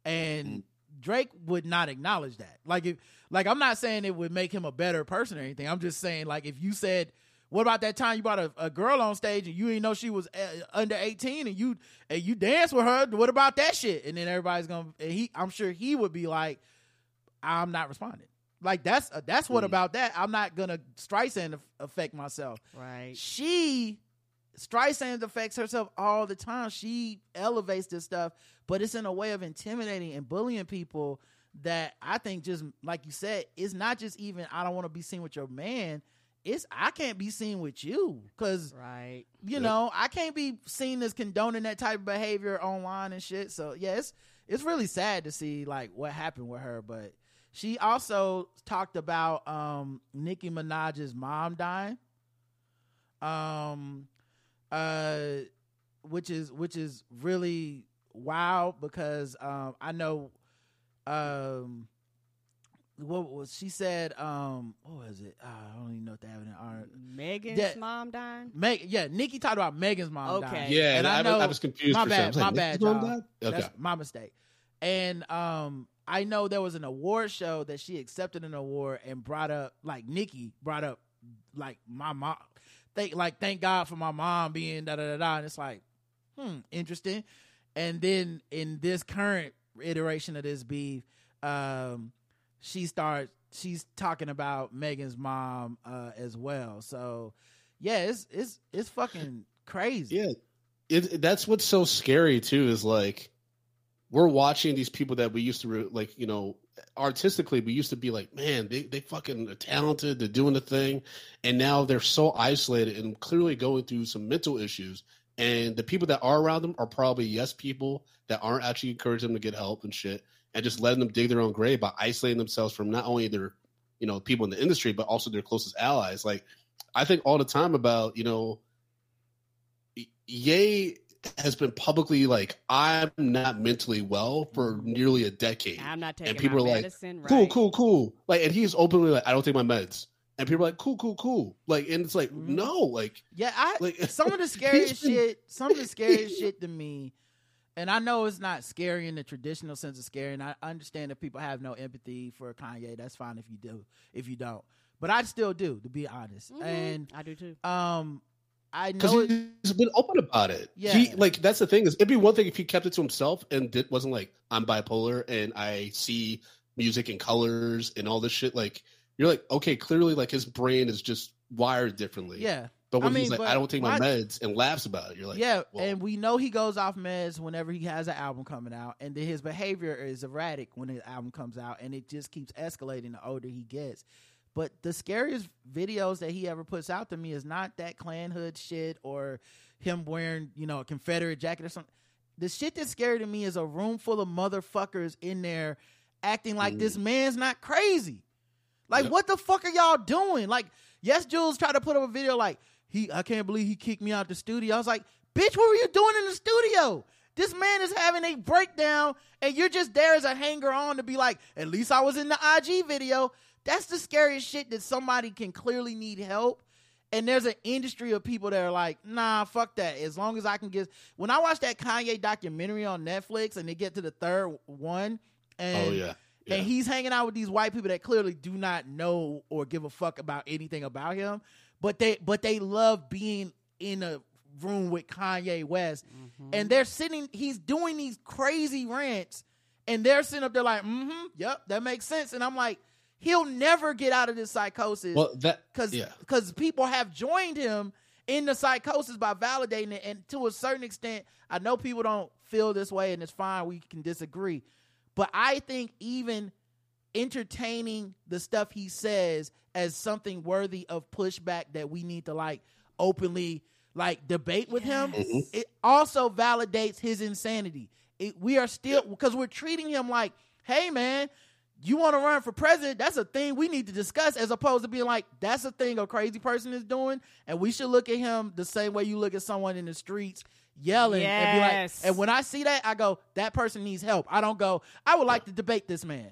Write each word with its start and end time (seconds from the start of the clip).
and 0.05 0.49
Mm. 0.49 0.63
Drake 1.01 1.31
would 1.47 1.65
not 1.65 1.89
acknowledge 1.89 2.37
that. 2.39 2.59
Like 2.67 2.85
if 2.87 2.97
like 3.31 3.47
I'm 3.47 3.59
not 3.59 3.79
saying 3.79 4.05
it 4.05 4.15
would 4.15 4.31
make 4.33 4.53
him 4.53 4.65
a 4.65 4.73
better 4.73 5.03
person 5.05 5.39
or 5.39 5.41
anything. 5.41 5.67
I'm 5.69 5.79
just 5.81 6.01
saying 6.01 6.27
like 6.27 6.45
if 6.47 6.61
you 6.63 6.73
said. 6.73 7.13
What 7.53 7.63
about 7.63 7.81
that 7.81 7.97
time 7.97 8.17
you 8.17 8.23
brought 8.23 8.39
a, 8.39 8.53
a 8.57 8.71
girl 8.71 9.03
on 9.03 9.17
stage 9.17 9.49
and 9.49 9.57
you 9.57 9.67
didn't 9.67 9.83
know 9.83 9.93
she 9.93 10.09
was 10.09 10.29
uh, 10.35 10.39
under 10.73 10.95
eighteen 10.95 11.49
and 11.49 11.59
you 11.59 11.77
and 12.09 12.23
you 12.23 12.37
danced 12.37 12.73
with 12.73 12.85
her? 12.85 13.07
What 13.11 13.29
about 13.29 13.57
that 13.57 13.75
shit? 13.75 14.05
And 14.05 14.17
then 14.17 14.29
everybody's 14.29 14.69
gonna. 14.69 14.91
He, 15.01 15.33
I'm 15.35 15.51
sure 15.51 15.73
he 15.73 15.97
would 15.97 16.13
be 16.13 16.29
like, 16.29 16.61
I'm 17.43 17.73
not 17.73 17.89
responding. 17.89 18.29
Like 18.63 18.85
that's 18.85 19.11
uh, 19.11 19.23
that's 19.27 19.49
what 19.51 19.65
Mm. 19.65 19.67
about 19.67 19.95
that. 19.95 20.13
I'm 20.17 20.31
not 20.31 20.55
gonna 20.55 20.79
Streisand 20.97 21.55
aff- 21.55 21.61
affect 21.81 22.15
myself. 22.15 22.61
Right. 22.73 23.17
She 23.17 23.99
Streisand 24.61 25.23
affects 25.23 25.57
herself 25.57 25.89
all 25.97 26.27
the 26.27 26.37
time. 26.37 26.69
She 26.69 27.21
elevates 27.35 27.87
this 27.87 28.05
stuff, 28.05 28.33
but 28.67 28.83
it's 28.83 28.95
in 28.95 29.07
a 29.07 29.13
way 29.13 29.31
of 29.33 29.43
intimidating 29.43 30.13
and 30.13 30.29
bullying 30.29 30.67
people 30.67 31.21
that 31.63 31.95
I 32.03 32.19
think 32.19 32.45
just 32.45 32.65
like 32.85 33.07
you 33.07 33.13
said, 33.13 33.47
it's 33.57 33.73
not 33.73 33.99
just 33.99 34.21
even 34.21 34.47
I 34.53 34.63
don't 34.63 34.75
want 34.75 34.85
to 34.85 34.91
be 34.91 35.03
seen 35.03 35.23
with 35.23 35.35
your 35.35 35.47
man. 35.47 36.03
It's 36.45 36.67
I 36.71 36.91
can't 36.91 37.17
be 37.19 37.31
seen 37.31 37.61
with 37.61 37.83
you 37.83 38.23
because 38.37 38.75
Right. 38.75 39.25
you 39.43 39.55
Yep. 39.55 39.63
know 39.63 39.91
I 39.95 40.09
can't 40.09 40.35
be 40.35 40.59
seen 40.67 41.03
as 41.03 41.13
condoning 41.15 41.63
that 41.65 41.79
type 41.79 42.01
of 42.01 42.05
behavior 42.05 42.63
online 42.63 43.13
and 43.13 43.23
shit. 43.23 43.51
So 43.53 43.75
yeah, 43.79 43.97
it's 43.97 44.13
it's 44.47 44.63
really 44.63 44.87
sad 44.87 45.25
to 45.25 45.33
see 45.33 45.65
like 45.65 45.91
what 45.95 46.13
happened 46.13 46.49
with 46.49 46.61
her, 46.61 46.83
but 46.83 47.15
She 47.53 47.79
also 47.79 48.49
talked 48.67 48.95
about 48.97 49.47
um 49.49 50.01
Nicki 50.15 50.51
Minaj's 50.51 51.15
mom 51.15 51.55
dying. 51.57 51.99
Um 53.23 54.07
uh 54.73 55.43
which 56.03 56.31
is 56.31 56.51
which 56.53 56.77
is 56.77 57.05
really 57.21 57.85
wild 58.13 58.81
because 58.81 59.37
um 59.41 59.75
I 59.81 59.93
know 59.93 60.31
um 61.07 61.87
what 62.99 63.31
was 63.31 63.55
she 63.55 63.69
said 63.71 64.13
um 64.19 64.75
what 64.83 65.07
was 65.09 65.21
it? 65.21 65.35
Uh, 65.43 65.47
I 65.47 65.79
don't 65.79 65.93
even 65.93 66.05
know 66.05 66.13
if 66.13 66.21
they 66.21 66.29
have 66.29 66.43
it 66.43 66.47
in 66.47 66.55
art. 66.61 66.91
Megan's 67.15 67.59
Yeah. 67.59 67.73
mom 67.79 68.11
dying. 68.11 68.51
Meg, 68.55 68.83
yeah, 68.87 69.09
Nicki 69.11 69.39
talked 69.39 69.55
about 69.55 69.75
Megan's 69.75 70.11
mom. 70.11 70.43
Okay. 70.45 70.51
dying. 70.51 70.73
Yeah, 70.73 70.99
and 70.99 71.07
I 71.07 71.21
I, 71.21 71.23
know 71.23 71.39
I 71.39 71.47
was 71.47 71.59
confused. 71.59 71.95
my 71.97 72.05
for 72.05 72.11
a 72.11 72.15
second. 72.15 72.43
I 72.43 72.51
bad, 72.51 72.81
was 72.81 72.95
my 72.95 73.01
like, 73.01 73.01
bad, 73.01 73.15
y'all. 73.43 73.49
Okay. 73.49 73.61
That's 73.61 73.71
my 73.79 73.95
mistake. 73.95 74.33
And 74.83 75.31
um, 75.31 75.89
I 76.07 76.25
know 76.25 76.49
there 76.49 76.61
was 76.61 76.75
an 76.75 76.85
award 76.85 77.31
show 77.31 77.65
that 77.65 77.81
she 77.81 77.99
accepted 77.99 78.45
an 78.45 78.53
award 78.55 79.01
and 79.07 79.25
brought 79.25 79.51
up 79.51 79.75
like 79.83 80.07
Nicki 80.07 80.51
brought 80.63 80.85
up 80.85 81.01
like 81.57 81.79
my 81.89 82.13
mom. 82.13 82.37
Thank 82.95 83.15
like 83.15 83.39
thank 83.39 83.61
God 83.61 83.89
for 83.89 83.97
my 83.97 84.11
mom 84.11 84.53
being 84.53 84.85
da 84.85 84.97
da 84.97 85.07
da 85.13 85.17
da. 85.17 85.37
And 85.37 85.47
it's 85.47 85.59
like, 85.59 85.81
hmm, 86.39 86.59
interesting. 86.71 87.25
And 87.77 88.01
then 88.01 88.43
in 88.51 88.79
this 88.81 89.03
current 89.03 89.55
iteration 89.83 90.37
of 90.37 90.43
this 90.43 90.63
beef, 90.63 91.05
um, 91.43 92.13
she 92.61 92.87
starts 92.87 93.33
she's 93.53 93.85
talking 93.97 94.29
about 94.29 94.75
Megan's 94.75 95.17
mom 95.17 95.79
uh 95.85 96.11
as 96.17 96.37
well. 96.37 96.83
So 96.83 97.33
yeah, 97.81 97.99
it's 98.05 98.27
it's 98.31 98.61
it's 98.73 98.89
fucking 98.89 99.45
crazy. 99.67 100.17
Yeah, 100.17 100.33
it, 100.89 101.23
that's 101.23 101.49
what's 101.49 101.65
so 101.65 101.85
scary 101.85 102.41
too. 102.41 102.69
Is 102.69 102.85
like 102.85 103.30
we're 104.11 104.29
watching 104.29 104.75
these 104.75 104.89
people 104.89 105.17
that 105.17 105.33
we 105.33 105.41
used 105.41 105.63
to 105.63 105.69
re- 105.69 105.89
like, 105.91 106.19
you 106.19 106.27
know, 106.27 106.57
artistically 106.97 107.61
we 107.61 107.73
used 107.73 107.91
to 107.91 107.97
be 107.97 108.11
like, 108.11 108.35
man, 108.35 108.69
they 108.69 108.83
they 108.83 109.01
fucking 109.01 109.49
are 109.49 109.55
talented, 109.55 110.19
they're 110.19 110.29
doing 110.29 110.55
the 110.55 110.61
thing, 110.61 111.03
and 111.45 111.59
now 111.59 111.85
they're 111.85 112.01
so 112.01 112.33
isolated 112.33 112.97
and 112.97 113.19
clearly 113.21 113.55
going 113.55 113.85
through 113.85 114.05
some 114.07 114.29
mental 114.29 114.59
issues. 114.59 115.05
And 115.39 115.77
the 115.77 115.83
people 115.83 116.09
that 116.09 116.21
are 116.23 116.41
around 116.41 116.63
them 116.63 116.75
are 116.79 116.87
probably 116.87 117.25
yes 117.25 117.53
people 117.53 118.05
that 118.29 118.41
aren't 118.43 118.65
actually 118.65 118.91
encouraging 118.91 119.29
them 119.29 119.37
to 119.37 119.41
get 119.41 119.55
help 119.55 119.85
and 119.85 119.95
shit, 119.95 120.23
and 120.55 120.65
just 120.65 120.81
letting 120.81 121.01
them 121.01 121.13
dig 121.13 121.29
their 121.29 121.41
own 121.41 121.53
grave 121.53 121.81
by 121.81 121.93
isolating 121.99 122.39
themselves 122.39 122.75
from 122.75 122.91
not 122.91 123.07
only 123.07 123.29
their, 123.29 123.55
you 124.01 124.07
know, 124.07 124.21
people 124.21 124.45
in 124.45 124.51
the 124.51 124.61
industry 124.61 124.93
but 124.93 125.07
also 125.07 125.31
their 125.31 125.43
closest 125.43 125.77
allies. 125.79 126.25
Like, 126.25 126.45
I 126.95 127.05
think 127.05 127.23
all 127.25 127.39
the 127.39 127.45
time 127.45 127.75
about 127.75 128.17
you 128.17 128.25
know 128.25 128.61
Ye 130.27 130.97
has 131.39 131.55
been 131.55 131.71
publicly 131.73 132.27
like, 132.27 132.57
I'm 132.69 133.11
not 133.19 133.61
mentally 133.61 134.03
well 134.03 134.49
for 134.55 134.81
nearly 134.83 135.25
a 135.25 135.31
decade. 135.31 135.81
I'm 135.81 136.01
not 136.01 136.17
taking 136.17 136.31
and 136.31 136.39
people 136.39 136.59
my 136.59 136.65
are 136.65 136.69
like, 136.75 136.83
medicine. 136.83 137.23
cool, 137.29 137.41
right. 137.43 137.51
cool, 137.51 137.71
cool. 137.73 138.15
Like, 138.27 138.43
and 138.43 138.53
he's 138.53 138.75
openly 138.75 139.11
like, 139.11 139.27
I 139.27 139.33
don't 139.33 139.45
take 139.45 139.55
my 139.55 139.63
meds. 139.63 140.07
And 140.39 140.49
people 140.49 140.65
are 140.65 140.69
like, 140.69 140.79
cool, 140.79 140.97
cool, 140.97 141.15
cool. 141.17 141.57
Like, 141.67 141.89
and 141.91 142.03
it's 142.05 142.15
like, 142.15 142.31
Mhm. 142.31 142.49
no, 142.49 142.79
like, 142.81 143.23
Yeah, 143.35 143.53
I 143.55 143.77
Like- 143.81 143.97
some 144.11 144.33
of 144.33 144.39
the 144.39 144.49
scariest 144.49 145.03
been- 145.03 145.13
shit, 145.13 145.43
some 145.47 145.71
of 145.71 145.77
the 145.77 145.87
scariest 145.87 146.39
shit 146.41 146.61
to 146.63 146.69
me, 146.69 147.13
and 147.77 147.91
I 147.91 147.99
know 147.99 148.25
it's 148.25 148.41
not 148.41 148.65
scary 148.65 149.07
in 149.07 149.15
the 149.15 149.23
traditional 149.23 149.77
sense 149.77 149.99
of 149.99 150.05
scary, 150.05 150.33
and 150.33 150.43
I 150.43 150.55
understand 150.63 151.13
if 151.13 151.21
people 151.21 151.41
have 151.41 151.61
no 151.61 151.75
empathy 151.75 152.31
for 152.31 152.53
Kanye. 152.55 152.97
That's 152.97 153.17
fine 153.17 153.37
if 153.37 153.45
you 153.51 153.59
do, 153.59 153.85
if 154.15 154.27
you 154.29 154.37
don't, 154.37 154.65
but 155.01 155.11
I 155.11 155.23
still 155.25 155.53
do, 155.53 155.79
to 155.83 155.89
be 155.91 156.09
honest. 156.09 156.53
Mhm. 156.55 156.63
And 156.65 157.13
I 157.15 157.23
do 157.23 157.35
too. 157.35 157.57
um, 157.63 158.23
I 158.73 158.93
know 158.93 159.21
it, 159.21 159.31
he's 159.63 159.73
been 159.73 159.91
open 159.95 160.19
about 160.19 160.51
it. 160.51 160.71
Yeah. 160.77 160.93
He, 160.93 161.15
like, 161.15 161.37
that's 161.43 161.59
the 161.59 161.67
thing 161.67 161.87
is, 161.87 161.95
it'd 161.95 162.09
be 162.09 162.17
one 162.17 162.35
thing 162.35 162.47
if 162.47 162.57
he 162.57 162.65
kept 162.65 162.87
it 162.87 162.93
to 162.95 163.01
himself 163.01 163.45
and 163.51 163.71
did, 163.71 163.91
wasn't 163.91 164.13
like, 164.13 164.33
I'm 164.51 164.65
bipolar 164.65 165.25
and 165.29 165.53
I 165.57 165.91
see 165.93 166.43
music 166.77 167.09
and 167.09 167.19
colors 167.19 167.93
and 167.97 168.07
all 168.07 168.21
this 168.21 168.33
shit. 168.33 168.55
Like, 168.55 168.83
you're 169.19 169.29
like, 169.29 169.43
okay, 169.51 169.77
clearly, 169.77 170.15
like, 170.15 170.31
his 170.31 170.45
brain 170.45 170.89
is 170.89 171.03
just 171.03 171.33
wired 171.55 171.97
differently. 171.97 172.41
yeah, 172.41 172.69
But 172.93 173.01
when 173.03 173.17
I 173.17 173.19
he's 173.19 173.31
like, 173.31 173.41
I 173.41 173.55
don't 173.55 173.69
take 173.69 173.83
my 173.83 173.99
why- 173.99 174.07
meds 174.07 174.41
and 174.41 174.57
laughs 174.57 174.87
about 174.87 175.11
it, 175.11 175.19
you're 175.19 175.27
like, 175.27 175.39
yeah, 175.39 175.63
and 175.77 176.01
we 176.01 176.17
know 176.17 176.37
he 176.37 176.49
goes 176.49 176.77
off 176.77 176.95
meds 176.97 177.41
whenever 177.41 177.73
he 177.73 177.85
has 177.87 178.07
an 178.07 178.15
album 178.15 178.45
coming 178.45 178.73
out, 178.73 178.95
and 179.01 179.15
then 179.17 179.27
his 179.27 179.43
behavior 179.43 179.95
is 179.95 180.23
erratic 180.23 180.69
when 180.77 180.89
his 180.89 181.01
album 181.05 181.33
comes 181.33 181.59
out, 181.59 181.79
and 181.81 181.93
it 181.93 182.09
just 182.09 182.31
keeps 182.31 182.53
escalating 182.53 183.13
the 183.13 183.27
older 183.27 183.49
he 183.49 183.63
gets. 183.65 184.05
But 184.55 184.73
the 184.83 184.93
scariest 184.93 185.49
videos 185.73 186.19
that 186.19 186.33
he 186.33 186.49
ever 186.49 186.65
puts 186.65 186.91
out 186.91 187.09
to 187.11 187.17
me 187.17 187.33
is 187.33 187.45
not 187.45 187.77
that 187.77 187.97
Klan 187.97 188.31
hood 188.31 188.59
shit 188.59 188.99
or 189.03 189.41
him 189.79 190.05
wearing, 190.05 190.51
you 190.57 190.67
know, 190.67 190.81
a 190.81 190.85
Confederate 190.85 191.39
jacket 191.39 191.65
or 191.65 191.69
something. 191.69 191.93
The 192.39 192.49
shit 192.49 192.75
that's 192.75 192.91
scary 192.91 193.19
to 193.21 193.27
me 193.27 193.45
is 193.45 193.57
a 193.57 193.65
room 193.65 193.99
full 193.99 194.21
of 194.21 194.29
motherfuckers 194.29 195.17
in 195.21 195.43
there 195.43 195.77
acting 196.23 196.57
like 196.57 196.79
this 196.79 196.97
man's 196.99 197.37
not 197.37 197.61
crazy. 197.61 198.23
Like, 198.89 199.05
Yep. 199.05 199.13
what 199.13 199.27
the 199.27 199.37
fuck 199.37 199.65
are 199.65 199.71
y'all 199.71 199.97
doing? 199.99 200.49
Like, 200.49 200.67
yes, 201.01 201.25
Jules 201.27 201.57
tried 201.57 201.73
to 201.73 201.81
put 201.81 201.97
up 201.97 202.03
a 202.03 202.09
video 202.13 202.37
like, 202.37 202.59
he 202.89 203.11
I 203.13 203.23
can't 203.23 203.47
believe 203.47 203.67
he 203.69 203.77
kicked 203.77 204.03
me 204.03 204.11
out 204.13 204.27
the 204.29 204.35
studio. 204.35 204.75
I 204.75 204.79
was 204.79 204.87
like, 204.87 205.05
bitch, 205.35 205.57
what 205.57 205.69
were 205.69 205.77
you 205.77 205.87
doing 205.93 206.15
in 206.19 206.25
the 206.27 206.35
studio? 206.35 207.05
This 207.37 207.55
man 207.55 207.83
is 207.83 207.93
having 207.93 208.25
a 208.25 208.35
breakdown, 208.35 209.15
and 209.41 209.55
you're 209.55 209.69
just 209.69 209.95
there 209.95 210.15
as 210.15 210.25
a 210.25 210.35
hanger 210.35 210.73
on 210.73 210.97
to 210.97 211.03
be 211.05 211.17
like, 211.17 211.39
at 211.57 211.69
least 211.69 211.93
I 211.93 212.01
was 212.01 212.17
in 212.17 212.29
the 212.29 212.39
IG 212.57 212.87
video. 212.87 213.31
That's 213.65 213.87
the 213.87 213.99
scariest 213.99 214.47
shit 214.47 214.71
that 214.71 214.83
somebody 214.83 215.31
can 215.31 215.53
clearly 215.53 215.95
need 215.95 216.19
help. 216.19 216.63
And 217.13 217.27
there's 217.27 217.45
an 217.45 217.55
industry 217.65 218.13
of 218.13 218.23
people 218.23 218.51
that 218.51 218.63
are 218.63 218.71
like, 218.71 218.99
nah, 219.05 219.45
fuck 219.45 219.75
that. 219.77 219.99
As 219.99 220.17
long 220.17 220.39
as 220.39 220.47
I 220.47 220.57
can 220.59 220.69
get. 220.69 220.89
When 221.17 221.31
I 221.31 221.39
watched 221.39 221.63
that 221.63 221.77
Kanye 221.77 222.21
documentary 222.21 222.85
on 222.85 223.05
Netflix 223.05 223.57
and 223.57 223.69
they 223.69 223.75
get 223.75 223.95
to 223.95 224.01
the 224.01 224.13
third 224.13 224.57
one, 224.67 225.19
and 225.59 225.89
oh, 225.89 225.93
yeah. 225.93 226.15
yeah. 226.47 226.55
and 226.55 226.67
he's 226.67 226.87
hanging 226.87 227.13
out 227.13 227.27
with 227.27 227.35
these 227.35 227.51
white 227.51 227.75
people 227.75 227.89
that 227.89 228.03
clearly 228.03 228.35
do 228.35 228.53
not 228.53 228.87
know 228.87 229.43
or 229.51 229.67
give 229.67 229.85
a 229.85 229.91
fuck 229.91 230.19
about 230.21 230.45
anything 230.47 230.85
about 230.85 231.17
him, 231.17 231.43
but 231.81 231.99
they 231.99 232.17
but 232.25 232.43
they 232.43 232.61
love 232.61 233.11
being 233.11 233.53
in 233.81 234.03
a 234.03 234.21
room 234.61 234.91
with 234.91 235.07
Kanye 235.07 235.65
West, 235.65 236.05
and 236.53 236.71
they're 236.71 236.85
sitting. 236.85 237.29
He's 237.33 237.59
doing 237.59 237.97
these 237.97 238.19
crazy 238.25 238.87
rants, 238.87 239.45
and 239.87 240.05
they're 240.05 240.23
sitting 240.23 240.45
up 240.45 240.53
there 240.53 240.63
like, 240.63 240.83
mm-hmm, 240.83 241.27
yep, 241.37 241.63
that 241.69 241.83
makes 241.83 242.05
sense. 242.05 242.33
And 242.33 242.43
I'm 242.43 242.57
like, 242.57 242.79
he'll 243.21 243.45
never 243.45 243.95
get 243.95 244.13
out 244.13 244.29
of 244.29 244.35
this 244.37 244.51
psychosis 244.51 245.15
well, 245.15 245.31
that, 245.37 245.63
because 245.73 245.95
yeah. 245.95 246.09
because 246.19 246.53
people 246.53 246.85
have 246.85 247.13
joined 247.13 247.57
him 247.57 247.93
in 248.27 248.47
the 248.47 248.55
psychosis 248.55 249.17
by 249.17 249.35
validating 249.35 249.93
it, 249.93 250.03
and 250.05 250.27
to 250.29 250.47
a 250.47 250.51
certain 250.51 250.83
extent, 250.83 251.25
I 251.49 251.59
know 251.61 251.77
people 251.77 252.03
don't 252.03 252.31
feel 252.45 252.73
this 252.73 252.91
way, 252.91 253.13
and 253.13 253.23
it's 253.23 253.33
fine. 253.33 253.67
We 253.67 253.81
can 253.89 254.03
disagree, 254.03 254.63
but 255.15 255.31
I 255.33 255.61
think 255.61 255.93
even 256.01 256.51
entertaining 257.15 258.15
the 258.29 258.41
stuff 258.41 258.73
he 258.73 258.89
says 258.89 259.53
as 259.75 259.97
something 259.97 260.43
worthy 260.43 260.87
of 260.89 261.11
pushback 261.11 261.65
that 261.73 261.91
we 261.91 262.03
need 262.03 262.27
to 262.27 262.35
like 262.35 262.61
openly 262.99 263.63
like 263.95 264.27
debate 264.29 264.69
with 264.69 264.83
him, 264.85 265.13
Mhm. 265.13 265.49
it 265.53 265.67
also 265.83 266.29
validates 266.29 266.99
his 266.99 267.21
insanity. 267.21 267.91
It, 268.19 268.41
we 268.41 268.59
are 268.59 268.67
still 268.69 269.03
because 269.03 269.35
we're 269.35 269.47
treating 269.49 269.89
him 269.89 270.09
like, 270.09 270.33
hey 270.63 270.91
man, 270.91 271.29
you 271.83 271.97
want 271.97 272.15
to 272.15 272.19
run 272.19 272.43
for 272.43 272.53
president? 272.53 272.99
That's 272.99 273.17
a 273.17 273.25
thing 273.25 273.57
we 273.57 273.69
need 273.69 273.87
to 273.87 273.93
discuss, 273.93 274.37
as 274.37 274.51
opposed 274.51 274.85
to 274.85 274.89
being 274.89 275.05
like, 275.05 275.27
that's 275.41 275.65
a 275.65 275.73
thing 275.73 275.99
a 275.99 276.07
crazy 276.07 276.39
person 276.39 276.73
is 276.73 276.85
doing, 276.85 277.21
and 277.47 277.59
we 277.61 277.73
should 277.73 277.89
look 277.89 278.09
at 278.09 278.17
him 278.17 278.53
the 278.57 278.65
same 278.65 278.93
way 278.93 279.05
you 279.05 279.19
look 279.19 279.35
at 279.35 279.43
someone 279.43 279.77
in 279.77 279.85
the 279.87 279.95
streets 279.95 280.45
yelling 280.83 281.23
and 281.23 281.57
be 281.57 281.61
like, 281.61 281.73
Yes. 281.73 282.05
and 282.05 282.17
when 282.17 282.29
I 282.29 282.41
see 282.43 282.65
that, 282.65 282.83
I 282.85 282.95
go, 282.95 283.19
that 283.35 283.53
person 283.53 283.85
needs 283.85 284.03
help. 284.03 284.27
I 284.31 284.41
don't 284.41 284.59
go, 284.59 284.83
I 285.07 285.17
would 285.17 285.27
like 285.27 285.45
to 285.45 285.53
debate 285.53 285.89
this 285.89 286.05
man. 286.05 286.31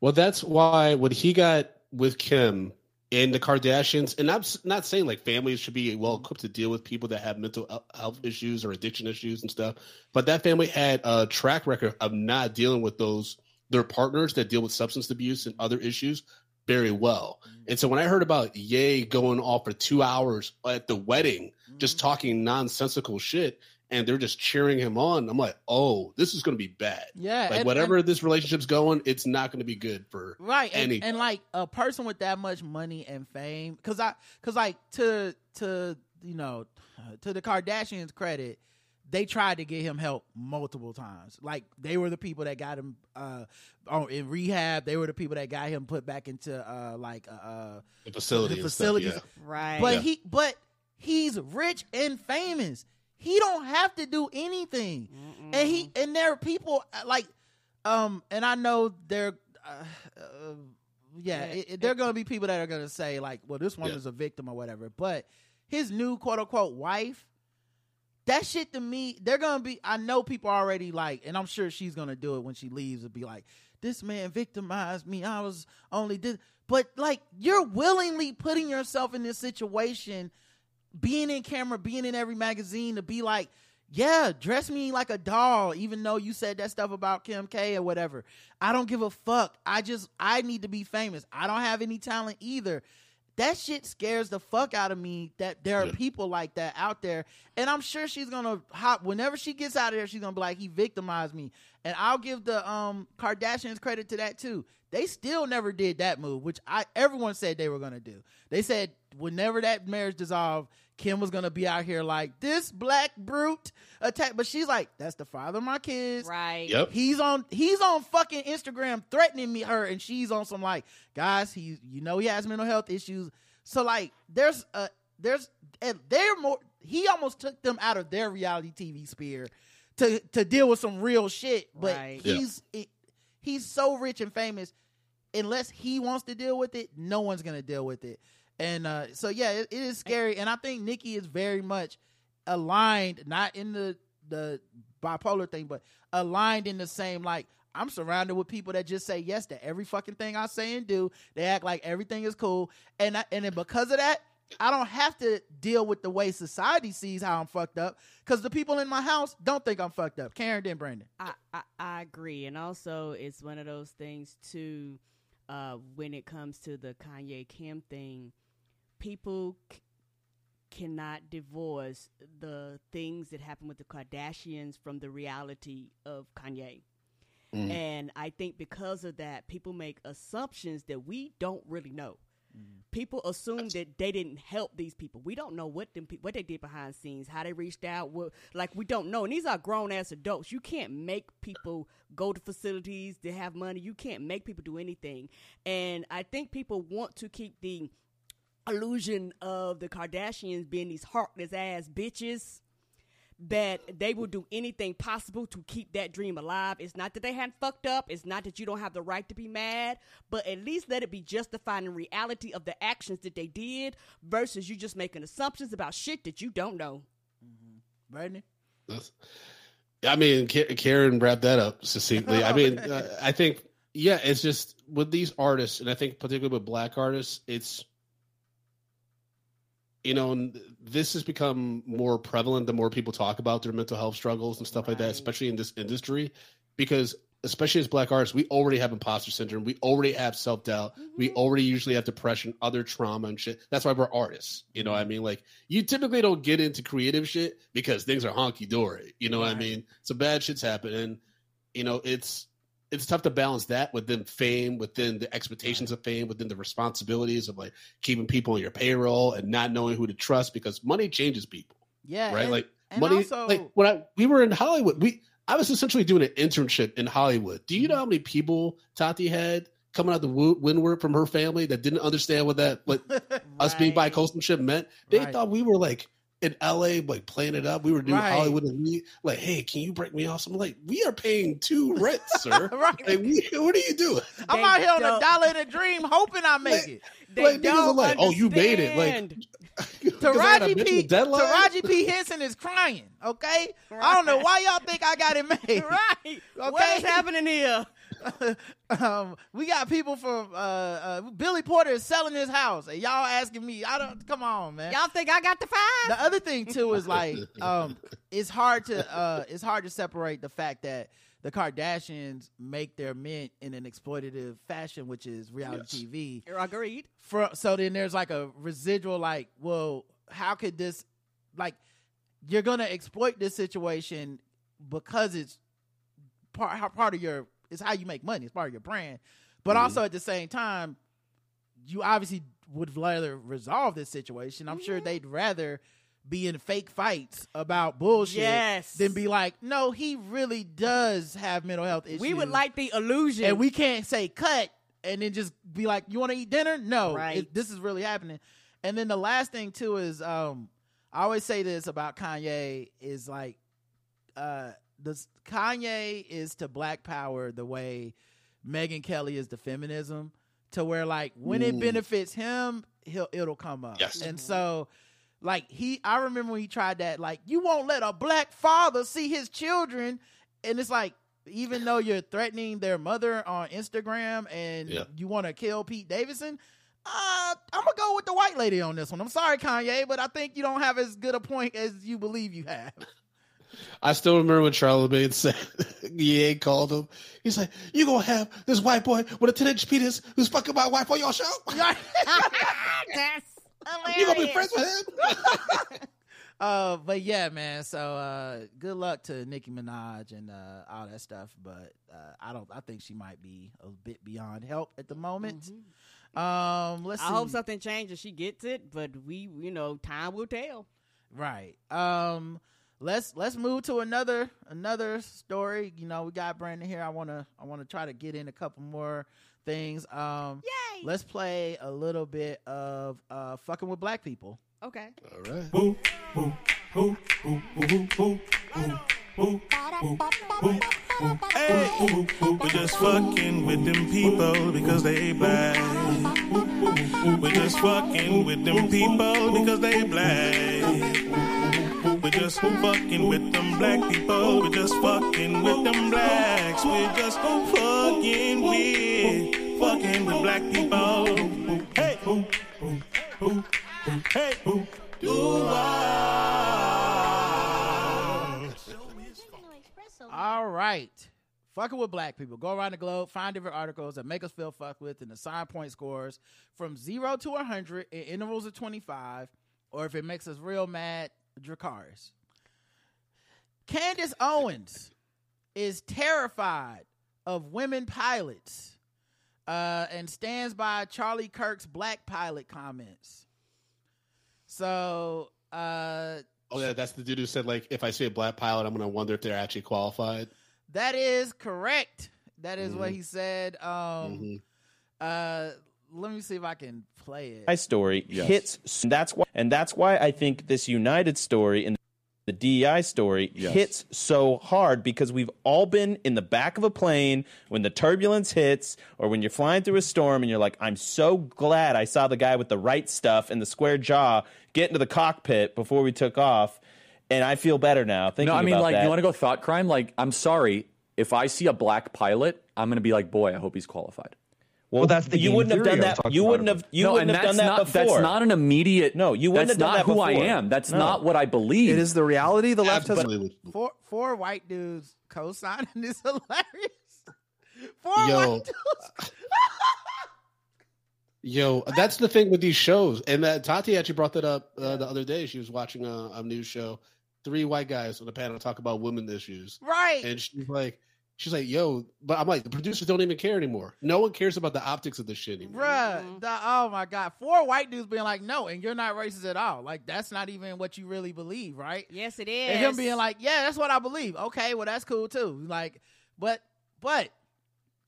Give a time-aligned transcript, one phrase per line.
[0.00, 2.72] Well, that's why when he got with Kim
[3.12, 6.70] and the Kardashians, and I'm not saying like families should be well equipped to deal
[6.70, 9.76] with people that have mental health issues or addiction issues and stuff,
[10.12, 13.38] but that family had a track record of not dealing with those
[13.70, 16.22] their partners that deal with substance abuse and other issues
[16.66, 17.40] very well.
[17.46, 17.64] Mm.
[17.68, 21.52] And so when I heard about Ye going off for two hours at the wedding,
[21.78, 22.00] just mm.
[22.00, 23.60] talking nonsensical shit,
[23.90, 27.04] and they're just cheering him on, I'm like, oh, this is going to be bad.
[27.14, 30.70] Yeah, Like and- whatever this relationship's going, it's not going to be good for right
[30.74, 34.76] and, and like a person with that much money and fame because i because like
[34.92, 36.66] to to you know
[37.20, 38.58] to the kardashians credit
[39.10, 42.78] they tried to get him help multiple times like they were the people that got
[42.78, 43.44] him uh
[43.86, 47.26] on, in rehab they were the people that got him put back into uh like
[47.28, 48.54] uh, uh the facility.
[48.54, 49.12] The and facilities.
[49.12, 49.78] Stuff, Right.
[49.80, 50.00] but Yeah.
[50.00, 50.54] he but
[50.96, 52.84] he's rich and famous
[53.18, 55.08] he don't have to do anything
[55.52, 57.26] and he and there are people uh, like
[57.84, 59.84] um and i know there uh,
[61.22, 61.52] yeah, Yeah.
[61.52, 63.58] it, it- there are going to be people that are going to say like, "Well,
[63.58, 65.26] this woman's a victim or whatever." But
[65.66, 67.24] his new quote unquote wife,
[68.26, 69.80] that shit to me, they're to be.
[69.82, 73.02] I know people already like, and I'm sure she's to do it when she leaves.
[73.04, 73.44] And be like,
[73.80, 75.24] "This man victimized me.
[75.24, 80.32] I was only did." But like, you're willingly putting yourself in this situation,
[80.98, 83.48] being in camera, being in every magazine to be like.
[83.88, 87.76] Yeah, dress me like a doll, even though you said that stuff about Kim K
[87.76, 88.24] or whatever.
[88.60, 89.56] I don't give a fuck.
[89.64, 91.24] I just I need to be famous.
[91.32, 92.82] I don't have any talent either.
[93.36, 95.92] That shit scares the fuck out of me that there are Yeah.
[95.92, 97.26] people like that out there.
[97.56, 100.40] And I'm sure she's gonna hop whenever she gets out of there, she's gonna be
[100.40, 101.52] like, he victimized me.
[101.84, 104.64] And I'll give the um Kardashians credit to that too.
[104.90, 108.22] They still never did that move, which I everyone said they were gonna do.
[108.48, 113.14] They said whenever that marriage dissolved, Kim was gonna be out here like this black
[113.16, 114.32] brute attack.
[114.34, 116.26] But she's like, that's the father of my kids.
[116.26, 116.68] Right.
[116.68, 116.90] Yep.
[116.90, 121.52] He's on he's on fucking Instagram threatening me her and she's on some like guys
[121.52, 123.30] he you know he has mental health issues.
[123.64, 125.50] So like there's a there's
[125.82, 129.48] and they're more he almost took them out of their reality TV sphere
[129.98, 131.68] to to deal with some real shit.
[131.78, 132.20] But Right.
[132.24, 132.34] Yeah.
[132.36, 132.88] he's it,
[133.42, 134.72] he's so rich and famous
[135.34, 138.18] unless he wants to deal with it, no one's gonna deal with it.
[138.58, 140.36] And uh, so yeah, it, it is scary.
[140.36, 141.98] And I think Nicki is very much
[142.46, 143.96] aligned, not in the
[144.28, 144.60] the
[145.02, 149.18] bipolar thing, but aligned in the same like I'm surrounded with people that just say
[149.18, 151.10] yes to every fucking thing I say and do.
[151.34, 154.20] They act like everything is cool, and I, and then because of that,
[154.60, 158.42] I don't have to deal with the way society sees how I'm fucked up because
[158.42, 160.34] the people in my house don't think I'm fucked up.
[160.34, 161.08] Karen then Brandon.
[161.18, 162.46] I, I, I agree.
[162.46, 164.98] And also, it's one of those things, too,
[165.48, 168.32] uh, when it comes to the Kanye Kim thing,
[168.98, 169.80] people c-
[170.70, 172.10] cannot divorce
[172.40, 176.82] the things that happen with the Kardashians from the reality of Kanye.
[177.54, 177.70] Mm.
[177.70, 182.18] And I think because of that, people make assumptions that we don't really know.
[182.90, 185.20] People assume that they didn't help these people.
[185.22, 187.84] We don't know what them pe- what they did behind the scenes, how they reached
[187.84, 188.12] out.
[188.12, 189.24] What, like we don't know.
[189.24, 190.50] And these are grown ass adults.
[190.50, 193.80] You can't make people go to facilities to have money.
[193.80, 195.28] You can't make people do anything.
[195.66, 197.90] And I think people want to keep the
[198.68, 202.60] illusion of the Kardashians being these heartless ass bitches
[203.48, 206.76] that they will do anything possible to keep that dream alive.
[206.78, 208.06] It's not that they hadn't fucked up.
[208.08, 209.98] It's not that you don't have the right to be mad,
[210.30, 213.94] but at least let it be justified in reality of the actions that they did
[214.22, 217.02] versus you just making assumptions about shit that you don't know.
[218.10, 218.42] Brandon.
[218.88, 219.12] That's-
[220.06, 222.42] I mean, Ka- Karen wrapped that up succinctly.
[222.44, 226.52] I mean, uh, I think, yeah, it's just with these artists, and I think particularly
[226.54, 227.84] with black artists, it's,
[230.06, 233.96] you know, and this has become more prevalent the more people talk about their mental
[233.96, 236.32] health struggles and stuff like that, especially in this industry,
[236.76, 240.92] because especially as black artists, we already have imposter syndrome, we already have self doubt,
[241.16, 241.36] we mm-hmm.
[241.36, 243.60] already usually have depression, other trauma and shit.
[243.70, 244.64] That's why we're artists.
[244.72, 245.08] You know what I mm-hmm.
[245.10, 245.22] mean?
[245.22, 249.14] Like you typically don't get into creative shit because things are honky dory.
[249.18, 249.84] You know what I mean?
[250.02, 251.18] So bad shit's happening.
[251.74, 252.46] you know it's
[252.92, 257.48] it's tough to balance that within fame, within the expectations of fame, within the responsibilities
[257.48, 257.72] of like
[258.02, 261.76] keeping people on your payroll and not knowing who to trust because money changes people,
[262.06, 262.32] Yeah.
[262.32, 262.42] right?
[262.42, 263.16] and- like and money.
[263.16, 266.94] also- like when I we were in Hollywood, we I was essentially doing an internship
[266.98, 267.64] in Hollywood.
[267.66, 267.82] Do Mm-hmm.
[267.82, 271.82] you know how many people Tati had coming out the windward from her family that
[271.82, 273.02] didn't understand what that what
[273.60, 274.10] us being Right.
[274.10, 274.86] bi-coastal ship meant?
[275.10, 275.32] They Right.
[275.32, 276.06] thought we were like
[276.46, 277.84] in LA, like playing it up.
[277.84, 278.32] We were doing Right.
[278.32, 280.46] Hollywood and we like, hey, can you break me off?
[280.46, 282.68] I'm like, we are paying two rents, sir.
[282.72, 283.08] right.
[283.08, 284.22] Like, we, what are you doing?
[284.48, 287.02] I'm out here on a dollar and a dream, hoping I make Like, it.
[287.34, 289.46] They Like, niggas are don't like, "Oh, you made it," like- understand.
[290.22, 291.02] 'Cause I Taraji P.
[291.02, 291.42] deadline?
[291.42, 292.06] Taraji P.
[292.06, 293.02] Henson is crying.
[293.22, 295.82] Okay, I don't know why y'all think I got it made.
[295.90, 296.42] right.
[296.54, 296.94] What Okay.
[296.96, 297.84] is happening here?
[299.00, 303.24] um, we got people from uh, uh, Billy Porter is selling his house, and y'all
[303.24, 303.84] asking me.
[303.84, 304.26] I don't.
[304.26, 304.92] Come on, man.
[304.92, 306.08] Y'all think I got the five?
[306.08, 307.96] the other thing too is like um
[308.30, 311.08] it's hard to uh it's hard to separate the fact that
[311.42, 316.42] the Kardashians make their mint in an exploitative fashion, which is reality TV.
[316.56, 317.06] Agreed.
[317.18, 321.04] For so then there's like a residual like, well, how could this
[321.56, 321.74] like
[322.48, 324.38] you're gonna exploit this situation
[324.88, 325.58] because it's
[326.52, 329.18] part part of your it's how you make money, it's part of your brand.
[329.64, 329.80] But Mhm.
[329.80, 330.96] also at the same time,
[331.86, 334.68] you obviously would rather resolve this situation.
[334.68, 335.80] I'm sure they'd rather
[336.28, 338.94] be in fake fights about bullshit Yes.
[338.94, 342.20] than be like, no, he really does have mental health issues.
[342.20, 343.44] We would like the illusion.
[343.44, 344.70] and we can't say cut
[345.04, 346.78] and then just be like, you want to eat dinner?
[346.78, 347.36] No, Right.
[347.38, 348.40] it- this is really happening.
[348.82, 350.68] And then the last thing too is, um,
[351.12, 353.56] I always say this about Kanye is like,
[354.36, 358.14] uh, this Kanye is to Black Power the way
[358.66, 360.32] Megyn Kelly is the feminism
[360.72, 364.00] to where like when it benefits him, he'll it'll come up.
[364.00, 364.20] Yes.
[364.22, 364.88] And so
[365.40, 369.04] like he I remember when he tried that, like, you won't let a black father
[369.04, 370.18] see his children.
[370.64, 371.14] And it's like,
[371.46, 375.04] even though you're threatening their mother on Instagram and Yeah.
[375.16, 376.58] you want to kill Pete Davidson,
[377.04, 379.20] uh, I'm gonna go with the white lady on this one.
[379.20, 382.18] I'm sorry, Kanye, but I think you don't have as good a point as you
[382.18, 382.92] believe you have.
[384.02, 385.56] I still remember when Charlemagne said
[386.12, 387.08] Ye called him.
[387.42, 390.74] He's like, "You gonna have this white boy with a ten inch penis who's fucking
[390.74, 391.44] my wife on your show?
[391.66, 393.46] That's
[394.16, 396.08] You gonna be friends with him?"
[396.58, 397.84] Uh, but yeah, man.
[397.84, 401.50] So uh, good luck to Nicki Minaj and uh, all that stuff.
[401.62, 402.68] But uh, I don't.
[402.74, 405.70] I think she might be a bit beyond help at the moment.
[406.34, 407.22] Um, let's.
[407.22, 407.34] I see.
[407.34, 408.18] hope something changes.
[408.18, 410.86] She gets it, but we, you know, time will tell.
[411.34, 411.74] Right.
[411.90, 412.60] Um.
[412.98, 415.92] Let's let's move to another another story.
[415.96, 417.02] You know, we got Brandon here.
[417.02, 419.26] I wanna I wanna try to get in a couple more
[419.66, 420.06] things.
[420.10, 420.62] Um.
[420.64, 421.02] Yay!
[421.04, 424.58] Let's play a little bit of uh fucking with black people.
[424.82, 425.08] Okay.
[425.30, 425.96] All right.
[431.54, 431.90] Hey,
[432.40, 435.76] we're just fucking with them people because they black.
[437.40, 441.25] We're just fucking with them people because they black.
[442.46, 444.60] Just fucking with them black people.
[444.60, 446.84] We're just fucking with them blacks.
[446.84, 451.26] We're just fucking with, fucking with black people.
[451.96, 452.16] Hey,
[454.30, 454.52] hey,
[455.20, 455.66] do
[460.30, 461.28] All right.
[461.74, 462.56] Fucking with black people.
[462.56, 465.66] Go around the globe, find different articles that make us feel fucked with, and assign
[465.66, 466.38] point scores
[466.76, 469.48] from zero to 100 in intervals of 25,
[469.90, 472.30] or if it makes us real mad, Dracarys.
[473.86, 475.10] Candace Owens
[475.74, 477.04] is terrified
[477.46, 478.96] of women pilots
[479.68, 483.46] uh, and stands by Charlie Kirk's black pilot comments.
[484.66, 486.38] So, uh,
[486.72, 488.92] Oh yeah, that's the dude who said like, if I see a black pilot, I'm
[488.92, 490.48] gonna wonder if they're actually qualified.
[490.92, 492.30] That is correct.
[492.62, 493.76] That is what he said.
[493.80, 494.62] Um Mhm.
[495.20, 495.70] uh
[496.12, 497.64] let me see if I can play it.
[497.66, 498.78] My story hits.
[499.04, 501.96] That's why, and that's why I think this United story and
[502.46, 506.90] the DEI story hits so hard because we've all been in the back of a
[506.90, 510.76] plane when the turbulence hits, or when you're flying through a storm and you're like,
[510.80, 514.42] "I'm so glad I saw the guy with the right stuff and the square jaw
[514.74, 516.80] get into the cockpit before we took off."
[517.28, 518.30] And I feel better now.
[518.30, 519.02] Thinking No, I mean, about like, that.
[519.02, 519.88] you want to go thought crime?
[519.88, 520.86] Like, I'm sorry.
[521.16, 523.86] If I see a black pilot, I'm going to be like, boy, I hope he's
[523.86, 524.36] qualified.
[524.90, 526.16] Well, that's the you wouldn't have done that.
[526.16, 526.84] talking You wouldn't have.
[526.92, 528.18] You no, wouldn't and have done that's that not, before.
[528.18, 529.16] That's not an immediate.
[529.16, 530.26] No, you wouldn't that's have done that before.
[530.26, 530.68] That's not that who I am.
[530.68, 530.98] That's No.
[530.98, 531.90] not what I believe.
[531.90, 532.74] It is the reality.
[532.74, 533.24] The left has
[533.72, 536.92] four four white dudes co-signing is hilarious.
[538.02, 538.50] Four Yo.
[538.52, 539.32] white dudes.
[541.42, 544.96] Yo, that's the thing with these shows, and that Tati actually brought that up uh,
[544.96, 545.46] the other day.
[545.46, 546.98] She was watching a, a news show.
[547.44, 550.22] Three white guys on the panel talk about women issues, Right.
[550.24, 550.98] and she's like,
[551.36, 553.94] she's like, "Yo," but I'm like, the producers don't even care anymore.
[554.02, 555.82] No one cares about the optics of this shit anymore.
[555.82, 556.38] Bruh, mm-hmm.
[556.40, 559.56] the- oh my god, four white dudes being like, "No," and you're not racist at
[559.56, 559.82] all.
[559.82, 562.06] Like that's not even what you really believe, right?
[562.10, 562.70] Yes, it is.
[562.70, 565.64] And him being like, "Yeah, that's what I believe." Okay, well that's cool too.
[565.66, 566.00] Like,
[566.38, 566.62] but
[567.00, 567.30] but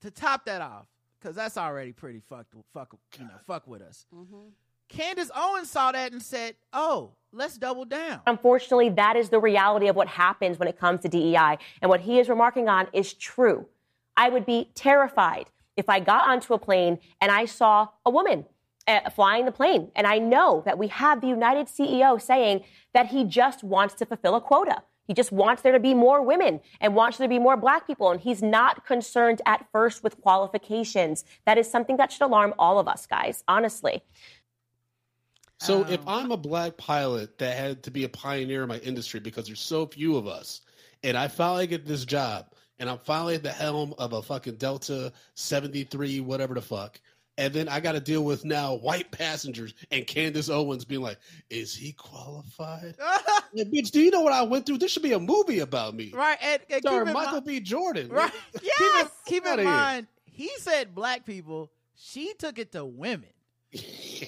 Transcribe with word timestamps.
to 0.01 0.11
top 0.11 0.45
that 0.45 0.61
off, 0.61 0.87
because 1.19 1.35
that's 1.35 1.57
already 1.57 1.91
pretty 1.91 2.21
fucked. 2.29 2.53
Fuck, 2.73 2.95
you 3.17 3.25
know, 3.25 3.31
fuck 3.45 3.67
with 3.67 3.81
us. 3.81 4.05
Mm-hmm. 4.13 4.49
Candace 4.87 5.29
Owens 5.35 5.69
saw 5.69 5.91
that 5.91 6.11
and 6.11 6.21
said, 6.21 6.55
"Oh, 6.73 7.13
let's 7.31 7.57
double 7.57 7.85
down." 7.85 8.21
Unfortunately, 8.27 8.89
that 8.89 9.15
is 9.15 9.29
the 9.29 9.39
reality 9.39 9.87
of 9.87 9.95
what 9.95 10.07
happens 10.07 10.59
when 10.59 10.67
it 10.67 10.79
comes 10.79 11.01
to 11.01 11.07
DEI. 11.07 11.57
And 11.81 11.89
what 11.89 12.01
he 12.01 12.19
is 12.19 12.29
remarking 12.29 12.69
on 12.69 12.87
is 12.93 13.13
true. 13.13 13.67
I 14.15 14.29
would 14.29 14.45
be 14.45 14.71
terrified 14.75 15.49
if 15.77 15.87
I 15.89 15.99
got 15.99 16.27
onto 16.27 16.53
a 16.53 16.59
plane 16.59 16.99
and 17.21 17.31
I 17.31 17.45
saw 17.45 17.87
a 18.05 18.09
woman 18.09 18.45
uh, 18.89 19.09
flying 19.09 19.45
the 19.45 19.51
plane. 19.51 19.91
And 19.95 20.05
I 20.05 20.17
know 20.17 20.61
that 20.65 20.77
we 20.77 20.87
have 20.87 21.21
the 21.21 21.27
United 21.27 21.67
CEO 21.67 22.21
saying 22.21 22.63
that 22.93 23.07
he 23.07 23.23
just 23.23 23.63
wants 23.63 23.93
to 23.95 24.05
fulfill 24.05 24.35
a 24.35 24.41
quota. 24.41 24.83
He 25.05 25.13
just 25.13 25.31
wants 25.31 25.63
there 25.63 25.71
to 25.71 25.79
be 25.79 25.95
more 25.95 26.21
women 26.21 26.59
and 26.79 26.93
wants 26.93 27.17
there 27.17 27.25
to 27.25 27.29
be 27.29 27.39
more 27.39 27.57
black 27.57 27.87
people. 27.87 28.11
And 28.11 28.19
he's 28.21 28.43
not 28.43 28.85
concerned 28.85 29.41
at 29.45 29.65
first 29.71 30.03
with 30.03 30.21
qualifications. 30.21 31.23
That 31.45 31.57
is 31.57 31.69
something 31.69 31.97
that 31.97 32.11
should 32.11 32.21
alarm 32.21 32.53
all 32.59 32.77
of 32.77 32.87
us, 32.87 33.07
guys, 33.07 33.43
honestly. 33.47 34.03
So 35.59 35.83
Um, 35.83 35.91
if 35.91 35.99
I'm 36.07 36.31
a 36.31 36.37
black 36.37 36.77
pilot 36.77 37.37
that 37.39 37.57
had 37.57 37.83
to 37.83 37.91
be 37.91 38.03
a 38.05 38.09
pioneer 38.09 38.63
in 38.63 38.69
my 38.69 38.79
industry 38.79 39.19
because 39.19 39.45
there's 39.47 39.59
so 39.59 39.85
few 39.85 40.15
of 40.15 40.25
us, 40.27 40.61
and 41.03 41.17
I 41.17 41.27
finally 41.27 41.67
get 41.67 41.85
this 41.85 42.05
job, 42.05 42.53
and 42.79 42.89
I'm 42.89 42.97
finally 42.99 43.35
at 43.35 43.43
the 43.43 43.51
helm 43.51 43.93
of 43.97 44.13
a 44.13 44.21
fucking 44.21 44.55
Delta 44.55 45.11
73, 45.35 46.21
whatever 46.21 46.53
the 46.53 46.61
fuck, 46.61 46.99
and 47.37 47.53
then 47.53 47.67
I 47.69 47.79
got 47.79 47.93
to 47.93 47.99
deal 48.01 48.23
with 48.23 48.43
now 48.45 48.75
white 48.75 49.11
passengers 49.11 49.73
and 49.91 50.05
Candace 50.07 50.49
Owens 50.49 50.83
being 50.85 51.01
like, 51.01 51.17
"Is 51.49 51.73
he 51.75 51.93
qualified?" 51.93 52.95
Yeah, 53.51 53.63
bitch, 53.63 53.89
do 53.89 53.99
you 53.99 54.11
know 54.11 54.21
what 54.21 54.31
I 54.31 54.43
went 54.43 54.67
through? 54.67 54.77
This 54.77 54.91
should 54.91 55.01
be 55.01 55.13
a 55.13 55.19
movie 55.19 55.57
about 55.59 55.95
me. 55.95 56.11
right, 56.13 56.37
and, 56.39 56.61
and 56.69 56.83
Sorry, 56.83 57.05
Michael 57.11 57.33
mind- 57.33 57.45
B. 57.45 57.59
Jordan. 57.59 58.09
Right. 58.09 58.31
Yes! 58.61 58.77
Keep, 58.77 59.01
in, 59.01 59.09
keep 59.25 59.45
in 59.45 59.51
Outta 59.53 59.61
here. 59.63 59.71
mind, 59.71 60.07
he 60.25 60.49
said 60.59 60.93
black 60.93 61.25
people. 61.25 61.71
She 61.95 62.33
took 62.37 62.59
it 62.59 62.71
to 62.73 62.85
women. 62.85 63.29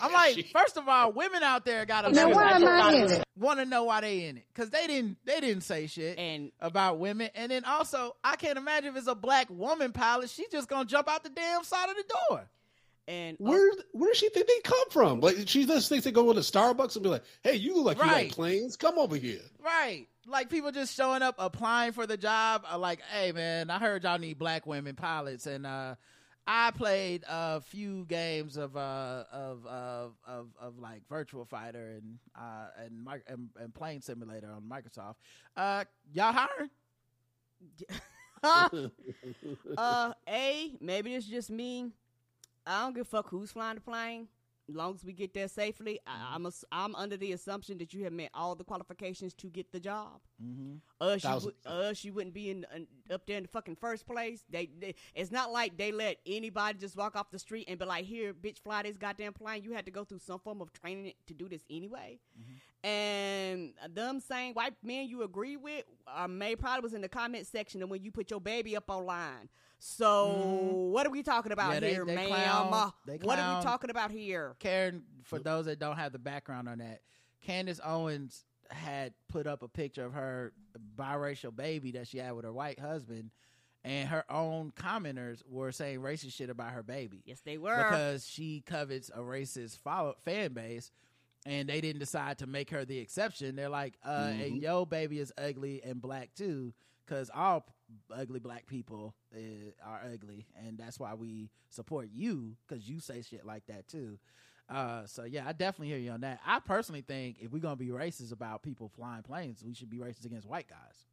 I'm 0.01 0.13
like, 0.13 0.47
first 0.53 0.77
of 0.77 0.87
all, 0.87 1.11
women 1.11 1.41
out 1.43 1.65
there 1.65 1.85
got 1.85 2.03
to 2.03 2.11
Now, 2.11 2.29
why 2.29 2.51
am 2.51 2.65
I 2.67 2.93
in 2.93 3.11
it? 3.11 3.23
want 3.35 3.59
to 3.59 3.65
know 3.65 3.85
why 3.85 4.01
they 4.01 4.25
in 4.25 4.37
it 4.37 4.45
because 4.53 4.69
they 4.69 4.85
didn't 4.85 5.17
they 5.25 5.39
didn't 5.39 5.63
say 5.63 5.87
shit 5.87 6.19
And- 6.19 6.51
about 6.59 6.99
women. 6.99 7.29
And 7.33 7.51
then 7.51 7.65
also, 7.65 8.15
I 8.23 8.35
can't 8.35 8.57
imagine 8.57 8.89
if 8.91 8.97
it's 8.97 9.07
a 9.07 9.15
black 9.15 9.49
woman 9.49 9.93
pilot, 9.93 10.29
she's 10.29 10.49
just 10.49 10.69
gonna 10.69 10.85
jump 10.85 11.09
out 11.09 11.23
the 11.23 11.29
damn 11.29 11.63
side 11.63 11.89
of 11.89 11.95
the 11.95 12.03
door. 12.29 12.49
and 13.07 13.35
Where 13.39 13.71
where 13.93 14.11
does 14.11 14.17
she 14.17 14.29
think 14.29 14.45
they 14.47 14.59
come 14.63 14.89
from? 14.91 15.19
Like 15.21 15.47
she 15.47 15.65
just 15.65 15.89
thinks 15.89 16.05
they 16.05 16.11
go 16.11 16.29
into 16.29 16.41
Starbucks 16.43 16.95
and 16.95 17.03
be 17.03 17.09
like, 17.09 17.23
"Hey, 17.43 17.55
you 17.55 17.75
look 17.75 17.85
like 17.85 17.97
you 17.97 18.03
Right. 18.03 18.23
like 18.27 18.31
planes. 18.31 18.77
Come 18.77 18.99
over 18.99 19.15
here." 19.15 19.41
Right. 19.59 20.07
Like 20.27 20.51
people 20.51 20.71
just 20.71 20.95
showing 20.95 21.23
up 21.23 21.33
applying 21.39 21.93
for 21.93 22.05
the 22.05 22.15
job. 22.15 22.63
Are 22.69 22.77
like, 22.77 23.01
hey 23.11 23.31
man, 23.31 23.71
I 23.71 23.79
heard 23.79 24.03
y'all 24.03 24.19
need 24.19 24.37
black 24.37 24.67
women 24.67 24.95
pilots, 24.95 25.47
and 25.47 25.65
uh, 25.65 25.95
I 26.53 26.71
played 26.71 27.23
a 27.29 27.61
few 27.61 28.03
games 28.09 28.57
of 28.57 28.75
uh 28.75 29.23
of 29.31 29.65
of 29.65 30.13
of, 30.27 30.47
of 30.59 30.77
like 30.79 31.01
Virtua 31.09 31.47
Fighter 31.47 31.91
and 31.91 32.19
uh 32.35 32.67
and, 32.83 33.05
Mi- 33.05 33.23
and 33.27 33.49
and 33.57 33.73
Plane 33.73 34.01
Simulator 34.01 34.51
on 34.51 34.63
Microsoft. 34.63 35.15
Uh, 35.55 35.85
y'all 36.13 36.33
hiring? 36.33 36.69
uh, 39.77 40.13
A, 40.27 40.75
maybe 40.81 41.13
it's 41.15 41.25
just 41.25 41.49
me. 41.49 41.91
I 42.65 42.83
don't 42.83 42.95
give 42.95 43.03
a 43.07 43.09
fuck 43.09 43.29
who's 43.29 43.51
flying 43.51 43.75
the 43.75 43.81
plane. 43.81 44.27
As 44.71 44.75
long 44.75 44.95
as 44.95 45.03
we 45.03 45.11
get 45.13 45.33
there 45.33 45.47
safely, 45.47 45.99
I, 46.07 46.33
I'm 46.33 46.45
ass- 46.45 46.63
I'm 46.71 46.95
under 46.95 47.17
the 47.17 47.33
assumption 47.33 47.77
that 47.79 47.93
you 47.93 48.03
have 48.05 48.13
met 48.13 48.29
all 48.33 48.55
the 48.55 48.63
qualifications 48.63 49.33
to 49.35 49.47
get 49.47 49.71
the 49.71 49.79
job. 49.79 50.21
Mm-hmm. 50.41 50.75
Us, 51.01 51.23
you, 51.23 51.29
Thousand 51.29 51.53
would, 51.65 51.71
us, 51.71 52.03
you 52.05 52.13
wouldn't 52.13 52.33
be 52.33 52.49
in, 52.49 52.65
in 52.73 52.87
up 53.11 53.25
there 53.27 53.37
in 53.37 53.43
the 53.43 53.49
fucking 53.49 53.75
first 53.75 54.07
place. 54.07 54.43
They, 54.49 54.69
they, 54.79 54.95
it's 55.13 55.31
not 55.31 55.51
like 55.51 55.77
they 55.77 55.91
let 55.91 56.17
anybody 56.25 56.79
just 56.79 56.95
walk 56.95 57.15
off 57.15 57.31
the 57.31 57.39
street 57.39 57.65
and 57.67 57.77
be 57.77 57.85
like, 57.85 58.05
"Here, 58.05 58.33
bitch, 58.33 58.59
fly 58.59 58.83
this 58.83 58.97
goddamn 58.97 59.33
plane." 59.33 59.63
You 59.63 59.73
had 59.73 59.85
to 59.85 59.91
go 59.91 60.03
through 60.05 60.19
some 60.19 60.39
form 60.39 60.61
of 60.61 60.71
training 60.71 61.13
to 61.27 61.33
do 61.33 61.49
this 61.49 61.63
anyway. 61.69 62.19
And 62.83 63.73
them 63.93 64.19
saying 64.19 64.53
white 64.53 64.73
men 64.83 65.07
you 65.07 65.23
agree 65.23 65.55
with, 65.57 65.85
uh, 66.07 66.27
May 66.27 66.55
probably 66.55 66.81
was 66.81 66.93
in 66.93 67.01
the 67.01 67.09
comment 67.09 67.45
section, 67.47 67.81
and 67.81 67.91
when 67.91 68.03
you 68.03 68.11
put 68.11 68.31
your 68.31 68.41
baby 68.41 68.75
up 68.75 68.89
online. 68.89 69.49
So 69.77 70.27
what 70.91 71.05
are 71.07 71.09
we 71.11 71.23
talking 71.23 71.51
about 71.51 71.73
Yeah, 71.73 71.79
they- 71.79 71.91
here, 71.93 72.05
they 72.05 72.15
ma'am? 72.15 72.27
clown- 72.29 72.73
Uh, 72.73 72.91
what 73.23 73.39
are 73.39 73.57
we 73.57 73.63
talking 73.63 73.89
about 73.89 74.11
here? 74.11 74.55
Karen, 74.59 75.03
for 75.23 75.39
those 75.39 75.65
that 75.65 75.79
don't 75.79 75.97
have 75.97 76.11
the 76.11 76.19
background 76.19 76.67
on 76.69 76.79
that, 76.79 77.01
Candace 77.41 77.79
Owens 77.83 78.45
had 78.69 79.13
put 79.27 79.47
up 79.47 79.63
a 79.63 79.67
picture 79.67 80.05
of 80.05 80.13
her 80.13 80.53
biracial 80.95 81.55
baby 81.55 81.91
that 81.91 82.07
she 82.07 82.19
had 82.19 82.31
with 82.33 82.45
her 82.45 82.53
white 82.53 82.79
husband, 82.79 83.31
and 83.83 84.07
her 84.09 84.23
own 84.31 84.71
commenters 84.71 85.41
were 85.47 85.71
saying 85.71 85.99
racist 85.99 86.33
shit 86.33 86.49
about 86.51 86.71
her 86.73 86.83
baby. 86.83 87.23
Yes, 87.25 87.41
they 87.41 87.57
were. 87.57 87.75
because 87.75 88.27
she 88.27 88.61
covets 88.61 89.09
a 89.09 89.19
racist 89.19 89.77
follow 89.77 90.15
fan 90.23 90.53
base, 90.53 90.91
and 91.45 91.69
they 91.69 91.81
didn't 91.81 91.99
decide 91.99 92.37
to 92.39 92.47
make 92.47 92.69
her 92.69 92.85
the 92.85 92.97
exception. 92.99 93.55
They're 93.55 93.69
like, 93.69 93.95
uh, 94.05 94.31
and 94.31 94.61
yo, 94.61 94.85
baby 94.85 95.19
is 95.19 95.33
ugly 95.37 95.81
and 95.83 96.01
black 96.01 96.33
too, 96.35 96.73
because 97.05 97.29
all 97.33 97.65
ugly 98.13 98.39
black 98.39 98.67
people 98.67 99.15
uh, 99.35 99.39
are 99.85 100.01
ugly, 100.13 100.45
and 100.55 100.77
that's 100.77 100.99
why 100.99 101.13
we 101.13 101.49
support 101.69 102.09
you 102.11 102.55
because 102.67 102.87
you 102.87 102.99
say 102.99 103.21
shit 103.21 103.45
like 103.45 103.65
that 103.67 103.87
too. 103.87 104.19
Uh, 104.69 105.05
so 105.05 105.23
yeah, 105.23 105.43
I 105.45 105.51
definitely 105.51 105.89
hear 105.89 105.97
you 105.97 106.11
on 106.11 106.21
that. 106.21 106.39
I 106.45 106.59
personally 106.59 107.01
think 107.01 107.37
if 107.41 107.51
we're 107.51 107.59
gonna 107.59 107.75
be 107.75 107.87
racist 107.87 108.31
about 108.31 108.63
people 108.63 108.87
flying 108.89 109.23
planes, 109.23 109.63
we 109.65 109.73
should 109.73 109.89
be 109.89 109.97
racist 109.97 110.25
against 110.25 110.47
white 110.47 110.69
guys. 110.69 111.05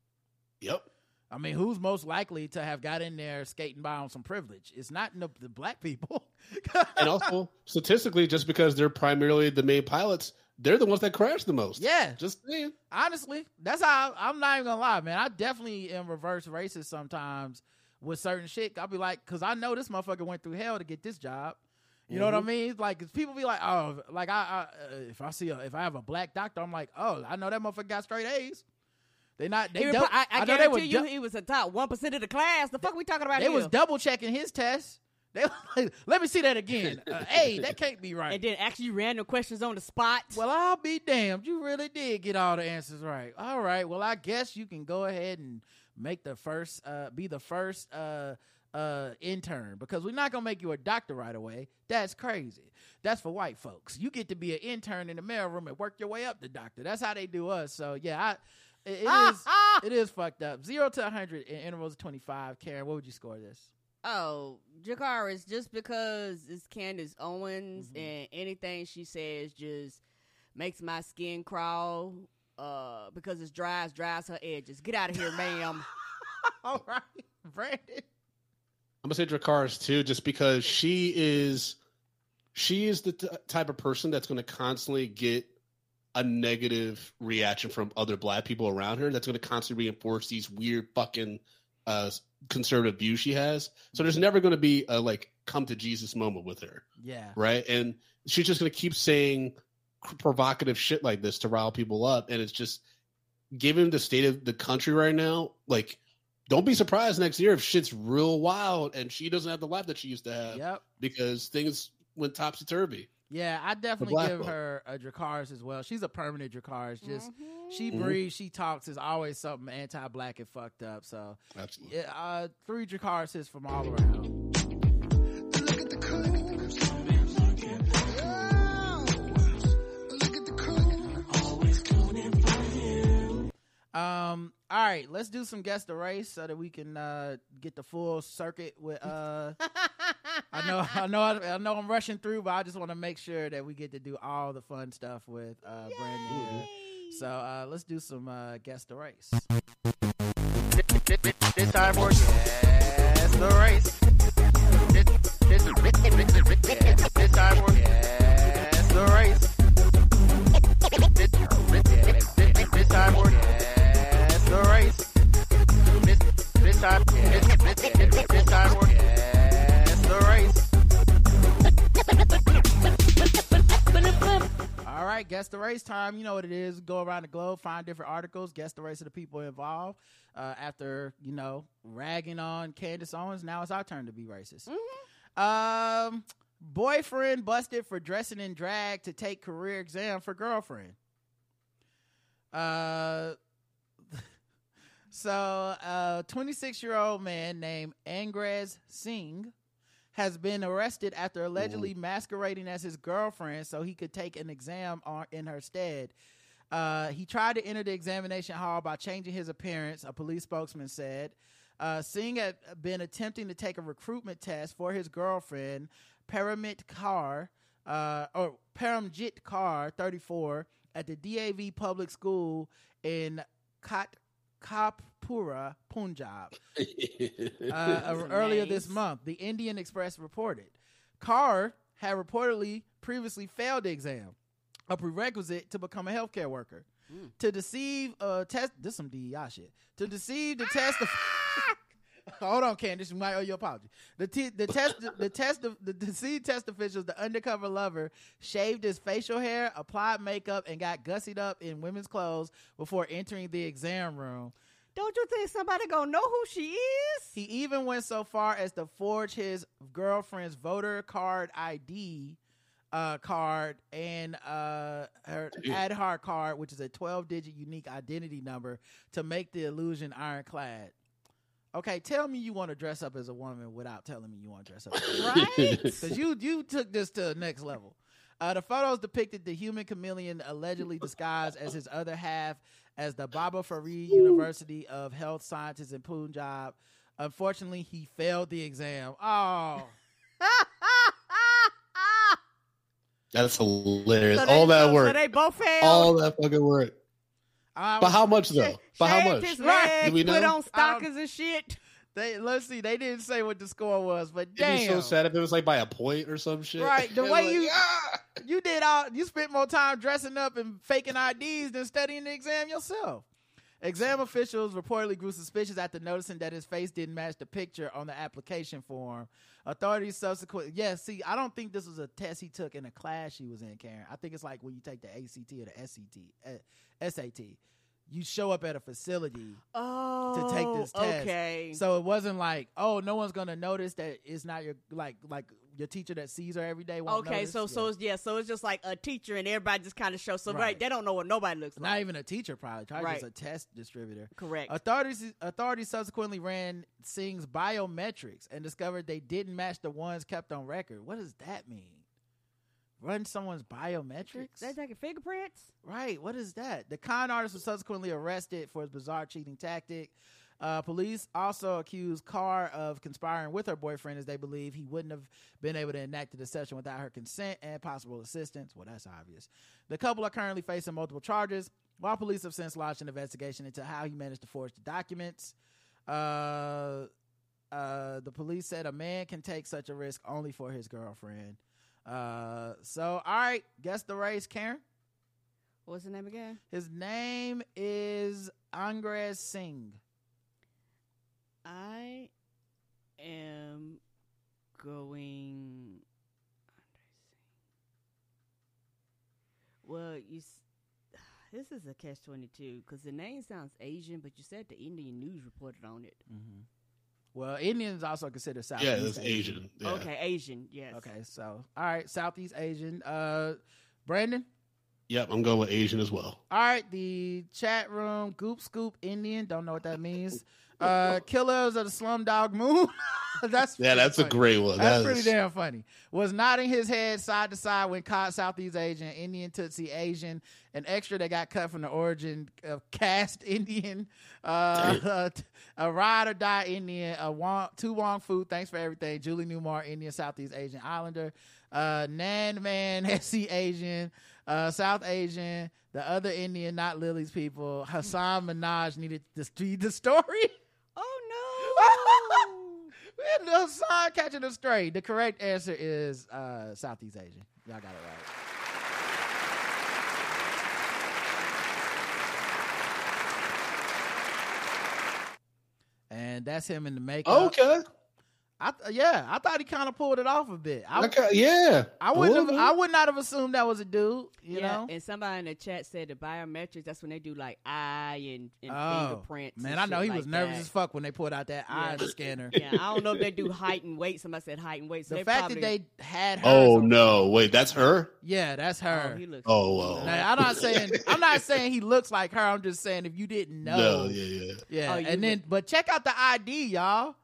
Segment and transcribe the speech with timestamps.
[0.61, 0.83] Yep.
[1.31, 4.73] I mean, who's most likely to have got in there skating by on some privilege?
[4.75, 6.25] It's not the, the black people.
[6.97, 11.45] And also, statistically, just because they're primarily the main pilots, they're the ones that crash
[11.45, 11.83] the most.
[11.83, 12.13] Yeah.
[12.17, 12.73] Just saying.
[12.91, 15.19] Honestly, that's how I'm not even gonna lie, man.
[15.19, 17.63] I definitely am reverse racist sometimes
[18.01, 18.79] with certain shit.
[18.79, 21.57] I'll be like, because I know this motherfucker went through hell to get this job.
[22.09, 22.75] You know what I mean?
[22.79, 25.83] Like, people be like, oh, like I, I uh, if I see a, if I
[25.83, 28.65] have a black doctor, I'm like, oh, I know that motherfucker got straight A's.
[29.39, 29.73] They not.
[29.73, 31.73] They He dou- repli- I, I, know they guarantee you, dou- he was the top
[31.73, 32.71] one percent of the class.
[32.71, 33.55] The fuck we talking about they here?
[33.55, 35.01] was double checking his test.
[35.33, 35.45] They
[35.77, 37.01] like, let me see that again.
[37.11, 38.35] Uh, hey, that can't be right.
[38.35, 40.23] and then ask you random questions on the spot.
[40.37, 41.47] Well, I'll be damned.
[41.47, 43.33] You really did get all the answers right.
[43.39, 43.89] All right.
[43.89, 45.63] Well, I guess you can go ahead and
[45.97, 48.35] make the first, uh, be the first uh,
[48.75, 51.69] uh, intern because we're not gonna make you a doctor right away.
[51.89, 52.73] That's crazy.
[53.03, 53.99] That's for white folks.
[53.99, 56.49] You get to be an intern in the mailroom and work your way up to
[56.49, 56.83] doctor.
[56.83, 57.73] That's how they do us.
[57.73, 58.37] So yeah, I.
[58.85, 59.43] It, it Ah, is.
[59.47, 59.81] ah.
[59.85, 60.65] It is fucked up.
[60.65, 62.59] Zero to hundred in intervals of twenty five.
[62.59, 63.59] Karen, what would you score this?
[64.05, 67.99] Oh, Dracarys, just because it's Candace Owens Mm-hmm.
[67.99, 70.01] and anything she says just
[70.55, 72.15] makes my skin crawl.
[72.59, 74.81] Uh, because it's dries, dries her edges.
[74.81, 75.85] Get out of here, ma'am.
[76.65, 77.03] All right,
[77.55, 77.79] Brandon.
[79.05, 81.77] I'm gonna say Dracarys too, just because she is,
[82.55, 85.47] she is the t- type of person that's gonna constantly get
[86.15, 89.11] a negative reaction from other black people around her.
[89.11, 91.39] That's gonna constantly reinforce these weird fucking
[91.87, 92.11] uh,
[92.49, 93.71] conservative views she has.
[93.95, 97.31] So there's never gonna be a like come to Jesus moment with her, Yeah.
[97.37, 97.65] right?
[97.69, 97.95] And
[98.27, 99.55] she's just gonna keep saying
[100.19, 102.83] provocative shit like this to rile people up, and it's just
[103.57, 105.99] given the state of the country right now, like.
[106.51, 109.85] Don't be surprised next year if shit's real wild and she doesn't have the life
[109.89, 110.83] that she used to have Yep.
[110.99, 113.11] because things went topsy turvy.
[113.31, 114.47] Yeah, I definitely give folk.
[114.49, 115.83] her a Dracarys as well.
[115.83, 117.05] She's a permanent Dracarys.
[117.05, 117.31] Just
[117.71, 118.03] she Mhm.
[118.03, 118.89] breathes, she talks.
[118.89, 121.05] Is always something anti-black and fucked up.
[121.05, 121.99] So Absolutely.
[121.99, 124.57] yeah, uh, three Dracarys from all around.
[133.95, 134.53] Um.
[134.71, 137.83] All right, let's do some guess the race so that we can uh, get the
[137.83, 139.03] full circuit with.
[139.03, 139.55] Uh,
[140.53, 141.75] I know, I know, I know.
[141.75, 144.19] I'm rushing through, but I just want to make sure that we get to do
[144.23, 146.69] all the fun stuff with uh, Brandon.
[147.19, 149.31] So uh, let's do some uh, guess the race.
[151.57, 153.99] This time for guess the race.
[154.93, 155.05] This,
[155.49, 156.88] this, this, this time
[166.79, 170.69] this time, this, this, this, this time for guess the race.
[174.87, 176.17] All right, guess the race time.
[176.17, 176.79] You know what it is.
[176.81, 179.99] Go around the globe, find different articles, guess the race of the people involved.
[180.37, 184.69] Uh, after you know ragging on Candace Owens, now it's our turn to be racist.
[185.37, 186.23] Um,
[186.61, 190.93] boyfriend busted for dressing in drag to take career exam for girlfriend.
[192.53, 193.33] Uh,
[195.19, 199.53] so a 26 year old man named Angrez Singh
[200.13, 205.01] has been arrested after allegedly masquerading as his girlfriend so he could take an exam
[205.05, 206.13] on, in her stead.
[206.71, 210.89] Uh, he tried to enter the examination hall by changing his appearance, a police spokesman
[210.89, 211.33] said.
[211.81, 215.89] Uh, Singh had been attempting to take a recruitment test for his girlfriend,
[216.31, 217.49] Paramit Kaur,
[217.87, 222.69] uh, or Paramjit Kaur, 34, at the DAV public school
[223.03, 223.43] in
[223.83, 224.09] Kat
[225.21, 226.53] Kapura, Punjab.
[227.73, 230.67] Uh, earlier this month, the Indian Express reported.
[231.21, 234.29] Kaur had reportedly previously failed the exam,
[234.89, 236.85] a prerequisite to become a healthcare worker.
[237.41, 239.73] To deceive, uh, test this some DEI shit.
[239.97, 240.99] To deceive the test.
[242.41, 243.11] Hold on, Candace.
[243.11, 243.89] You might owe your apology.
[244.19, 248.85] The t- the test the test of the deceived test officials, the undercover lover, shaved
[248.85, 253.63] his facial hair, applied makeup, and got gussied up in women's clothes before entering the
[253.65, 254.53] exam room.
[254.99, 257.31] Don't you think somebody gonna know who she is?
[257.33, 262.37] He even went so far as to forge his girlfriend's voter card ID
[262.93, 268.81] uh, card and uh, her Aadhaar card, which is a 12 digit unique identity number,
[269.13, 270.91] to make the illusion ironclad.
[271.77, 274.51] Okay, tell me you want to dress up as a woman without telling me you
[274.51, 275.47] want to dress up as a woman.
[275.57, 275.81] Right?
[275.85, 277.95] Because you, you took this to the next level.
[278.41, 282.57] Uh, the photos depicted the human chameleon allegedly disguised as his other half
[282.99, 286.75] as the Baba Farid University of Health Sciences in Punjab.
[287.19, 289.15] Unfortunately, he failed the exam.
[289.23, 289.85] Oh.
[293.33, 294.41] That's hilarious.
[294.41, 295.15] So all that so work.
[295.15, 295.85] they both failed.
[295.85, 296.95] all that fucking work.
[297.77, 298.79] I But how much though?
[298.99, 299.59] But how much?
[299.59, 300.05] Right.
[300.07, 300.57] Do we put know?
[300.57, 301.77] on stockings and shit.
[302.19, 302.81] They let's see.
[302.81, 305.53] They didn't say what the score was, but It'd be so sad if it was
[305.53, 306.83] like by a point or some shit.
[306.83, 309.09] Right, the way like, you- "Ah!" you did all.
[309.13, 313.25] You spent more time dressing up and faking IDs than studying the exam yourself.
[313.81, 318.09] Exam officials reportedly grew suspicious after noticing that his face didn't match the picture on
[318.09, 319.29] the application form.
[319.65, 322.91] Authorities subsequently, yeah, see, I don't think this was a test he took in a
[322.91, 324.05] class he was in, Karen.
[324.11, 327.41] I think it's like when you take the ACT or the SCT, uh, SAT.
[328.11, 331.23] You show up at a facility Oh, to take this oh, test.
[331.23, 331.73] Okay.
[331.75, 335.45] So it wasn't like, oh, no one's gonna notice that it's not your like like
[335.77, 337.01] your teacher that sees her every day.
[337.01, 337.53] Okay, notice.
[337.53, 337.67] so Yeah.
[337.67, 340.43] so it's, yeah, so it's just like a teacher, and everybody just kind of shows.
[340.43, 340.61] So right.
[340.61, 340.81] Right.
[340.81, 341.91] they don't know what nobody looks not like.
[341.93, 343.21] Not even a teacher, probably, probably Right.
[343.21, 344.29] just a test distributor.
[344.37, 344.73] Correct.
[344.73, 350.67] Authorities authorities subsequently ran Singh's biometrics and discovered they didn't match the ones kept on
[350.67, 351.05] record.
[351.07, 351.85] What does that mean?
[353.01, 354.59] Run someone's biometrics?
[354.61, 355.73] they taking fingerprints.
[355.85, 356.21] Right.
[356.21, 356.91] What is that?
[356.91, 360.11] The con artist was subsequently arrested for his bizarre cheating tactic.
[360.61, 365.13] Uh, police also accused Kaur of conspiring with her boyfriend as they believe he wouldn't
[365.13, 365.29] have
[365.63, 368.75] been able to enact the deception without her consent and possible assistance.
[368.75, 369.49] Well, that's obvious.
[369.89, 371.71] The couple are currently facing multiple charges,
[372.01, 375.55] while police have since launched an investigation into how he managed to forge the documents.
[376.09, 377.05] Uh,
[377.71, 381.57] uh, the police said a man can take such a risk only for his girlfriend.
[382.09, 384.79] Uh, so, all right, guess the race, Karen.
[385.85, 386.59] What's the name again?
[386.71, 389.93] His name is Angrez Singh.
[391.65, 392.29] I
[393.19, 393.99] am
[394.83, 395.97] going.
[399.87, 400.39] Well, you.
[400.39, 400.61] s-
[401.53, 404.79] This is a catch twenty two because the name sounds Asian, but you said the
[404.79, 406.15] Indian news reported on it.
[407.39, 409.71] Well, Indians also considered Southeast Yeah, it's Asian.
[409.79, 409.91] Yeah.
[409.91, 410.95] Okay, Asian, yes.
[410.97, 413.01] Okay, so all right, Southeast Asian.
[413.05, 413.55] Uh,
[414.09, 414.45] Brandon.
[415.09, 416.41] Yep, I'm going with Asian as well.
[416.51, 418.33] All right, the chat room.
[418.37, 419.47] Goop Scoop Indian.
[419.47, 420.45] Don't know what that means.
[420.81, 422.87] Uh, Killers of the Slumdog Moon.
[423.43, 424.79] that's Yeah, that's a great one.
[424.79, 425.85] That's That pretty is- damn funny.
[426.11, 430.41] Was nodding his head side to side when caught Southeast Asian, Indian Tootsie Asian,
[430.75, 434.07] an extra that got cut from the origin of cast Indian,
[434.45, 435.31] uh,
[435.77, 438.49] a ride or die Indian, a Wong, two Wong food.
[438.49, 439.21] Thanks for everything.
[439.21, 441.33] Julie Newmar, Indian Southeast Asian Islander,
[441.73, 444.11] uh, Nan Man, SC Asian,
[444.47, 447.85] uh, South Asian, the other Indian, not Lily's people.
[447.85, 450.23] Hasan Minhaj needed to read the story.
[453.45, 454.91] The Hasan catching a stray.
[454.91, 457.45] The correct answer is uh, Southeast Asian.
[457.67, 458.49] Y'all got it right.
[466.11, 467.59] And that's him in the makeup.
[467.59, 467.81] Okay.
[468.61, 470.85] I th- yeah, I thought he kind of pulled it off a bit.
[470.89, 471.85] I, Okay, uh, yeah.
[472.01, 472.59] I wouldn't have.
[472.59, 474.27] I would not have assumed that was a dude.
[474.43, 476.85] You yeah, know, and somebody in the chat said the biometrics.
[476.85, 479.63] That's when they do like eye and, and oh fingerprints.
[479.63, 480.61] man, and I know he like was nervous that.
[480.63, 482.51] as fuck when they pulled out that eye scanner.
[482.53, 484.21] Yeah, I don't know if they do height and weight.
[484.21, 485.07] Somebody said height and weight.
[485.07, 486.45] So the fact probably, that they had her.
[486.47, 487.29] Oh no!
[487.29, 488.11] Wait, that's her.
[488.25, 489.13] yeah, that's her.
[489.15, 489.45] Oh, he looks.
[489.47, 490.05] Oh well.
[490.05, 492.41] Now, I'm not saying I'm not saying he looks like her.
[492.41, 494.53] I'm just saying if you didn't know, No, yeah, yeah.
[494.69, 494.95] yeah.
[494.95, 497.15] Oh, you and then, but check out the ID, y'all.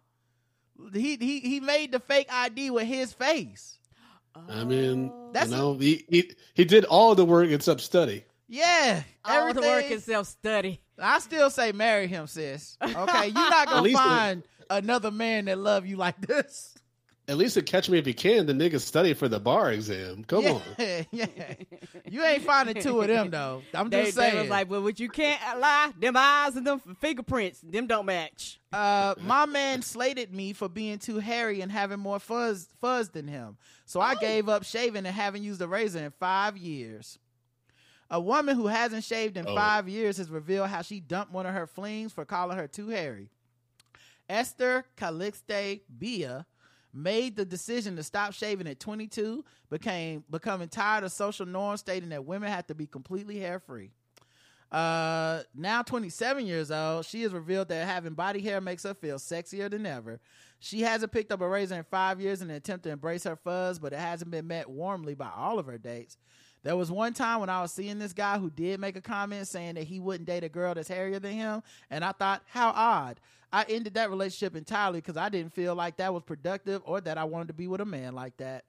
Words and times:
He 0.93 1.17
he 1.17 1.41
he 1.41 1.61
made 1.61 1.93
the 1.93 2.01
fake 2.01 2.29
ID 2.33 2.71
with 2.71 2.87
his 2.87 3.13
face. 3.13 3.79
I 4.49 4.65
mean. 4.65 5.13
That's 5.33 5.51
you 5.51 5.57
know, 5.57 5.75
he, 5.75 6.05
he 6.09 6.33
he 6.55 6.65
did 6.65 6.85
all 6.85 7.15
the 7.15 7.25
work 7.25 7.49
except 7.51 7.81
study. 7.81 8.25
Yeah, 8.49 9.03
All 9.25 9.53
the 9.53 9.61
work 9.61 9.85
everything- 9.85 10.01
self 10.01 10.29
study. 10.29 10.81
I 10.99 11.19
still 11.19 11.51
say 11.51 11.73
marry 11.73 12.07
him, 12.07 12.27
sis. 12.29 12.77
Okay, 12.83 13.27
you're 13.27 13.35
not 13.35 13.67
gonna 13.71 13.91
find 13.91 14.43
another 14.71 15.11
man 15.11 15.47
that 15.47 15.59
love 15.59 15.87
you 15.87 15.97
like 15.97 16.21
this. 16.21 16.74
At 17.27 17.39
least 17.39 17.55
to 17.55 17.63
catch 17.63 17.89
me 17.89 17.97
if 17.99 18.07
you 18.07 18.13
can, 18.13 18.45
the 18.45 18.53
nigga 18.53 18.79
study 18.79 19.15
for 19.15 19.29
the 19.29 19.41
bar 19.41 19.73
exam. 19.73 20.25
Come 20.25 20.43
yeah, 20.43 20.51
on. 20.51 21.07
yeah. 21.11 21.27
You 22.07 22.23
ain't 22.23 22.43
finding 22.43 22.83
two 22.83 23.01
of 23.01 23.09
them 23.09 23.31
though. 23.31 23.63
I'm 23.73 23.89
They, 23.89 24.05
just 24.05 24.17
they 24.17 24.29
saying. 24.31 24.41
was 24.43 24.51
like, 24.51 24.69
well, 24.69 24.83
what 24.83 25.01
you 25.01 25.09
can't 25.09 25.41
lie, 25.59 25.91
them 25.99 26.17
eyes 26.19 26.55
and 26.57 26.67
them 26.67 26.81
fingerprints, 27.01 27.61
them 27.63 27.87
don't 27.87 28.05
match. 28.05 28.61
uh, 28.75 29.15
my 29.23 29.47
man 29.47 29.81
slated 29.81 30.35
me 30.35 30.53
for 30.53 30.69
being 30.69 30.99
too 30.99 31.19
hairy 31.19 31.63
and 31.63 31.73
having 31.73 31.99
more 31.99 32.19
fuzz 32.19 32.69
fuzz 32.83 33.09
than 33.09 33.27
him. 33.27 33.57
So 33.87 34.03
I 34.03 34.17
gave 34.17 34.51
up 34.51 34.63
shaving 34.65 35.07
and 35.07 35.15
haven't 35.17 35.45
used 35.45 35.63
a 35.63 35.67
razor 35.69 36.01
in 36.05 36.11
five 36.11 36.59
years. 36.59 37.19
A 38.11 38.21
woman 38.21 38.55
who 38.55 38.67
hasn't 38.67 39.03
shaved 39.03 39.39
in 39.39 39.47
Oh. 39.49 39.55
five 39.55 39.89
years 39.89 40.19
has 40.19 40.29
revealed 40.29 40.69
how 40.69 40.83
she 40.83 41.01
dumped 41.01 41.33
one 41.33 41.47
of 41.47 41.55
her 41.55 41.67
flings 41.67 42.13
for 42.13 42.27
calling 42.27 42.59
her 42.59 42.69
too 42.69 42.89
hairy. 42.89 43.31
Esther 44.29 44.85
Calixte 44.99 45.81
Bia 45.99 46.47
made 46.95 47.37
the 47.37 47.45
decision 47.45 47.97
to 47.97 48.03
stop 48.03 48.33
shaving 48.33 48.67
at 48.67 48.81
22, 48.81 49.45
became 49.71 50.25
becoming 50.31 50.69
tired 50.69 51.05
of 51.05 51.13
social 51.13 51.47
norms 51.47 51.81
stating 51.81 52.11
that 52.11 52.25
women 52.25 52.51
have 52.51 52.67
to 52.69 52.75
be 52.75 52.87
completely 52.87 53.39
hair 53.39 53.59
free. 53.59 53.91
Uh, 54.71 55.43
now 55.55 55.83
27 55.83 56.47
years 56.47 56.71
old, 56.71 57.05
she 57.05 57.23
has 57.23 57.33
revealed 57.33 57.69
that 57.69 57.87
having 57.87 58.15
body 58.15 58.41
hair 58.41 58.61
makes 58.61 58.83
her 58.83 58.95
feel 58.95 59.19
sexier 59.19 59.71
than 59.71 59.87
ever. 59.87 60.21
She 60.59 60.81
hasn't 60.81 61.13
picked 61.13 61.31
up 61.31 61.43
a 61.43 61.49
razor 61.49 61.77
in 61.77 61.85
five 61.85 62.21
years 62.21 62.43
in 62.43 62.51
an 62.51 62.57
attempt 62.57 62.85
to 62.85 62.91
embrace 62.91 63.25
her 63.25 63.37
fuzz, 63.37 63.79
but 63.79 63.93
it 63.93 63.99
hasn't 63.99 64.31
been 64.31 64.47
met 64.47 64.69
warmly 64.69 65.15
by 65.15 65.31
all 65.37 65.59
of 65.59 65.67
her 65.67 65.79
dates. 65.79 66.17
There 66.65 66.77
was 66.77 66.91
one 66.91 67.13
time 67.13 67.41
when 67.41 67.51
I 67.51 67.61
was 67.61 67.73
seeing 67.73 67.99
this 67.99 68.15
guy 68.15 68.39
who 68.39 68.51
did 68.51 68.81
make 68.81 68.97
a 68.97 69.03
comment 69.03 69.47
saying 69.47 69.75
that 69.75 69.85
he 69.85 70.01
wouldn't 70.01 70.27
date 70.27 70.43
a 70.43 70.49
girl 70.49 70.75
that's 70.75 70.89
hairier 70.89 71.21
than 71.21 71.35
him, 71.35 71.63
and 71.91 72.03
I 72.03 72.13
thought, 72.13 72.43
how 72.47 72.71
odd. 72.71 73.21
I 73.55 73.65
ended 73.69 73.95
that 73.95 74.11
relationship 74.11 74.57
entirely 74.57 74.99
because 74.99 75.17
I 75.17 75.29
didn't 75.29 75.53
feel 75.53 75.77
like 75.77 75.99
that 75.99 76.13
was 76.13 76.25
productive 76.25 76.83
or 76.85 77.01
that 77.01 77.17
I 77.17 77.23
wanted 77.23 77.47
to 77.49 77.55
be 77.55 77.69
with 77.69 77.81
a 77.81 77.85
man 77.85 78.13
like 78.13 78.37
that. 78.39 78.65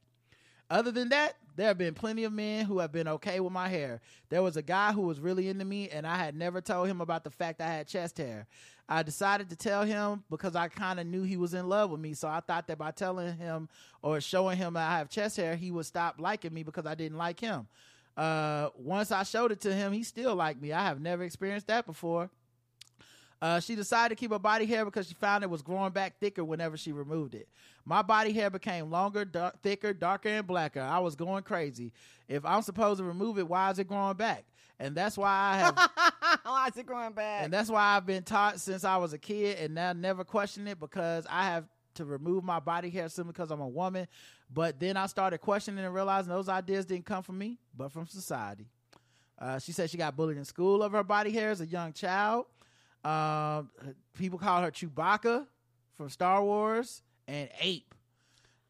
Other 0.69 0.91
than 0.91 1.09
that, 1.09 1.37
there 1.55 1.69
have 1.69 1.79
been 1.79 1.95
plenty 1.95 2.23
of 2.23 2.31
men 2.31 2.65
who 2.65 2.77
have 2.77 2.91
been 2.91 3.07
okay 3.07 3.39
with 3.39 3.51
my 3.51 3.67
hair. 3.67 3.99
There 4.29 4.43
was 4.43 4.57
a 4.57 4.61
guy 4.61 4.91
who 4.91 5.01
was 5.01 5.19
really 5.19 5.49
into 5.49 5.65
me, 5.65 5.89
and 5.89 6.05
I 6.05 6.17
had 6.17 6.35
never 6.35 6.61
told 6.61 6.87
him 6.87 7.01
about 7.01 7.23
the 7.23 7.31
fact 7.31 7.61
I 7.61 7.67
had 7.67 7.87
chest 7.87 8.19
hair. 8.19 8.45
I 8.87 9.01
decided 9.01 9.49
to 9.49 9.55
tell 9.55 9.85
him 9.85 10.23
because 10.29 10.55
I 10.55 10.67
kind 10.67 10.99
of 10.99 11.07
knew 11.07 11.23
he 11.23 11.37
was 11.37 11.55
in 11.55 11.67
love 11.67 11.89
with 11.89 11.99
me, 11.99 12.13
so 12.13 12.27
I 12.27 12.41
thought 12.41 12.67
that 12.67 12.77
by 12.77 12.91
telling 12.91 13.35
him 13.37 13.69
or 14.03 14.21
showing 14.21 14.55
him 14.55 14.77
I 14.77 14.97
have 14.99 15.09
chest 15.09 15.37
hair, 15.37 15.55
he 15.55 15.71
would 15.71 15.87
stop 15.87 16.17
liking 16.19 16.53
me 16.53 16.61
because 16.61 16.85
I 16.85 16.93
didn't 16.93 17.17
like 17.17 17.39
him. 17.39 17.65
Uh, 18.15 18.69
once 18.77 19.11
I 19.11 19.23
showed 19.23 19.51
it 19.51 19.61
to 19.61 19.73
him, 19.73 19.93
he 19.93 20.03
still 20.03 20.35
liked 20.35 20.61
me. 20.61 20.73
I 20.73 20.85
have 20.85 21.01
never 21.01 21.23
experienced 21.23 21.65
that 21.67 21.87
before. 21.87 22.29
Uh, 23.45 23.59
she 23.59 23.75
decided 23.75 24.09
to 24.09 24.19
keep 24.19 24.31
her 24.31 24.39
body 24.39 24.65
hair 24.65 24.83
because 24.83 25.07
she 25.07 25.13
found 25.13 25.43
it 25.43 25.49
was 25.51 25.61
growing 25.61 25.91
back 25.91 26.19
thicker 26.19 26.43
whenever 26.43 26.75
she 26.75 26.91
removed 26.91 27.35
it. 27.35 27.47
My 27.85 28.01
body 28.01 28.33
hair 28.33 28.49
became 28.49 28.89
longer, 28.89 29.23
dark, 29.23 29.61
thicker, 29.61 29.93
darker, 29.93 30.29
and 30.29 30.47
blacker. 30.47 30.81
I 30.81 30.97
was 30.97 31.15
going 31.15 31.43
crazy. 31.43 31.93
If 32.27 32.43
I'm 32.43 32.63
supposed 32.63 32.97
to 32.97 33.03
remove 33.03 33.37
it, 33.37 33.47
why 33.47 33.69
is 33.69 33.77
it 33.77 33.87
growing 33.87 34.17
back? 34.17 34.45
And 34.79 34.95
that's 34.95 35.15
why 35.15 35.29
I 35.29 35.57
have 35.59 35.75
Why 36.43 36.69
is 36.69 36.75
it 36.75 36.87
growing 36.87 37.13
back? 37.13 37.43
and 37.43 37.53
that's 37.53 37.69
why 37.69 37.83
I've 37.95 38.07
been 38.07 38.23
taught 38.23 38.59
since 38.59 38.83
I 38.83 38.97
was 38.97 39.13
a 39.13 39.19
kid 39.19 39.59
and 39.59 39.75
now 39.75 39.93
never 39.93 40.23
question 40.23 40.67
it 40.67 40.79
because 40.79 41.27
I 41.29 41.45
have 41.45 41.65
to 41.93 42.05
remove 42.05 42.43
my 42.43 42.59
body 42.59 42.89
hair 42.89 43.09
simply 43.09 43.33
because 43.33 43.51
I'm 43.51 43.61
a 43.61 43.67
woman. 43.67 44.07
But 44.51 44.79
then 44.79 44.97
I 44.97 45.05
started 45.05 45.37
questioning 45.37 45.85
and 45.85 45.93
realizing 45.93 46.29
those 46.31 46.49
ideas 46.49 46.87
didn't 46.87 47.05
come 47.05 47.21
from 47.21 47.37
me, 47.37 47.59
but 47.77 47.91
from 47.91 48.07
society. 48.07 48.65
Uh, 49.37 49.59
she 49.59 49.71
said 49.71 49.91
she 49.91 49.97
got 49.97 50.15
bullied 50.15 50.37
in 50.37 50.45
school 50.45 50.81
over 50.81 50.97
her 50.97 51.03
body 51.03 51.29
hair 51.29 51.51
as 51.51 51.61
a 51.61 51.67
young 51.67 51.93
child. 51.93 52.47
Um, 53.05 53.69
people 54.17 54.39
call 54.39 54.61
her 54.61 54.71
Chewbacca 54.71 55.45
from 55.93 56.09
Star 56.09 56.43
Wars 56.43 57.01
and 57.27 57.49
Ape. 57.61 57.93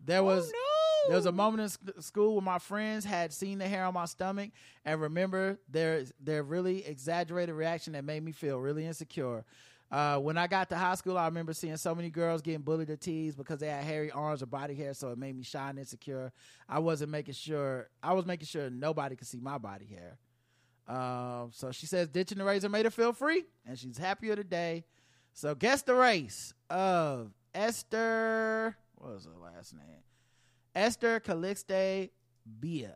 There 0.04 0.24
was 0.24 0.52
Oh, 0.54 1.06
there 1.08 1.18
was 1.18 1.26
a 1.28 1.32
moment 1.32 1.62
in 1.62 1.70
sc- 1.70 2.02
school 2.04 2.34
where 2.34 2.42
my 2.42 2.60
friends 2.60 3.06
had 3.06 3.32
seen 3.32 3.60
the 3.60 3.68
hair 3.68 3.86
on 3.86 3.94
my 3.94 4.06
stomach 4.06 4.52
and 4.84 5.00
remember 5.00 5.60
their 5.70 6.04
their 6.20 6.44
really 6.44 6.86
exaggerated 6.86 7.56
reaction 7.56 7.94
that 7.94 8.04
made 8.04 8.24
me 8.24 8.32
feel 8.32 8.60
really 8.60 8.86
insecure. 8.86 9.46
Uh, 9.92 10.18
when 10.18 10.36
I 10.36 10.48
got 10.48 10.68
to 10.70 10.76
high 10.76 10.96
school, 10.96 11.16
I 11.18 11.26
remember 11.26 11.54
seeing 11.54 11.78
so 11.78 11.94
many 11.94 12.10
girls 12.10 12.42
getting 12.42 12.62
bullied 12.62 12.90
or 12.90 12.96
teased 12.98 13.38
because 13.38 13.60
they 13.60 13.68
had 13.68 13.84
hairy 13.84 14.10
arms 14.10 14.42
or 14.42 14.48
body 14.48 14.74
hair, 14.74 14.96
so 14.96 15.12
it 15.12 15.18
made 15.18 15.38
me 15.38 15.44
shy 15.44 15.70
and 15.70 15.78
insecure. 15.78 16.34
I 16.68 16.80
wasn't 16.80 17.12
making 17.12 17.36
sure 17.36 17.88
I 18.02 18.14
was 18.14 18.26
making 18.26 18.48
sure 18.48 18.70
nobody 18.72 19.16
could 19.16 19.28
see 19.28 19.40
my 19.40 19.60
body 19.60 19.86
hair. 19.86 20.18
Um, 20.88 21.50
so 21.52 21.72
she 21.72 21.86
says 21.88 22.08
ditching 22.10 22.38
the 22.38 22.44
razor 22.44 22.70
made 22.70 22.86
her 22.86 22.92
feel 22.92 23.14
free, 23.14 23.44
and 23.66 23.78
she's 23.78 23.98
happier 23.98 24.36
today. 24.36 24.86
So 25.34 25.56
guess 25.56 25.82
the 25.82 25.96
race 25.96 26.54
of 26.70 27.32
Esther. 27.54 28.78
What 28.96 29.14
was 29.14 29.26
her 29.26 29.32
last 29.42 29.74
name? 29.74 30.04
Esther 30.76 31.20
Calixte 31.20 32.10
Bia. 32.60 32.94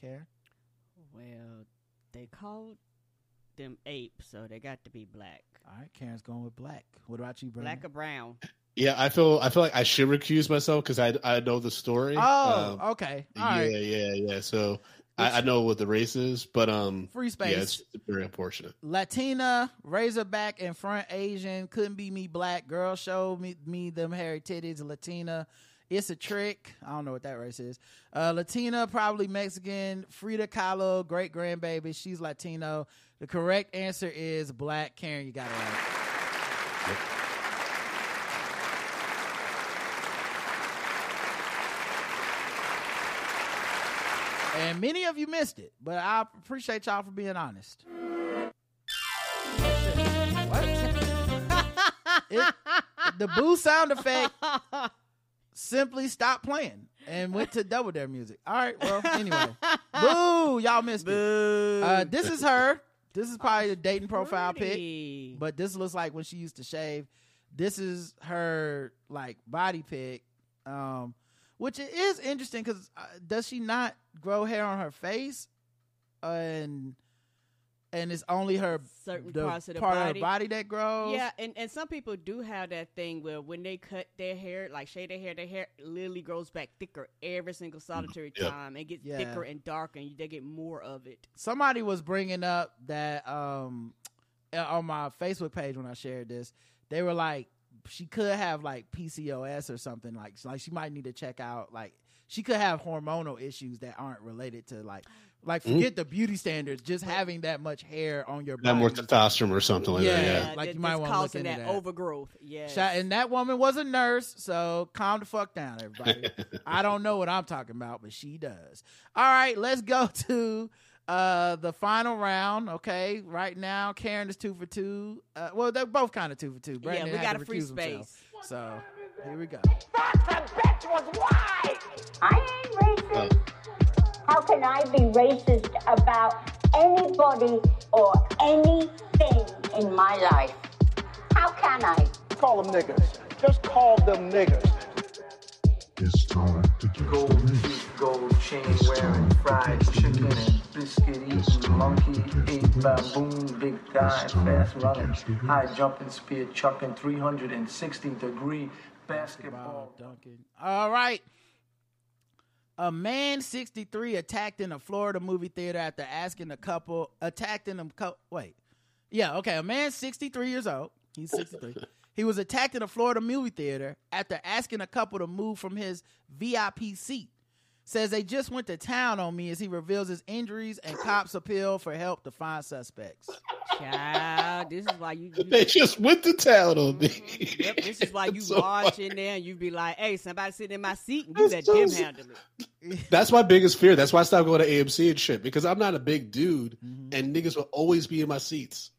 Care? 0.00 0.26
Well, 1.14 1.64
they 2.12 2.26
called 2.26 2.76
them 3.56 3.76
apes, 3.86 4.26
so 4.30 4.46
they 4.48 4.58
got 4.58 4.82
to 4.84 4.90
be 4.90 5.04
black. 5.04 5.42
All 5.66 5.78
right, 5.78 5.88
Karen's 5.98 6.22
going 6.22 6.42
with 6.42 6.56
black. 6.56 6.84
What 7.06 7.20
about 7.20 7.42
you, 7.42 7.50
Brandon? 7.50 7.74
Black 7.74 7.84
or 7.84 7.88
brown? 7.88 8.36
Yeah, 8.74 8.94
I 8.96 9.10
feel 9.10 9.38
I 9.42 9.50
feel 9.50 9.62
like 9.62 9.76
I 9.76 9.82
should 9.82 10.08
recuse 10.08 10.48
myself 10.48 10.82
because 10.84 10.98
I 10.98 11.14
I 11.22 11.40
know 11.40 11.60
the 11.60 11.70
story. 11.70 12.16
Oh, 12.18 12.78
Um, 12.80 12.90
okay. 12.92 13.26
All 13.38 13.42
yeah, 13.56 13.58
right. 13.60 13.70
yeah, 13.70 14.12
yeah. 14.14 14.40
So 14.40 14.80
I, 15.22 15.38
I 15.38 15.40
know 15.42 15.62
what 15.62 15.78
the 15.78 15.86
race 15.86 16.16
is, 16.16 16.46
but 16.46 16.68
um, 16.68 17.08
Free 17.12 17.30
space. 17.30 17.50
Yeah, 17.50 17.62
it's 17.62 17.82
very 18.06 18.22
unfortunate. 18.22 18.74
Latina, 18.82 19.70
Razorback, 19.82 20.62
and 20.62 20.76
front 20.76 21.06
Asian. 21.10 21.68
Couldn't 21.68 21.94
be 21.94 22.10
me 22.10 22.26
black. 22.26 22.66
Girl 22.66 22.96
showed 22.96 23.40
me, 23.40 23.56
me 23.66 23.90
them 23.90 24.12
hairy 24.12 24.40
titties. 24.40 24.82
Latina. 24.82 25.46
It's 25.90 26.08
a 26.08 26.16
trick. 26.16 26.74
I 26.86 26.90
don't 26.92 27.04
know 27.04 27.12
what 27.12 27.24
that 27.24 27.38
race 27.38 27.60
is. 27.60 27.78
Uh, 28.14 28.32
Latina, 28.34 28.86
probably 28.86 29.28
Mexican. 29.28 30.06
Frida 30.08 30.46
Kahlo, 30.46 31.06
great 31.06 31.34
grandbaby. 31.34 31.94
She's 31.94 32.18
Latino. 32.18 32.86
The 33.20 33.26
correct 33.26 33.74
answer 33.74 34.08
is 34.08 34.50
black. 34.50 34.96
Karen, 34.96 35.26
you 35.26 35.32
got 35.32 35.46
it 35.46 35.52
right. 36.88 36.96
And 44.54 44.80
many 44.80 45.04
of 45.04 45.16
you 45.18 45.26
missed 45.26 45.58
it, 45.58 45.72
but 45.82 45.96
I 45.98 46.22
appreciate 46.22 46.86
y'all 46.86 47.02
for 47.02 47.10
being 47.10 47.36
honest. 47.36 47.84
What? 50.48 50.64
It- 52.30 52.54
the 53.18 53.28
boo 53.36 53.56
sound 53.56 53.92
effect 53.92 54.32
simply 55.52 56.08
stopped 56.08 56.44
playing 56.44 56.86
and 57.06 57.34
went 57.34 57.52
to 57.52 57.64
double 57.64 57.90
dare 57.92 58.08
music. 58.08 58.38
All 58.46 58.54
right, 58.54 58.76
well, 58.80 59.00
anyway. 59.04 59.48
Boo! 60.00 60.58
Y'all 60.58 60.82
missed 60.82 61.06
it. 61.08 61.82
Uh, 61.82 62.04
this 62.08 62.30
is 62.30 62.42
her. 62.42 62.80
This 63.12 63.28
is 63.28 63.36
probably 63.36 63.68
the 63.70 63.76
dating 63.76 64.08
profile 64.08 64.54
pic, 64.54 65.38
but 65.38 65.56
this 65.56 65.76
looks 65.76 65.94
like 65.94 66.14
when 66.14 66.24
she 66.24 66.36
used 66.36 66.56
to 66.56 66.62
shave. 66.64 67.06
This 67.54 67.78
is 67.78 68.14
her 68.22 68.92
like 69.10 69.36
body 69.46 69.84
pic, 69.86 70.22
um, 70.64 71.14
which 71.62 71.78
it 71.78 71.92
is 71.94 72.18
interesting 72.18 72.64
because 72.64 72.90
uh, 72.96 73.02
does 73.24 73.46
she 73.46 73.60
not 73.60 73.94
grow 74.20 74.44
hair 74.44 74.64
on 74.64 74.80
her 74.80 74.90
face, 74.90 75.46
and 76.22 76.94
and 77.92 78.10
it's 78.10 78.24
only 78.28 78.56
her 78.56 78.80
Certain 79.04 79.32
the 79.32 79.44
parts 79.44 79.68
of 79.68 79.74
the 79.74 79.80
part 79.80 79.94
body. 79.94 80.10
of 80.10 80.16
her 80.16 80.20
body 80.20 80.46
that 80.48 80.66
grows. 80.66 81.12
Yeah, 81.12 81.30
and, 81.38 81.52
and 81.56 81.70
some 81.70 81.86
people 81.88 82.16
do 82.16 82.40
have 82.40 82.70
that 82.70 82.88
thing 82.96 83.22
where 83.22 83.40
when 83.40 83.62
they 83.62 83.76
cut 83.76 84.08
their 84.16 84.34
hair, 84.34 84.70
like 84.72 84.88
shave 84.88 85.10
their 85.10 85.18
hair, 85.18 85.34
their 85.34 85.46
hair 85.46 85.66
literally 85.78 86.22
grows 86.22 86.48
back 86.50 86.70
thicker 86.80 87.08
every 87.22 87.52
single 87.52 87.80
solitary 87.80 88.32
Yeah. 88.34 88.48
time 88.50 88.76
and 88.76 88.88
gets 88.88 89.04
Yeah. 89.04 89.18
thicker 89.18 89.42
and 89.42 89.62
darker, 89.62 89.98
and 90.00 90.16
they 90.16 90.26
get 90.28 90.42
more 90.42 90.82
of 90.82 91.06
it. 91.06 91.26
somebody 91.36 91.82
was 91.82 92.02
bringing 92.02 92.42
up 92.42 92.74
that 92.86 93.28
um 93.28 93.94
uh, 94.52 94.66
on 94.68 94.84
my 94.86 95.10
Facebook 95.20 95.52
page 95.52 95.76
when 95.76 95.86
I 95.86 95.94
shared 95.94 96.28
this, 96.28 96.52
they 96.88 97.02
were 97.02 97.14
like 97.14 97.48
she 97.88 98.06
could 98.06 98.34
have 98.34 98.62
like 98.62 98.86
PCOS 98.90 99.72
or 99.72 99.78
something 99.78 100.14
like 100.14 100.34
like 100.44 100.60
she 100.60 100.70
might 100.70 100.92
need 100.92 101.04
to 101.04 101.12
check 101.12 101.40
out 101.40 101.72
like 101.72 101.94
she 102.28 102.42
could 102.42 102.56
have 102.56 102.82
hormonal 102.82 103.40
issues 103.40 103.80
that 103.80 103.94
aren't 103.98 104.20
related 104.20 104.66
to 104.68 104.82
like 104.82 105.04
like 105.44 105.64
mm. 105.64 105.72
forget 105.74 105.96
the 105.96 106.04
beauty 106.04 106.36
standards 106.36 106.82
just 106.82 107.04
having 107.04 107.42
that 107.42 107.60
much 107.60 107.82
hair 107.82 108.28
on 108.28 108.46
your 108.46 108.56
That 108.58 108.62
body. 108.64 108.78
more 108.78 108.90
testosterone 108.90 109.50
or 109.50 109.60
something 109.60 109.92
like 109.92 110.04
that. 110.04 110.24
Yeah. 110.24 110.48
Yeah. 110.48 110.54
like 110.56 110.68
that- 110.68 110.74
you 110.74 110.80
might 110.80 110.96
wanna 110.96 111.12
look 111.12 111.12
causing 111.12 111.40
into 111.40 111.50
that, 111.60 111.66
that. 111.66 111.74
overgrowth. 111.74 112.36
Yeah, 112.40 112.68
and 112.92 113.12
that 113.12 113.28
woman 113.30 113.58
was 113.58 113.76
a 113.76 113.84
nurse, 113.84 114.34
so 114.38 114.88
calm 114.92 115.20
the 115.20 115.26
fuck 115.26 115.54
down, 115.54 115.82
everybody. 115.82 116.30
I 116.66 116.82
don't 116.82 117.02
know 117.02 117.16
what 117.16 117.28
I'm 117.28 117.44
talking 117.44 117.74
about, 117.76 118.02
but 118.02 118.12
she 118.12 118.38
does. 118.38 118.84
All 119.16 119.24
right, 119.24 119.58
let's 119.58 119.82
go 119.82 120.06
to 120.28 120.70
uh 121.08 121.56
the 121.56 121.72
final 121.72 122.16
round. 122.16 122.68
Okay, 122.68 123.22
right 123.24 123.56
now 123.56 123.92
Karen 123.92 124.28
is 124.28 124.36
two 124.36 124.54
for 124.54 124.66
two. 124.66 125.22
Uh, 125.36 125.50
well, 125.54 125.72
they're 125.72 125.86
both 125.86 126.12
kind 126.12 126.32
of 126.32 126.38
two 126.38 126.52
for 126.52 126.60
two. 126.60 126.78
Brandon 126.78 127.12
we 127.12 127.18
got 127.18 127.34
to 127.36 127.42
a 127.42 127.44
free 127.44 127.58
recuse 127.58 127.68
himself. 127.68 128.08
space. 128.08 128.22
So 128.44 128.72
here 129.24 129.36
we 129.36 129.46
go. 129.46 129.58
Fox, 129.94 130.18
the 130.26 130.34
bitch 130.60 130.90
was 130.90 131.04
wise. 131.18 131.78
I 132.20 132.38
ain't 132.38 132.74
racist. 132.76 133.38
How 134.28 134.40
can 134.40 134.62
I 134.64 134.82
be 134.84 135.04
racist 135.18 135.74
about 135.86 136.50
anybody 136.74 137.60
or 137.92 138.12
anything 138.40 139.46
in 139.78 139.94
my 139.94 140.16
life? 140.30 140.54
How 141.34 141.50
can 141.50 141.84
I? 141.84 142.08
Call 142.30 142.62
them 142.62 142.72
niggers. 142.72 143.18
Just 143.40 143.62
call 143.62 143.96
them 143.98 144.30
niggas. 144.30 144.81
It's 146.04 146.24
time 146.24 146.60
to 146.80 146.88
get 146.88 147.08
Gold 147.12 147.48
teeth, 147.48 147.90
gold 147.96 148.40
chain 148.40 148.64
wearing, 148.88 149.30
fried 149.36 149.80
chicken 149.92 150.26
and 150.26 150.60
biscuit 150.74 151.22
eating, 151.28 151.78
monkey 151.78 152.24
ate 152.48 152.80
baboon, 152.80 153.60
big 153.60 153.78
thigh, 153.92 154.26
fast 154.26 154.74
running, 154.78 155.12
high 155.46 155.72
jumping, 155.76 156.10
spear 156.10 156.46
chucking, 156.52 156.94
360 156.94 158.08
degree 158.18 158.68
basketball. 159.06 159.92
Duncan. 159.96 160.38
All 160.60 160.90
right. 160.90 161.22
A 162.78 162.90
man 162.90 163.40
63 163.40 164.16
attacked 164.16 164.60
in 164.60 164.72
a 164.72 164.80
Florida 164.80 165.20
movie 165.20 165.52
theater 165.54 165.78
after 165.78 166.02
asking 166.02 166.50
a 166.50 166.56
couple 166.56 167.10
attacked 167.20 167.68
in 167.68 167.78
a 167.78 167.84
co- 167.94 168.16
wait. 168.28 168.56
Yeah, 169.12 169.36
okay. 169.36 169.56
A 169.56 169.62
man 169.62 169.92
63 169.92 170.50
years 170.50 170.66
old. 170.66 170.90
He's 171.14 171.30
63. 171.30 171.76
he 172.14 172.24
was 172.24 172.38
attacked 172.38 172.74
in 172.74 172.82
a 172.82 172.88
Florida 172.88 173.20
movie 173.20 173.50
theater 173.50 173.96
after 174.12 174.40
asking 174.44 174.80
a 174.80 174.86
couple 174.86 175.18
to 175.18 175.26
move 175.26 175.58
from 175.58 175.76
his 175.76 176.02
VIP 176.36 176.94
seat. 176.94 177.28
Says 177.84 178.10
they 178.10 178.22
just 178.22 178.48
went 178.48 178.68
to 178.68 178.76
town 178.76 179.18
on 179.18 179.34
me 179.34 179.50
as 179.50 179.58
he 179.58 179.66
reveals 179.66 180.06
his 180.06 180.22
injuries 180.28 180.78
and 180.78 180.96
cops 181.02 181.34
appeal 181.34 181.80
for 181.80 181.92
help 181.94 182.22
to 182.22 182.30
find 182.30 182.64
suspects. 182.64 183.28
Child, 183.76 184.70
this 184.70 184.86
is 184.86 185.00
why 185.00 185.12
you. 185.12 185.32
you 185.36 185.42
They 185.44 185.64
just 185.64 185.98
went 185.98 186.22
to 186.22 186.32
town 186.34 186.78
on 186.78 186.98
me. 186.98 187.10
Yep, 187.58 187.76
this 187.78 188.00
is 188.00 188.12
why 188.12 188.26
you 188.32 188.36
It's 188.36 188.46
so 188.48 188.58
march 188.60 188.94
funny. 188.94 189.08
in 189.10 189.16
there 189.16 189.34
and 189.34 189.44
you 189.44 189.56
be 189.56 189.70
like, 189.72 189.96
"Hey, 189.96 190.16
somebody 190.16 190.52
sitting 190.52 190.76
in 190.76 190.80
my 190.80 190.94
seat 190.94 191.26
and 191.26 191.36
you 191.36 191.42
let 191.48 191.50
That's 191.50 191.66
so 191.66 191.74
them 191.74 191.90
handle 191.90 192.26
it." 192.88 192.98
That's 193.10 193.32
my 193.32 193.42
biggest 193.42 193.78
fear. 193.78 193.96
That's 193.96 194.12
why 194.12 194.20
I 194.20 194.24
stopped 194.24 194.46
going 194.46 194.60
to 194.60 194.68
AMC 194.68 195.10
and 195.10 195.18
shit 195.18 195.42
because 195.42 195.64
I'm 195.64 195.78
not 195.80 195.96
a 195.96 195.98
big 195.98 196.30
dude, 196.30 196.78
Mm-hmm. 196.84 197.08
and 197.12 197.34
niggas 197.34 197.56
will 197.56 197.68
always 197.72 198.06
be 198.06 198.20
in 198.20 198.28
my 198.28 198.38
seats. 198.38 198.90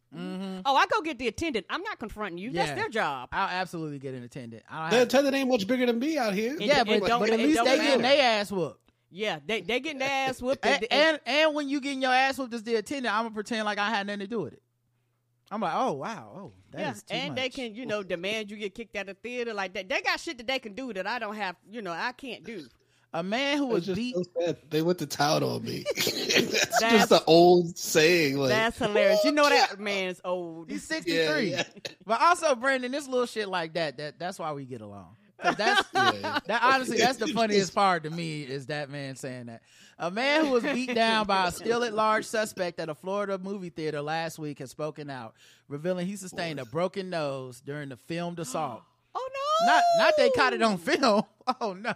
Oh, 0.65 0.75
I 0.75 0.85
go 0.87 1.01
get 1.01 1.19
the 1.19 1.27
attendant. 1.27 1.65
I'm 1.69 1.81
not 1.83 1.99
confronting 1.99 2.37
you. 2.37 2.51
That's 2.51 2.71
their 2.71 2.89
job. 2.89 3.29
I'll 3.31 3.49
absolutely 3.49 3.99
get 3.99 4.13
an 4.13 4.23
attendant. 4.23 4.63
I 4.69 4.81
don't 4.81 4.89
The 4.91 4.95
have 4.97 5.07
attendant 5.07 5.35
ain't 5.35 5.49
much 5.49 5.67
bigger 5.67 5.85
than 5.85 5.99
me 5.99 6.17
out 6.17 6.33
here. 6.33 6.55
It- 6.55 6.61
Yeah, 6.61 6.81
it 6.81 6.87
but, 7.01 7.07
don't- 7.07 7.19
but 7.19 7.29
at 7.31 7.39
least 7.39 7.55
don't 7.57 7.65
they 7.65 7.77
getting 7.77 8.01
matter. 8.01 8.15
their 8.17 8.39
ass 8.41 8.51
whooped. 8.51 8.79
Yeah, 9.15 9.39
they 9.45 9.61
they 9.61 9.79
getting 9.79 9.99
their 9.99 10.09
ass 10.09 10.41
whooped. 10.41 10.65
And, 10.65 10.83
and, 10.89 10.91
and 10.91 11.19
and 11.25 11.55
when 11.55 11.69
you 11.69 11.79
getting 11.81 12.01
your 12.01 12.11
ass 12.13 12.37
whooped 12.37 12.53
as 12.53 12.63
the 12.63 12.75
attendant, 12.75 13.13
I'm 13.15 13.25
gonna 13.25 13.35
pretend 13.35 13.63
like 13.65 13.77
I 13.77 13.89
had 13.89 14.07
nothing 14.07 14.21
to 14.21 14.27
do 14.27 14.41
with 14.41 14.53
it. 14.53 14.61
I'm 15.51 15.61
like, 15.61 15.73
oh 15.75 15.91
wow, 15.91 16.31
oh 16.35 16.51
that 16.71 16.81
yeah, 16.81 16.91
is 16.93 17.03
too 17.03 17.13
and 17.13 17.35
they 17.37 17.49
can 17.49 17.75
you 17.75 17.85
know 17.85 18.01
demand 18.01 18.49
you 18.49 18.57
get 18.57 18.73
kicked 18.73 18.95
out 18.95 19.09
of 19.09 19.19
theater 19.19 19.53
like 19.53 19.75
that. 19.75 19.87
They 19.87 20.01
got 20.01 20.19
shit 20.19 20.37
that 20.39 20.47
they 20.47 20.57
can 20.57 20.73
do 20.73 20.91
that 20.93 21.05
I 21.05 21.19
don't 21.19 21.35
have. 21.35 21.55
You 21.69 21.83
know, 21.83 21.91
I 21.91 22.11
can't 22.13 22.43
do. 22.43 22.65
A 23.15 23.21
man 23.21 23.57
who 23.59 23.67
was 23.67 23.87
It's 23.87 23.95
beat. 23.95 24.15
So 24.39 24.55
they 24.71 24.81
went 24.81 24.97
to 24.99 25.05
town 25.05 25.43
on 25.43 25.63
me. 25.63 25.83
That's, 25.95 26.11
That's- 26.79 26.91
just 26.91 27.11
an 27.11 27.19
old 27.27 27.77
saying. 27.77 28.37
Like, 28.37 28.49
That's 28.49 28.77
hilarious. 28.79 29.23
You 29.23 29.31
know 29.33 29.47
that 29.47 29.79
man's 29.79 30.19
old. 30.25 30.69
He's 30.71 30.83
63. 30.83 31.51
Yeah, 31.51 31.63
But 32.05 32.21
also, 32.21 32.55
Brandon, 32.55 32.91
this 32.91 33.07
little 33.07 33.27
shit 33.27 33.47
like 33.49 33.73
that, 33.73 33.97
that 33.97 34.17
that's 34.19 34.39
why 34.39 34.51
we 34.53 34.65
get 34.65 34.81
along. 34.81 35.15
'Cause 35.39 35.55
that's 35.57 35.87
Yeah. 35.93 36.39
that 36.47 36.63
honestly, 36.63 36.97
that's 36.97 37.17
the 37.17 37.27
funniest 37.27 37.75
part 37.75 38.03
to 38.03 38.09
me 38.09 38.43
is 38.43 38.67
that 38.67 38.89
man 38.89 39.15
saying 39.15 39.47
that. 39.47 39.61
A 39.99 40.09
man 40.09 40.45
who 40.45 40.51
was 40.51 40.63
beat 40.63 40.95
down 40.95 41.27
by 41.27 41.47
a 41.47 41.51
still 41.51 41.83
at 41.83 41.93
large 41.93 42.25
suspect 42.25 42.79
at 42.79 42.87
a 42.89 42.95
Florida 42.95 43.37
movie 43.37 43.69
theater 43.69 44.01
last 44.01 44.39
week 44.39 44.59
has 44.59 44.71
spoken 44.71 45.09
out, 45.09 45.35
revealing 45.67 46.07
he 46.07 46.15
sustained 46.15 46.59
a 46.59 46.65
broken 46.65 47.09
nose 47.09 47.61
during 47.61 47.89
the 47.89 47.97
filmed 47.97 48.39
assault. 48.39 48.81
Oh 49.13 49.29
no! 49.65 49.73
Not 49.73 49.83
not 49.97 50.13
they 50.17 50.29
caught 50.31 50.53
it 50.53 50.61
on 50.63 50.77
film. 50.77 51.23
Oh 51.61 51.73
no. 51.73 51.93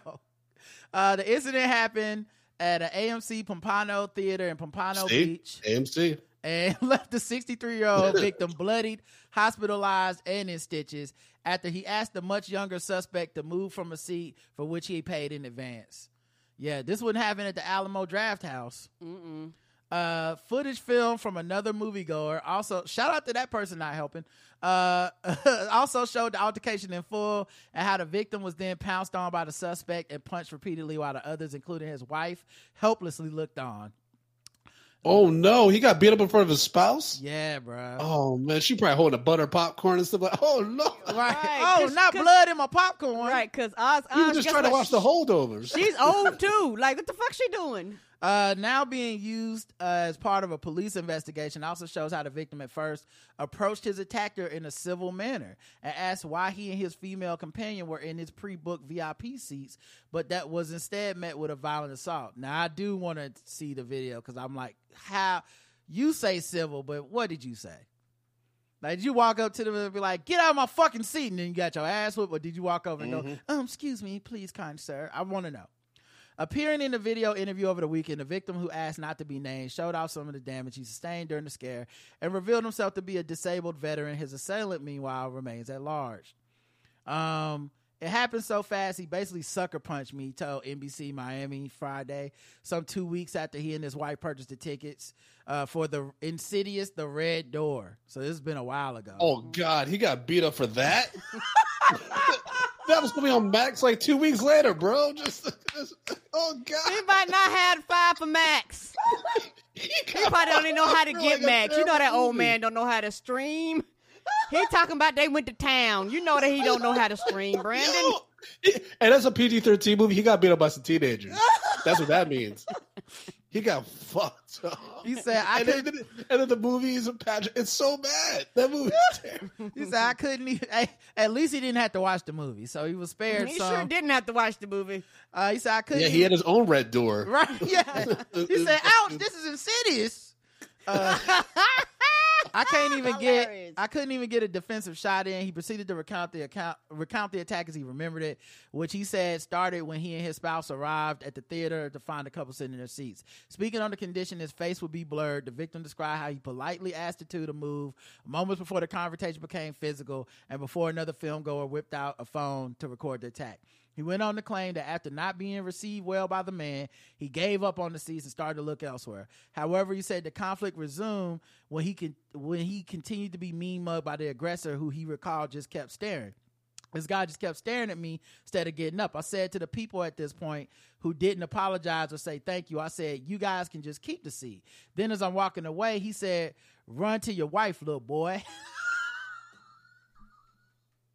Uh, 0.93 1.15
the 1.15 1.31
incident 1.33 1.65
happened 1.65 2.25
at 2.59 2.81
an 2.81 2.89
AMC 2.89 3.45
Pompano 3.45 4.07
Theater 4.07 4.47
in 4.47 4.57
Pompano 4.57 5.07
See? 5.07 5.25
Beach 5.25 5.59
AMC. 5.67 6.19
and 6.43 6.75
left 6.81 7.11
the 7.11 7.19
63 7.19 7.77
year 7.77 7.87
old 7.87 8.15
victim 8.19 8.51
bloodied, 8.51 9.01
hospitalized, 9.31 10.21
and 10.25 10.49
in 10.49 10.59
stitches 10.59 11.13
after 11.45 11.69
he 11.69 11.85
asked 11.85 12.13
the 12.13 12.21
much 12.21 12.49
younger 12.49 12.79
suspect 12.79 13.35
to 13.35 13.43
move 13.43 13.73
from 13.73 13.91
a 13.91 13.97
seat 13.97 14.35
for 14.55 14.65
which 14.65 14.87
he 14.87 15.01
paid 15.01 15.31
in 15.31 15.45
advance. 15.45 16.09
Yeah, 16.59 16.81
this 16.81 17.01
wouldn't 17.01 17.23
happen 17.23 17.45
at 17.45 17.55
the 17.55 17.65
Alamo 17.65 18.05
Drafthouse. 18.05 18.87
Mm-mm. 19.03 19.51
Uh, 19.89 20.35
footage 20.47 20.79
film 20.81 21.17
from 21.17 21.37
another 21.37 21.71
moviegoer. 21.71 22.41
Also, 22.45 22.83
shout 22.85 23.13
out 23.13 23.25
to 23.25 23.33
that 23.33 23.49
person 23.49 23.79
not 23.79 23.93
helping. 23.95 24.25
Uh, 24.61 25.09
also 25.71 26.05
showed 26.05 26.33
the 26.33 26.41
altercation 26.41 26.91
in 26.91 27.03
full 27.03 27.47
and 27.73 27.87
how 27.87 27.95
the 27.95 28.03
victim 28.05 28.41
was 28.41 28.55
then 28.55 28.75
pounced 28.75 29.15
on 29.15 29.31
by 29.31 29.45
the 29.45 29.51
suspect 29.51 30.11
and 30.11 30.23
punched 30.25 30.51
repeatedly 30.51 30.97
while 30.97 31.13
the 31.13 31.25
others, 31.25 31.53
including 31.53 31.87
his 31.87 32.03
wife, 32.03 32.43
helplessly 32.73 33.29
looked 33.29 33.59
on. 33.59 33.93
Oh 35.05 35.29
no, 35.29 35.69
he 35.69 35.79
got 35.79 35.99
beat 36.01 36.11
up 36.11 36.19
in 36.19 36.27
front 36.27 36.41
of 36.41 36.49
his 36.49 36.61
spouse. 36.61 37.21
Yeah, 37.21 37.59
bro. 37.59 37.97
Oh 37.99 38.37
man, 38.37 38.59
she 38.59 38.75
probably 38.75 38.97
holding 38.97 39.17
a 39.17 39.23
butter 39.23 39.47
popcorn 39.47 39.99
and 39.99 40.07
stuff 40.07 40.21
like. 40.21 40.37
Oh 40.41 40.61
no, 40.67 40.83
Right. 41.15 41.33
Right, 41.33 41.75
Oh, 41.77 41.83
'cause- 41.85 41.93
not 41.95 42.11
'cause- 42.13 42.23
blood 42.23 42.49
in 42.49 42.57
my 42.57 42.67
popcorn. 42.67 43.27
Right, 43.29 43.49
because 43.49 43.71
Oz, 43.77 44.03
he 44.13 44.21
was 44.21 44.33
just 44.35 44.45
guess 44.47 44.51
trying 44.51 44.63
to 44.65 44.69
what? 44.69 44.79
watch 44.79 44.89
the 44.89 44.99
holdovers. 44.99 45.73
She's 45.73 45.95
old 45.97 46.39
too. 46.39 46.75
Like, 46.77 46.97
what 46.97 47.07
the 47.07 47.13
fuck 47.13 47.31
she 47.31 47.47
doing? 47.49 47.97
Uh, 48.21 48.55
now 48.57 48.83
being 48.83 49.19
used 49.19 49.73
uh, 49.79 50.05
as 50.07 50.17
part 50.17 50.43
of 50.43 50.51
a 50.51 50.57
police 50.57 50.95
investigation 50.95 51.63
also 51.63 51.85
shows 51.85 52.11
how 52.11 52.23
the 52.23 52.29
victim 52.29 52.61
at 52.61 52.71
first 52.71 53.05
approached 53.37 53.83
his 53.83 53.99
attacker 53.99 54.45
in 54.45 54.65
a 54.65 54.71
civil 54.71 55.11
manner 55.11 55.55
and 55.83 55.93
asked 55.95 56.25
why 56.25 56.49
he 56.49 56.71
and 56.71 56.79
his 56.79 56.95
female 56.95 57.37
companion 57.37 57.85
were 57.85 57.99
in 57.99 58.17
his 58.17 58.31
pre-booked 58.31 58.89
VIP 58.89 59.37
seats, 59.37 59.77
but 60.11 60.29
that 60.29 60.49
was 60.49 60.71
instead 60.71 61.15
met 61.15 61.37
with 61.37 61.51
a 61.51 61.55
violent 61.55 61.93
assault. 61.93 62.31
Now 62.35 62.59
I 62.59 62.69
do 62.69 62.95
want 62.95 63.19
to 63.19 63.31
see 63.45 63.75
the 63.75 63.83
video 63.83 64.15
because 64.15 64.35
I'm 64.37 64.55
like, 64.55 64.75
how 64.93 65.43
you 65.87 66.11
say 66.11 66.39
civil, 66.39 66.81
but 66.81 67.11
what 67.11 67.29
did 67.29 67.43
you 67.43 67.53
say? 67.53 67.75
Like, 68.81 68.97
did 68.99 69.05
you 69.05 69.13
walk 69.13 69.39
up 69.39 69.53
to 69.53 69.63
them 69.63 69.75
and 69.75 69.91
be 69.93 69.99
like, 69.99 70.25
"Get 70.25 70.39
out 70.39 70.51
of 70.51 70.55
my 70.55 70.67
fucking 70.67 71.01
seat," 71.03 71.31
and 71.31 71.39
then 71.39 71.47
you 71.47 71.53
got 71.53 71.73
your 71.73 71.85
ass 71.85 72.15
whipped, 72.15 72.31
or 72.31 72.37
did 72.37 72.55
you 72.55 72.61
walk 72.61 72.85
over 72.85 73.03
and 73.03 73.11
go, 73.11 73.37
"Um, 73.49 73.65
excuse 73.65 74.03
me, 74.03 74.19
please, 74.19 74.51
kind 74.51 74.79
sir, 74.79 75.09
I 75.13 75.23
want 75.23 75.45
to 75.45 75.51
know." 75.51 75.65
Appearing 76.39 76.81
in 76.81 76.93
a 76.93 76.99
video 76.99 77.33
interview 77.35 77.65
over 77.65 77.81
the 77.81 77.87
weekend, 77.87 78.19
the 78.19 78.25
victim 78.25 78.55
who 78.57 78.69
asked 78.69 78.99
not 78.99 79.17
to 79.17 79.25
be 79.25 79.39
named 79.39 79.71
showed 79.71 79.95
off 79.95 80.11
some 80.11 80.27
of 80.27 80.33
the 80.33 80.39
damage 80.39 80.75
he 80.75 80.83
sustained 80.83 81.29
during 81.29 81.43
the 81.43 81.49
scare 81.49 81.87
and 82.21 82.31
revealed 82.31 82.63
himself 82.63 82.93
to 82.93 83.01
be 83.01 83.17
a 83.17 83.23
disabled 83.23 83.75
veteran. 83.75 84.15
His 84.15 84.33
assailant, 84.33 84.83
meanwhile, 84.83 85.31
remains 85.31 85.69
at 85.71 85.81
large. 85.81 86.35
Um, 87.07 87.71
it 87.99 88.09
happened 88.09 88.43
so 88.43 88.61
fast, 88.61 88.99
he 88.99 89.07
basically 89.07 89.41
sucker 89.41 89.79
punched 89.79 90.13
me, 90.13 90.31
told 90.31 90.63
NBC 90.63 91.11
Miami 91.11 91.69
Friday, 91.69 92.31
some 92.61 92.85
two 92.85 93.07
weeks 93.07 93.35
after 93.35 93.57
he 93.57 93.73
and 93.73 93.83
his 93.83 93.95
wife 93.95 94.19
purchased 94.19 94.49
the 94.49 94.55
tickets 94.55 95.15
uh, 95.47 95.65
for 95.65 95.87
the 95.87 96.11
Insidious 96.21 96.91
The 96.91 97.07
Red 97.07 97.49
Door. 97.49 97.97
So 98.05 98.19
this 98.19 98.29
has 98.29 98.41
been 98.41 98.57
a 98.57 98.63
while 98.63 98.97
ago. 98.97 99.15
Oh 99.19 99.41
god, 99.41 99.87
he 99.87 99.97
got 99.97 100.27
beat 100.27 100.43
up 100.43 100.53
for 100.53 100.67
that. 100.67 101.15
that 102.87 103.01
was 103.01 103.11
gonna 103.11 103.27
be 103.27 103.31
on 103.31 103.51
Max 103.51 103.83
like 103.83 103.99
two 103.99 104.17
weeks 104.17 104.41
later, 104.41 104.73
bro. 104.73 105.13
Just, 105.13 105.49
just 105.73 105.93
oh 106.33 106.61
god. 106.65 106.91
He 106.91 107.01
might 107.03 107.29
not 107.29 107.51
have 107.51 107.83
five 107.85 108.17
for 108.17 108.25
Max. 108.25 108.93
He 109.79 109.91
probably 110.07 110.45
don't 110.45 110.63
even 110.65 110.75
know 110.75 110.87
how 110.87 111.03
to 111.03 111.13
get 111.21 111.39
a 111.43 111.45
Max. 111.45 111.77
You 111.77 111.85
know 111.85 111.95
that 111.99 112.11
old 112.11 112.33
movie. 112.33 112.45
man 112.45 112.61
don't 112.61 112.73
know 112.73 112.85
how 112.85 112.99
to 112.99 113.11
stream. 113.11 113.83
He 114.49 114.65
talking 114.71 114.95
about 114.95 115.15
they 115.15 115.27
went 115.27 115.45
to 115.45 115.53
town. 115.53 116.09
You 116.09 116.23
know 116.23 116.39
that 116.41 116.49
he 116.49 116.63
don't 116.63 116.81
know 116.81 116.93
how 116.93 117.07
to 117.07 117.15
stream, 117.15 117.61
Brandon. 117.61 118.13
And 118.99 119.13
that's 119.13 119.25
a 119.25 119.31
PG 119.31 119.59
thirteen 119.59 119.99
movie. 119.99 120.15
He 120.15 120.23
got 120.23 120.41
beat 120.41 120.49
up 120.51 120.57
by 120.57 120.69
some 120.69 120.81
teenagers. 120.81 121.37
That's 121.85 121.99
what 121.99 122.07
that 122.07 122.27
means. 122.27 122.65
He 123.57 123.63
got 123.63 123.85
fucked 123.87 124.61
up. 124.63 124.79
He 125.03 125.15
said, 125.15 125.43
I 125.45 125.59
and, 125.61 125.67
then, 125.67 125.87
and 126.29 126.41
then 126.41 126.47
the 126.47 126.55
movie 126.55 126.77
movies 126.77 127.07
and 127.07 127.19
Patrick. 127.19 127.53
It's 127.55 127.71
so 127.71 127.97
bad. 127.97 128.45
That 128.55 128.71
movie 128.71 128.91
is 129.11 129.19
terrible. 129.23 129.71
He 129.75 129.85
said 129.85 130.03
I 130.03 130.13
couldn't. 130.13 130.47
Even, 130.47 130.67
hey, 130.71 130.89
at 131.15 131.31
least 131.31 131.53
he 131.53 131.59
didn't 131.59 131.77
have 131.77 131.93
to 131.93 132.01
watch 132.01 132.23
the 132.25 132.33
movie, 132.33 132.65
so 132.65 132.85
he 132.85 132.95
was 132.95 133.11
spared 133.11 133.47
He 133.47 133.57
some. 133.57 133.73
sure 133.73 133.85
didn't 133.85 134.09
have 134.11 134.25
to 134.27 134.33
watch 134.33 134.57
the 134.59 134.67
movie. 134.67 135.03
Uh, 135.33 135.51
he 135.53 135.59
said 135.59 135.73
I 135.73 135.81
couldn't. 135.81 136.03
Yeah, 136.03 136.09
he 136.09 136.21
had 136.21 136.31
his 136.31 136.41
own 136.43 136.65
red 136.65 136.91
door. 136.91 137.25
Right? 137.27 137.61
Yeah. 137.61 138.05
he 138.33 138.65
said, 138.65 138.79
"Ouch! 138.83 139.17
This 139.17 139.35
is 139.35 139.45
insidious." 139.45 140.35
Uh, 140.85 141.17
I 142.57 142.63
can't 142.63 142.91
ah, 142.91 142.97
even 142.97 143.13
Hilarious. 143.19 143.69
get. 143.69 143.73
I 143.77 143.85
couldn't 143.85 144.11
even 144.11 144.29
get 144.29 144.41
a 144.41 144.47
defensive 144.47 144.97
shot 144.97 145.27
in. 145.27 145.45
He 145.45 145.51
proceeded 145.51 145.87
to 145.89 145.95
recount 145.95 146.31
the 146.31 146.41
account, 146.41 146.75
recount 146.89 147.31
the 147.31 147.39
attack 147.39 147.69
as 147.69 147.75
he 147.75 147.83
remembered 147.83 148.23
it, 148.23 148.39
which 148.71 148.91
he 148.91 149.03
said 149.03 149.43
started 149.43 149.83
when 149.83 149.99
he 149.99 150.15
and 150.15 150.25
his 150.25 150.37
spouse 150.37 150.71
arrived 150.71 151.21
at 151.21 151.35
the 151.35 151.41
theater 151.41 151.87
to 151.91 151.99
find 151.99 152.25
a 152.25 152.31
couple 152.31 152.53
sitting 152.53 152.73
in 152.73 152.79
their 152.79 152.87
seats. 152.87 153.23
Speaking 153.49 153.79
on 153.79 153.91
the 153.91 153.97
condition 153.97 154.39
his 154.39 154.51
face 154.51 154.81
would 154.81 154.91
be 154.91 155.03
blurred, 155.03 155.45
the 155.45 155.51
victim 155.51 155.83
described 155.83 156.19
how 156.19 156.31
he 156.31 156.37
politely 156.37 156.95
asked 156.95 157.19
the 157.19 157.25
two 157.25 157.45
to 157.45 157.53
move 157.53 157.93
moments 158.25 158.59
before 158.59 158.79
the 158.79 158.87
confrontation 158.87 159.39
became 159.39 159.73
physical 159.73 160.27
and 160.49 160.59
before 160.59 160.89
another 160.89 161.13
film 161.13 161.43
goer 161.43 161.67
whipped 161.67 161.93
out 161.93 162.15
a 162.17 162.25
phone 162.25 162.75
to 162.79 162.87
record 162.87 163.21
the 163.21 163.27
attack. 163.27 163.59
He 163.97 164.03
went 164.03 164.21
on 164.21 164.35
to 164.35 164.43
claim 164.43 164.75
that 164.75 164.87
after 164.87 165.09
not 165.09 165.39
being 165.39 165.63
received 165.63 166.05
well 166.05 166.27
by 166.27 166.43
the 166.43 166.51
man, 166.51 166.87
he 167.17 167.27
gave 167.27 167.63
up 167.63 167.79
on 167.79 167.93
the 167.93 167.99
seats 167.99 168.25
and 168.25 168.31
started 168.31 168.57
to 168.57 168.61
look 168.61 168.83
elsewhere. 168.83 169.27
However, 169.53 169.91
he 169.91 170.03
said 170.03 170.23
the 170.23 170.29
conflict 170.29 170.77
resumed 170.77 171.39
when 171.67 171.83
he 171.83 171.95
con- 171.95 172.15
when 172.31 172.59
he 172.59 172.83
continued 172.83 173.31
to 173.31 173.39
be 173.39 173.51
mean 173.51 173.83
mugged 173.83 174.05
by 174.05 174.15
the 174.15 174.27
aggressor, 174.27 174.75
who 174.75 174.91
he 174.91 175.05
recalled 175.05 175.49
just 175.49 175.71
kept 175.71 175.91
staring. 175.91 176.35
This 176.93 177.07
guy 177.07 177.25
just 177.25 177.39
kept 177.39 177.57
staring 177.57 177.89
at 177.89 177.97
me 177.97 178.21
instead 178.43 178.67
of 178.67 178.75
getting 178.75 178.99
up. 178.99 179.15
I 179.15 179.21
said 179.21 179.51
to 179.53 179.59
the 179.59 179.65
people 179.65 180.03
at 180.03 180.15
this 180.15 180.31
point 180.31 180.69
who 180.99 181.15
didn't 181.15 181.41
apologize 181.41 182.13
or 182.13 182.19
say 182.19 182.37
thank 182.37 182.69
you, 182.69 182.79
I 182.79 182.89
said, 182.89 183.21
You 183.25 183.39
guys 183.39 183.67
can 183.67 183.81
just 183.81 184.03
keep 184.03 184.23
the 184.23 184.29
seat. 184.29 184.63
Then 184.93 185.11
as 185.11 185.23
I'm 185.23 185.33
walking 185.33 185.65
away, 185.65 185.97
he 185.97 186.11
said, 186.11 186.53
Run 186.85 187.19
to 187.21 187.33
your 187.33 187.47
wife, 187.47 187.81
little 187.81 187.99
boy. 187.99 188.43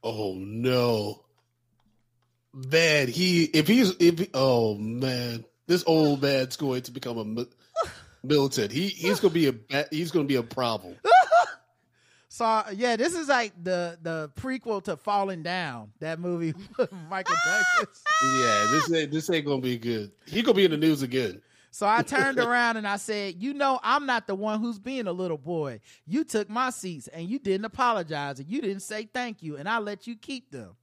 Oh 0.04 0.34
no, 0.36 1.26
man! 2.54 3.08
He 3.08 3.44
if 3.44 3.66
he's 3.66 3.94
if 3.98 4.18
he, 4.18 4.28
oh 4.34 4.76
man, 4.76 5.44
this 5.66 5.84
old 5.86 6.22
man's 6.22 6.56
going 6.56 6.82
to 6.82 6.90
become 6.90 7.18
a 7.18 7.24
mi- 7.24 7.46
militant. 8.22 8.72
He 8.72 8.88
he's 8.88 9.20
gonna 9.20 9.34
be 9.34 9.46
a 9.46 9.52
ba- 9.52 9.88
he's 9.90 10.10
gonna 10.10 10.26
be 10.26 10.36
a 10.36 10.42
problem. 10.42 10.96
So 12.32 12.62
yeah, 12.72 12.96
this 12.96 13.14
is 13.14 13.28
like 13.28 13.52
the 13.62 13.98
the 14.00 14.30
prequel 14.40 14.82
to 14.84 14.96
Falling 14.96 15.42
Down, 15.42 15.92
that 16.00 16.18
movie 16.18 16.54
with 16.78 16.90
Michael 17.10 17.36
Douglas. 17.44 18.02
Yeah, 18.24 18.68
this 18.70 18.90
ain't 18.90 19.10
this 19.10 19.28
ain't 19.28 19.44
gonna 19.44 19.60
be 19.60 19.76
good. 19.76 20.12
He 20.26 20.40
gonna 20.40 20.54
be 20.54 20.64
in 20.64 20.70
the 20.70 20.78
news 20.78 21.02
again. 21.02 21.42
So 21.72 21.86
I 21.86 22.00
turned 22.00 22.38
around 22.38 22.78
and 22.78 22.88
I 22.88 22.96
said, 22.96 23.34
"You 23.42 23.52
know, 23.52 23.78
I'm 23.82 24.06
not 24.06 24.26
the 24.26 24.34
one 24.34 24.60
who's 24.60 24.78
being 24.78 25.08
a 25.08 25.12
little 25.12 25.36
boy. 25.36 25.80
You 26.06 26.24
took 26.24 26.48
my 26.48 26.70
seats 26.70 27.06
and 27.08 27.28
you 27.28 27.38
didn't 27.38 27.66
apologize 27.66 28.38
and 28.38 28.48
you 28.48 28.62
didn't 28.62 28.80
say 28.80 29.10
thank 29.12 29.42
you, 29.42 29.58
and 29.58 29.68
I 29.68 29.80
let 29.80 30.06
you 30.06 30.16
keep 30.16 30.50
them." 30.50 30.74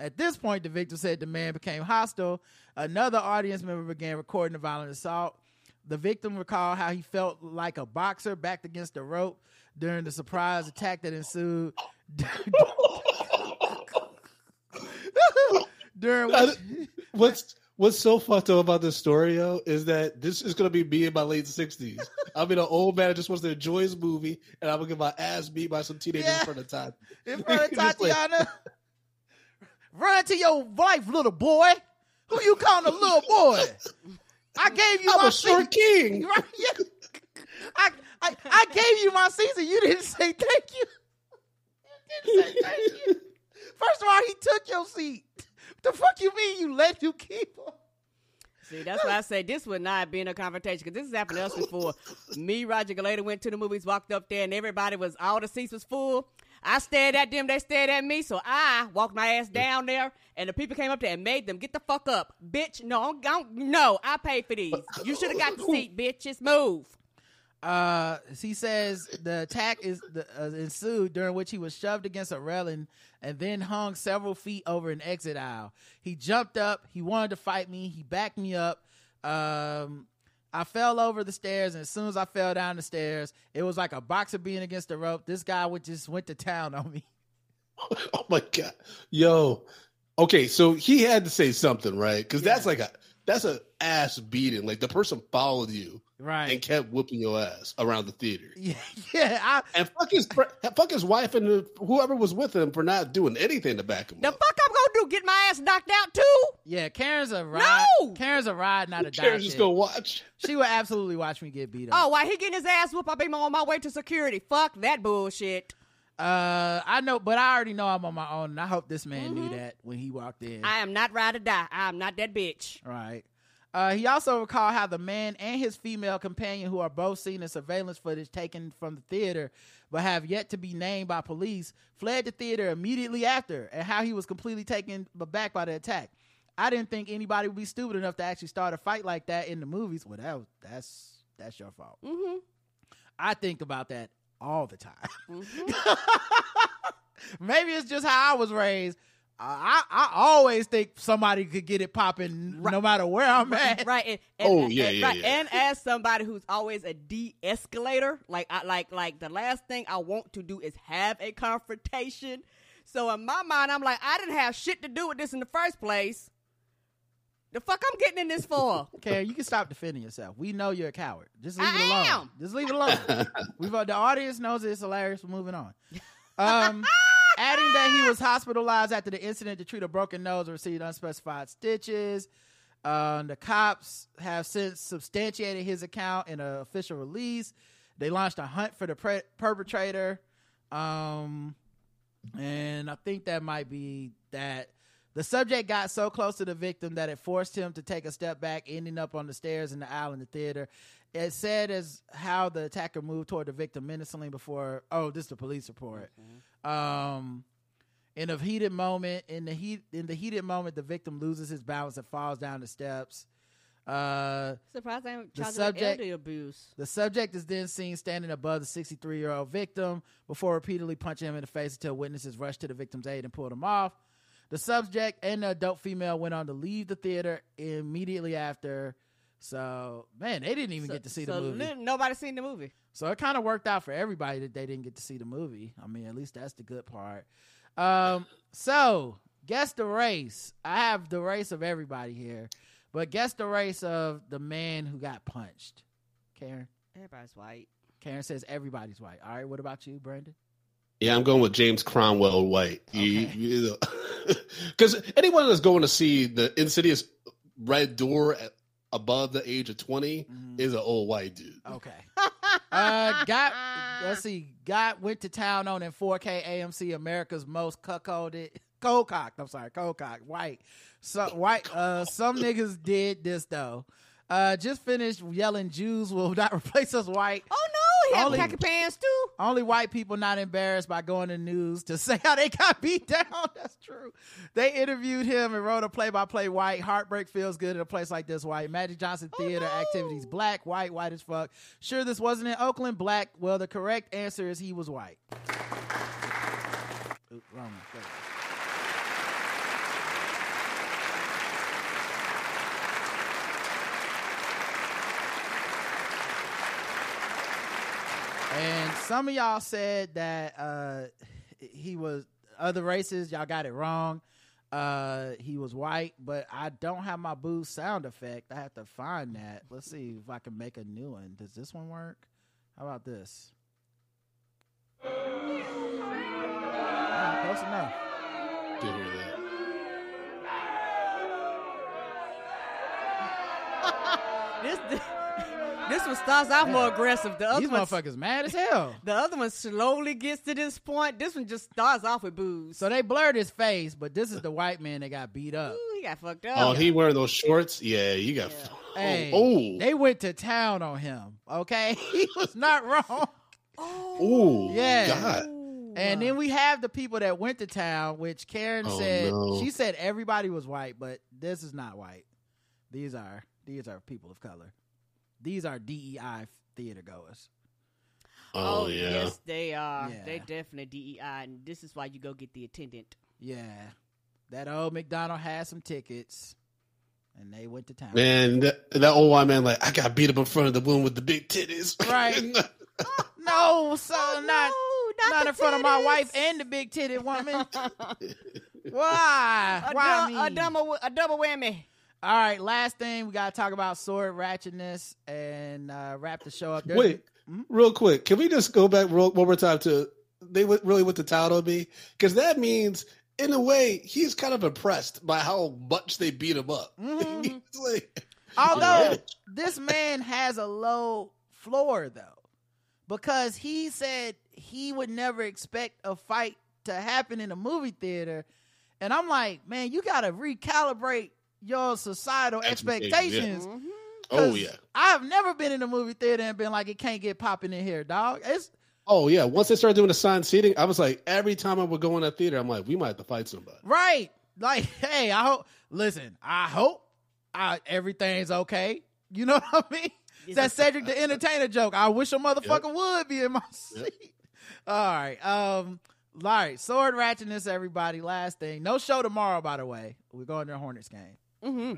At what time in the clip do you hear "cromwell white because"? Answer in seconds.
251.82-253.76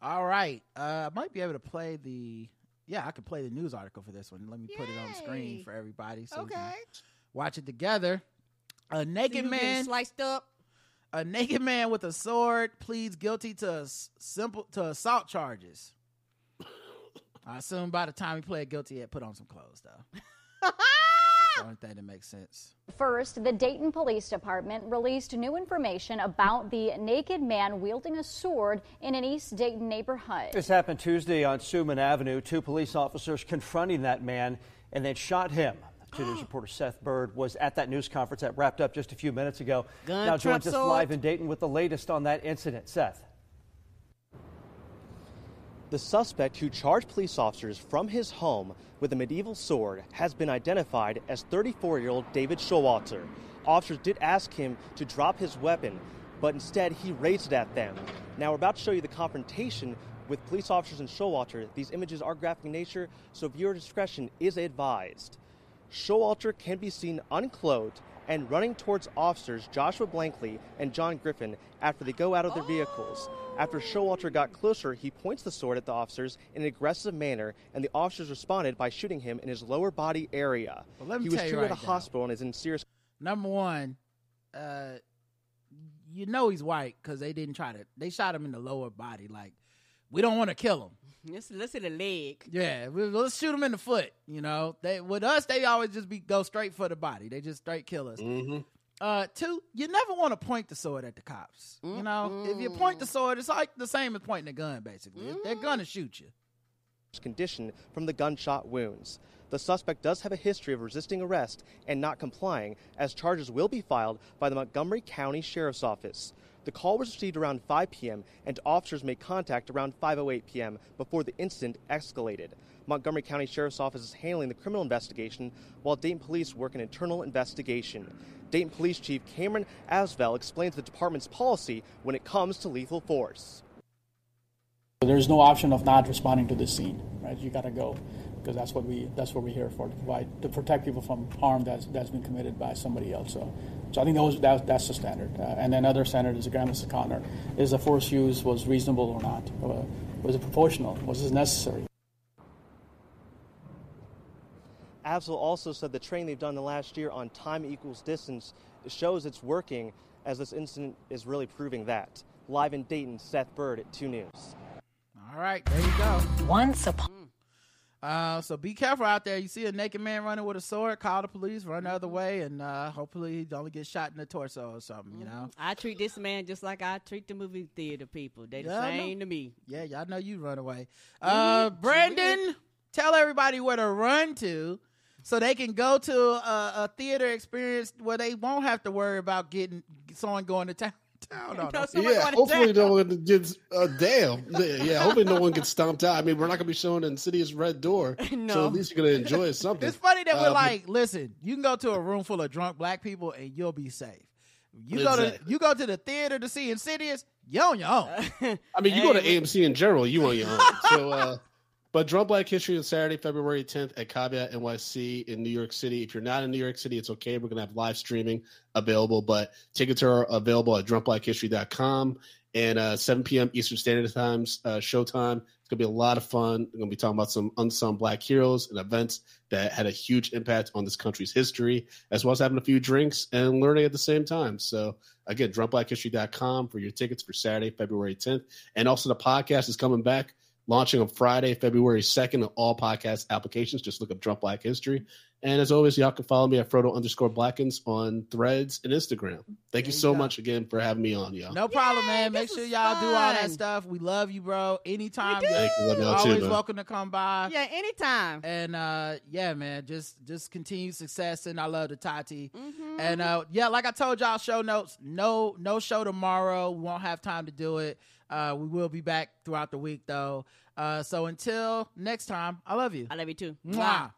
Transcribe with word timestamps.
All 0.00 0.24
right. 0.24 0.62
Uh, 0.76 1.10
I 1.10 1.14
might 1.14 1.32
be 1.32 1.40
able 1.40 1.54
to 1.54 1.58
play 1.58 1.96
the. 1.96 2.48
Yeah, 2.86 3.06
I 3.06 3.10
can 3.10 3.24
play 3.24 3.42
the 3.42 3.50
news 3.54 3.74
article 3.74 4.02
for 4.02 4.12
this 4.12 4.32
one. 4.32 4.46
Let 4.48 4.60
me 4.60 4.68
put 4.74 4.88
it 4.88 4.94
on 5.06 5.14
screen 5.14 5.62
for 5.64 5.72
everybody 5.72 6.24
so 6.24 6.44
we 6.44 6.50
can 6.50 6.58
Okay. 6.58 6.76
watch 7.34 7.58
it 7.58 7.66
together. 7.66 8.22
A 8.90 9.04
naked 9.04 9.44
you 9.44 9.50
man 9.50 9.84
sliced 9.84 10.20
up. 10.20 10.44
A 11.12 11.24
naked 11.24 11.62
man 11.62 11.90
with 11.90 12.04
a 12.04 12.12
sword 12.12 12.78
pleads 12.80 13.16
guilty 13.16 13.54
to 13.54 13.72
s- 13.82 14.10
simple 14.18 14.64
to 14.72 14.84
assault 14.86 15.26
charges. 15.28 15.92
I 17.46 17.58
assume 17.58 17.88
by 17.88 18.04
the 18.04 18.12
time 18.12 18.36
he 18.36 18.42
pled 18.42 18.68
guilty, 18.68 18.96
he 18.96 19.00
had 19.00 19.10
put 19.10 19.22
on 19.22 19.34
some 19.34 19.46
clothes 19.46 19.82
though. 19.82 20.18
That's 20.62 20.76
the 21.56 21.62
only 21.64 21.76
thing 21.76 21.94
that 21.96 22.04
makes 22.04 22.28
sense. 22.28 22.74
First, 22.96 23.42
the 23.42 23.52
Dayton 23.52 23.90
Police 23.90 24.28
Department 24.28 24.84
released 24.86 25.32
new 25.34 25.56
information 25.56 26.20
about 26.20 26.70
the 26.70 26.94
naked 26.98 27.42
man 27.42 27.80
wielding 27.80 28.18
a 28.18 28.22
sword 28.24 28.82
in 29.00 29.14
an 29.14 29.24
East 29.24 29.56
Dayton 29.56 29.88
neighborhood. 29.88 30.52
This 30.52 30.68
happened 30.68 31.00
Tuesday 31.00 31.42
on 31.42 31.58
Suman 31.58 31.96
Avenue. 31.96 32.40
Two 32.42 32.60
police 32.60 32.94
officers 32.94 33.44
confronting 33.44 34.02
that 34.02 34.22
man 34.22 34.58
and 34.92 35.04
then 35.04 35.14
shot 35.14 35.50
him. 35.50 35.74
Two 36.16 36.24
News 36.24 36.40
reporter 36.40 36.66
Seth 36.66 37.02
Bird 37.02 37.36
was 37.36 37.54
at 37.56 37.76
that 37.76 37.88
news 37.88 38.08
conference 38.08 38.40
that 38.40 38.56
wrapped 38.56 38.80
up 38.80 38.94
just 38.94 39.12
a 39.12 39.14
few 39.14 39.30
minutes 39.30 39.60
ago. 39.60 39.86
Gun, 40.06 40.26
now 40.26 40.36
trap 40.36 40.62
joins 40.62 40.66
us 40.68 40.72
sword. 40.72 40.88
live 40.88 41.10
in 41.10 41.20
Dayton 41.20 41.46
with 41.46 41.60
the 41.60 41.68
latest 41.68 42.10
on 42.10 42.24
that 42.24 42.44
incident. 42.44 42.88
Seth. 42.88 43.22
The 45.90 45.98
suspect 45.98 46.56
who 46.58 46.68
charged 46.68 47.08
police 47.08 47.38
officers 47.38 47.78
from 47.78 48.08
his 48.08 48.30
home 48.30 48.74
with 49.00 49.12
a 49.12 49.16
medieval 49.16 49.54
sword 49.54 50.04
has 50.12 50.34
been 50.34 50.50
identified 50.50 51.20
as 51.28 51.42
34 51.44 51.98
year 52.00 52.10
old 52.10 52.30
David 52.32 52.58
Showalter. 52.58 53.26
Officers 53.66 53.98
did 53.98 54.18
ask 54.20 54.52
him 54.52 54.76
to 54.96 55.04
drop 55.04 55.38
his 55.38 55.56
weapon, 55.58 55.98
but 56.40 56.54
instead 56.54 56.92
he 56.92 57.12
raised 57.12 57.48
it 57.48 57.52
at 57.52 57.74
them. 57.74 57.94
Now 58.38 58.50
we're 58.50 58.56
about 58.56 58.76
to 58.76 58.82
show 58.82 58.90
you 58.90 59.00
the 59.00 59.08
confrontation 59.08 59.96
with 60.28 60.44
police 60.46 60.70
officers 60.70 61.00
and 61.00 61.08
Showalter. 61.08 61.68
These 61.74 61.90
images 61.90 62.22
are 62.22 62.34
graphic 62.34 62.66
in 62.66 62.72
nature, 62.72 63.08
so 63.32 63.48
viewer 63.48 63.74
discretion 63.74 64.30
is 64.40 64.58
advised. 64.58 65.38
Showalter 65.92 66.56
can 66.56 66.78
be 66.78 66.90
seen 66.90 67.20
unclothed 67.30 68.00
and 68.28 68.50
running 68.50 68.74
towards 68.74 69.08
officers 69.16 69.68
Joshua 69.72 70.06
Blankley 70.06 70.58
and 70.78 70.92
John 70.92 71.16
Griffin 71.16 71.56
after 71.80 72.04
they 72.04 72.12
go 72.12 72.34
out 72.34 72.44
of 72.44 72.54
their 72.54 72.62
vehicles. 72.62 73.28
After 73.58 73.80
Showalter 73.80 74.32
got 74.32 74.52
closer, 74.52 74.92
he 74.94 75.10
points 75.10 75.42
the 75.42 75.50
sword 75.50 75.78
at 75.78 75.86
the 75.86 75.92
officers 75.92 76.38
in 76.54 76.62
an 76.62 76.68
aggressive 76.68 77.14
manner, 77.14 77.54
and 77.74 77.82
the 77.82 77.90
officers 77.94 78.30
responded 78.30 78.76
by 78.76 78.90
shooting 78.90 79.18
him 79.18 79.40
in 79.42 79.48
his 79.48 79.62
lower 79.62 79.90
body 79.90 80.28
area. 80.32 80.84
Well, 80.98 81.08
let 81.08 81.20
me 81.20 81.24
he 81.24 81.30
was 81.30 81.40
treated 81.40 81.56
right 81.56 81.64
at 81.64 81.70
a 81.70 81.74
now. 81.74 81.92
hospital 81.92 82.22
and 82.24 82.32
is 82.32 82.42
in 82.42 82.52
serious 82.52 82.84
Number 83.20 83.48
one, 83.48 83.96
uh, 84.54 84.98
you 86.12 86.26
know 86.26 86.50
he's 86.50 86.62
white 86.62 86.96
because 87.02 87.18
they 87.18 87.32
didn't 87.32 87.54
try 87.54 87.72
to. 87.72 87.84
They 87.96 88.10
shot 88.10 88.34
him 88.34 88.44
in 88.44 88.52
the 88.52 88.60
lower 88.60 88.90
body. 88.90 89.26
Like 89.26 89.54
we 90.10 90.22
don't 90.22 90.38
want 90.38 90.50
to 90.50 90.54
kill 90.54 90.82
him. 90.82 90.90
Let's 91.26 91.50
listen 91.50 91.82
to 91.82 91.90
the 91.90 91.96
leg. 91.96 92.44
Yeah, 92.50 92.88
we, 92.88 93.04
let's 93.04 93.36
shoot 93.38 93.52
them 93.52 93.62
in 93.64 93.72
the 93.72 93.78
foot. 93.78 94.12
You 94.26 94.40
know, 94.40 94.76
they 94.82 95.00
with 95.00 95.24
us 95.24 95.46
they 95.46 95.64
always 95.64 95.90
just 95.90 96.08
be 96.08 96.18
go 96.18 96.42
straight 96.42 96.74
for 96.74 96.88
the 96.88 96.96
body. 96.96 97.28
They 97.28 97.40
just 97.40 97.58
straight 97.60 97.86
kill 97.86 98.08
us. 98.08 98.20
Mm-hmm. 98.20 98.58
Uh, 99.00 99.26
two, 99.34 99.62
you 99.74 99.86
never 99.86 100.14
want 100.14 100.32
to 100.32 100.46
point 100.46 100.68
the 100.68 100.74
sword 100.74 101.04
at 101.04 101.14
the 101.14 101.22
cops. 101.22 101.78
You 101.84 102.02
know, 102.02 102.44
if 102.48 102.60
you 102.60 102.70
point 102.70 102.98
the 102.98 103.06
sword, 103.06 103.38
it's 103.38 103.48
like 103.48 103.70
the 103.76 103.86
same 103.86 104.16
as 104.16 104.22
pointing 104.22 104.48
a 104.48 104.52
gun. 104.52 104.82
Basically, 104.82 105.28
If 105.28 105.44
they're 105.44 105.54
gonna 105.54 105.84
shoot 105.84 106.18
you. 106.20 106.26
condition 107.22 107.72
from 107.92 108.06
the 108.06 108.12
gunshot 108.12 108.68
wounds. 108.68 109.18
The 109.50 109.58
suspect 109.58 110.02
does 110.02 110.20
have 110.22 110.32
a 110.32 110.36
history 110.36 110.74
of 110.74 110.82
resisting 110.82 111.22
arrest 111.22 111.64
and 111.86 112.00
not 112.00 112.18
complying, 112.18 112.76
as 112.98 113.14
charges 113.14 113.50
will 113.50 113.68
be 113.68 113.80
filed 113.80 114.18
by 114.38 114.50
the 114.50 114.54
Montgomery 114.54 115.02
County 115.04 115.40
Sheriff's 115.40 115.82
Office. 115.82 116.32
The 116.64 116.72
call 116.72 116.98
was 116.98 117.14
received 117.14 117.36
around 117.36 117.62
5 117.62 117.90
p.m., 117.90 118.24
and 118.46 118.60
officers 118.66 119.04
made 119.04 119.20
contact 119.20 119.70
around 119.70 119.94
5:08 120.00 120.42
p.m. 120.46 120.78
before 120.96 121.22
the 121.22 121.36
incident 121.38 121.78
escalated. 121.90 122.48
Montgomery 122.86 123.22
County 123.22 123.46
Sheriff's 123.46 123.80
Office 123.80 124.02
is 124.02 124.12
handling 124.12 124.48
the 124.48 124.54
criminal 124.54 124.82
investigation, 124.82 125.52
while 125.82 125.96
Dayton 125.96 126.18
Police 126.18 126.54
work 126.54 126.74
an 126.74 126.80
internal 126.80 127.22
investigation. 127.22 128.10
Dayton 128.50 128.70
Police 128.70 128.98
Chief 128.98 129.22
Kamran 129.36 129.66
Afzal 129.90 130.36
explains 130.36 130.74
the 130.74 130.82
department's 130.82 131.28
policy 131.28 131.82
when 132.02 132.14
it 132.14 132.24
comes 132.24 132.58
to 132.58 132.68
lethal 132.68 133.00
force. 133.00 133.62
There's 135.02 135.28
no 135.28 135.40
option 135.40 135.72
of 135.72 135.84
not 135.84 136.08
responding 136.08 136.48
to 136.48 136.54
this 136.54 136.74
scene, 136.74 137.00
right? 137.22 137.38
You 137.38 137.50
got 137.50 137.64
to 137.64 137.70
go 137.70 137.96
because 138.48 138.56
that's 138.58 138.74
what 138.74 138.86
we 138.86 139.10
that's 139.14 139.34
what 139.34 139.44
we're 139.44 139.52
here 139.52 139.68
for 139.68 139.88
to 139.88 139.94
provide 139.96 140.26
to 140.40 140.48
protect 140.48 140.82
people 140.82 141.02
from 141.02 141.30
harm 141.32 141.64
that's 141.64 141.84
that's 141.86 142.08
been 142.08 142.22
committed 142.22 142.58
by 142.58 142.72
somebody 142.72 143.12
else. 143.12 143.34
So, 143.34 143.52
so 143.92 144.00
I 144.00 144.04
think 144.04 144.16
those 144.16 144.40
that, 144.40 144.66
that's 144.66 144.88
the 144.88 144.94
standard. 144.94 145.38
Uh, 145.38 145.56
and 145.58 145.70
then 145.70 145.84
other 145.84 146.06
standard 146.06 146.34
is 146.34 146.46
the 146.46 146.50
Graham 146.50 146.72
v. 146.72 146.86
Connor 146.86 147.22
is 147.58 147.72
the 147.72 147.78
force 147.78 148.10
used 148.10 148.46
was 148.46 148.66
reasonable 148.66 149.04
or 149.10 149.20
not? 149.20 149.46
Uh, 149.62 149.84
was 150.22 150.34
it 150.34 150.40
proportional? 150.40 150.94
Was 151.04 151.26
it 151.26 151.32
necessary? 151.34 151.84
Afzal 155.04 155.36
also 155.36 155.74
said 155.74 155.92
the 155.92 155.98
training 155.98 156.28
they've 156.28 156.38
done 156.38 156.54
the 156.54 156.62
last 156.62 156.96
year 156.96 157.10
on 157.10 157.28
time 157.30 157.66
equals 157.66 158.00
distance 158.00 158.54
shows 158.86 159.26
it's 159.26 159.42
working, 159.42 159.92
as 160.24 160.38
this 160.38 160.54
incident 160.54 160.96
is 161.10 161.26
really 161.26 161.46
proving 161.46 161.84
that. 161.84 162.22
Live 162.48 162.72
in 162.72 162.84
Dayton, 162.84 163.18
Seth 163.18 163.54
Bird 163.54 163.78
at 163.78 163.92
2 163.92 164.08
News. 164.08 164.54
All 165.30 165.38
right, 165.38 165.64
there 165.66 165.80
you 165.80 165.98
go. 165.98 166.22
Once 166.46 166.86
upon 166.86 167.17
Uh, 168.02 168.40
so 168.40 168.56
be 168.56 168.74
careful 168.74 169.04
out 169.04 169.24
there. 169.24 169.38
You 169.38 169.48
see 169.48 169.66
a 169.66 169.72
naked 169.72 170.00
man 170.00 170.22
running 170.22 170.44
with 170.44 170.56
a 170.56 170.60
sword, 170.60 171.00
call 171.00 171.22
the 171.22 171.28
police, 171.28 171.64
run 171.64 171.84
the 171.84 171.90
other 171.90 172.06
way, 172.06 172.42
and 172.42 172.62
uh, 172.62 172.90
hopefully 172.90 173.44
he 173.48 173.54
only 173.54 173.72
get 173.72 173.86
shot 173.86 174.12
in 174.12 174.16
the 174.16 174.26
torso 174.26 174.72
or 174.74 174.80
something. 174.80 175.18
You 175.18 175.24
know. 175.24 175.50
I 175.58 175.74
treat 175.74 175.98
this 175.98 176.16
man 176.16 176.46
just 176.46 176.62
like 176.62 176.80
I 176.80 176.98
treat 176.98 177.26
the 177.26 177.34
movie 177.34 177.68
theater 177.74 178.06
people. 178.06 178.46
They 178.48 178.62
the 178.62 178.70
Yeah, 178.70 178.80
same 178.82 179.20
to 179.20 179.26
me. 179.26 179.52
Yeah, 179.66 179.82
y'all 179.82 180.06
know 180.06 180.16
you 180.16 180.38
run 180.38 180.58
away. 180.58 180.86
Uh, 181.20 181.70
Brandon, 181.70 182.54
tell 182.92 183.14
everybody 183.14 183.58
where 183.58 183.76
to 183.76 183.88
run 183.88 184.36
to 184.36 184.78
so 185.22 185.40
they 185.40 185.56
can 185.56 185.72
go 185.72 185.98
to 185.98 186.16
a, 186.16 186.72
a 186.76 186.90
theater 186.96 187.26
experience 187.26 187.92
where 187.98 188.16
they 188.16 188.36
won't 188.36 188.64
have 188.64 188.82
to 188.84 188.92
worry 188.92 189.18
about 189.18 189.50
getting 189.50 189.82
someone 190.14 190.44
going 190.44 190.68
to 190.68 190.74
town. 190.74 190.92
Town 191.18 191.58
on 191.58 191.70
them. 191.72 191.86
Yeah, 192.02 192.30
hopefully 192.32 192.72
no 192.72 192.92
one 192.92 193.24
gets 193.24 193.56
uh, 193.74 193.86
damn. 193.98 194.46
Yeah, 194.50 194.98
hopefully 195.00 195.24
no 195.24 195.40
one 195.40 195.52
gets 195.52 195.68
stomped 195.68 196.04
out. 196.04 196.16
I 196.16 196.22
mean, 196.22 196.38
we're 196.38 196.46
not 196.46 196.58
gonna 196.58 196.64
be 196.66 196.72
showing 196.74 197.04
Insidious 197.04 197.52
Red 197.52 197.80
Door, 197.80 198.16
so 198.48 198.66
at 198.66 198.72
least 198.72 198.90
you're 198.94 199.04
gonna 199.06 199.16
enjoy 199.18 199.50
something. 199.52 199.88
It's 199.88 199.96
funny 199.96 200.24
that 200.24 200.34
we're 200.34 200.40
Uh, 200.40 200.44
but- 200.44 200.52
like, 200.54 200.88
listen, 200.88 201.34
you 201.42 201.54
can 201.54 201.62
go 201.62 201.76
to 201.76 201.90
a 201.92 202.00
room 202.00 202.24
full 202.24 202.40
of 202.40 202.50
drunk 202.50 202.78
black 202.78 203.02
people 203.02 203.32
and 203.32 203.52
you'll 203.54 203.72
be 203.72 203.88
safe. 203.90 204.22
You 204.86 205.02
go 205.02 205.16
to 205.16 205.38
you 205.46 205.58
go 205.58 205.74
to 205.74 205.86
the 205.86 205.96
theater 205.96 206.38
to 206.38 206.48
see 206.48 206.70
Insidious, 206.70 207.24
you 207.48 207.60
on 207.62 207.78
your 207.80 207.88
own. 207.88 208.58
I 208.74 208.80
mean, 208.80 208.94
you 208.94 209.02
go 209.02 209.12
to 209.12 209.20
AMC 209.20 209.64
in 209.64 209.74
general, 209.74 210.06
you 210.06 210.24
on 210.26 210.36
your 210.36 210.48
own. 210.48 210.60
So, 210.90 211.10
uh, 211.10 211.36
but 211.92 212.06
Drunk 212.06 212.28
Black 212.28 212.48
History 212.48 212.76
on 212.76 212.82
Saturday, 212.82 213.16
February 213.16 213.64
10th 213.64 213.92
at 213.96 214.08
Caveat 214.08 214.52
NYC 214.52 215.26
in 215.26 215.42
New 215.42 215.50
York 215.50 215.72
City. 215.72 216.02
If 216.02 216.14
you're 216.14 216.22
not 216.22 216.42
in 216.42 216.50
New 216.50 216.58
York 216.58 216.78
City, 216.78 216.98
it's 216.98 217.10
okay. 217.10 217.38
We're 217.38 217.48
going 217.48 217.56
to 217.56 217.66
have 217.66 217.76
live 217.76 217.96
streaming 217.96 218.42
available, 218.74 219.22
but 219.22 219.52
tickets 219.74 220.02
are 220.02 220.24
available 220.24 220.76
at 220.76 220.84
drunkblackhistory.com 220.84 222.18
and 222.54 222.78
uh, 222.78 222.96
7 222.96 223.24
p.m. 223.24 223.50
Eastern 223.52 223.78
Standard 223.78 224.12
Times 224.12 224.60
uh, 224.64 224.76
showtime. 224.76 225.42
It's 225.42 225.68
going 225.68 225.78
to 225.78 225.84
be 225.84 225.84
a 225.84 225.88
lot 225.88 226.16
of 226.16 226.24
fun. 226.24 226.66
We're 226.72 226.78
going 226.78 226.90
to 226.90 226.96
be 226.96 226.96
talking 226.96 227.16
about 227.16 227.30
some 227.30 227.52
unsung 227.56 227.96
black 227.96 228.22
heroes 228.22 228.70
and 228.70 228.78
events 228.78 229.20
that 229.50 229.72
had 229.72 229.86
a 229.86 229.90
huge 229.90 230.32
impact 230.32 230.70
on 230.74 230.84
this 230.84 230.96
country's 230.96 231.32
history, 231.32 231.86
as 232.10 232.24
well 232.24 232.32
as 232.32 232.38
having 232.38 232.58
a 232.58 232.62
few 232.62 232.80
drinks 232.80 233.28
and 233.32 233.60
learning 233.60 233.84
at 233.84 233.92
the 233.92 233.98
same 233.98 234.24
time. 234.24 234.58
So, 234.58 234.96
again, 235.26 235.52
drunkblackhistory.com 235.52 236.68
for 236.68 236.78
your 236.78 236.90
tickets 236.90 237.22
for 237.22 237.32
Saturday, 237.32 237.70
February 237.70 238.16
10th. 238.16 238.44
And 238.76 238.88
also, 238.88 239.08
the 239.10 239.16
podcast 239.16 239.68
is 239.68 239.76
coming 239.76 240.02
back, 240.02 240.34
launching 240.68 241.00
on 241.00 241.08
Friday, 241.08 241.54
February 241.54 242.02
2nd 242.02 242.44
on 242.44 242.50
all 242.54 242.76
podcast 242.76 243.26
applications. 243.30 243.82
Just 243.82 244.00
look 244.00 244.12
up 244.12 244.20
Drunk 244.20 244.40
Black 244.40 244.62
History. 244.62 245.04
And 245.40 245.60
as 245.60 245.70
always, 245.70 245.96
y'all 245.96 246.10
can 246.10 246.24
follow 246.24 246.48
me 246.48 246.58
at 246.58 246.68
Frodo 246.68 246.94
underscore 246.94 247.28
Blackens 247.28 247.80
on 247.86 248.26
threads 248.28 248.80
and 248.82 248.92
Instagram. 248.92 249.44
Thank 249.70 249.86
you 249.86 249.92
so 249.92 250.12
much 250.12 250.38
again 250.38 250.66
for 250.66 250.80
having 250.80 251.00
me 251.00 251.14
on, 251.14 251.32
y'all. 251.32 251.52
No 251.52 251.68
problem, 251.68 252.04
man. 252.06 252.32
Make 252.32 252.48
sure 252.48 252.64
y'all 252.64 253.00
do 253.00 253.06
all 253.06 253.32
that 253.32 253.48
stuff. 253.52 253.86
We 253.86 254.00
love 254.00 254.32
you, 254.32 254.42
bro. 254.42 254.78
Anytime, 254.84 255.40
We 255.40 255.46
do. 255.46 255.54
Thank 255.54 255.70
you. 255.78 255.86
Love 255.86 255.98
y'all 256.00 256.24
too, 256.24 256.30
always 256.30 256.40
man. 256.42 256.50
welcome 256.50 256.76
to 256.76 256.84
come 256.84 257.10
by. 257.10 257.50
Yeah, 257.52 257.68
anytime. 257.70 258.40
And 258.42 258.74
uh, 258.74 259.14
yeah, 259.30 259.54
man, 259.54 259.86
just 259.86 260.16
just 260.24 260.50
continue 260.50 260.90
success. 260.90 261.46
And 261.46 261.60
I 261.60 261.66
love 261.66 261.90
the 261.90 261.96
Tati. 261.96 262.50
Mm-hmm. 262.56 262.98
And 262.98 263.22
uh, 263.22 263.44
yeah, 263.52 263.68
like 263.68 263.86
I 263.86 263.92
told 263.92 264.18
y'all, 264.18 264.38
show 264.38 264.62
notes. 264.62 264.98
No, 265.00 265.54
no 265.60 265.78
show 265.78 266.02
tomorrow. 266.02 266.72
We 266.72 266.80
won't 266.80 267.02
have 267.02 267.22
time 267.22 267.46
to 267.46 267.52
do 267.52 267.78
it. 267.78 268.00
Uh, 268.30 268.54
we 268.58 268.66
will 268.66 268.88
be 268.88 269.00
back 269.00 269.30
throughout 269.44 269.70
the 269.70 269.78
week 269.78 270.02
though. 270.06 270.44
Uh, 270.76 271.02
so 271.02 271.26
until 271.26 271.88
next 271.96 272.26
time, 272.26 272.58
I 272.66 272.74
love 272.74 272.94
you. 272.94 273.06
I 273.10 273.14
love 273.16 273.28
you 273.28 273.34
too. 273.34 273.56
Mwah. 273.66 274.12